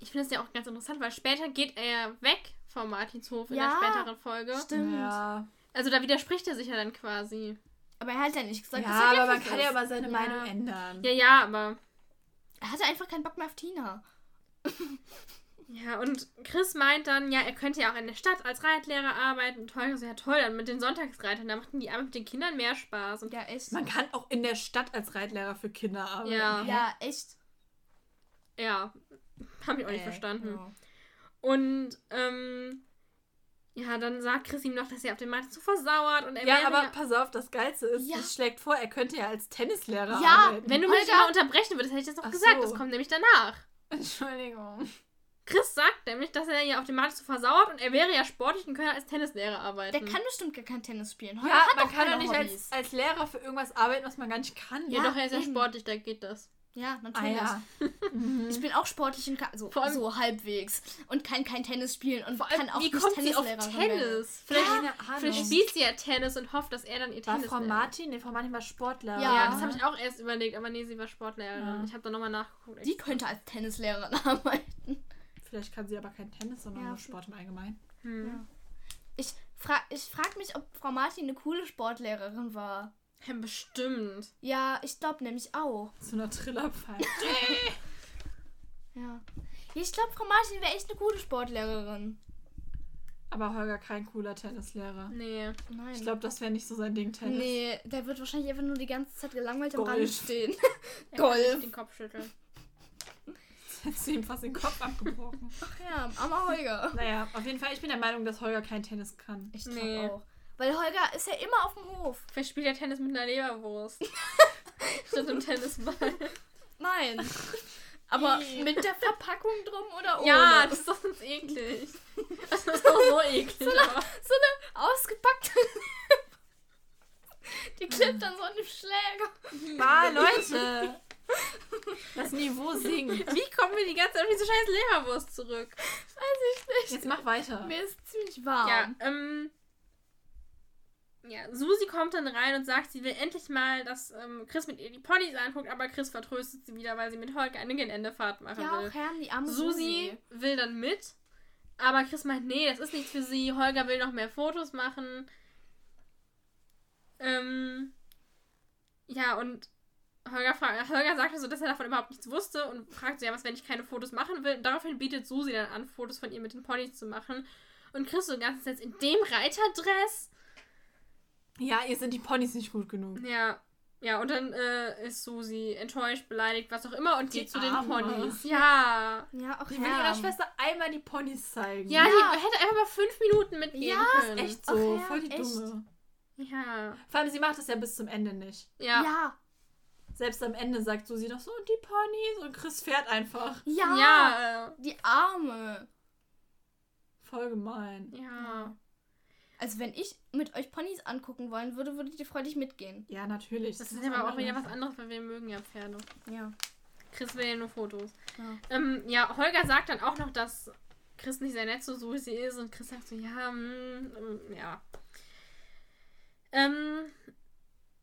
ich 0.00 0.10
finde 0.10 0.26
es 0.26 0.30
ja 0.32 0.42
auch 0.42 0.52
ganz 0.52 0.66
interessant, 0.66 1.00
weil 1.00 1.10
später 1.12 1.48
geht 1.48 1.76
er 1.76 2.20
weg 2.22 2.52
vom 2.68 2.90
Martinshof 2.90 3.50
in 3.50 3.56
Ja, 3.56 3.68
der 3.80 3.86
späteren 3.88 4.16
Folge. 4.18 4.54
Stimmt. 4.62 4.94
Ja, 4.94 5.46
Also 5.72 5.90
da 5.90 6.02
widerspricht 6.02 6.46
er 6.48 6.54
sich 6.54 6.68
ja 6.68 6.76
dann 6.76 6.92
quasi. 6.92 7.56
Aber 7.98 8.12
er 8.12 8.18
hat 8.20 8.34
ja 8.36 8.42
nicht 8.42 8.62
gesagt, 8.62 8.82
ja 8.84 8.88
dass 8.90 9.00
er 9.00 9.22
aber 9.22 9.32
man 9.34 9.44
kann 9.44 9.58
ist. 9.58 9.64
ja 9.64 9.70
aber 9.70 9.86
seine 9.86 10.06
Ja. 10.06 10.12
Meinung 10.12 10.46
ändern. 10.46 11.02
Ja, 11.02 11.10
ja, 11.12 11.42
aber. 11.44 11.76
Er 12.60 12.70
hatte 12.72 12.84
einfach 12.84 13.08
keinen 13.08 13.22
Bock 13.22 13.36
mehr 13.36 13.46
auf 13.46 13.54
Tina. 13.54 14.02
Ja, 15.72 16.00
und 16.00 16.26
Chris 16.42 16.74
meint 16.74 17.06
dann, 17.06 17.30
ja, 17.30 17.42
er 17.42 17.52
könnte 17.54 17.80
ja 17.80 17.92
auch 17.92 17.96
in 17.96 18.08
der 18.08 18.14
Stadt 18.14 18.44
als 18.44 18.64
Reitlehrer 18.64 19.14
arbeiten. 19.14 19.60
Und 19.60 19.74
Holger 19.76 19.96
so, 19.96 20.04
ja 20.04 20.14
toll, 20.14 20.34
dann 20.40 20.56
mit 20.56 20.66
den 20.66 20.80
Sonntagsreitern, 20.80 21.46
da 21.46 21.54
machten 21.54 21.78
die 21.78 21.90
Arbeit 21.90 22.06
mit 22.06 22.14
den 22.16 22.24
Kindern 22.24 22.56
mehr 22.56 22.74
Spaß. 22.74 23.22
Und 23.22 23.32
Ja, 23.32 23.42
echt. 23.42 23.70
Man 23.70 23.84
kann 23.84 24.06
auch 24.10 24.28
in 24.30 24.42
der 24.42 24.56
Stadt 24.56 24.92
als 24.94 25.14
Reitlehrer 25.14 25.54
für 25.54 25.70
Kinder 25.70 26.08
arbeiten. 26.10 26.32
Ja. 26.32 26.64
Ja, 26.64 26.94
echt. 26.98 27.36
Ja, 28.60 28.92
habe 29.66 29.80
ich 29.80 29.86
auch 29.86 29.90
nicht 29.90 30.00
Äh, 30.02 30.04
verstanden. 30.04 30.54
ja. 30.54 30.72
Und, 31.40 31.90
ähm, 32.10 32.84
ja, 33.74 33.96
dann 33.98 34.20
sagt 34.20 34.48
Chris 34.48 34.64
ihm 34.64 34.74
noch, 34.74 34.88
dass 34.88 35.04
er 35.04 35.12
auf 35.12 35.18
dem 35.18 35.30
Markt 35.30 35.52
zu 35.52 35.60
versauert 35.60 36.26
und 36.26 36.36
er 36.36 36.46
Ja, 36.46 36.66
aber 36.66 36.88
pass 36.88 37.12
auf, 37.12 37.30
das 37.30 37.50
Geilste 37.50 37.86
ist, 37.86 38.08
Ja. 38.08 38.18
sie 38.18 38.34
schlägt 38.34 38.60
vor, 38.60 38.74
er 38.74 38.88
könnte 38.88 39.16
ja 39.16 39.28
als 39.28 39.48
Tennislehrer 39.48 40.20
Ja, 40.20 40.46
arbeiten. 40.48 40.68
wenn 40.68 40.82
du 40.82 40.88
mich 40.88 40.98
Holger- 41.00 41.16
mal 41.16 41.28
unterbrechen 41.28 41.76
würdest, 41.76 41.90
hätte 41.92 42.00
ich 42.00 42.06
das 42.06 42.16
doch 42.16 42.24
Ach 42.24 42.30
gesagt. 42.30 42.56
so. 42.56 42.62
Das 42.62 42.74
kommt 42.74 42.90
nämlich 42.90 43.08
danach. 43.08 43.56
Entschuldigung. 43.88 44.88
Chris 45.46 45.74
sagt 45.74 46.06
nämlich, 46.06 46.30
dass 46.30 46.46
er 46.46 46.62
ja 46.62 46.78
auf 46.78 46.84
dem 46.84 46.94
Markt 46.96 47.16
zu 47.16 47.24
versauert 47.24 47.70
und 47.72 47.80
er 47.80 47.90
wäre 47.92 48.12
ja 48.14 48.24
sportlich 48.24 48.66
und 48.68 48.74
könnte 48.74 48.92
als 48.92 49.06
Tennislehrer 49.06 49.58
arbeiten. 49.60 49.92
Der 49.98 50.06
kann 50.12 50.22
bestimmt 50.24 50.54
gar 50.54 50.64
kein 50.64 50.82
Tennis 50.82 51.12
spielen. 51.12 51.40
Holger 51.42 51.54
Ja, 51.54 51.66
man 51.76 51.90
kann 51.92 52.10
doch 52.10 52.18
nicht 52.18 52.32
als, 52.34 52.70
als 52.70 52.92
Lehrer 52.92 53.26
für 53.26 53.38
irgendwas 53.38 53.74
arbeiten, 53.74 54.04
was 54.04 54.16
man 54.16 54.28
gar 54.28 54.38
nicht 54.38 54.54
kann. 54.54 54.88
ja, 54.90 54.98
Ja, 55.02 55.08
doch, 55.10 55.16
er 55.16 55.26
ist 55.26 55.32
ja 55.32 55.38
eben. 55.40 55.50
sportlich, 55.50 55.82
da 55.84 55.96
geht 55.96 56.22
das. 56.22 56.50
Ja, 56.74 56.94
Ah 56.94 57.00
natürlich. 57.02 57.36
ja. 57.36 57.62
Mhm. 58.12 58.48
Ich 58.48 58.60
bin 58.60 58.72
auch 58.72 58.86
sportlich 58.86 59.28
und 59.28 59.38
kann, 59.38 59.56
so, 59.56 59.70
allem- 59.70 59.94
so 59.94 60.16
halbwegs. 60.16 60.82
Und 61.08 61.22
kann 61.24 61.44
kein 61.44 61.62
Tennis 61.62 61.94
spielen 61.94 62.24
und 62.24 62.40
allem, 62.40 62.58
kann 62.60 62.70
auch 62.70 62.80
wie 62.80 62.84
nicht 62.90 63.00
kommt 63.00 63.14
sie 63.20 63.34
auf 63.34 63.44
werden. 63.44 63.70
Tennis? 63.72 64.42
Vielleicht, 64.46 64.68
Ahnung. 64.70 64.90
vielleicht 65.18 65.46
spielt 65.46 65.70
sie 65.70 65.80
ja 65.80 65.92
Tennis 65.92 66.36
und 66.36 66.52
hofft, 66.52 66.72
dass 66.72 66.84
er 66.84 66.98
dann 67.00 67.12
ihr 67.12 67.24
War 67.26 67.34
Tennis 67.34 67.48
Frau 67.48 67.56
lernt. 67.58 67.68
Martin? 67.68 68.10
Nee, 68.10 68.18
Frau 68.20 68.30
Martin 68.32 68.52
war 68.52 68.60
Sportler. 68.60 69.20
Ja. 69.20 69.34
Ja, 69.34 69.50
das 69.50 69.60
habe 69.62 69.72
ich 69.76 69.82
auch 69.84 69.96
erst 69.98 70.18
überlegt, 70.20 70.56
aber 70.56 70.70
nee, 70.70 70.84
sie 70.84 70.98
war 70.98 71.06
Sportlehrerin. 71.08 71.64
Ja. 71.64 71.84
Ich 71.84 71.92
habe 71.92 72.02
da 72.02 72.10
nochmal 72.10 72.30
nachgeguckt. 72.30 72.84
Die 72.86 72.96
könnte 72.96 73.26
als 73.26 73.44
Tennislehrerin 73.44 74.14
arbeiten. 74.24 75.04
Vielleicht 75.44 75.74
kann 75.74 75.86
sie 75.88 75.98
aber 75.98 76.10
kein 76.10 76.30
Tennis, 76.32 76.62
sondern 76.62 76.82
Ja. 76.84 76.88
nur 76.90 76.98
Sport 76.98 77.28
im 77.28 77.34
Allgemeinen. 77.34 77.80
Hm. 78.02 78.26
Ja. 78.28 78.46
Ich, 79.16 79.34
fra 79.56 79.74
ich 79.90 80.02
frage 80.04 80.38
mich, 80.38 80.54
ob 80.56 80.64
Frau 80.76 80.90
Martin 80.92 81.24
eine 81.24 81.34
coole 81.34 81.66
Sportlehrerin 81.66 82.54
war. 82.54 82.92
Ja, 83.26 83.34
bestimmt. 83.34 84.28
Ja, 84.40 84.80
ich 84.82 84.98
glaube 84.98 85.22
nämlich 85.24 85.54
auch. 85.54 85.92
So 86.00 86.16
eine 86.16 86.28
Trillerpfeife. 86.30 87.04
Ja. 88.94 89.20
Ich 89.74 89.92
glaube, 89.92 90.10
Frau 90.14 90.24
Martin 90.24 90.60
wäre 90.60 90.74
echt 90.74 90.90
eine 90.90 90.98
gute 90.98 91.18
Sportlehrerin. 91.18 92.18
aber 93.30 93.54
Holger 93.54 93.78
kein 93.78 94.04
cooler 94.06 94.34
Tennislehrer. 94.34 95.08
Nee. 95.10 95.52
Nein. 95.70 95.94
Ich 95.94 96.02
glaube, 96.02 96.18
das 96.20 96.40
wäre 96.40 96.50
nicht 96.50 96.66
so 96.66 96.74
sein 96.74 96.94
Ding, 96.94 97.12
Tennis. 97.12 97.38
Nee, 97.38 97.78
der 97.84 98.04
wird 98.04 98.18
wahrscheinlich 98.18 98.50
einfach 98.50 98.64
nur 98.64 98.74
die 98.74 98.86
ganze 98.86 99.14
Zeit 99.14 99.30
gelangweilt 99.30 99.74
am 99.76 99.84
Golf. 99.84 99.96
Rand 99.96 100.08
stehen. 100.08 100.52
Er 101.12 101.16
kann 101.18 101.26
Golf. 101.28 101.54
nicht 101.54 101.62
den 101.66 101.72
Kopf 101.72 101.94
schütteln. 101.94 102.30
Hättest 103.84 104.06
du 104.08 104.10
ihm 104.10 104.24
fast 104.24 104.42
den 104.42 104.52
Kopf 104.52 104.82
abgebrochen. 104.82 105.50
Ach 105.62 105.80
ja, 105.80 106.10
armer 106.16 106.48
Holger. 106.48 106.92
naja, 106.94 107.28
auf 107.32 107.46
jeden 107.46 107.58
Fall, 107.60 107.72
ich 107.72 107.80
bin 107.80 107.88
der 107.90 107.98
Meinung, 107.98 108.24
dass 108.24 108.40
Holger 108.42 108.60
kein 108.60 108.82
Tennis 108.82 109.16
kann. 109.16 109.50
Ich 109.54 109.64
glaube 109.64 109.80
Nee. 109.80 110.08
auch. 110.08 110.22
Weil 110.60 110.76
Holger 110.76 111.14
ist 111.16 111.26
ja 111.26 111.32
immer 111.36 111.64
auf 111.64 111.72
dem 111.72 111.88
Hof. 112.00 112.18
Vielleicht 112.30 112.50
spielt 112.50 112.66
er 112.66 112.74
Tennis 112.74 112.98
mit 112.98 113.16
einer 113.16 113.24
Leberwurst. 113.24 114.04
Statt 115.08 115.26
einem 115.26 115.40
Tennisball. 115.40 115.94
Nein. 116.78 117.26
Aber 118.10 118.36
mit 118.62 118.84
der 118.84 118.94
Verpackung 118.96 119.52
drum 119.64 119.84
oder 119.98 120.18
ohne? 120.20 120.28
Ja, 120.28 120.66
das 120.66 120.80
ist 120.80 120.88
doch 120.88 121.00
sonst 121.00 121.22
eklig. 121.22 121.88
Das 122.50 122.66
ist 122.66 122.84
doch 122.84 123.00
so 123.08 123.20
eklig. 123.22 123.58
aber- 123.62 124.02
so 124.22 124.34
eine 124.34 124.86
ausgepackte. 124.86 125.50
Die 127.80 127.88
klippt 127.88 128.20
dann 128.20 128.36
so 128.36 128.42
an 128.42 128.52
dem 128.54 128.66
Schläger. 128.66 129.82
Ah, 129.82 130.08
Leute! 130.10 131.00
Das 132.16 132.32
Niveau 132.32 132.72
sinkt. 132.74 133.32
Wie 133.34 133.50
kommen 133.56 133.74
wir 133.76 133.86
die 133.86 133.94
ganze 133.94 134.12
Zeit 134.14 134.24
auf 134.24 134.30
diese 134.30 134.44
scheiß 134.44 134.68
Leberwurst 134.68 135.34
zurück? 135.34 135.70
Weiß 135.74 136.38
ich 136.54 136.66
nicht. 136.66 136.90
Jetzt 136.92 137.06
mach 137.06 137.24
weiter. 137.24 137.60
Mir 137.66 137.82
ist 137.82 137.96
ziemlich 138.10 138.44
warm. 138.44 138.68
Ja, 138.68 138.90
ähm. 139.06 139.50
Ja, 141.28 141.54
Susi 141.54 141.86
kommt 141.86 142.14
dann 142.14 142.26
rein 142.26 142.54
und 142.54 142.64
sagt, 142.64 142.92
sie 142.92 143.04
will 143.04 143.14
endlich 143.20 143.48
mal, 143.50 143.84
dass 143.84 144.10
ähm, 144.12 144.46
Chris 144.48 144.66
mit 144.66 144.80
ihr 144.80 144.90
die 144.90 144.98
Ponys 145.00 145.34
anguckt, 145.36 145.68
aber 145.68 145.88
Chris 145.88 146.08
vertröstet 146.10 146.64
sie 146.64 146.74
wieder, 146.74 146.96
weil 146.96 147.10
sie 147.10 147.18
mit 147.18 147.34
Holger 147.34 147.58
eine 147.58 147.76
Geländefahrt 147.76 148.40
machen 148.40 148.62
Ja, 148.62 148.80
will. 148.80 148.88
auch 148.88 148.94
Herrn, 148.94 149.20
die 149.20 149.30
arme 149.30 149.46
Susi 149.46 150.16
will 150.30 150.56
dann 150.56 150.80
mit, 150.80 151.14
aber 151.76 152.04
Chris 152.04 152.24
meint, 152.24 152.46
nee, 152.46 152.68
das 152.70 152.80
ist 152.80 152.94
nichts 152.94 153.10
für 153.10 153.22
sie. 153.22 153.52
Holger 153.52 153.86
will 153.86 153.98
noch 153.98 154.12
mehr 154.12 154.30
Fotos 154.30 154.72
machen. 154.72 155.28
Ähm, 157.18 157.92
ja, 159.06 159.34
und 159.38 159.68
Holger, 160.30 160.54
fragt, 160.54 160.88
Holger 160.88 161.16
sagte 161.16 161.38
so, 161.40 161.46
dass 161.48 161.60
er 161.60 161.68
davon 161.68 161.86
überhaupt 161.86 162.10
nichts 162.10 162.30
wusste 162.30 162.64
und 162.70 162.92
fragt 162.92 163.20
so, 163.20 163.26
ja, 163.26 163.32
was, 163.32 163.44
wenn 163.44 163.54
ich 163.54 163.66
keine 163.66 163.84
Fotos 163.84 164.12
machen 164.12 164.42
will? 164.44 164.56
Und 164.56 164.62
daraufhin 164.62 164.98
bietet 164.98 165.26
Susi 165.26 165.52
dann 165.52 165.66
an, 165.66 165.86
Fotos 165.86 166.18
von 166.18 166.32
ihr 166.32 166.40
mit 166.40 166.52
den 166.54 166.62
Ponys 166.62 166.94
zu 166.94 167.06
machen. 167.06 167.46
Und 167.92 168.06
Chris 168.08 168.26
so 168.26 168.38
ganz 168.38 168.64
jetzt 168.64 168.80
in 168.80 168.94
dem 169.02 169.18
Reiterdress. 169.22 170.29
Ja, 171.60 171.80
ihr 171.88 171.96
sind 171.96 172.12
die 172.12 172.18
Ponys 172.18 172.54
nicht 172.54 172.72
gut 172.72 172.88
genug. 172.88 173.20
Ja, 173.22 173.60
ja, 174.02 174.18
und 174.20 174.30
dann 174.30 174.52
äh, 174.54 175.06
ist 175.06 175.24
Susi 175.24 175.74
enttäuscht, 175.78 176.26
beleidigt, 176.28 176.70
was 176.70 176.86
auch 176.86 176.92
immer 176.92 177.18
und 177.18 177.34
Die 177.34 177.40
geht 177.40 177.50
zu 177.50 177.58
den 177.60 177.70
Arme. 177.70 177.86
Ponys. 178.02 178.44
Ja. 178.44 179.26
Ja, 179.32 179.60
auch 179.60 179.68
Die 179.68 179.78
will 179.78 179.86
ihrer. 179.86 180.14
Schwester 180.14 180.46
einmal 180.56 180.90
die 180.90 181.00
Ponys 181.00 181.52
zeigen. 181.52 181.90
Ja, 181.90 182.04
Ja. 182.04 182.08
die 182.08 182.38
hätte 182.38 182.60
einfach 182.62 182.76
mal 182.76 182.86
fünf 182.86 183.20
Minuten 183.20 183.58
mitgehen 183.58 183.82
Ja, 183.82 184.04
können. 184.20 184.38
Echt 184.38 184.64
so, 184.64 184.72
Ach 184.72 185.00
ja, 185.00 185.06
voll 185.06 185.20
die 185.20 185.30
echt. 185.30 185.40
Dumme. 185.54 185.84
Ja. 186.38 186.96
Vor 187.10 187.20
allem, 187.20 187.28
sie 187.30 187.40
macht 187.40 187.58
das 187.58 187.66
ja 187.66 187.76
bis 187.76 187.94
zum 187.96 188.08
Ende 188.08 188.32
nicht. 188.32 188.70
Ja. 188.78 189.02
Ja. 189.04 189.36
Selbst 190.14 190.42
am 190.42 190.54
Ende 190.54 190.80
sagt 190.82 191.06
Susi 191.06 191.28
noch 191.28 191.38
so, 191.40 191.50
und 191.50 191.68
die 191.68 191.86
Ponys 191.86 192.46
und 192.46 192.52
Chris 192.56 192.80
fährt 192.82 193.06
einfach. 193.08 193.60
Ja. 193.66 193.96
Ja. 193.96 194.66
äh, 194.68 194.70
Die 194.78 194.96
Arme. 195.04 195.88
Voll 197.22 197.50
gemein. 197.50 198.10
Ja. 198.14 198.74
Also 199.60 199.78
wenn 199.78 199.92
ich 199.92 200.16
mit 200.32 200.54
euch 200.56 200.72
Ponys 200.72 201.04
angucken 201.04 201.50
wollen 201.50 201.76
würde, 201.76 201.94
würdet 201.94 202.18
ihr 202.18 202.24
freudig 202.24 202.56
mitgehen. 202.56 203.04
Ja, 203.08 203.26
natürlich. 203.26 203.76
Das 203.76 203.92
ist 203.92 204.02
muss 204.02 204.06
aber 204.06 204.32
auch 204.32 204.36
wieder 204.38 204.54
was 204.54 204.64
anderes, 204.64 204.96
weil 204.96 205.10
wir 205.10 205.20
mögen 205.20 205.50
ja 205.50 205.60
Pferde. 205.60 205.98
Ja. 206.30 206.50
Chris 207.12 207.34
will 207.34 207.46
ja 207.46 207.56
nur 207.56 207.68
Fotos. 207.68 208.10
Ja. 208.38 208.76
Ähm, 208.76 209.02
ja, 209.06 209.36
Holger 209.36 209.66
sagt 209.66 209.90
dann 209.90 210.00
auch 210.00 210.16
noch, 210.16 210.30
dass 210.30 210.70
Chris 211.18 211.40
nicht 211.40 211.52
sehr 211.52 211.66
nett 211.66 211.84
zu 211.84 211.94
Susi 211.94 212.30
ist 212.30 212.56
und 212.56 212.72
Chris 212.72 212.88
sagt 212.88 213.06
so, 213.06 213.16
ja, 213.16 213.48
hm, 213.48 214.12
ähm, 214.16 214.56
ja. 214.56 214.80
Ähm, 216.52 217.00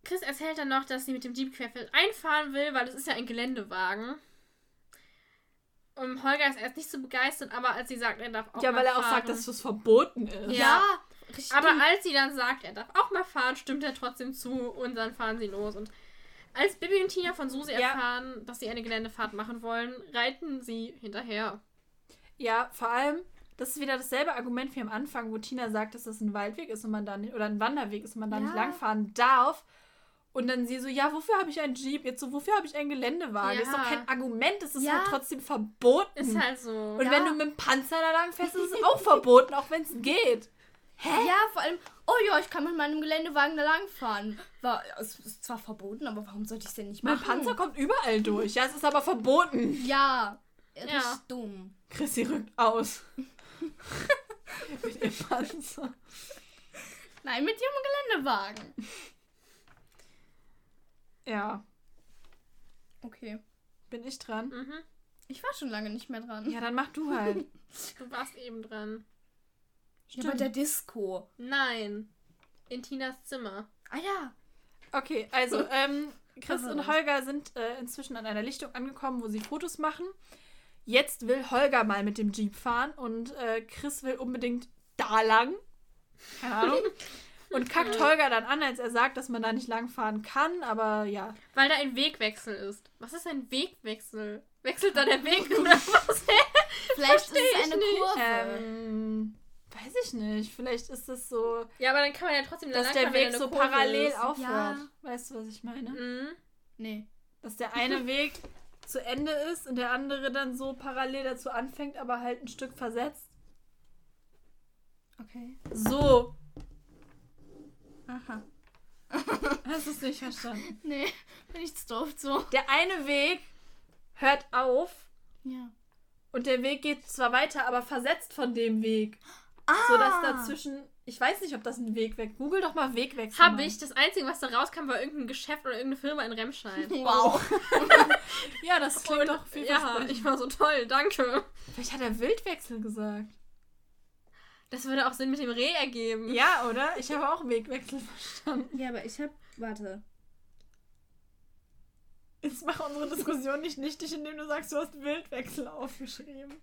Chris 0.03 0.21
erzählt 0.21 0.59
dann 0.59 0.69
noch, 0.69 0.85
dass 0.85 1.05
sie 1.05 1.11
mit 1.13 1.23
dem 1.23 1.33
Jeep 1.33 1.55
querfeld 1.55 1.91
einfahren 1.91 2.53
will, 2.53 2.73
weil 2.75 2.87
es 2.87 2.93
ist 2.93 3.07
ja 3.07 3.13
ein 3.13 3.25
Geländewagen. 3.25 4.15
Und 5.95 6.23
Holger 6.23 6.47
ist 6.49 6.59
erst 6.59 6.77
nicht 6.77 6.91
so 6.91 7.01
begeistert, 7.01 7.51
aber 7.51 7.71
als 7.71 7.89
sie 7.89 7.97
sagt, 7.97 8.21
er 8.21 8.29
darf 8.29 8.53
auch 8.53 8.61
Ja, 8.61 8.71
mal 8.71 8.79
weil 8.79 8.85
er 8.85 8.97
auch 8.97 9.01
fahren, 9.01 9.15
sagt, 9.15 9.29
dass 9.29 9.45
das 9.47 9.61
verboten 9.61 10.27
ist. 10.27 10.55
Ja. 10.55 10.83
Richtig. 11.29 11.53
Aber 11.53 11.69
als 11.69 12.03
sie 12.03 12.13
dann 12.13 12.35
sagt, 12.35 12.63
er 12.63 12.73
darf 12.73 12.87
auch 12.93 13.11
mal 13.11 13.23
fahren, 13.23 13.55
stimmt 13.55 13.83
er 13.83 13.93
trotzdem 13.93 14.33
zu 14.33 14.51
und 14.51 14.95
dann 14.95 15.13
fahren 15.13 15.37
sie 15.39 15.47
los. 15.47 15.75
Und 15.75 15.89
als 16.53 16.75
Bibi 16.75 17.01
und 17.03 17.09
Tina 17.09 17.33
von 17.33 17.49
Susi 17.49 17.71
Ja. 17.73 17.79
erfahren, 17.79 18.45
dass 18.45 18.59
sie 18.59 18.69
eine 18.69 18.81
Geländefahrt 18.81 19.33
machen 19.33 19.61
wollen, 19.61 19.93
reiten 20.13 20.61
sie 20.61 20.95
hinterher. 21.01 21.59
Ja, 22.37 22.69
vor 22.73 22.89
allem, 22.89 23.19
das 23.57 23.69
ist 23.69 23.79
wieder 23.81 23.97
dasselbe 23.97 24.33
Argument 24.35 24.75
wie 24.75 24.81
am 24.81 24.89
Anfang, 24.89 25.31
wo 25.31 25.37
Tina 25.37 25.69
sagt, 25.69 25.95
dass 25.95 26.03
das 26.03 26.21
ein 26.21 26.33
Waldweg 26.33 26.69
ist 26.69 26.85
und 26.85 26.91
man 26.91 27.05
da 27.05 27.17
nicht, 27.17 27.33
oder 27.33 27.45
ein 27.45 27.59
Wanderweg 27.59 28.03
ist 28.03 28.15
und 28.15 28.21
man 28.21 28.31
da 28.31 28.37
Ja. 28.37 28.43
nicht 28.43 28.55
langfahren 28.55 29.13
darf. 29.13 29.63
Und 30.33 30.47
dann 30.47 30.67
sie 30.67 30.79
so, 30.79 30.87
ja, 30.87 31.11
wofür 31.13 31.35
habe 31.39 31.49
ich 31.49 31.59
einen 31.61 31.73
Jeep? 31.73 32.05
Jetzt 32.05 32.19
so, 32.19 32.31
wofür 32.31 32.55
habe 32.57 32.67
ich 32.67 32.75
einen 32.75 32.89
Geländewagen? 32.89 33.53
Ja. 33.57 33.59
Das 33.59 33.69
ist 33.69 33.75
doch 33.75 33.83
kein 33.89 34.07
Argument, 34.07 34.55
das 34.61 34.75
ist 34.75 34.83
Ja. 34.83 34.99
halt 34.99 35.07
trotzdem 35.07 35.39
verboten. 35.39 36.09
Ist 36.19 36.37
halt 36.39 36.59
so. 36.59 36.69
und 36.71 37.05
Ja. 37.05 37.09
wenn 37.11 37.25
du 37.25 37.31
mit 37.33 37.41
dem 37.47 37.55
Panzer 37.55 37.95
da 37.99 38.11
lang 38.11 38.31
fährst, 38.33 38.53
ist 38.55 38.71
es 38.73 38.83
auch 38.83 38.99
verboten, 38.99 39.55
auch 39.55 39.69
wenn 39.71 39.81
es 39.81 39.93
geht. 40.01 40.49
Ja, 41.03 41.35
vor 41.53 41.61
allem, 41.61 41.77
oh 42.07 42.13
ja, 42.27 42.39
ich 42.39 42.49
kann 42.49 42.63
mit 42.63 42.75
meinem 42.75 42.99
Geländewagen 43.01 43.55
da 43.55 43.63
langfahren. 43.63 44.39
War, 44.61 44.83
es 44.99 45.19
ist 45.19 45.43
zwar 45.43 45.59
verboten, 45.59 46.07
aber 46.07 46.25
warum 46.25 46.45
sollte 46.45 46.63
ich 46.63 46.69
es 46.69 46.75
denn 46.75 46.89
nicht 46.89 47.03
Mein 47.03 47.15
machen? 47.15 47.25
Panzer 47.27 47.55
kommt 47.55 47.77
überall 47.77 48.21
durch. 48.21 48.55
Ja, 48.55 48.65
es 48.65 48.75
ist 48.75 48.83
aber 48.85 49.01
verboten. 49.01 49.85
Ja, 49.85 50.41
richtig 50.75 50.91
Ja. 50.93 51.21
dumm. 51.27 51.75
Chrissy 51.89 52.23
rückt 52.23 52.51
aus. 52.57 53.03
mit 54.83 55.03
dem 55.03 55.13
Panzer. 55.13 55.93
Nein, 57.23 57.45
mit 57.45 57.55
ihrem 57.55 58.15
Geländewagen. 58.15 58.73
Ja, 61.25 61.63
Okay. 63.01 63.39
bin 63.89 64.03
ich 64.05 64.17
dran? 64.19 64.49
Mhm. 64.49 64.73
Ich 65.27 65.43
war 65.43 65.53
schon 65.53 65.69
lange 65.69 65.89
nicht 65.89 66.09
mehr 66.09 66.21
dran. 66.21 66.49
Ja, 66.49 66.59
dann 66.61 66.73
mach 66.73 66.87
du 66.87 67.13
halt. 67.15 67.45
Du 67.99 68.09
warst 68.09 68.33
eben 68.35 68.61
dran. 68.63 69.05
Ja, 70.09 70.29
bei 70.29 70.37
der 70.37 70.49
Disco. 70.49 71.29
Nein. 71.37 72.09
In 72.69 72.83
Tinas 72.83 73.15
Zimmer. 73.23 73.67
Ah 73.89 73.97
ja. 73.97 74.33
Okay, 74.91 75.27
also 75.31 75.65
ähm, 75.71 76.09
Chris 76.41 76.63
und 76.63 76.87
Holger 76.87 77.23
sind 77.23 77.55
äh, 77.55 77.79
inzwischen 77.79 78.15
an 78.17 78.25
einer 78.25 78.43
Lichtung 78.43 78.73
angekommen, 78.73 79.21
wo 79.21 79.27
sie 79.27 79.39
Fotos 79.39 79.77
machen. 79.77 80.05
Jetzt 80.85 81.27
will 81.27 81.49
Holger 81.51 81.83
mal 81.83 82.03
mit 82.03 82.17
dem 82.17 82.31
Jeep 82.31 82.55
fahren 82.55 82.91
und 82.91 83.35
äh, 83.35 83.61
Chris 83.61 84.03
will 84.03 84.15
unbedingt 84.15 84.69
da 84.95 85.21
lang. 85.21 85.53
Keine 86.41 86.55
Ahnung. 86.55 86.79
Und 87.49 87.69
kackt 87.69 87.97
Holger 87.99 88.29
dann 88.29 88.43
an, 88.43 88.61
als 88.61 88.77
er 88.77 88.91
sagt, 88.91 89.15
dass 89.15 89.29
man 89.29 89.41
da 89.41 89.53
nicht 89.53 89.69
lang 89.69 89.87
fahren 89.87 90.21
kann, 90.21 90.63
aber 90.63 91.05
ja. 91.05 91.33
Weil 91.53 91.69
da 91.69 91.75
ein 91.75 91.95
Wegwechsel 91.95 92.53
ist. 92.53 92.89
Was 92.99 93.13
ist 93.13 93.25
ein 93.25 93.49
Wegwechsel? 93.49 94.43
Wechselt 94.63 94.97
da 94.97 95.05
der 95.05 95.23
Weg 95.23 95.49
oder 95.57 95.71
was? 95.71 96.25
Vielleicht 96.95 97.31
ist 97.31 97.31
es 97.31 97.63
eine 97.63 97.77
nicht. 97.77 97.97
Kurve. 97.99 98.21
Ähm, 98.59 99.35
weiß 99.85 99.93
ich 100.05 100.13
nicht. 100.13 100.53
Vielleicht 100.53 100.89
ist 100.89 101.07
es 101.09 101.29
so, 101.29 101.65
ja, 101.79 101.91
aber 101.91 101.99
dann 102.01 102.13
kann 102.13 102.27
man 102.27 102.35
ja 102.35 102.47
trotzdem 102.47 102.71
da 102.71 102.83
dass 102.83 102.93
der 102.93 103.13
Weg 103.13 103.33
so 103.33 103.47
Kurve 103.49 103.55
parallel 103.69 104.07
ist. 104.07 104.19
aufhört. 104.19 104.39
Ja. 104.77 104.87
Weißt 105.01 105.31
du, 105.31 105.35
was 105.35 105.47
ich 105.47 105.63
meine? 105.63 105.89
Mhm. 105.89 106.27
Nee. 106.77 107.07
Dass 107.41 107.55
der 107.57 107.73
eine 107.73 108.05
Weg 108.07 108.33
zu 108.85 109.03
Ende 109.05 109.31
ist 109.53 109.67
und 109.67 109.75
der 109.75 109.91
andere 109.91 110.31
dann 110.31 110.55
so 110.57 110.73
parallel 110.73 111.23
dazu 111.23 111.49
anfängt, 111.51 111.97
aber 111.97 112.21
halt 112.21 112.41
ein 112.41 112.47
Stück 112.47 112.77
versetzt. 112.77 113.29
Okay. 115.19 115.57
So. 115.73 116.35
Aha. 118.07 118.41
Hast 119.65 119.87
du 119.87 119.91
es 119.91 120.01
nicht 120.01 120.19
verstanden? 120.19 120.79
Nee, 120.83 121.05
bin 121.51 121.61
ich 121.61 121.75
zu 121.75 121.87
doof 121.87 122.13
so. 122.17 122.39
Der 122.53 122.69
eine 122.69 123.07
Weg 123.07 123.39
hört 124.15 124.45
auf 124.51 124.93
Ja. 125.43 125.69
und 126.31 126.45
der 126.45 126.61
Weg 126.63 126.81
geht 126.81 127.05
zwar 127.07 127.31
weiter, 127.31 127.67
aber 127.67 127.81
versetzt 127.81 128.33
von 128.33 128.53
dem 128.53 128.81
Weg. 128.81 129.19
Ah! 129.67 129.73
So 129.87 129.97
dass 129.97 130.21
dazwischen. 130.21 130.83
Ich 131.05 131.19
weiß 131.21 131.41
nicht, 131.41 131.55
ob 131.55 131.63
das 131.63 131.77
ein 131.77 131.95
Weg 131.95 132.17
weg. 132.17 132.37
Google 132.37 132.61
doch 132.61 132.73
mal 132.73 132.93
Wegwechsel. 132.93 133.43
Hab 133.43 133.53
mal. 133.53 133.65
ich. 133.65 133.77
Das 133.77 133.91
Einzige, 133.93 134.25
was 134.25 134.39
da 134.39 134.47
rauskam, 134.47 134.87
war 134.87 134.99
irgendein 134.99 135.27
Geschäft 135.27 135.65
oder 135.65 135.75
irgendeine 135.75 135.95
Firma 135.97 136.23
in 136.23 136.33
Remscheid. 136.33 136.89
Wow. 136.91 137.41
Ja, 138.61 138.79
das 138.79 139.03
klingt 139.03 139.21
Und, 139.21 139.27
doch 139.29 139.47
viel 139.47 139.65
ja, 139.65 139.99
ich 140.07 140.23
war 140.23 140.37
so 140.37 140.47
toll, 140.47 140.85
danke. 140.85 141.43
Vielleicht 141.73 141.93
hat 141.93 142.01
er 142.01 142.19
Wildwechsel 142.19 142.79
gesagt. 142.81 143.31
Das 144.69 144.85
würde 144.85 145.07
auch 145.07 145.13
Sinn 145.13 145.31
mit 145.31 145.39
dem 145.39 145.49
Reh 145.49 145.71
ergeben. 145.71 146.33
Ja, 146.33 146.67
oder? 146.69 146.89
Ich 146.97 147.09
habe 147.11 147.31
auch 147.31 147.47
Wegwechsel 147.47 147.99
verstanden. 147.99 148.77
Ja, 148.77 148.89
aber 148.89 149.05
ich 149.05 149.19
hab. 149.19 149.31
Warte. 149.55 150.03
Jetzt 152.41 152.65
mach 152.65 152.79
unsere 152.87 153.09
Diskussion 153.09 153.61
nicht 153.61 153.77
nichtig, 153.77 154.13
indem 154.13 154.37
du 154.37 154.45
sagst, 154.45 154.71
du 154.71 154.77
hast 154.77 155.01
Wildwechsel 155.01 155.67
aufgeschrieben. 155.67 156.53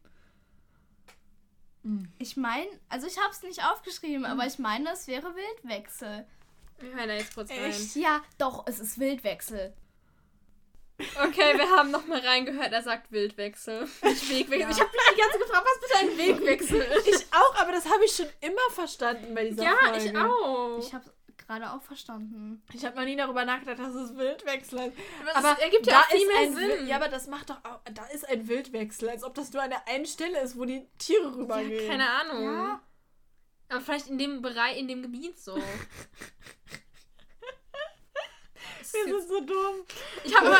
Ich 2.18 2.36
meine, 2.36 2.68
also 2.88 3.06
ich 3.06 3.18
hab's 3.18 3.42
nicht 3.42 3.62
aufgeschrieben, 3.62 4.24
aber 4.24 4.46
ich 4.46 4.58
meine, 4.58 4.90
es 4.92 5.06
wäre 5.06 5.34
Wildwechsel. 5.34 6.26
Wir 6.78 6.94
hören 6.94 7.08
da 7.08 7.14
jetzt 7.14 7.34
kurz 7.34 7.50
Echt? 7.50 7.96
Ja, 7.96 8.22
doch, 8.38 8.66
es 8.66 8.80
ist 8.80 8.98
Wildwechsel. 8.98 9.58
rein. 9.58 9.74
Okay, 11.28 11.58
wir 11.58 11.68
haben 11.70 11.90
nochmal 11.90 12.20
reingehört. 12.20 12.72
Er 12.72 12.82
sagt 12.82 13.10
Wildwechsel. 13.10 13.88
Nicht 14.02 14.02
Wegwechsel. 14.30 14.60
Ja. 14.60 14.70
Ich 14.70 14.80
habe 14.80 14.90
die 14.92 15.20
ganze 15.20 15.38
Zeit 15.38 15.40
gefragt, 15.40 15.66
was 15.66 15.80
bitte 15.80 15.98
ein 15.98 16.18
Wegwechsel 16.40 16.80
ist. 16.80 17.08
Ich 17.08 17.26
auch, 17.32 17.54
aber 17.56 17.72
das 17.72 17.84
habe 17.86 18.04
ich 18.04 18.12
schon 18.12 18.28
immer 18.40 18.70
verstanden 18.70 19.34
bei 19.34 19.44
dieser 19.48 19.64
ja, 19.64 19.76
Folge. 19.76 20.04
ich 20.04 20.16
auch. 20.16 20.78
Ich 20.78 20.94
hab's 20.94 21.10
gerade 21.38 21.70
auch 21.72 21.82
verstanden. 21.82 22.62
Ich 22.72 22.84
habe 22.84 22.96
noch 22.96 23.04
nie 23.04 23.16
darüber 23.16 23.44
nachgedacht, 23.44 23.78
dass 23.78 23.94
es 23.94 24.16
Wildwechsel 24.16 24.78
ist. 24.78 24.96
aber 25.22 25.36
Aber 25.36 25.48
das 25.54 25.58
ergibt 25.60 25.86
ja 25.86 25.92
da 25.94 26.00
auch 26.00 26.06
viel 26.08 26.20
ist 26.20 26.26
mehr 26.28 26.36
ein 26.38 26.54
Sinn. 26.54 26.68
Wi- 26.84 26.88
Ja, 26.90 26.96
aber 26.96 27.08
das 27.08 27.26
macht 27.26 27.50
doch 27.50 27.64
auch. 27.64 27.80
Da 27.92 28.04
ist 28.06 28.28
ein 28.28 28.46
Wildwechsel, 28.48 29.08
als 29.10 29.22
ob 29.24 29.34
das 29.34 29.52
nur 29.52 29.62
an 29.62 29.70
der 29.70 29.86
einen 29.88 30.06
Stelle 30.06 30.40
ist, 30.40 30.56
wo 30.58 30.64
die 30.64 30.86
Tiere 30.98 31.36
rübergehen. 31.36 31.82
ja, 31.82 31.88
keine 31.88 32.08
Ahnung. 32.10 32.44
Ja. 32.44 32.82
Aber 33.70 33.80
vielleicht 33.80 34.08
in 34.08 34.18
dem 34.18 34.42
Bereich, 34.42 34.78
in 34.78 34.88
dem 34.88 35.02
Gebiet 35.02 35.38
so. 35.38 35.60
Das 38.78 38.88
ist 38.88 38.94
Wir 38.94 39.04
sind 39.20 39.28
so 39.28 39.40
dumm. 39.40 39.84
Ich 40.24 40.34
habe 40.36 40.56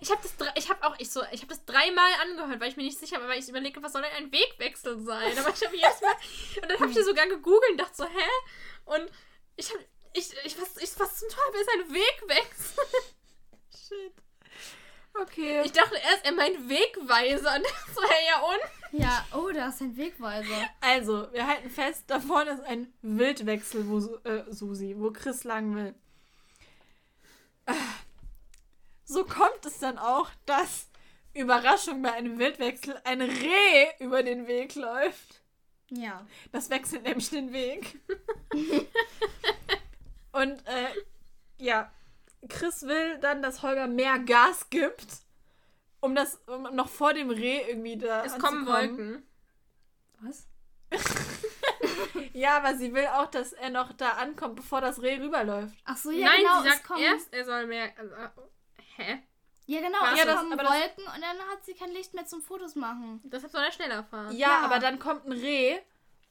ich 0.00 0.10
habe 0.10 0.20
das, 0.22 0.34
ich 0.56 0.70
habe 0.70 0.86
auch, 0.86 0.94
ich 0.98 1.10
so, 1.10 1.22
ich 1.32 1.40
habe 1.40 1.48
das 1.48 1.64
dreimal 1.64 2.10
angehört, 2.22 2.60
weil 2.60 2.68
ich 2.68 2.76
mir 2.76 2.82
nicht 2.84 2.98
sicher 2.98 3.20
war, 3.20 3.28
weil 3.28 3.38
ich 3.40 3.48
überlege, 3.48 3.82
was 3.82 3.92
soll 3.92 4.02
denn 4.02 4.12
ein 4.12 4.32
Wegwechsel 4.32 5.00
sein? 5.00 5.36
Aber 5.38 5.48
ich 5.48 5.64
habe 5.66 5.74
jedes 5.76 6.00
Mal, 6.00 6.14
und 6.62 6.70
dann 6.70 6.80
habe 6.80 6.90
ich 6.90 7.04
sogar 7.04 7.26
gegoogelt 7.26 7.70
und 7.72 7.80
dachte 7.80 7.96
so, 7.96 8.04
hä? 8.04 8.28
Und 8.84 9.10
ich 9.56 9.70
habe, 9.72 9.84
ich, 10.14 10.32
ich, 10.44 10.60
was, 10.60 10.76
ich, 10.76 10.98
was 10.98 11.18
zum 11.18 11.28
Teufel 11.28 11.60
ist 11.60 11.70
ein 11.74 11.94
Wegwechsel? 11.94 12.84
Shit. 13.88 14.12
Okay. 15.14 15.62
Ich 15.64 15.72
dachte 15.72 15.96
erst, 15.96 16.24
er 16.24 16.32
meint 16.32 16.68
Wegweiser 16.68 17.56
und 17.56 17.64
das 17.64 17.96
war 17.96 18.10
ja 18.26 18.42
un. 18.42 19.00
Ja, 19.00 19.26
oh, 19.34 19.50
da 19.52 19.68
ist 19.68 19.80
ein 19.82 19.96
Wegweiser. 19.96 20.68
Also, 20.80 21.30
wir 21.32 21.46
halten 21.46 21.70
fest, 21.70 22.04
da 22.06 22.20
vorne 22.20 22.52
ist 22.52 22.62
ein 22.62 22.92
Wildwechsel, 23.02 23.88
wo 23.88 23.98
äh, 24.28 24.44
Susi, 24.50 24.94
wo 24.98 25.10
Chris 25.10 25.44
lang 25.44 25.74
will. 25.74 25.94
So 29.04 29.24
kommt 29.24 29.66
es 29.66 29.78
dann 29.78 29.98
auch, 29.98 30.30
dass 30.46 30.88
Überraschung 31.34 32.02
bei 32.02 32.12
einem 32.12 32.38
Wildwechsel 32.38 32.98
ein 33.04 33.20
Reh 33.20 33.88
über 34.00 34.22
den 34.22 34.46
Weg 34.46 34.74
läuft. 34.74 35.42
Ja. 35.90 36.26
Das 36.50 36.70
wechselt 36.70 37.02
nämlich 37.02 37.28
den 37.30 37.52
Weg. 37.52 38.00
Und 40.32 40.66
äh, 40.66 40.88
ja, 41.58 41.90
Chris 42.48 42.82
will 42.82 43.18
dann, 43.18 43.42
dass 43.42 43.62
Holger 43.62 43.86
mehr 43.86 44.18
Gas 44.18 44.68
gibt, 44.70 45.06
um 46.00 46.14
das 46.14 46.36
um 46.46 46.62
noch 46.74 46.88
vor 46.88 47.12
dem 47.14 47.30
Reh 47.30 47.68
irgendwie 47.68 47.96
da 47.98 48.24
Es 48.24 48.38
kommen. 48.38 48.66
Wolken. 48.66 49.26
Was? 50.20 50.48
Ja, 52.32 52.56
aber 52.56 52.74
sie 52.76 52.92
will 52.94 53.06
auch, 53.06 53.26
dass 53.30 53.52
er 53.52 53.70
noch 53.70 53.92
da 53.92 54.10
ankommt, 54.12 54.56
bevor 54.56 54.80
das 54.80 55.00
Reh 55.02 55.16
rüberläuft. 55.20 55.74
Ach 55.84 55.96
so, 55.96 56.10
ja, 56.10 56.26
Nein, 56.28 56.40
genau. 56.40 56.62
sie 56.62 56.68
es 56.68 56.74
sagt 56.74 56.86
kommen, 56.86 57.02
erst, 57.02 57.32
er 57.32 57.44
soll 57.44 57.66
mehr. 57.66 57.90
Also, 57.98 58.14
hä? 58.96 59.22
Ja, 59.66 59.80
genau. 59.80 59.98
Was? 60.00 60.12
es 60.12 60.18
Ja, 60.18 60.24
das- 60.24 60.36
kommen 60.40 60.52
aber 60.52 60.62
das- 60.64 60.72
Wolken 60.72 61.04
und 61.04 61.20
dann 61.22 61.38
hat 61.50 61.64
sie 61.64 61.74
kein 61.74 61.90
Licht 61.90 62.14
mehr 62.14 62.26
zum 62.26 62.40
Fotos 62.42 62.74
machen. 62.74 63.20
Deshalb 63.24 63.52
soll 63.52 63.62
er 63.62 63.72
schneller 63.72 64.04
fahren. 64.04 64.34
Ja, 64.36 64.48
Ja. 64.48 64.58
aber 64.64 64.78
dann 64.78 64.98
kommt 64.98 65.26
ein 65.26 65.32
Reh 65.32 65.78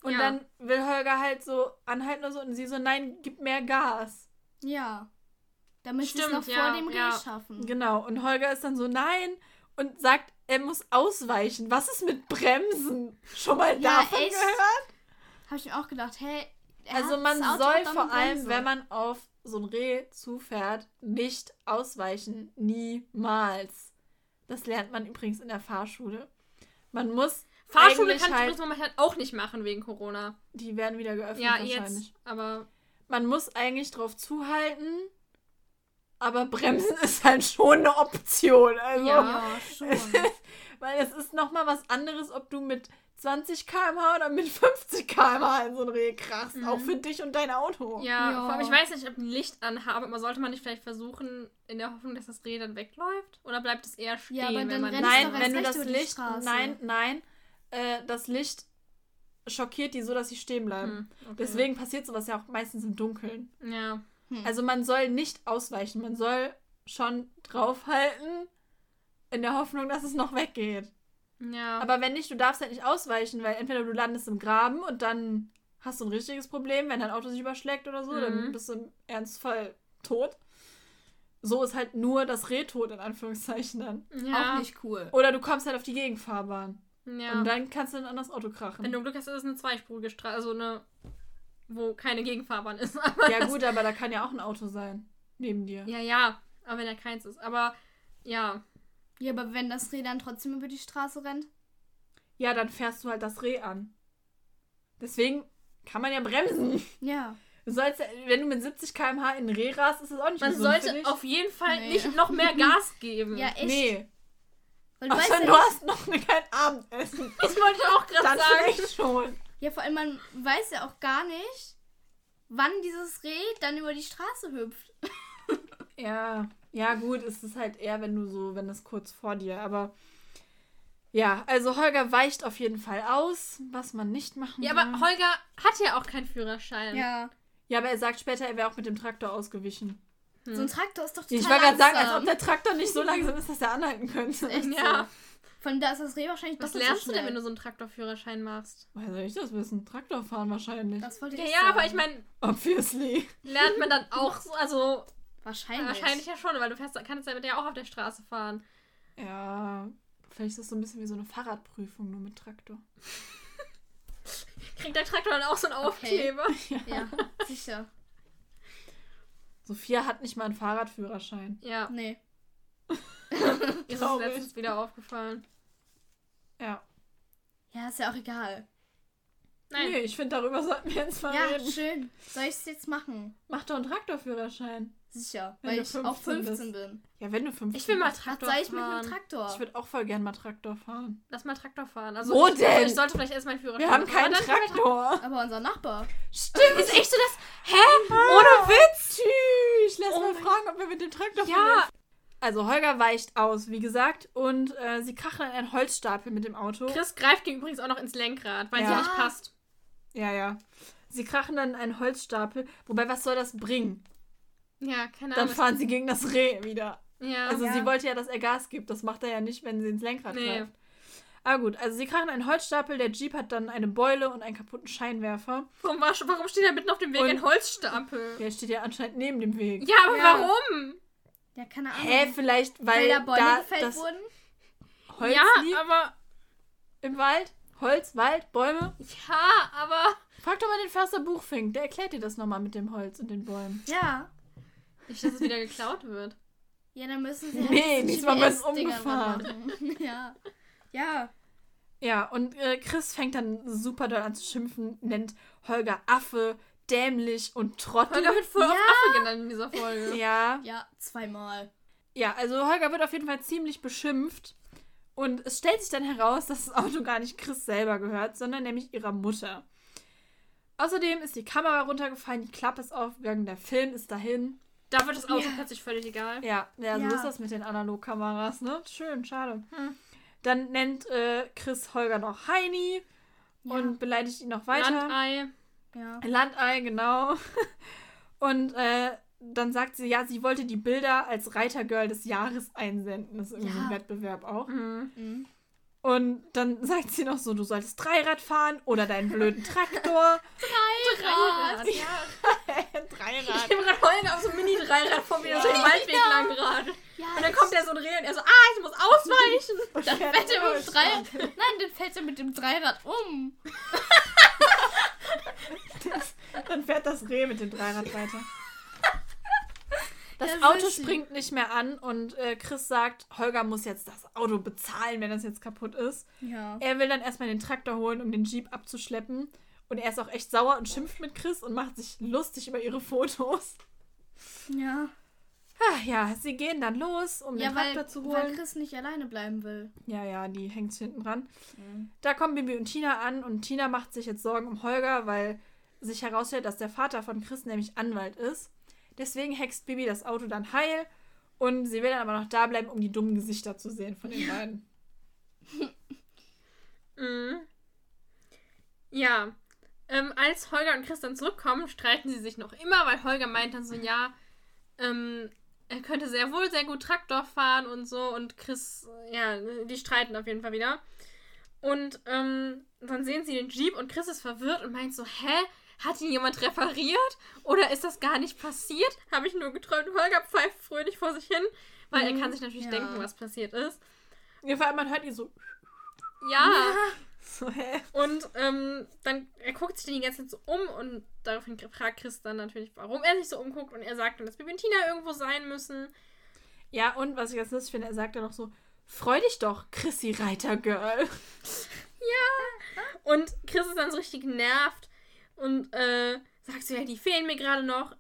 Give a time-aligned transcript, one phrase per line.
[0.02, 0.20] und Ja.
[0.20, 4.30] dann will Holger halt so anhalten oder so und sie so, nein, gib mehr Gas.
[4.64, 5.10] Ja.
[5.84, 7.20] Damit sie es noch ja, vor dem Reh ja.
[7.24, 7.66] schaffen.
[7.66, 8.06] Genau.
[8.06, 9.32] Und Holger ist dann so, nein
[9.76, 11.72] und sagt, er muss ausweichen.
[11.72, 13.18] Was ist mit Bremsen?
[13.36, 14.32] Schon mal davon echt?
[14.32, 14.88] gehört?
[15.48, 16.46] Habe ich mir auch gedacht, hey.
[16.92, 22.52] Also man soll vor allem, wenn man auf so ein Reh zufährt, nicht ausweichen.
[22.56, 23.94] Niemals.
[24.48, 26.28] Das lernt man übrigens in der Fahrschule.
[26.92, 30.36] Man muss Fahrschule kann ich halt, übrigens momentan auch nicht machen wegen Corona.
[30.54, 32.08] die werden wieder geöffnet Ja, wahrscheinlich.
[32.08, 32.14] jetzt.
[32.26, 32.68] Aber
[33.08, 35.00] Man muss eigentlich drauf zuhalten,
[36.20, 38.78] aber bremsen ist halt schon eine Option.
[38.80, 39.44] Also, Ja.
[39.78, 39.90] Schon.
[40.80, 42.88] weil es ist nochmal was anderes, ob du mit
[43.18, 46.56] 20 km/h oder mit 50 km/h in so ein Reh krachst.
[46.56, 46.68] Mhm.
[46.68, 48.00] Auch für dich und dein Auto.
[48.04, 48.46] ja, Ja.
[48.46, 51.48] vor allem, ich weiß nicht, ob ein Licht anhabe, aber sollte man nicht vielleicht versuchen,
[51.68, 53.40] in der Hoffnung, dass das Reh dann wegläuft?
[53.44, 55.78] Oder bleibt es eher stehen, Ja, aber wenn dann man rennst Nein, wenn du das
[55.86, 56.12] Licht.
[56.14, 56.46] Straße.
[56.46, 57.22] Nein, nein.
[57.72, 58.66] Äh, das Licht
[59.48, 60.92] schockiert die so, dass sie stehen bleiben.
[60.92, 61.36] Hm, okay.
[61.40, 63.52] Deswegen passiert sowas ja auch meistens im Dunkeln.
[63.64, 64.02] Ja.
[64.30, 64.46] Hm.
[64.46, 66.02] Also man soll nicht ausweichen.
[66.02, 66.54] Man soll
[66.86, 68.48] schon draufhalten,
[69.32, 70.92] in der Hoffnung, dass es noch weggeht.
[71.40, 71.80] Ja.
[71.80, 75.02] Aber wenn nicht, du darfst halt nicht ausweichen, weil entweder du landest im Graben und
[75.02, 78.52] dann hast du ein richtiges Problem, wenn dein Auto sich überschlägt oder so, dann Mhm.
[78.52, 79.74] bist du im Ernstfall
[80.04, 80.38] tot.
[81.42, 84.06] So ist halt nur das Reh tot, in Anführungszeichen dann.
[84.24, 84.54] ja.
[84.54, 85.10] Auch nicht cool.
[85.12, 86.78] Oder du kommst halt auf die Gegenfahrbahn.
[87.06, 87.34] Ja.
[87.34, 88.84] Und dann kannst du ein anderes Auto krachen.
[88.86, 90.82] wenn du Glück hast, ist es eine zweispurige Straße, also eine,
[91.68, 92.98] wo keine Gegenfahrbahn ist.
[93.04, 95.10] Aber ja gut, aber da kann ja auch ein Auto sein.
[95.38, 95.84] Neben dir.
[95.88, 96.42] Ja, ja.
[96.66, 97.40] Aber wenn er keins ist.
[97.40, 97.74] Aber
[98.24, 98.64] ja.
[99.20, 101.48] Ja, aber wenn das Reh dann trotzdem über die Straße rennt?
[102.38, 103.94] Ja, dann fährst du halt das Reh an.
[105.00, 105.44] Deswegen
[105.86, 106.82] kann man ja bremsen.
[107.00, 107.36] Ja.
[107.66, 110.42] Du sollst, wenn du mit 70 km/h in ein Reh rast, ist das auch nicht
[110.42, 111.94] Man gesund sollte auf jeden Fall Nee.
[111.94, 113.38] nicht noch mehr Gas geben.
[113.38, 113.66] Ja, echt.
[113.66, 114.08] Nee.
[115.02, 117.34] Weil du weißt Außer ja du nicht, hast noch kein Abendessen.
[117.42, 118.74] Das wollte ich auch gerade Dann sagen.
[118.76, 119.36] vielleicht schon.
[119.60, 121.76] ja, vor allem man weiß ja auch gar nicht,
[122.50, 124.94] wann dieses Reh dann über die Straße hüpft.
[125.98, 126.48] Ja.
[126.72, 129.94] Ja, gut, es ist halt eher, wenn du so, wenn das kurz vor dir, aber.
[131.12, 135.30] Ja, also Holger weicht auf jeden Fall aus, was man nicht machen Ja, aber Holger
[135.64, 136.96] hat ja auch keinen Führerschein.
[136.96, 137.30] Ja.
[137.68, 140.02] Ja, aber er sagt später, er wäre auch mit dem Traktor ausgewichen.
[140.44, 142.92] So ein Traktor ist doch total Ich wollte gerade sagen, als ob der Traktor nicht
[142.94, 144.50] so langsam ist, dass er anhalten könnte.
[144.50, 145.04] Echt Ja.
[145.04, 145.08] so.
[145.60, 147.56] Von da ist das Reh wahrscheinlich Was lernst so du denn, wenn du so einen
[147.56, 148.88] Traktorführerschein machst?
[148.96, 149.86] Woher soll ich das wissen?
[149.86, 151.02] Traktor fahren wahrscheinlich.
[151.02, 151.70] Das wollte Ja, ich ja, sagen.
[151.74, 153.28] aber ich meine, Obviously.
[153.44, 155.06] lernt man dann auch so, also
[155.44, 155.88] Wahrscheinlich.
[156.02, 158.64] wahrscheinlich ja schon, weil du fährst, kannst ja mit der auch auf der Straße fahren.
[159.18, 159.88] Ja,
[160.32, 162.78] vielleicht ist das so ein bisschen wie so eine Fahrradprüfung, nur mit Traktor.
[164.78, 166.46] Kriegt der Traktor dann auch so einen Aufkleber?
[166.88, 167.08] Ja,
[167.48, 167.86] sicher.
[169.64, 171.60] Sophia hat nicht mal einen Fahrradführerschein.
[171.64, 172.18] Ja, Nee.
[173.30, 175.46] mir ist letztens wieder aufgefallen.
[176.60, 176.82] Ja.
[177.72, 178.68] Ja, ist ja auch egal.
[179.70, 181.72] Nein, Nee, ich finde, darüber sollten wir jetzt mal Ja, reden.
[181.72, 182.10] schön.
[182.28, 183.36] Soll ich es jetzt machen?
[183.48, 184.94] Mach doch einen Traktorführerschein.
[185.14, 185.58] Sicher.
[185.62, 187.04] Wenn weil ich auch 15 15 bin.
[187.20, 188.22] Ja, wenn du 15 ich will mal bist.
[188.24, 189.00] Traktor soll ich mit fahren.
[189.00, 189.50] einem Traktor?
[189.54, 191.24] Ich würde auch voll gern mal Traktor fahren.
[191.30, 192.16] Lass mal Traktor fahren.
[192.16, 192.88] Also Wo ich, denn?
[192.88, 195.22] Ich sollte vielleicht erst meinen Führerschein Wir haben keinen wir Traktor.
[195.24, 196.08] Aber unser Nachbar.
[196.32, 196.80] Stimmt.
[196.80, 197.74] Ist echt so das.
[197.76, 197.78] Hä?
[198.10, 199.18] Ohne Witz?
[199.18, 199.98] Tschüss.
[200.00, 201.56] Lass Oh mal fragen, ob wir mit dem Traktor Ja.
[201.56, 201.90] fahren.
[202.40, 206.56] Also Holger weicht aus, wie gesagt, und äh, sie krachen in einen Holzstapel mit dem
[206.56, 206.88] Auto.
[206.88, 208.88] Chris greift dir übrigens auch noch ins Lenkrad, weil Ja.
[208.88, 209.54] sie nicht passt.
[210.14, 210.58] Ja, ja.
[211.10, 212.66] Sie krachen dann in einen Holzstapel.
[212.88, 214.04] Wobei, was soll das bringen?
[214.82, 215.56] Ja, keine Dann Ahnung.
[215.56, 217.00] fahren sie gegen das Reh wieder.
[217.20, 217.48] ja.
[217.48, 217.74] Also Ja.
[217.74, 218.90] sie wollte ja, dass er Gas gibt.
[218.90, 220.46] Das macht er ja nicht, wenn sie ins Lenkrad Nee.
[220.60, 220.72] greift.
[221.44, 222.98] Aber gut, also sie krachen einen Holzstapel.
[223.00, 225.66] Der Jeep hat dann eine Beule und einen kaputten Scheinwerfer.
[225.82, 228.38] warum, war, warum steht da mitten auf dem Weg Und- ein Holzstapel?
[228.38, 229.88] Der steht ja anscheinend neben dem Weg.
[229.88, 230.24] Ja, aber Ja.
[230.40, 230.94] warum?
[231.56, 232.08] Ja, keine Ahnung.
[232.08, 234.18] Hä, vielleicht, weil, Weil da Bäume da gefällt das wurden?
[235.20, 236.14] Holz ja, liegt aber.
[237.02, 237.52] im Wald.
[237.82, 238.96] Holz, Wald, Bäume.
[239.28, 240.16] Ja, aber.
[240.44, 241.74] Frag doch mal den Förster Buchfink.
[241.74, 243.84] Der erklärt dir das nochmal mit dem Holz und den Bäumen.
[243.88, 244.30] Ja.
[245.12, 246.36] Nicht, dass es wieder geklaut wird.
[246.94, 249.72] Ja, dann müssen sie Nee, halt diesmal wird es umgefahren.
[250.00, 250.36] Ja.
[250.92, 251.30] Ja.
[252.02, 255.36] Ja, und äh, Chris fängt dann super doll an zu schimpfen, nennt
[255.68, 256.58] Holger Affe,
[256.90, 258.18] dämlich und Trottel.
[258.18, 258.76] Holger wird voll auf Ja.
[258.76, 260.16] Affe genannt in dieser Folge.
[260.18, 261.72] ja, Ja, zweimal.
[262.16, 264.56] ja, also Holger wird auf jeden Fall ziemlich beschimpft.
[265.14, 268.64] Und es stellt sich dann heraus, dass das Auto gar nicht Chris selber gehört, sondern
[268.64, 269.64] nämlich ihrer Mutter.
[270.78, 274.60] Außerdem ist die Kamera runtergefallen, die Klappe ist aufgegangen, der Film ist dahin.
[274.92, 275.52] Da wird das Auto Ja.
[275.56, 276.44] plötzlich völlig egal.
[276.46, 277.10] Ja, ja, so Ja.
[277.10, 278.82] ist das mit den Analogkameras, ne?
[278.88, 279.64] Schön, schade.
[279.76, 279.96] Hm.
[280.44, 283.02] Dann nennt äh, Chris Holger noch Heini
[283.64, 283.74] Ja.
[283.76, 284.92] und beleidigt ihn noch weiter.
[284.92, 285.48] Landei.
[285.96, 286.20] Ja.
[286.24, 287.34] Landei, genau.
[288.40, 293.38] Und äh, dann sagt sie, ja, sie wollte die Bilder als Reitergirl des Jahres einsenden.
[293.38, 293.90] Das ist irgendwie so ein.
[293.90, 294.68] Wettbewerb auch.
[294.68, 295.12] Mhm.
[295.16, 295.46] Mhm.
[296.04, 300.40] Und dann sagt sie noch so, du solltest Dreirad fahren oder deinen blöden Traktor.
[300.60, 301.88] Dreirad.
[301.88, 302.04] Ja.
[303.12, 303.64] Ich Dreirad.
[303.64, 306.92] habe gerade Holger auf so einem Mini-Dreirad vor mir so den Waldweg lang gerade.
[307.18, 309.80] Ja, Und dann kommt der so ein Reh und er so, ah, ich muss ausweichen.
[309.94, 311.34] dann fällt er mit dem Dreirad.
[311.34, 313.58] Nein, dann fällt er mit dem Dreirad um.
[316.04, 316.34] Das,
[316.68, 318.40] dann fährt das Reh mit dem Dreirad weiter.
[320.42, 320.96] Das Ja, Auto süß.
[320.96, 325.30] springt nicht mehr an und äh, Chris sagt, Holger muss jetzt das Auto bezahlen, wenn
[325.30, 326.28] das jetzt kaputt ist.
[326.42, 326.78] Ja.
[326.80, 329.50] Er will dann erstmal den Traktor holen, um den Jeep abzuschleppen.
[329.90, 332.82] Und er ist auch echt sauer und schimpft mit Chris und macht sich lustig über
[332.82, 333.76] ihre Fotos.
[334.76, 335.10] Ja.
[335.80, 338.56] Ah, ja, sie gehen dann los, um Ja, den weil, Traktor zu weil holen.
[338.56, 339.92] Chris nicht alleine bleiben will.
[340.06, 341.50] Ja, ja, die hängt hinten dran.
[341.78, 342.12] Mhm.
[342.22, 345.60] Da kommen Bibi und Tina an und Tina macht sich jetzt Sorgen um Holger, weil
[346.00, 348.70] sich herausstellt, dass der Vater von Chris nämlich Anwalt ist.
[349.22, 351.06] Deswegen hext Bibi das Auto dann heil
[351.60, 354.32] und sie will dann aber noch da bleiben, um die dummen Gesichter zu sehen von
[354.32, 354.86] den beiden.
[357.18, 357.60] Mhm.
[359.12, 359.56] Ja.
[360.08, 363.76] Ähm, als Holger und Chris dann zurückkommen, streiten sie sich noch immer, weil Holger meint
[363.76, 364.34] dann so, ja,
[364.98, 365.52] ähm,
[365.88, 370.36] er könnte sehr wohl sehr gut Traktor fahren und so und Chris, ja, die streiten
[370.36, 371.00] auf jeden Fall wieder.
[371.82, 375.54] Und ähm, dann sehen sie den Jeep und Chris ist verwirrt und meint so, hä?
[376.04, 377.38] Hat ihn jemand repariert?
[377.64, 379.18] Oder ist das gar nicht passiert?
[379.32, 380.08] Habe ich nur geträumt.
[380.08, 381.64] Holger pfeift fröhlich vor sich hin,
[382.10, 382.92] weil er Mhm, kann sich natürlich ja.
[382.92, 384.00] denken, was passiert ist.
[384.64, 385.52] Ja, vor allem man hört ihn so,
[386.52, 386.94] Ja.
[387.42, 388.02] so hä?
[388.14, 392.42] Und ähm, dann, er guckt sich die ganze Zeit so um und daraufhin fragt Chris
[392.42, 395.08] dann natürlich, warum er sich so umguckt und er sagt dann, dass Bibi und Tina
[395.08, 396.08] irgendwo sein müssen.
[396.92, 398.72] Ja, und was ich ganz lustig finde, er sagt dann noch so,
[399.06, 401.28] freu dich doch, Chrissy Reitergirl.
[403.24, 405.10] Und Chris ist dann so richtig genervt
[405.56, 408.16] und äh, sagt so, ja, die fehlen mir gerade noch.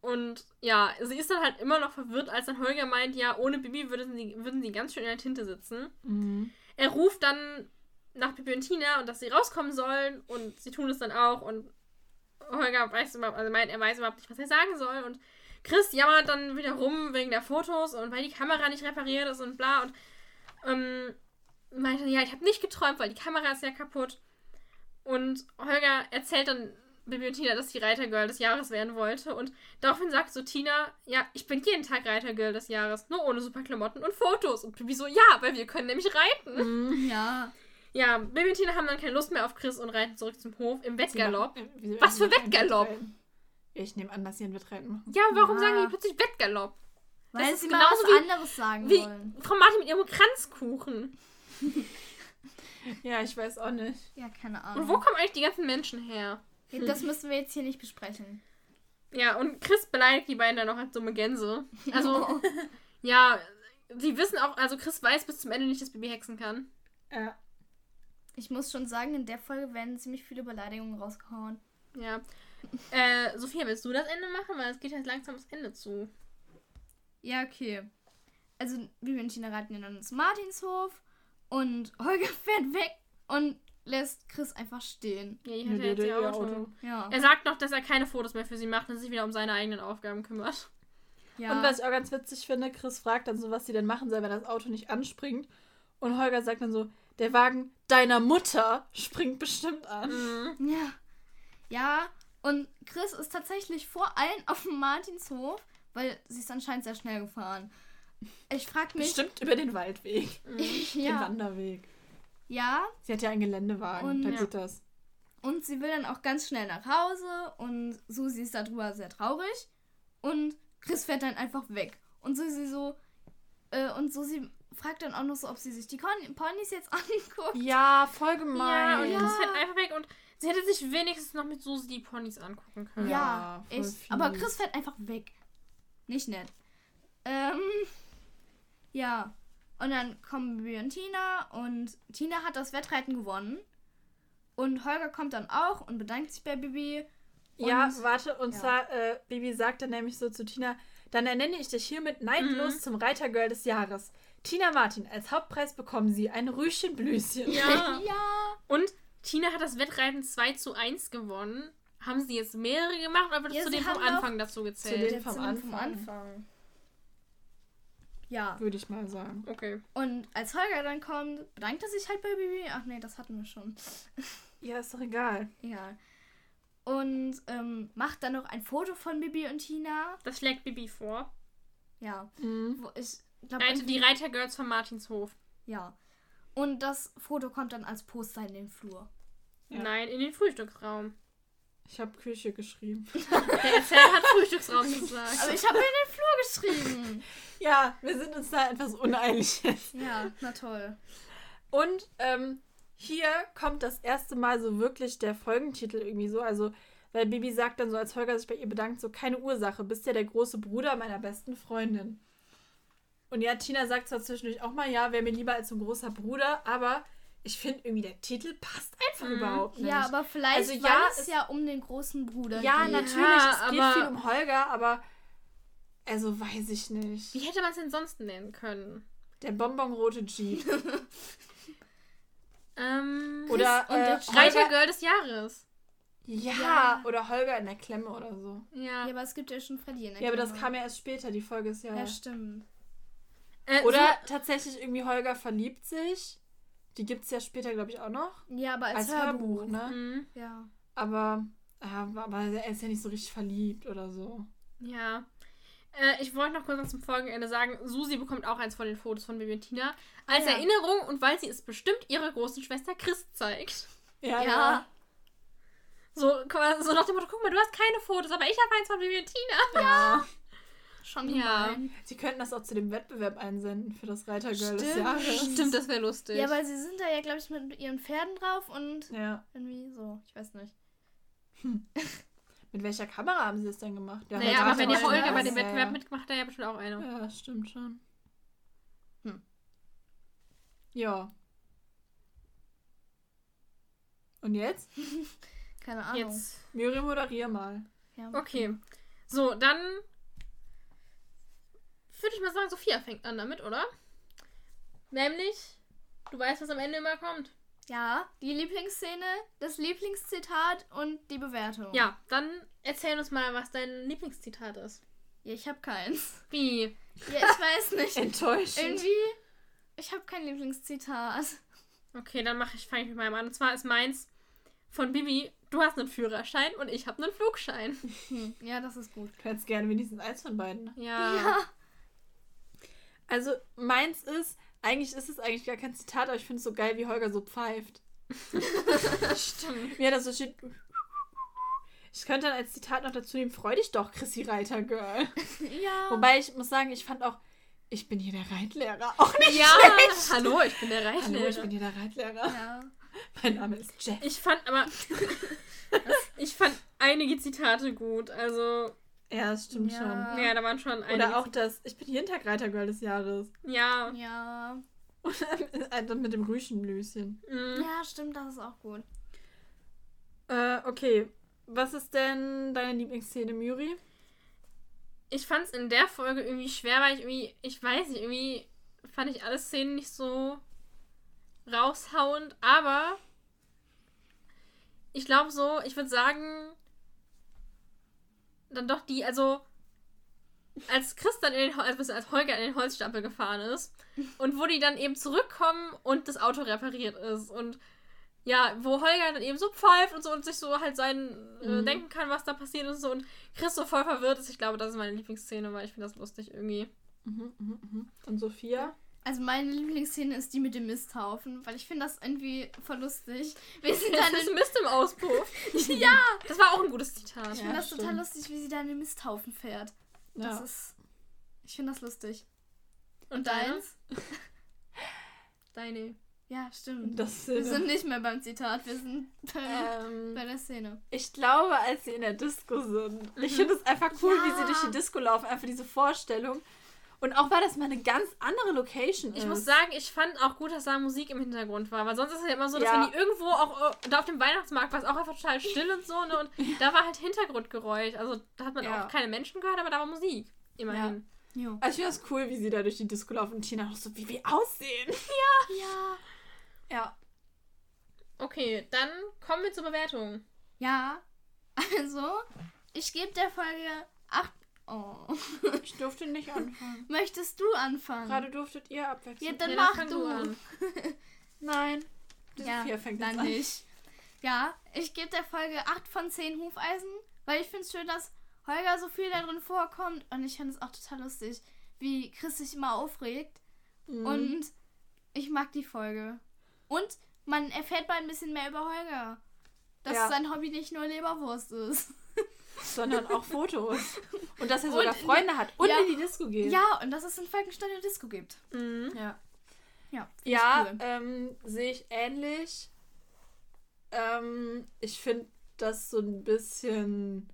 [0.00, 3.58] Und ja, sie ist dann halt immer noch verwirrt, als dann Holger meint, ja, ohne
[3.58, 5.90] Bibi würden sie, würden sie ganz schön in der Tinte sitzen.
[6.02, 6.50] Mhm.
[6.76, 7.68] Er ruft dann
[8.14, 11.42] nach Bibi und Tina und dass sie rauskommen sollen und sie tun es dann auch
[11.42, 11.70] und
[12.50, 15.18] Holger weiß überhaupt, also meint, er weiß überhaupt nicht, was er sagen soll und
[15.62, 19.40] Chris jammert dann wieder rum wegen der Fotos und weil die Kamera nicht repariert ist
[19.40, 19.92] und bla und
[20.64, 21.14] ähm,
[21.70, 24.20] meinte, ja, ich habe nicht geträumt, weil die Kamera ist ja kaputt
[25.08, 26.72] und Holger erzählt dann
[27.06, 29.34] Bibi und Tina, dass sie Reitergirl des Jahres werden wollte.
[29.34, 33.40] Und daraufhin sagt so Tina, ja, ich bin jeden Tag Reitergirl des Jahres, nur ohne
[33.40, 34.62] super Klamotten und Fotos.
[34.64, 37.08] Und Bibi so, ja, weil wir können nämlich reiten.
[37.08, 37.50] Ja.
[37.94, 40.56] Ja, Bibi und Tina haben dann keine Lust mehr auf Chris und reiten zurück zum
[40.58, 41.56] Hof im Wettgalopp.
[41.56, 42.90] Machen- Was für Wettgalopp?
[43.72, 45.10] Ich nehme an, dass sie ein Wettreiten machen.
[45.14, 45.62] Ja, warum Ja.
[45.62, 46.74] sagen die plötzlich Wettgalopp?
[47.32, 49.34] Weil ist sie mal genauso was anderes sagen Wie wollen.
[49.40, 51.18] Frau Martin mit ihrem Kranzkuchen.
[53.02, 53.98] Ja, ich weiß auch nicht.
[54.14, 54.82] Ja, keine Ahnung.
[54.82, 56.42] Und wo kommen eigentlich die ganzen Menschen her?
[56.86, 58.42] Das müssen wir jetzt hier nicht besprechen.
[59.10, 61.64] Ja, und Chris beleidigt die beiden dann noch als dumme Gänse.
[61.92, 62.40] Also,
[63.02, 63.38] ja,
[63.96, 66.70] sie wissen auch, also Chris weiß bis zum Ende nicht, dass Bibi hexen kann.
[67.10, 67.36] Ja.
[68.36, 71.58] Ich muss schon sagen, in der Folge werden ziemlich viele Beleidigungen rausgehauen.
[71.96, 72.20] Ja.
[72.90, 74.58] Äh, Sophia, willst du das Ende machen?
[74.58, 76.08] Weil es geht jetzt langsam das Ende zu.
[77.22, 77.82] Ja, okay.
[78.58, 81.02] Also, Bibi und Tina reiten dann ins Martinshof
[81.48, 82.92] und Holger fährt weg
[83.26, 85.38] und lässt Chris einfach stehen.
[85.46, 86.44] Ja, die hat ja jetzt ihr Auto.
[86.44, 86.66] Auto.
[86.82, 87.08] Ja.
[87.10, 89.32] Er sagt noch, dass er keine Fotos mehr für sie macht und sich wieder um
[89.32, 90.70] seine eigenen Aufgaben kümmert.
[91.38, 91.52] ja.
[91.52, 94.10] Und was ich auch ganz witzig finde, Chris fragt dann so, was sie denn machen
[94.10, 95.48] soll, wenn das Auto nicht anspringt.
[96.00, 96.88] Und Holger sagt dann so,
[97.18, 100.10] der Wagen deiner Mutter springt bestimmt an.
[100.10, 100.68] Mhm.
[100.68, 100.92] Ja.
[101.70, 102.08] Ja,
[102.42, 105.60] und Chris ist tatsächlich vor allen auf dem Martinshof,
[105.92, 107.70] weil sie ist anscheinend sehr schnell gefahren.
[108.52, 109.06] Ich frag mich.
[109.14, 110.40] Bestimmt über den Waldweg,
[110.94, 111.20] den ja.
[111.20, 111.88] Wanderweg.
[112.48, 114.40] Ja, Sie hat ja einen Geländewagen, Und- da Ja.
[114.40, 114.82] geht das.
[115.42, 119.68] und sie will dann auch ganz schnell nach Hause und Susi ist darüber sehr traurig.
[120.20, 121.98] Und Chris fährt dann einfach weg.
[122.22, 122.96] Und Susi so.
[123.70, 126.90] Äh, und Susi fragt dann auch noch so, ob sie sich die Con Ponys jetzt
[126.92, 127.54] anguckt.
[127.56, 129.00] Ja, voll Ja, gemein.
[129.02, 129.18] und Ja.
[129.20, 130.08] Chris fährt einfach weg und
[130.38, 133.08] sie hätte sich wenigstens noch mit Susi die Ponys angucken können.
[133.10, 134.10] Ja, Ja, voll echt.
[134.10, 135.30] Aber Chris fährt einfach weg.
[136.08, 136.48] Nicht nett.
[137.24, 137.60] Ähm,
[138.92, 139.34] ja.
[139.80, 143.58] Und dann kommen Bibi und Tina und Tina hat das Wettreiten gewonnen.
[144.56, 147.04] Und Holger kommt dann auch und bedankt sich bei Bibi.
[147.58, 148.60] Ja, Und- warte, und ja.
[148.60, 150.76] zwar, äh, Bibi sagt dann nämlich so zu Tina,
[151.12, 152.80] dann ernenne ich dich hiermit neidlos Mhm.
[152.80, 154.10] zum Reitergirl des Jahres.
[154.42, 157.50] Tina Martin, als Hauptpreis bekommen sie ein Rüschenblüschen.
[157.50, 158.00] Ja.
[158.04, 158.14] ja.
[158.66, 158.84] Und
[159.22, 161.70] Tina hat das Wettreiten 2 zu 1 gewonnen.
[162.00, 164.64] Haben sie jetzt mehrere gemacht oder wird es Ja, zu dem vom Anfang dazu Zu
[164.64, 165.10] gezählt?
[165.12, 165.42] dem- vom Zum-
[165.74, 166.46] Anfang.
[168.30, 168.58] Ja.
[168.60, 169.44] Würde ich mal sagen.
[169.46, 169.80] Okay.
[169.94, 172.64] Und als Holger dann kommt, bedankt er sich halt bei Bibi.
[172.70, 173.74] Ach nee, das hatten wir schon.
[174.60, 175.48] Ja, ist doch egal.
[175.62, 175.96] Ja.
[176.82, 180.18] Und ähm, macht dann noch ein Foto von Bibi und Tina.
[180.24, 181.32] Das schlägt Bibi vor.
[182.00, 182.28] Ja.
[182.40, 182.76] Mhm.
[182.80, 185.36] Wo ich glaube, Reite, die Reitergirls von Martinshof.
[185.66, 185.96] Ja.
[186.54, 189.08] Und das Foto kommt dann als Poster in den Flur.
[189.68, 189.80] Ja.
[189.80, 191.14] Nein, in den Frühstücksraum.
[191.90, 193.06] Ich habe Küche geschrieben.
[193.14, 195.38] Der Erzähler hat Frühstücksraum gesagt.
[195.42, 197.24] Aber ich habe in den Flur geschrieben.
[197.60, 199.94] Ja, wir sind uns da etwas uneinig jetzt.
[199.94, 200.96] Ja, na toll.
[201.70, 202.60] Und ähm,
[202.94, 206.40] hier kommt das erste Mal so wirklich der Folgentitel irgendwie so.
[206.40, 206.72] Also,
[207.12, 210.06] weil Bibi sagt dann so, als Holger sich bei ihr bedankt, so keine Ursache, bist
[210.06, 212.20] ja der große Bruder meiner besten Freundin.
[213.30, 215.80] Und ja, Tina sagt zwar zwischendurch auch mal, ja, wäre mir lieber als so ein
[215.80, 217.04] großer Bruder, aber
[217.44, 219.32] ich finde irgendwie, der Titel passt einfach Mhm.
[219.36, 219.88] überhaupt nicht.
[219.88, 222.92] Ja, aber vielleicht, Also weil ja, es es- ja um den großen Bruder ja, geht.
[222.92, 225.02] natürlich, Ja, es geht aber- viel um Holger, aber
[226.06, 227.34] also weiß ich nicht.
[227.34, 229.06] Wie hätte man es denn sonst nennen können?
[229.42, 230.64] Der bonbonrote Jeep.
[232.76, 235.66] Ähm, Oder und der äh, Holger, Reitergirl des Jahres.
[236.26, 237.02] ja, Ja.
[237.04, 238.60] oder Holger in der Klemme oder so.
[238.72, 239.04] Ja.
[239.06, 240.98] Ja, aber es gibt ja schon Freddy in der Ja, aber das kam ja erst
[240.98, 241.94] später, die Folge ist ja.
[241.96, 242.64] Ja, stimmt.
[243.66, 246.38] Äh, Oder tatsächlich irgendwie Holger verliebt sich.
[246.98, 248.32] Die gibt es ja später, glaube ich, auch noch.
[248.48, 249.60] Ja, aber als, Als, Hörbuch.
[249.60, 249.90] Hörbuch, so, ne?
[249.94, 250.26] Mhm.
[250.34, 250.68] Ja.
[250.96, 251.46] Aber,
[251.82, 254.44] ja, aber er ist ja nicht so richtig verliebt oder so.
[254.80, 255.24] Ja.
[255.92, 257.78] Äh, ich wollte noch kurz was zum Folgenende sagen.
[257.84, 259.94] Susi bekommt auch eins von den Fotos von Bibi und Tina.
[260.26, 260.56] Als Ah, ja.
[260.56, 263.88] Erinnerung und weil sie es bestimmt ihrer großen Schwester Chris zeigt.
[264.20, 264.86] Ja, Ja.
[266.14, 268.74] So, quasi- so nach dem Motto, guck mal, du hast keine Fotos, aber ich habe
[268.76, 269.82] eins von Bibi und Tina.
[269.82, 270.26] ja.
[271.08, 271.68] Schon Ja.
[271.68, 271.90] gemein.
[272.04, 275.06] Sie könnten das auch zu dem Wettbewerb einsenden für das Reitergirl des Stimmt.
[275.06, 275.52] Jahres.
[275.54, 276.36] Stimmt, das wäre lustig.
[276.36, 279.42] Ja, weil sie sind da ja, glaube ich, mit ihren Pferden drauf und Ja.
[279.54, 280.20] irgendwie so.
[280.26, 280.74] Ich weiß nicht.
[282.72, 284.26] Mit welcher Kamera haben sie das denn gemacht?
[284.28, 285.90] Ja, naja, aber wenn Reitergirl, Holger bei dem Wettbewerb ja.
[285.90, 287.00] mitmacht, hat ja bestimmt auch eine.
[287.00, 288.00] Ja, stimmt schon.
[289.24, 289.40] Hm.
[290.92, 291.34] Ja.
[294.42, 294.90] Und jetzt?
[295.80, 296.30] Keine Ahnung.
[296.30, 296.58] Jetzt.
[296.74, 297.82] Miriam, moderier mal.
[298.16, 298.30] Ja.
[298.34, 298.74] Okay.
[299.26, 299.78] So, dann
[302.22, 303.84] würde ich mal sagen, Sophia fängt an damit, oder?
[305.10, 305.78] Nämlich,
[306.30, 307.50] du weißt, was am Ende immer kommt.
[307.88, 309.24] Ja, die Lieblingsszene,
[309.60, 311.92] das Lieblingszitat und die Bewertung.
[311.94, 312.50] Ja, dann
[312.82, 315.02] erzähl uns mal, was dein Lieblingszitat ist.
[315.44, 316.34] Ja, ich habe keins.
[316.50, 316.96] Wie?
[317.32, 318.16] Ja, ich weiß nicht.
[318.18, 318.86] Enttäuschend.
[318.86, 319.40] Irgendwie,
[319.96, 321.46] ich habe kein Lieblingszitat.
[322.14, 323.46] Okay, dann mache ich, fange ich mit meinem an.
[323.46, 324.28] Und zwar ist meins
[324.90, 327.96] von Bibi, du hast einen Führerschein und ich habe einen Flugschein.
[328.28, 329.30] Hm, ja, das ist gut.
[329.38, 330.92] Du hättest gerne wenigstens eins von beiden.
[330.96, 331.36] Ja.
[331.36, 331.58] Ja.
[333.28, 336.72] Also meins ist, eigentlich ist es eigentlich gar kein Zitat, aber ich finde es so
[336.72, 338.00] geil, wie Holger so pfeift.
[339.36, 339.98] Stimmt.
[339.98, 340.56] Mir das so steht.
[342.12, 345.28] Ich könnte dann als Zitat noch dazu nehmen, freu dich doch, Chrissy Reiter Girl.
[345.82, 346.10] Ja.
[346.10, 347.38] Wobei ich muss sagen, ich fand auch,
[347.90, 349.14] ich bin hier der Reitlehrer.
[349.18, 350.32] Auch nicht Ja, schlecht.
[350.32, 351.60] hallo, ich bin der Hallo, ich Reitlehrer.
[351.62, 352.46] bin hier der Reitlehrer.
[352.46, 352.80] ja.
[353.42, 354.18] Mein Name ist Jeff.
[354.22, 354.86] Ich fand aber.
[356.36, 358.30] ich fand einige Zitate gut.
[358.30, 358.94] Also,
[359.32, 359.98] Ja, das stimmt Ja.
[359.98, 360.42] schon.
[360.44, 361.14] ja, da waren schon einige.
[361.14, 363.50] Oder auch das, ich bin jeden Tag Reitergirl des Jahres.
[363.64, 364.10] Ja.
[364.14, 364.82] Ja.
[365.22, 367.42] Und dann mit dem Rüschenblüschen.
[367.48, 367.80] mm.
[367.82, 369.02] Ja, stimmt, das ist auch gut.
[370.48, 371.28] Äh, okay.
[371.66, 373.96] Was ist denn deine Lieblingsszene, Muri?
[375.28, 378.66] Ich fand es in der Folge irgendwie schwer, weil ich irgendwie, ich weiß nicht, irgendwie
[379.12, 380.58] fand ich alle Szenen nicht so
[381.70, 383.18] raushauend, aber
[385.12, 386.70] ich glaube so, ich würde sagen,
[388.70, 389.60] dann doch die, also
[390.92, 393.92] als Chris dann in den, also als Holger in den Holzstapel gefahren ist
[394.38, 397.78] und wo die dann eben zurückkommen und das Auto repariert ist und
[398.44, 401.68] ja, wo Holger dann eben so pfeift und so und sich so halt sein äh,
[401.68, 401.84] Mhm.
[401.86, 403.24] denken kann, was da passiert ist und so und
[403.56, 404.48] Chris so voll verwirrt ist.
[404.48, 406.88] Ich glaube, das ist meine Lieblingsszene, weil ich finde das lustig irgendwie.
[407.24, 408.08] Mhm, mhm, mhm.
[408.26, 408.94] Und Sophia?
[409.24, 413.54] Also meine Lieblingsszene ist die mit dem Misthaufen, weil ich finde das irgendwie voll lustig.
[413.82, 415.52] Wie sie Das dann ist in, Mist im Auspuff.
[415.88, 417.48] ja, Das war auch ein gutes Zitat.
[417.52, 418.18] ich Ja, finde das total stimmt.
[418.20, 419.92] lustig, wie sie dann in den Misthaufen fährt.
[420.34, 420.64] Das Ja.
[420.64, 420.94] ist
[421.64, 422.46] ich finde das lustig.
[423.28, 423.96] Und deins?
[424.08, 424.22] deins?
[425.74, 426.14] Deine.
[426.48, 427.18] Ja, stimmt.
[427.18, 431.02] Das wir sind nicht mehr beim Zitat, wir sind bei, ähm, bei der Szene.
[431.10, 433.30] ich glaube, als sie in der Disco sind.
[433.36, 434.66] Ich finde es einfach cool, wie sie Ja.
[434.66, 435.44] durch die Disco laufen.
[435.44, 436.62] Einfach diese Vorstellung.
[437.20, 439.42] Und auch weil das mal eine ganz andere Location ist.
[439.42, 442.32] Ich muss sagen, ich fand auch gut, dass da Musik im Hintergrund war, weil sonst
[442.32, 443.02] ist es ja immer so, dass Ja.
[443.02, 445.90] wenn die irgendwo auch äh, da auf dem Weihnachtsmarkt war es auch einfach total still
[445.90, 446.38] und so, ne?
[446.38, 446.50] Und
[446.80, 448.14] da war halt Hintergrundgeräusch.
[448.14, 449.04] Also da hat man Ja.
[449.04, 450.46] auch keine Menschen gehört, aber da war Musik.
[450.76, 451.28] Immerhin.
[451.54, 451.76] Jo.
[451.80, 453.96] Also ich finde das cool, wie sie da durch die Disco laufen und Tina auch
[453.96, 455.12] so, wie wir aussehen.
[455.80, 456.96] Ja.
[456.96, 457.16] Ja.
[458.38, 459.08] Okay, dann
[459.44, 460.44] kommen wir zur Bewertung.
[460.78, 461.20] Ja.
[461.98, 462.22] Also,
[462.92, 464.50] ich gebe der Folge 8.
[464.90, 465.34] Oh.
[465.82, 467.04] Ich durfte nicht anfangen.
[467.08, 468.28] Möchtest du anfangen?
[468.28, 469.50] Gerade durftet ihr abwechseln.
[469.52, 470.24] Ja, dann Ja, mach du.
[470.26, 470.56] an.
[471.60, 472.04] Nein.
[472.56, 473.46] Ja, Sophia fängt dann an.
[473.46, 473.84] nicht.
[474.40, 477.08] Ja, ich gebe der Folge 8 von 10 Hufeisen,
[477.44, 478.32] weil ich finde es schön, dass
[478.66, 481.60] Holger so viel da drin vorkommt und ich finde es auch total lustig,
[481.98, 483.60] wie Chris sich immer aufregt
[484.06, 484.26] Mhm.
[484.26, 484.66] und
[485.34, 486.38] ich mag die Folge.
[486.88, 489.38] Und man erfährt mal ein bisschen mehr über Holger.
[490.04, 490.28] Dass Ja.
[490.28, 492.12] sein Hobby nicht nur Leberwurst ist.
[492.82, 494.20] sondern auch Fotos.
[494.60, 496.00] Und dass er sogar Und Freunde hat und ja.
[496.00, 496.72] in die Disco geht.
[496.72, 498.56] Ja, und dass es in Falkenstein eine Disco gibt.
[498.72, 499.12] Mhm.
[499.14, 499.38] Ja,
[500.10, 500.98] Ja, ja cool.
[501.00, 502.90] ähm, sehe ich ähnlich.
[504.10, 505.46] Ähm, ich finde
[505.76, 507.48] das so ein bisschen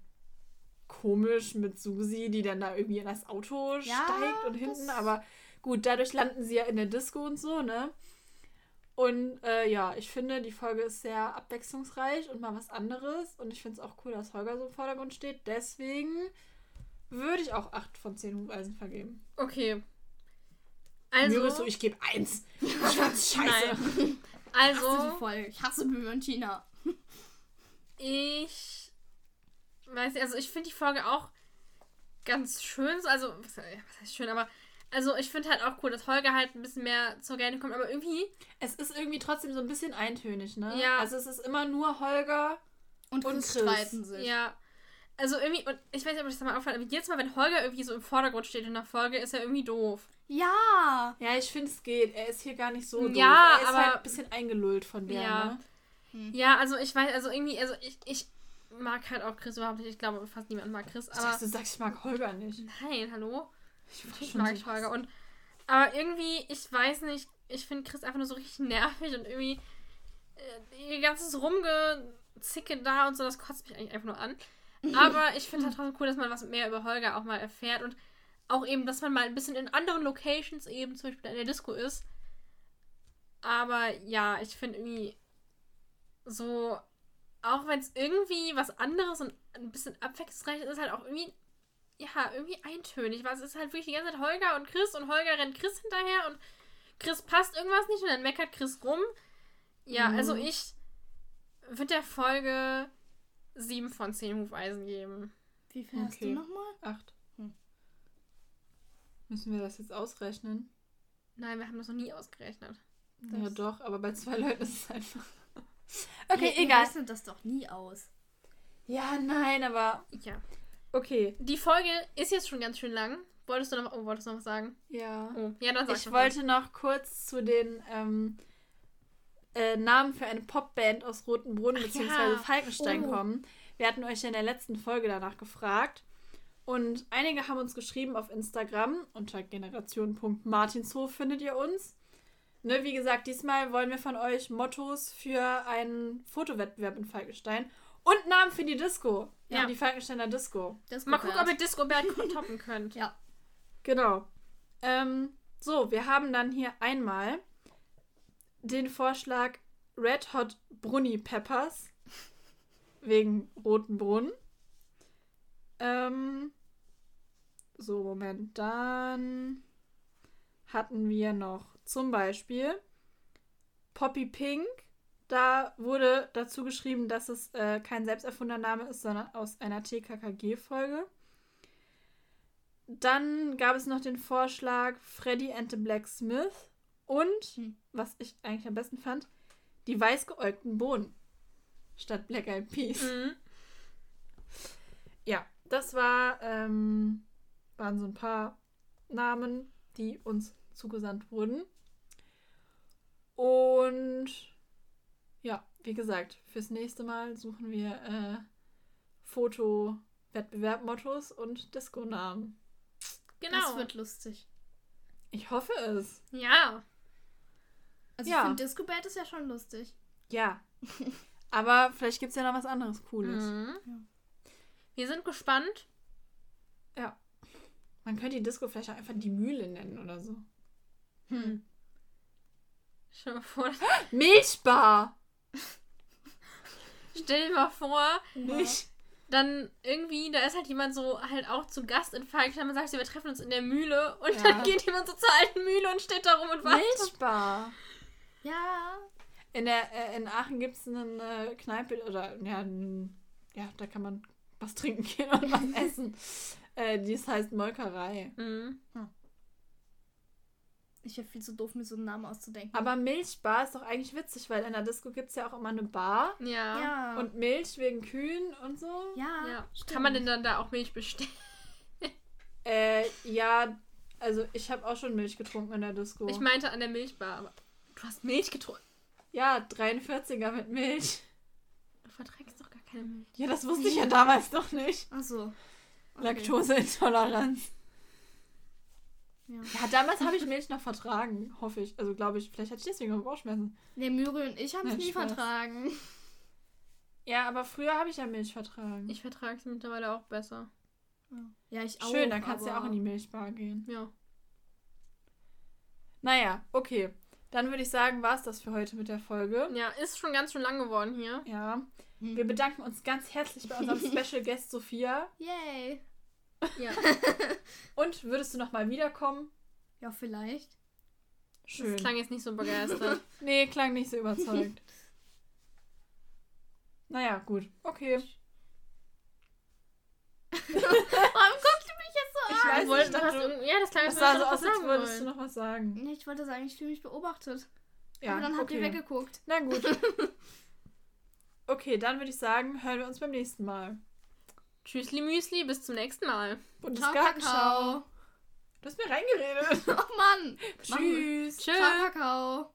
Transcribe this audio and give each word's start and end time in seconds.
komisch 0.88 1.54
mit 1.54 1.78
Susi, 1.78 2.30
die 2.30 2.40
dann 2.42 2.60
da 2.60 2.74
irgendwie 2.74 2.98
in 3.00 3.04
das 3.06 3.26
Auto 3.26 3.74
Ja, 3.82 4.04
steigt 4.06 4.44
und 4.46 4.54
hinten, 4.54 4.88
aber 4.88 5.22
gut, 5.60 5.84
dadurch 5.84 6.14
landen 6.14 6.42
sie 6.42 6.54
ja 6.54 6.64
in 6.64 6.76
der 6.76 6.86
Disco 6.86 7.18
und 7.26 7.38
so, 7.38 7.60
ne? 7.60 7.90
Und 8.96 9.42
äh, 9.42 9.68
ja, 9.68 9.94
ich 9.96 10.10
finde, 10.10 10.40
die 10.40 10.52
Folge 10.52 10.82
ist 10.82 11.02
sehr 11.02 11.34
abwechslungsreich 11.36 12.30
und 12.30 12.40
mal 12.40 12.54
was 12.54 12.70
anderes. 12.70 13.34
Und 13.38 13.52
ich 13.52 13.60
finde 13.62 13.80
es 13.80 13.84
auch 13.84 13.96
cool, 14.04 14.12
dass 14.12 14.32
Holger 14.34 14.56
so 14.56 14.66
im 14.66 14.72
Vordergrund 14.72 15.12
steht. 15.12 15.46
Deswegen 15.46 16.12
würde 17.10 17.42
ich 17.42 17.52
auch 17.52 17.72
8 17.72 17.98
von 17.98 18.16
10 18.16 18.36
Hufeisen 18.36 18.76
vergeben. 18.76 19.24
Okay. 19.36 19.82
Also, 21.10 21.42
Also. 21.42 21.56
so, 21.58 21.64
ich 21.66 21.78
gebe 21.78 21.96
1. 22.14 22.44
Ich 22.60 22.72
fand's 22.74 23.32
scheiße. 23.34 23.76
Nein. 23.96 24.18
Ich 24.56 24.60
hasse 24.60 24.78
die 24.80 24.86
Also, 24.96 25.16
Folge. 25.18 25.48
Ich 25.48 25.60
hasse 25.62 25.84
Bibi 25.84 26.06
und 26.06 26.20
Tina. 26.20 26.64
ich 27.98 28.92
weiß 29.86 30.12
nicht, 30.14 30.22
also 30.22 30.36
ich 30.36 30.48
finde 30.48 30.68
die 30.68 30.74
Folge 30.74 31.04
auch 31.06 31.28
ganz 32.24 32.62
schön. 32.62 33.00
so, 33.02 33.08
Also, 33.08 33.34
was 33.42 33.56
heißt 33.56 34.14
schön, 34.14 34.28
aber 34.28 34.48
also 34.94 35.16
ich 35.16 35.30
finde 35.30 35.50
halt 35.50 35.62
auch 35.62 35.82
cool, 35.82 35.90
dass 35.90 36.06
Holger 36.06 36.32
halt 36.34 36.54
ein 36.54 36.62
bisschen 36.62 36.84
mehr 36.84 37.20
zur 37.20 37.36
Geltung 37.36 37.60
kommt, 37.60 37.74
aber 37.74 37.88
irgendwie, 37.90 38.24
Es 38.60 38.74
ist 38.76 38.96
irgendwie 38.96 39.18
trotzdem 39.18 39.52
so 39.52 39.60
ein 39.60 39.66
bisschen 39.68 39.92
eintönig, 39.92 40.56
ne? 40.56 40.74
Ja. 40.80 40.98
Also 40.98 41.16
es 41.16 41.26
ist 41.26 41.40
immer 41.40 41.64
nur 41.66 42.00
Holger. 42.00 42.58
Und, 43.10 43.24
Und 43.24 43.34
Chris 43.34 43.52
streiten 43.60 44.04
sich. 44.04 44.26
ja. 44.26 44.54
Also 45.16 45.38
irgendwie, 45.38 45.64
und 45.68 45.78
ich 45.92 46.04
weiß 46.04 46.12
nicht, 46.14 46.22
ob 46.22 46.28
ich 46.28 46.36
das 46.36 46.42
mal 46.44 46.56
auffällt, 46.56 46.74
aber 46.76 46.84
jedes 46.86 47.06
Mal, 47.06 47.18
wenn 47.18 47.36
Holger 47.36 47.62
irgendwie 47.62 47.84
so 47.84 47.94
im 47.94 48.00
Vordergrund 48.02 48.46
steht 48.46 48.66
in 48.66 48.74
der 48.74 48.82
Folge, 48.84 49.18
ist 49.18 49.32
er 49.32 49.42
irgendwie 49.42 49.62
doof. 49.62 50.00
Ja. 50.26 51.14
Ja, 51.20 51.36
ich 51.36 51.50
finde 51.52 51.70
es 51.70 51.82
geht. 51.84 52.14
Er 52.16 52.28
ist 52.28 52.40
hier 52.40 52.54
gar 52.54 52.72
nicht 52.72 52.88
so 52.88 53.06
doof. 53.06 53.16
Ja, 53.16 53.56
er 53.58 53.62
ist 53.62 53.68
aber- 53.68 53.78
halt 53.86 53.96
ein 53.98 54.02
bisschen 54.02 54.32
eingelullt 54.32 54.84
von 54.84 55.06
der, 55.06 55.22
Ja. 55.22 55.58
ne? 56.12 56.30
Ja, 56.32 56.56
also 56.58 56.76
ich 56.76 56.94
weiß, 56.94 57.12
also 57.14 57.30
irgendwie, 57.30 57.58
also 57.60 57.74
ich, 57.80 57.98
ich 58.06 58.26
mag 58.78 59.08
halt 59.10 59.22
auch 59.22 59.36
Chris 59.36 59.56
überhaupt 59.56 59.78
nicht. 59.78 59.88
Ich 59.88 59.98
glaube, 59.98 60.26
fast 60.26 60.48
niemand 60.50 60.72
mag 60.72 60.86
Chris, 60.90 61.08
aber. 61.10 61.22
dachte, 61.22 61.44
du 61.44 61.50
sagst, 61.50 61.74
ich 61.74 61.78
mag 61.80 62.02
Holger 62.04 62.32
nicht. 62.32 62.60
Nein, 62.82 63.08
hallo? 63.12 63.48
Ich 64.20 64.34
mag 64.34 64.54
ich 64.54 64.66
Holger. 64.66 64.90
Und, 64.90 65.08
aber 65.66 65.94
irgendwie, 65.94 66.44
ich 66.48 66.70
weiß 66.70 67.02
nicht, 67.02 67.28
ich 67.48 67.66
finde 67.66 67.88
Chris 67.88 68.04
einfach 68.04 68.18
nur 68.18 68.26
so 68.26 68.34
richtig 68.34 68.58
nervig 68.60 69.14
und 69.16 69.26
irgendwie 69.26 69.60
äh, 70.36 70.94
ihr 70.94 71.00
ganzes 71.00 71.40
Rumgezicke 71.40 72.78
da 72.82 73.08
und 73.08 73.16
so, 73.16 73.24
das 73.24 73.38
kotzt 73.38 73.68
mich 73.68 73.78
eigentlich 73.78 73.92
einfach 73.92 74.06
nur 74.06 74.18
an. 74.18 74.36
Aber 74.94 75.36
ich 75.36 75.44
finde 75.44 75.66
halt 75.66 75.76
trotzdem 75.76 75.96
cool, 76.00 76.06
dass 76.06 76.16
man 76.16 76.30
was 76.30 76.44
mehr 76.44 76.68
über 76.68 76.84
Holger 76.84 77.16
auch 77.16 77.24
mal 77.24 77.38
erfährt 77.38 77.82
und 77.82 77.96
auch 78.48 78.66
eben, 78.66 78.84
dass 78.86 79.00
man 79.00 79.12
mal 79.12 79.24
ein 79.24 79.34
bisschen 79.34 79.56
in 79.56 79.72
anderen 79.72 80.02
Locations 80.02 80.66
eben 80.66 80.96
zum 80.96 81.10
Beispiel 81.10 81.30
in 81.30 81.36
der 81.36 81.44
Disco 81.44 81.72
ist. 81.72 82.04
Aber 83.40 83.94
ja, 84.04 84.40
ich 84.40 84.56
finde 84.56 84.78
irgendwie 84.78 85.16
so, 86.24 86.78
auch 87.42 87.66
wenn 87.66 87.80
es 87.80 87.92
irgendwie 87.94 88.54
was 88.54 88.78
anderes 88.78 89.20
und 89.20 89.34
ein 89.54 89.70
bisschen 89.70 89.96
abwechslungsreich 90.00 90.60
ist, 90.62 90.72
ist 90.72 90.80
halt 90.80 90.92
auch 90.92 91.04
irgendwie 91.04 91.32
ja, 92.14 92.32
irgendwie 92.32 92.62
eintönig, 92.64 93.24
weil 93.24 93.34
es 93.34 93.40
ist 93.40 93.54
halt 93.56 93.72
wirklich 93.72 93.86
die 93.86 93.92
ganze 93.92 94.12
Zeit 94.12 94.20
Holger 94.20 94.56
und 94.56 94.66
Chris 94.66 94.94
und 94.94 95.08
Holger 95.08 95.38
rennt 95.38 95.58
Chris 95.58 95.78
hinterher 95.80 96.28
und 96.30 96.38
Chris 96.98 97.22
passt 97.22 97.56
irgendwas 97.56 97.88
nicht 97.88 98.02
und 98.02 98.08
dann 98.08 98.22
meckert 98.22 98.52
Chris 98.52 98.78
rum. 98.84 98.98
Ja, 99.84 100.08
Mhm. 100.10 100.16
also 100.18 100.34
ich 100.34 100.74
würde 101.68 101.86
der 101.94 102.02
Folge 102.02 102.88
7 103.54 103.90
von 103.90 104.12
10 104.14 104.38
Hufeisen 104.38 104.86
geben. 104.86 105.32
Wie 105.72 105.84
viel 105.84 106.00
hast 106.02 106.20
du 106.20 106.24
Okay. 106.26 106.34
nochmal? 106.34 106.74
Acht. 106.82 107.12
Hm. 107.36 107.54
Müssen 109.28 109.52
wir 109.52 109.60
das 109.60 109.78
jetzt 109.78 109.92
ausrechnen? 109.92 110.70
Nein, 111.36 111.58
wir 111.58 111.66
haben 111.66 111.78
das 111.78 111.88
noch 111.88 111.94
nie 111.96 112.12
ausgerechnet. 112.12 112.76
Ja, 113.22 113.38
Das- 113.44 113.54
doch, 113.54 113.80
aber 113.80 113.98
bei 113.98 114.12
zwei 114.12 114.36
Leuten 114.38 114.62
ist 114.62 114.84
es 114.84 114.90
einfach. 114.90 115.24
Okay, 116.28 116.52
ihr 116.56 116.62
egal. 116.64 116.84
rechnet 116.84 117.08
das 117.10 117.24
doch 117.24 117.42
nie 117.44 117.68
aus. 117.68 118.08
Ja, 118.86 119.18
nein, 119.18 119.62
aber 119.64 120.04
Ja. 120.10 120.40
Okay. 120.94 121.34
Die 121.38 121.56
Folge 121.56 121.88
ist 122.16 122.32
jetzt 122.32 122.48
schon 122.48 122.60
ganz 122.60 122.78
schön 122.78 122.92
lang. 122.92 123.18
Wolltest 123.46 123.72
du 123.72 123.82
noch, 123.82 123.92
oh, 123.92 124.04
wolltest 124.06 124.26
du 124.26 124.30
noch 124.30 124.38
was 124.38 124.44
sagen? 124.44 124.74
Ja. 124.88 125.30
Oh, 125.36 125.52
ja, 125.60 125.72
dann 125.72 125.86
sag 125.86 125.96
Ich 125.96 126.04
doch 126.04 126.12
wollte 126.12 126.44
noch 126.44 126.72
kurz 126.72 127.26
zu 127.26 127.42
den 127.42 127.82
ähm, 127.92 128.38
äh, 129.54 129.76
Namen 129.76 130.14
für 130.14 130.24
eine 130.26 130.40
Popband 130.40 131.04
aus 131.04 131.26
Rotenbrunn 131.26 131.76
Ach 131.78 131.82
bzw. 131.82 132.04
ja. 132.06 132.38
Falkenstein 132.38 133.04
Oh. 133.04 133.10
kommen. 133.10 133.46
Wir 133.76 133.86
hatten 133.86 134.04
euch 134.04 134.22
ja 134.22 134.28
in 134.28 134.32
der 134.34 134.42
letzten 134.42 134.76
Folge 134.76 135.08
danach 135.08 135.36
gefragt. 135.36 136.02
Und 136.64 137.04
einige 137.10 137.46
haben 137.48 137.58
uns 137.58 137.74
geschrieben 137.74 138.16
auf 138.16 138.30
Instagram 138.30 139.06
unter 139.12 139.42
generation.martinshof 139.42 141.14
findet 141.14 141.42
ihr 141.42 141.56
uns. 141.56 141.94
Ne, 142.62 142.82
wie 142.82 142.94
gesagt, 142.94 143.26
diesmal 143.26 143.72
wollen 143.72 143.90
wir 143.90 143.98
von 143.98 144.16
euch 144.16 144.48
Mottos 144.48 145.12
für 145.12 145.42
einen 145.66 146.24
Fotowettbewerb 146.24 146.96
in 146.96 147.04
Falkenstein 147.04 147.70
und 148.04 148.26
Namen 148.26 148.52
für 148.52 148.64
die 148.64 148.76
Disco. 148.76 149.28
Ja, 149.54 149.60
Ja. 149.62 149.66
die 149.66 149.76
Falkensteiner 149.76 150.26
Disco. 150.26 150.78
Das 150.90 151.06
Mal 151.06 151.18
gucken, 151.18 151.38
ob 151.40 151.48
ihr 151.48 151.56
Disco 151.56 151.84
Bert 151.86 152.04
toppen 152.32 152.58
könnt. 152.58 152.94
Ja. 152.94 153.16
Genau. 153.82 154.26
Ähm, 154.82 155.30
so, 155.60 155.90
wir 155.90 156.06
haben 156.06 156.32
dann 156.32 156.50
hier 156.52 156.72
einmal 156.80 157.38
den 158.62 158.88
Vorschlag 158.88 159.58
Red 159.96 160.32
Hot 160.34 160.56
Brunny 160.70 161.18
Peppers 161.18 161.88
wegen 163.00 163.50
Roten 163.64 163.96
Brunnen. 163.98 164.32
Ähm, 165.78 166.52
so, 167.76 168.02
Moment. 168.02 168.56
Dann 168.58 169.62
hatten 170.66 171.08
wir 171.08 171.32
noch 171.32 171.76
zum 171.84 172.10
Beispiel 172.10 172.80
Poppy 173.92 174.26
Pink. 174.26 174.66
Da 175.28 175.74
wurde 175.78 176.28
dazu 176.34 176.64
geschrieben, 176.64 177.08
dass 177.08 177.28
es 177.28 177.48
äh, 177.54 177.80
kein 177.80 178.04
selbsterfundener 178.04 178.58
Name 178.58 178.84
ist, 178.88 179.02
sondern 179.02 179.34
aus 179.34 179.60
einer 179.60 179.82
TKKG-Folge. 179.82 181.06
Dann 182.86 183.56
gab 183.56 183.76
es 183.76 183.86
noch 183.86 184.00
den 184.00 184.18
Vorschlag 184.18 184.98
Freddy 185.00 185.52
and 185.52 185.70
the 185.70 185.76
Blacksmith 185.78 186.70
und, 187.06 187.44
Hm. 187.54 187.76
was 187.92 188.14
ich 188.18 188.36
eigentlich 188.42 188.68
am 188.68 188.74
besten 188.74 188.98
fand, 188.98 189.28
die 189.86 189.98
weiß 189.98 190.26
geäugten 190.26 190.76
Bohnen 190.76 191.14
statt 191.96 192.26
Black 192.28 192.46
Eyed 192.46 192.70
Peas. 192.70 193.02
Mhm. 193.02 193.36
Ja, 195.24 195.46
das 195.64 195.94
war, 195.94 196.40
ähm, 196.42 197.24
waren 197.76 197.98
so 197.98 198.04
ein 198.04 198.14
paar 198.14 198.58
Namen, 199.08 199.72
die 199.96 200.18
uns 200.18 200.54
zugesandt 200.74 201.30
wurden. 201.30 201.62
Und 203.36 204.53
ja, 205.44 205.64
wie 205.84 205.94
gesagt, 205.94 206.38
fürs 206.46 206.70
nächste 206.70 207.04
Mal 207.04 207.36
suchen 207.36 207.70
wir 207.70 207.92
äh, 208.02 208.38
Foto-Wettbewerb-Mottos 209.24 211.30
und 211.32 211.74
Disco-Namen. 211.74 212.58
Genau. 213.40 213.60
Das 213.60 213.76
wird 213.76 213.94
lustig. 213.94 214.48
Ich 215.30 215.50
hoffe 215.50 215.72
es. 215.78 216.22
ja. 216.32 216.82
Also 218.16 218.30
Ja. 218.30 218.38
ich 218.38 218.42
finde 218.46 218.62
Disco 218.62 218.84
Bad 218.84 219.04
ist 219.06 219.16
ja 219.16 219.24
schon 219.24 219.48
lustig. 219.48 219.92
Ja. 220.30 220.60
Aber 221.50 221.92
vielleicht 221.92 222.20
gibt 222.20 222.30
es 222.30 222.36
ja 222.36 222.44
noch 222.44 222.54
was 222.58 222.66
anderes 222.66 223.02
Cooles. 223.04 223.42
Mhm. 223.44 223.74
Ja. 223.86 224.50
Wir 224.94 225.08
sind 225.08 225.24
gespannt. 225.24 225.88
Man 228.06 228.16
könnte 228.18 228.36
die 228.36 228.42
Disco 228.42 228.68
vielleicht 228.68 228.90
auch 228.90 228.96
einfach 228.96 229.14
die 229.16 229.30
Mühle 229.30 229.66
nennen 229.66 229.98
oder 229.98 230.20
so. 230.20 230.36
Hm. 231.30 231.64
Stell 233.10 233.32
dir 233.32 233.38
mal 233.38 233.42
vor, 233.42 233.70
Milchbar! 234.10 235.18
Stell 237.16 237.48
dir 237.48 237.54
mal 237.54 237.70
vor, 237.70 238.04
Nicht. 238.34 238.88
dann 239.30 239.70
irgendwie, 239.82 240.30
da 240.30 240.40
ist 240.40 240.56
halt 240.56 240.66
jemand 240.66 240.94
so 240.94 241.20
halt 241.20 241.48
auch 241.48 241.66
zu 241.66 241.84
Gast 241.86 242.14
in 242.14 242.24
Falkenstein. 242.26 242.66
Man 242.66 242.74
sagt, 242.76 242.92
wir 242.92 243.00
treffen 243.04 243.28
uns 243.28 243.40
in 243.40 243.50
der 243.50 243.62
Mühle 243.62 244.16
und 244.18 244.34
Ja. 244.34 244.42
dann 244.42 244.62
geht 244.62 244.82
jemand 244.82 245.06
so 245.06 245.14
zur 245.14 245.28
alten 245.40 245.64
Mühle 245.64 245.90
und 245.92 246.00
steht 246.00 246.26
da 246.26 246.34
rum 246.34 246.48
und 246.50 246.64
wartet. 246.64 246.84
Milchbar! 246.98 247.72
Ja. 248.42 248.98
In, 249.52 249.64
der, 249.66 249.92
äh, 249.92 250.16
in 250.16 250.26
Aachen 250.28 250.58
gibt 250.58 250.76
es 250.76 250.86
eine 250.88 251.50
äh, 251.50 251.54
Kneipe 251.54 252.02
oder 252.04 252.36
ja, 252.42 252.60
n- 252.62 253.16
ja, 253.54 253.68
da 253.76 253.86
kann 253.86 254.02
man 254.02 254.22
was 254.58 254.74
trinken 254.74 255.04
gehen 255.04 255.30
und 255.30 255.50
was 255.52 255.62
essen. 255.84 256.16
Äh, 256.74 256.98
dies 256.98 257.28
heißt 257.28 257.52
Molkerei. 257.52 258.32
Mhm. 258.36 258.80
Ich 261.06 261.16
wäre 261.18 261.26
viel 261.26 261.42
zu 261.42 261.52
doof, 261.52 261.74
mir 261.74 261.84
so 261.84 261.94
einen 261.96 262.04
Namen 262.06 262.24
auszudenken. 262.24 262.74
Aber 262.74 262.96
Milchbar 262.96 263.64
ist 263.64 263.74
doch 263.74 263.82
eigentlich 263.82 264.14
witzig, 264.14 264.48
weil 264.50 264.64
in 264.64 264.72
der 264.72 264.82
Disco 264.82 265.10
gibt 265.10 265.28
es 265.30 265.34
ja 265.36 265.46
auch 265.48 265.58
immer 265.58 265.68
eine 265.68 265.82
Bar 265.82 266.34
Ja. 266.40 266.80
ja. 266.80 267.16
und 267.18 267.34
Milch 267.34 267.76
wegen 267.78 268.00
Kühen 268.00 268.54
und 268.64 268.78
so. 268.80 268.86
ja. 269.16 269.46
ja. 269.48 269.68
Kann 269.86 270.02
man 270.02 270.14
denn 270.14 270.24
dann 270.26 270.42
da 270.42 270.58
auch 270.58 270.70
Milch 270.70 270.92
bestellen? 270.92 271.30
Äh, 272.66 273.04
ja, 273.24 273.78
also 274.18 274.46
ich 274.54 274.70
habe 274.70 274.86
auch 274.86 274.96
schon 274.96 275.14
Milch 275.14 275.36
getrunken 275.36 275.74
in 275.74 275.82
der 275.82 275.92
Disco. 275.92 276.26
Ich 276.28 276.40
meinte 276.40 276.70
an 276.70 276.80
der 276.80 276.88
Milchbar, 276.88 277.36
aber 277.36 277.52
du 277.94 278.02
hast 278.04 278.24
Milch 278.24 278.50
getrunken. 278.50 278.80
ja, 279.32 279.58
43er 279.58 280.50
mit 280.50 280.70
Milch. 280.70 281.20
Du 282.04 282.10
verträgst 282.10 282.58
doch 282.58 282.70
gar 282.70 282.80
keine 282.90 283.04
Milch. 283.04 283.26
Ja, 283.36 283.48
das 283.48 283.66
wusste 283.66 283.86
ich 283.88 283.96
ja 283.96 284.06
damals 284.06 284.50
noch 284.52 284.72
nicht. 284.72 285.08
Ach 285.10 285.22
so. 285.22 285.52
Okay. 286.14 286.24
Laktoseintoleranz. 286.24 287.70
Ja. 289.46 289.56
Ja, 289.56 289.86
damals 289.90 290.20
habe 290.20 290.36
ich 290.36 290.46
Milch 290.46 290.68
noch 290.68 290.80
vertragen, 290.80 291.54
hoffe 291.60 291.80
ich. 291.80 291.98
Also 291.98 292.14
glaube 292.14 292.38
ich, 292.38 292.50
vielleicht 292.50 292.70
hatte 292.70 292.80
ich 292.80 292.86
deswegen 292.86 293.12
auch 293.12 293.24
Bauchschmerzen. 293.24 293.76
Nee, 293.94 294.10
Müri 294.10 294.48
und 294.48 294.58
ich 294.58 294.74
haben 294.74 294.88
es 294.88 294.96
nie 294.96 295.10
Spaß. 295.10 295.32
vertragen. 295.32 295.90
Ja, 297.26 297.48
aber 297.48 297.64
früher 297.64 297.94
habe 297.94 298.08
ich 298.10 298.16
ja 298.16 298.26
Milch 298.26 298.52
vertragen. 298.52 299.08
Ich 299.08 299.22
vertrage 299.22 299.56
es 299.56 299.64
mittlerweile 299.64 300.12
auch 300.12 300.22
besser. 300.24 300.70
Ja, 301.70 301.82
ich 301.82 302.00
auch. 302.02 302.10
Schön, 302.10 302.30
dann 302.30 302.42
kannst 302.42 302.64
du 302.64 302.70
ja 302.70 302.80
auch 302.80 302.84
in 302.84 302.92
die 302.92 303.00
Milchbar 303.00 303.50
gehen. 303.50 303.86
Ja. 303.88 304.10
Naja, 306.22 306.64
okay. 306.72 307.10
Dann 307.50 307.70
würde 307.70 307.82
ich 307.82 307.90
sagen, 307.90 308.22
war 308.22 308.34
es 308.34 308.42
das 308.42 308.62
für 308.62 308.72
heute 308.72 308.96
mit 308.96 309.08
der 309.08 309.18
Folge. 309.18 309.68
Ja, 309.74 309.88
ist 310.02 310.18
schon 310.18 310.32
ganz 310.32 310.52
schön 310.52 310.62
lang 310.62 310.78
geworden 310.78 311.14
hier. 311.14 311.42
Ja. 311.46 311.82
Wir 312.20 312.46
bedanken 312.46 312.82
uns 312.82 313.02
ganz 313.02 313.34
herzlich 313.34 313.68
bei 313.68 313.76
unserem 313.78 313.98
Special 314.24 314.42
Guest 314.42 314.70
Sophia. 314.70 315.28
Yay. 315.38 316.00
Ja. 316.78 316.90
Und 317.94 318.24
würdest 318.24 318.52
du 318.54 318.58
nochmal 318.58 318.88
wiederkommen? 318.90 319.50
Ja, 320.00 320.10
vielleicht. 320.10 320.76
Schön. 321.66 321.92
Das 321.92 322.00
klang 322.00 322.16
jetzt 322.16 322.30
nicht 322.30 322.42
so 322.42 322.54
begeistert. 322.54 323.20
Nee, 323.40 323.66
klang 323.68 323.92
nicht 323.94 324.10
so 324.10 324.18
überzeugt. 324.18 324.82
naja, 327.08 327.38
gut. 327.38 327.64
Okay. 327.82 328.22
Warum 330.50 330.62
guckst 330.72 331.88
du 331.88 331.94
mich 331.96 332.14
jetzt 332.14 332.34
so 332.34 332.54
Ich 332.54 332.64
an? 332.64 332.70
weiß 332.70 332.82
Du 332.84 332.88
wolltest- 332.88 333.12
nicht, 333.12 333.22
du 333.22 333.26
hast 333.26 333.34
du- 333.34 333.66
ja, 333.66 333.80
das 333.80 333.90
klang, 333.90 334.04
würdest 334.04 334.18
so 334.18 334.24
du 334.24 334.30
aus, 334.46 334.52
als 334.52 334.60
sagen 334.60 334.84
würdest 334.86 335.20
du 335.20 335.24
wollen. 335.24 335.36
noch 335.36 335.42
was 335.44 335.54
sagen. 335.54 335.94
Nee, 335.94 336.12
Ich 336.12 336.26
wollte 336.26 336.44
sagen, 336.44 336.66
ich 336.66 336.76
fühle 336.76 336.90
mich 336.90 337.02
beobachtet. 337.02 337.68
Ja, 338.20 338.32
aber 338.32 338.40
dann 338.42 338.56
habt 338.58 338.70
ihr 338.70 338.78
okay. 338.78 338.86
weggeguckt. 338.92 339.40
Na 339.46 339.60
gut. 339.60 339.82
Okay, 341.66 341.98
dann 341.98 342.18
würde 342.18 342.30
ich 342.30 342.38
sagen, 342.38 342.82
hören 342.82 342.98
wir 343.00 343.06
uns 343.06 343.20
beim 343.20 343.30
nächsten 343.30 343.64
Mal. 343.64 343.98
Tschüssli 344.84 345.20
Müsli, 345.22 345.64
bis 345.64 345.82
zum 345.82 345.94
nächsten 345.94 346.26
Mal. 346.26 346.58
Buntes 346.80 347.00
Ciao. 347.02 347.12
Kakao. 347.12 348.04
Du 348.82 348.86
hast 348.88 348.98
mir 348.98 349.10
reingeredet. 349.10 349.82
Oh 349.88 350.16
Mann. 350.16 350.58
Tschüss. 350.82 351.56
Tschüss. 351.56 351.76
Ciao, 351.76 352.10
Kakao. 352.10 352.73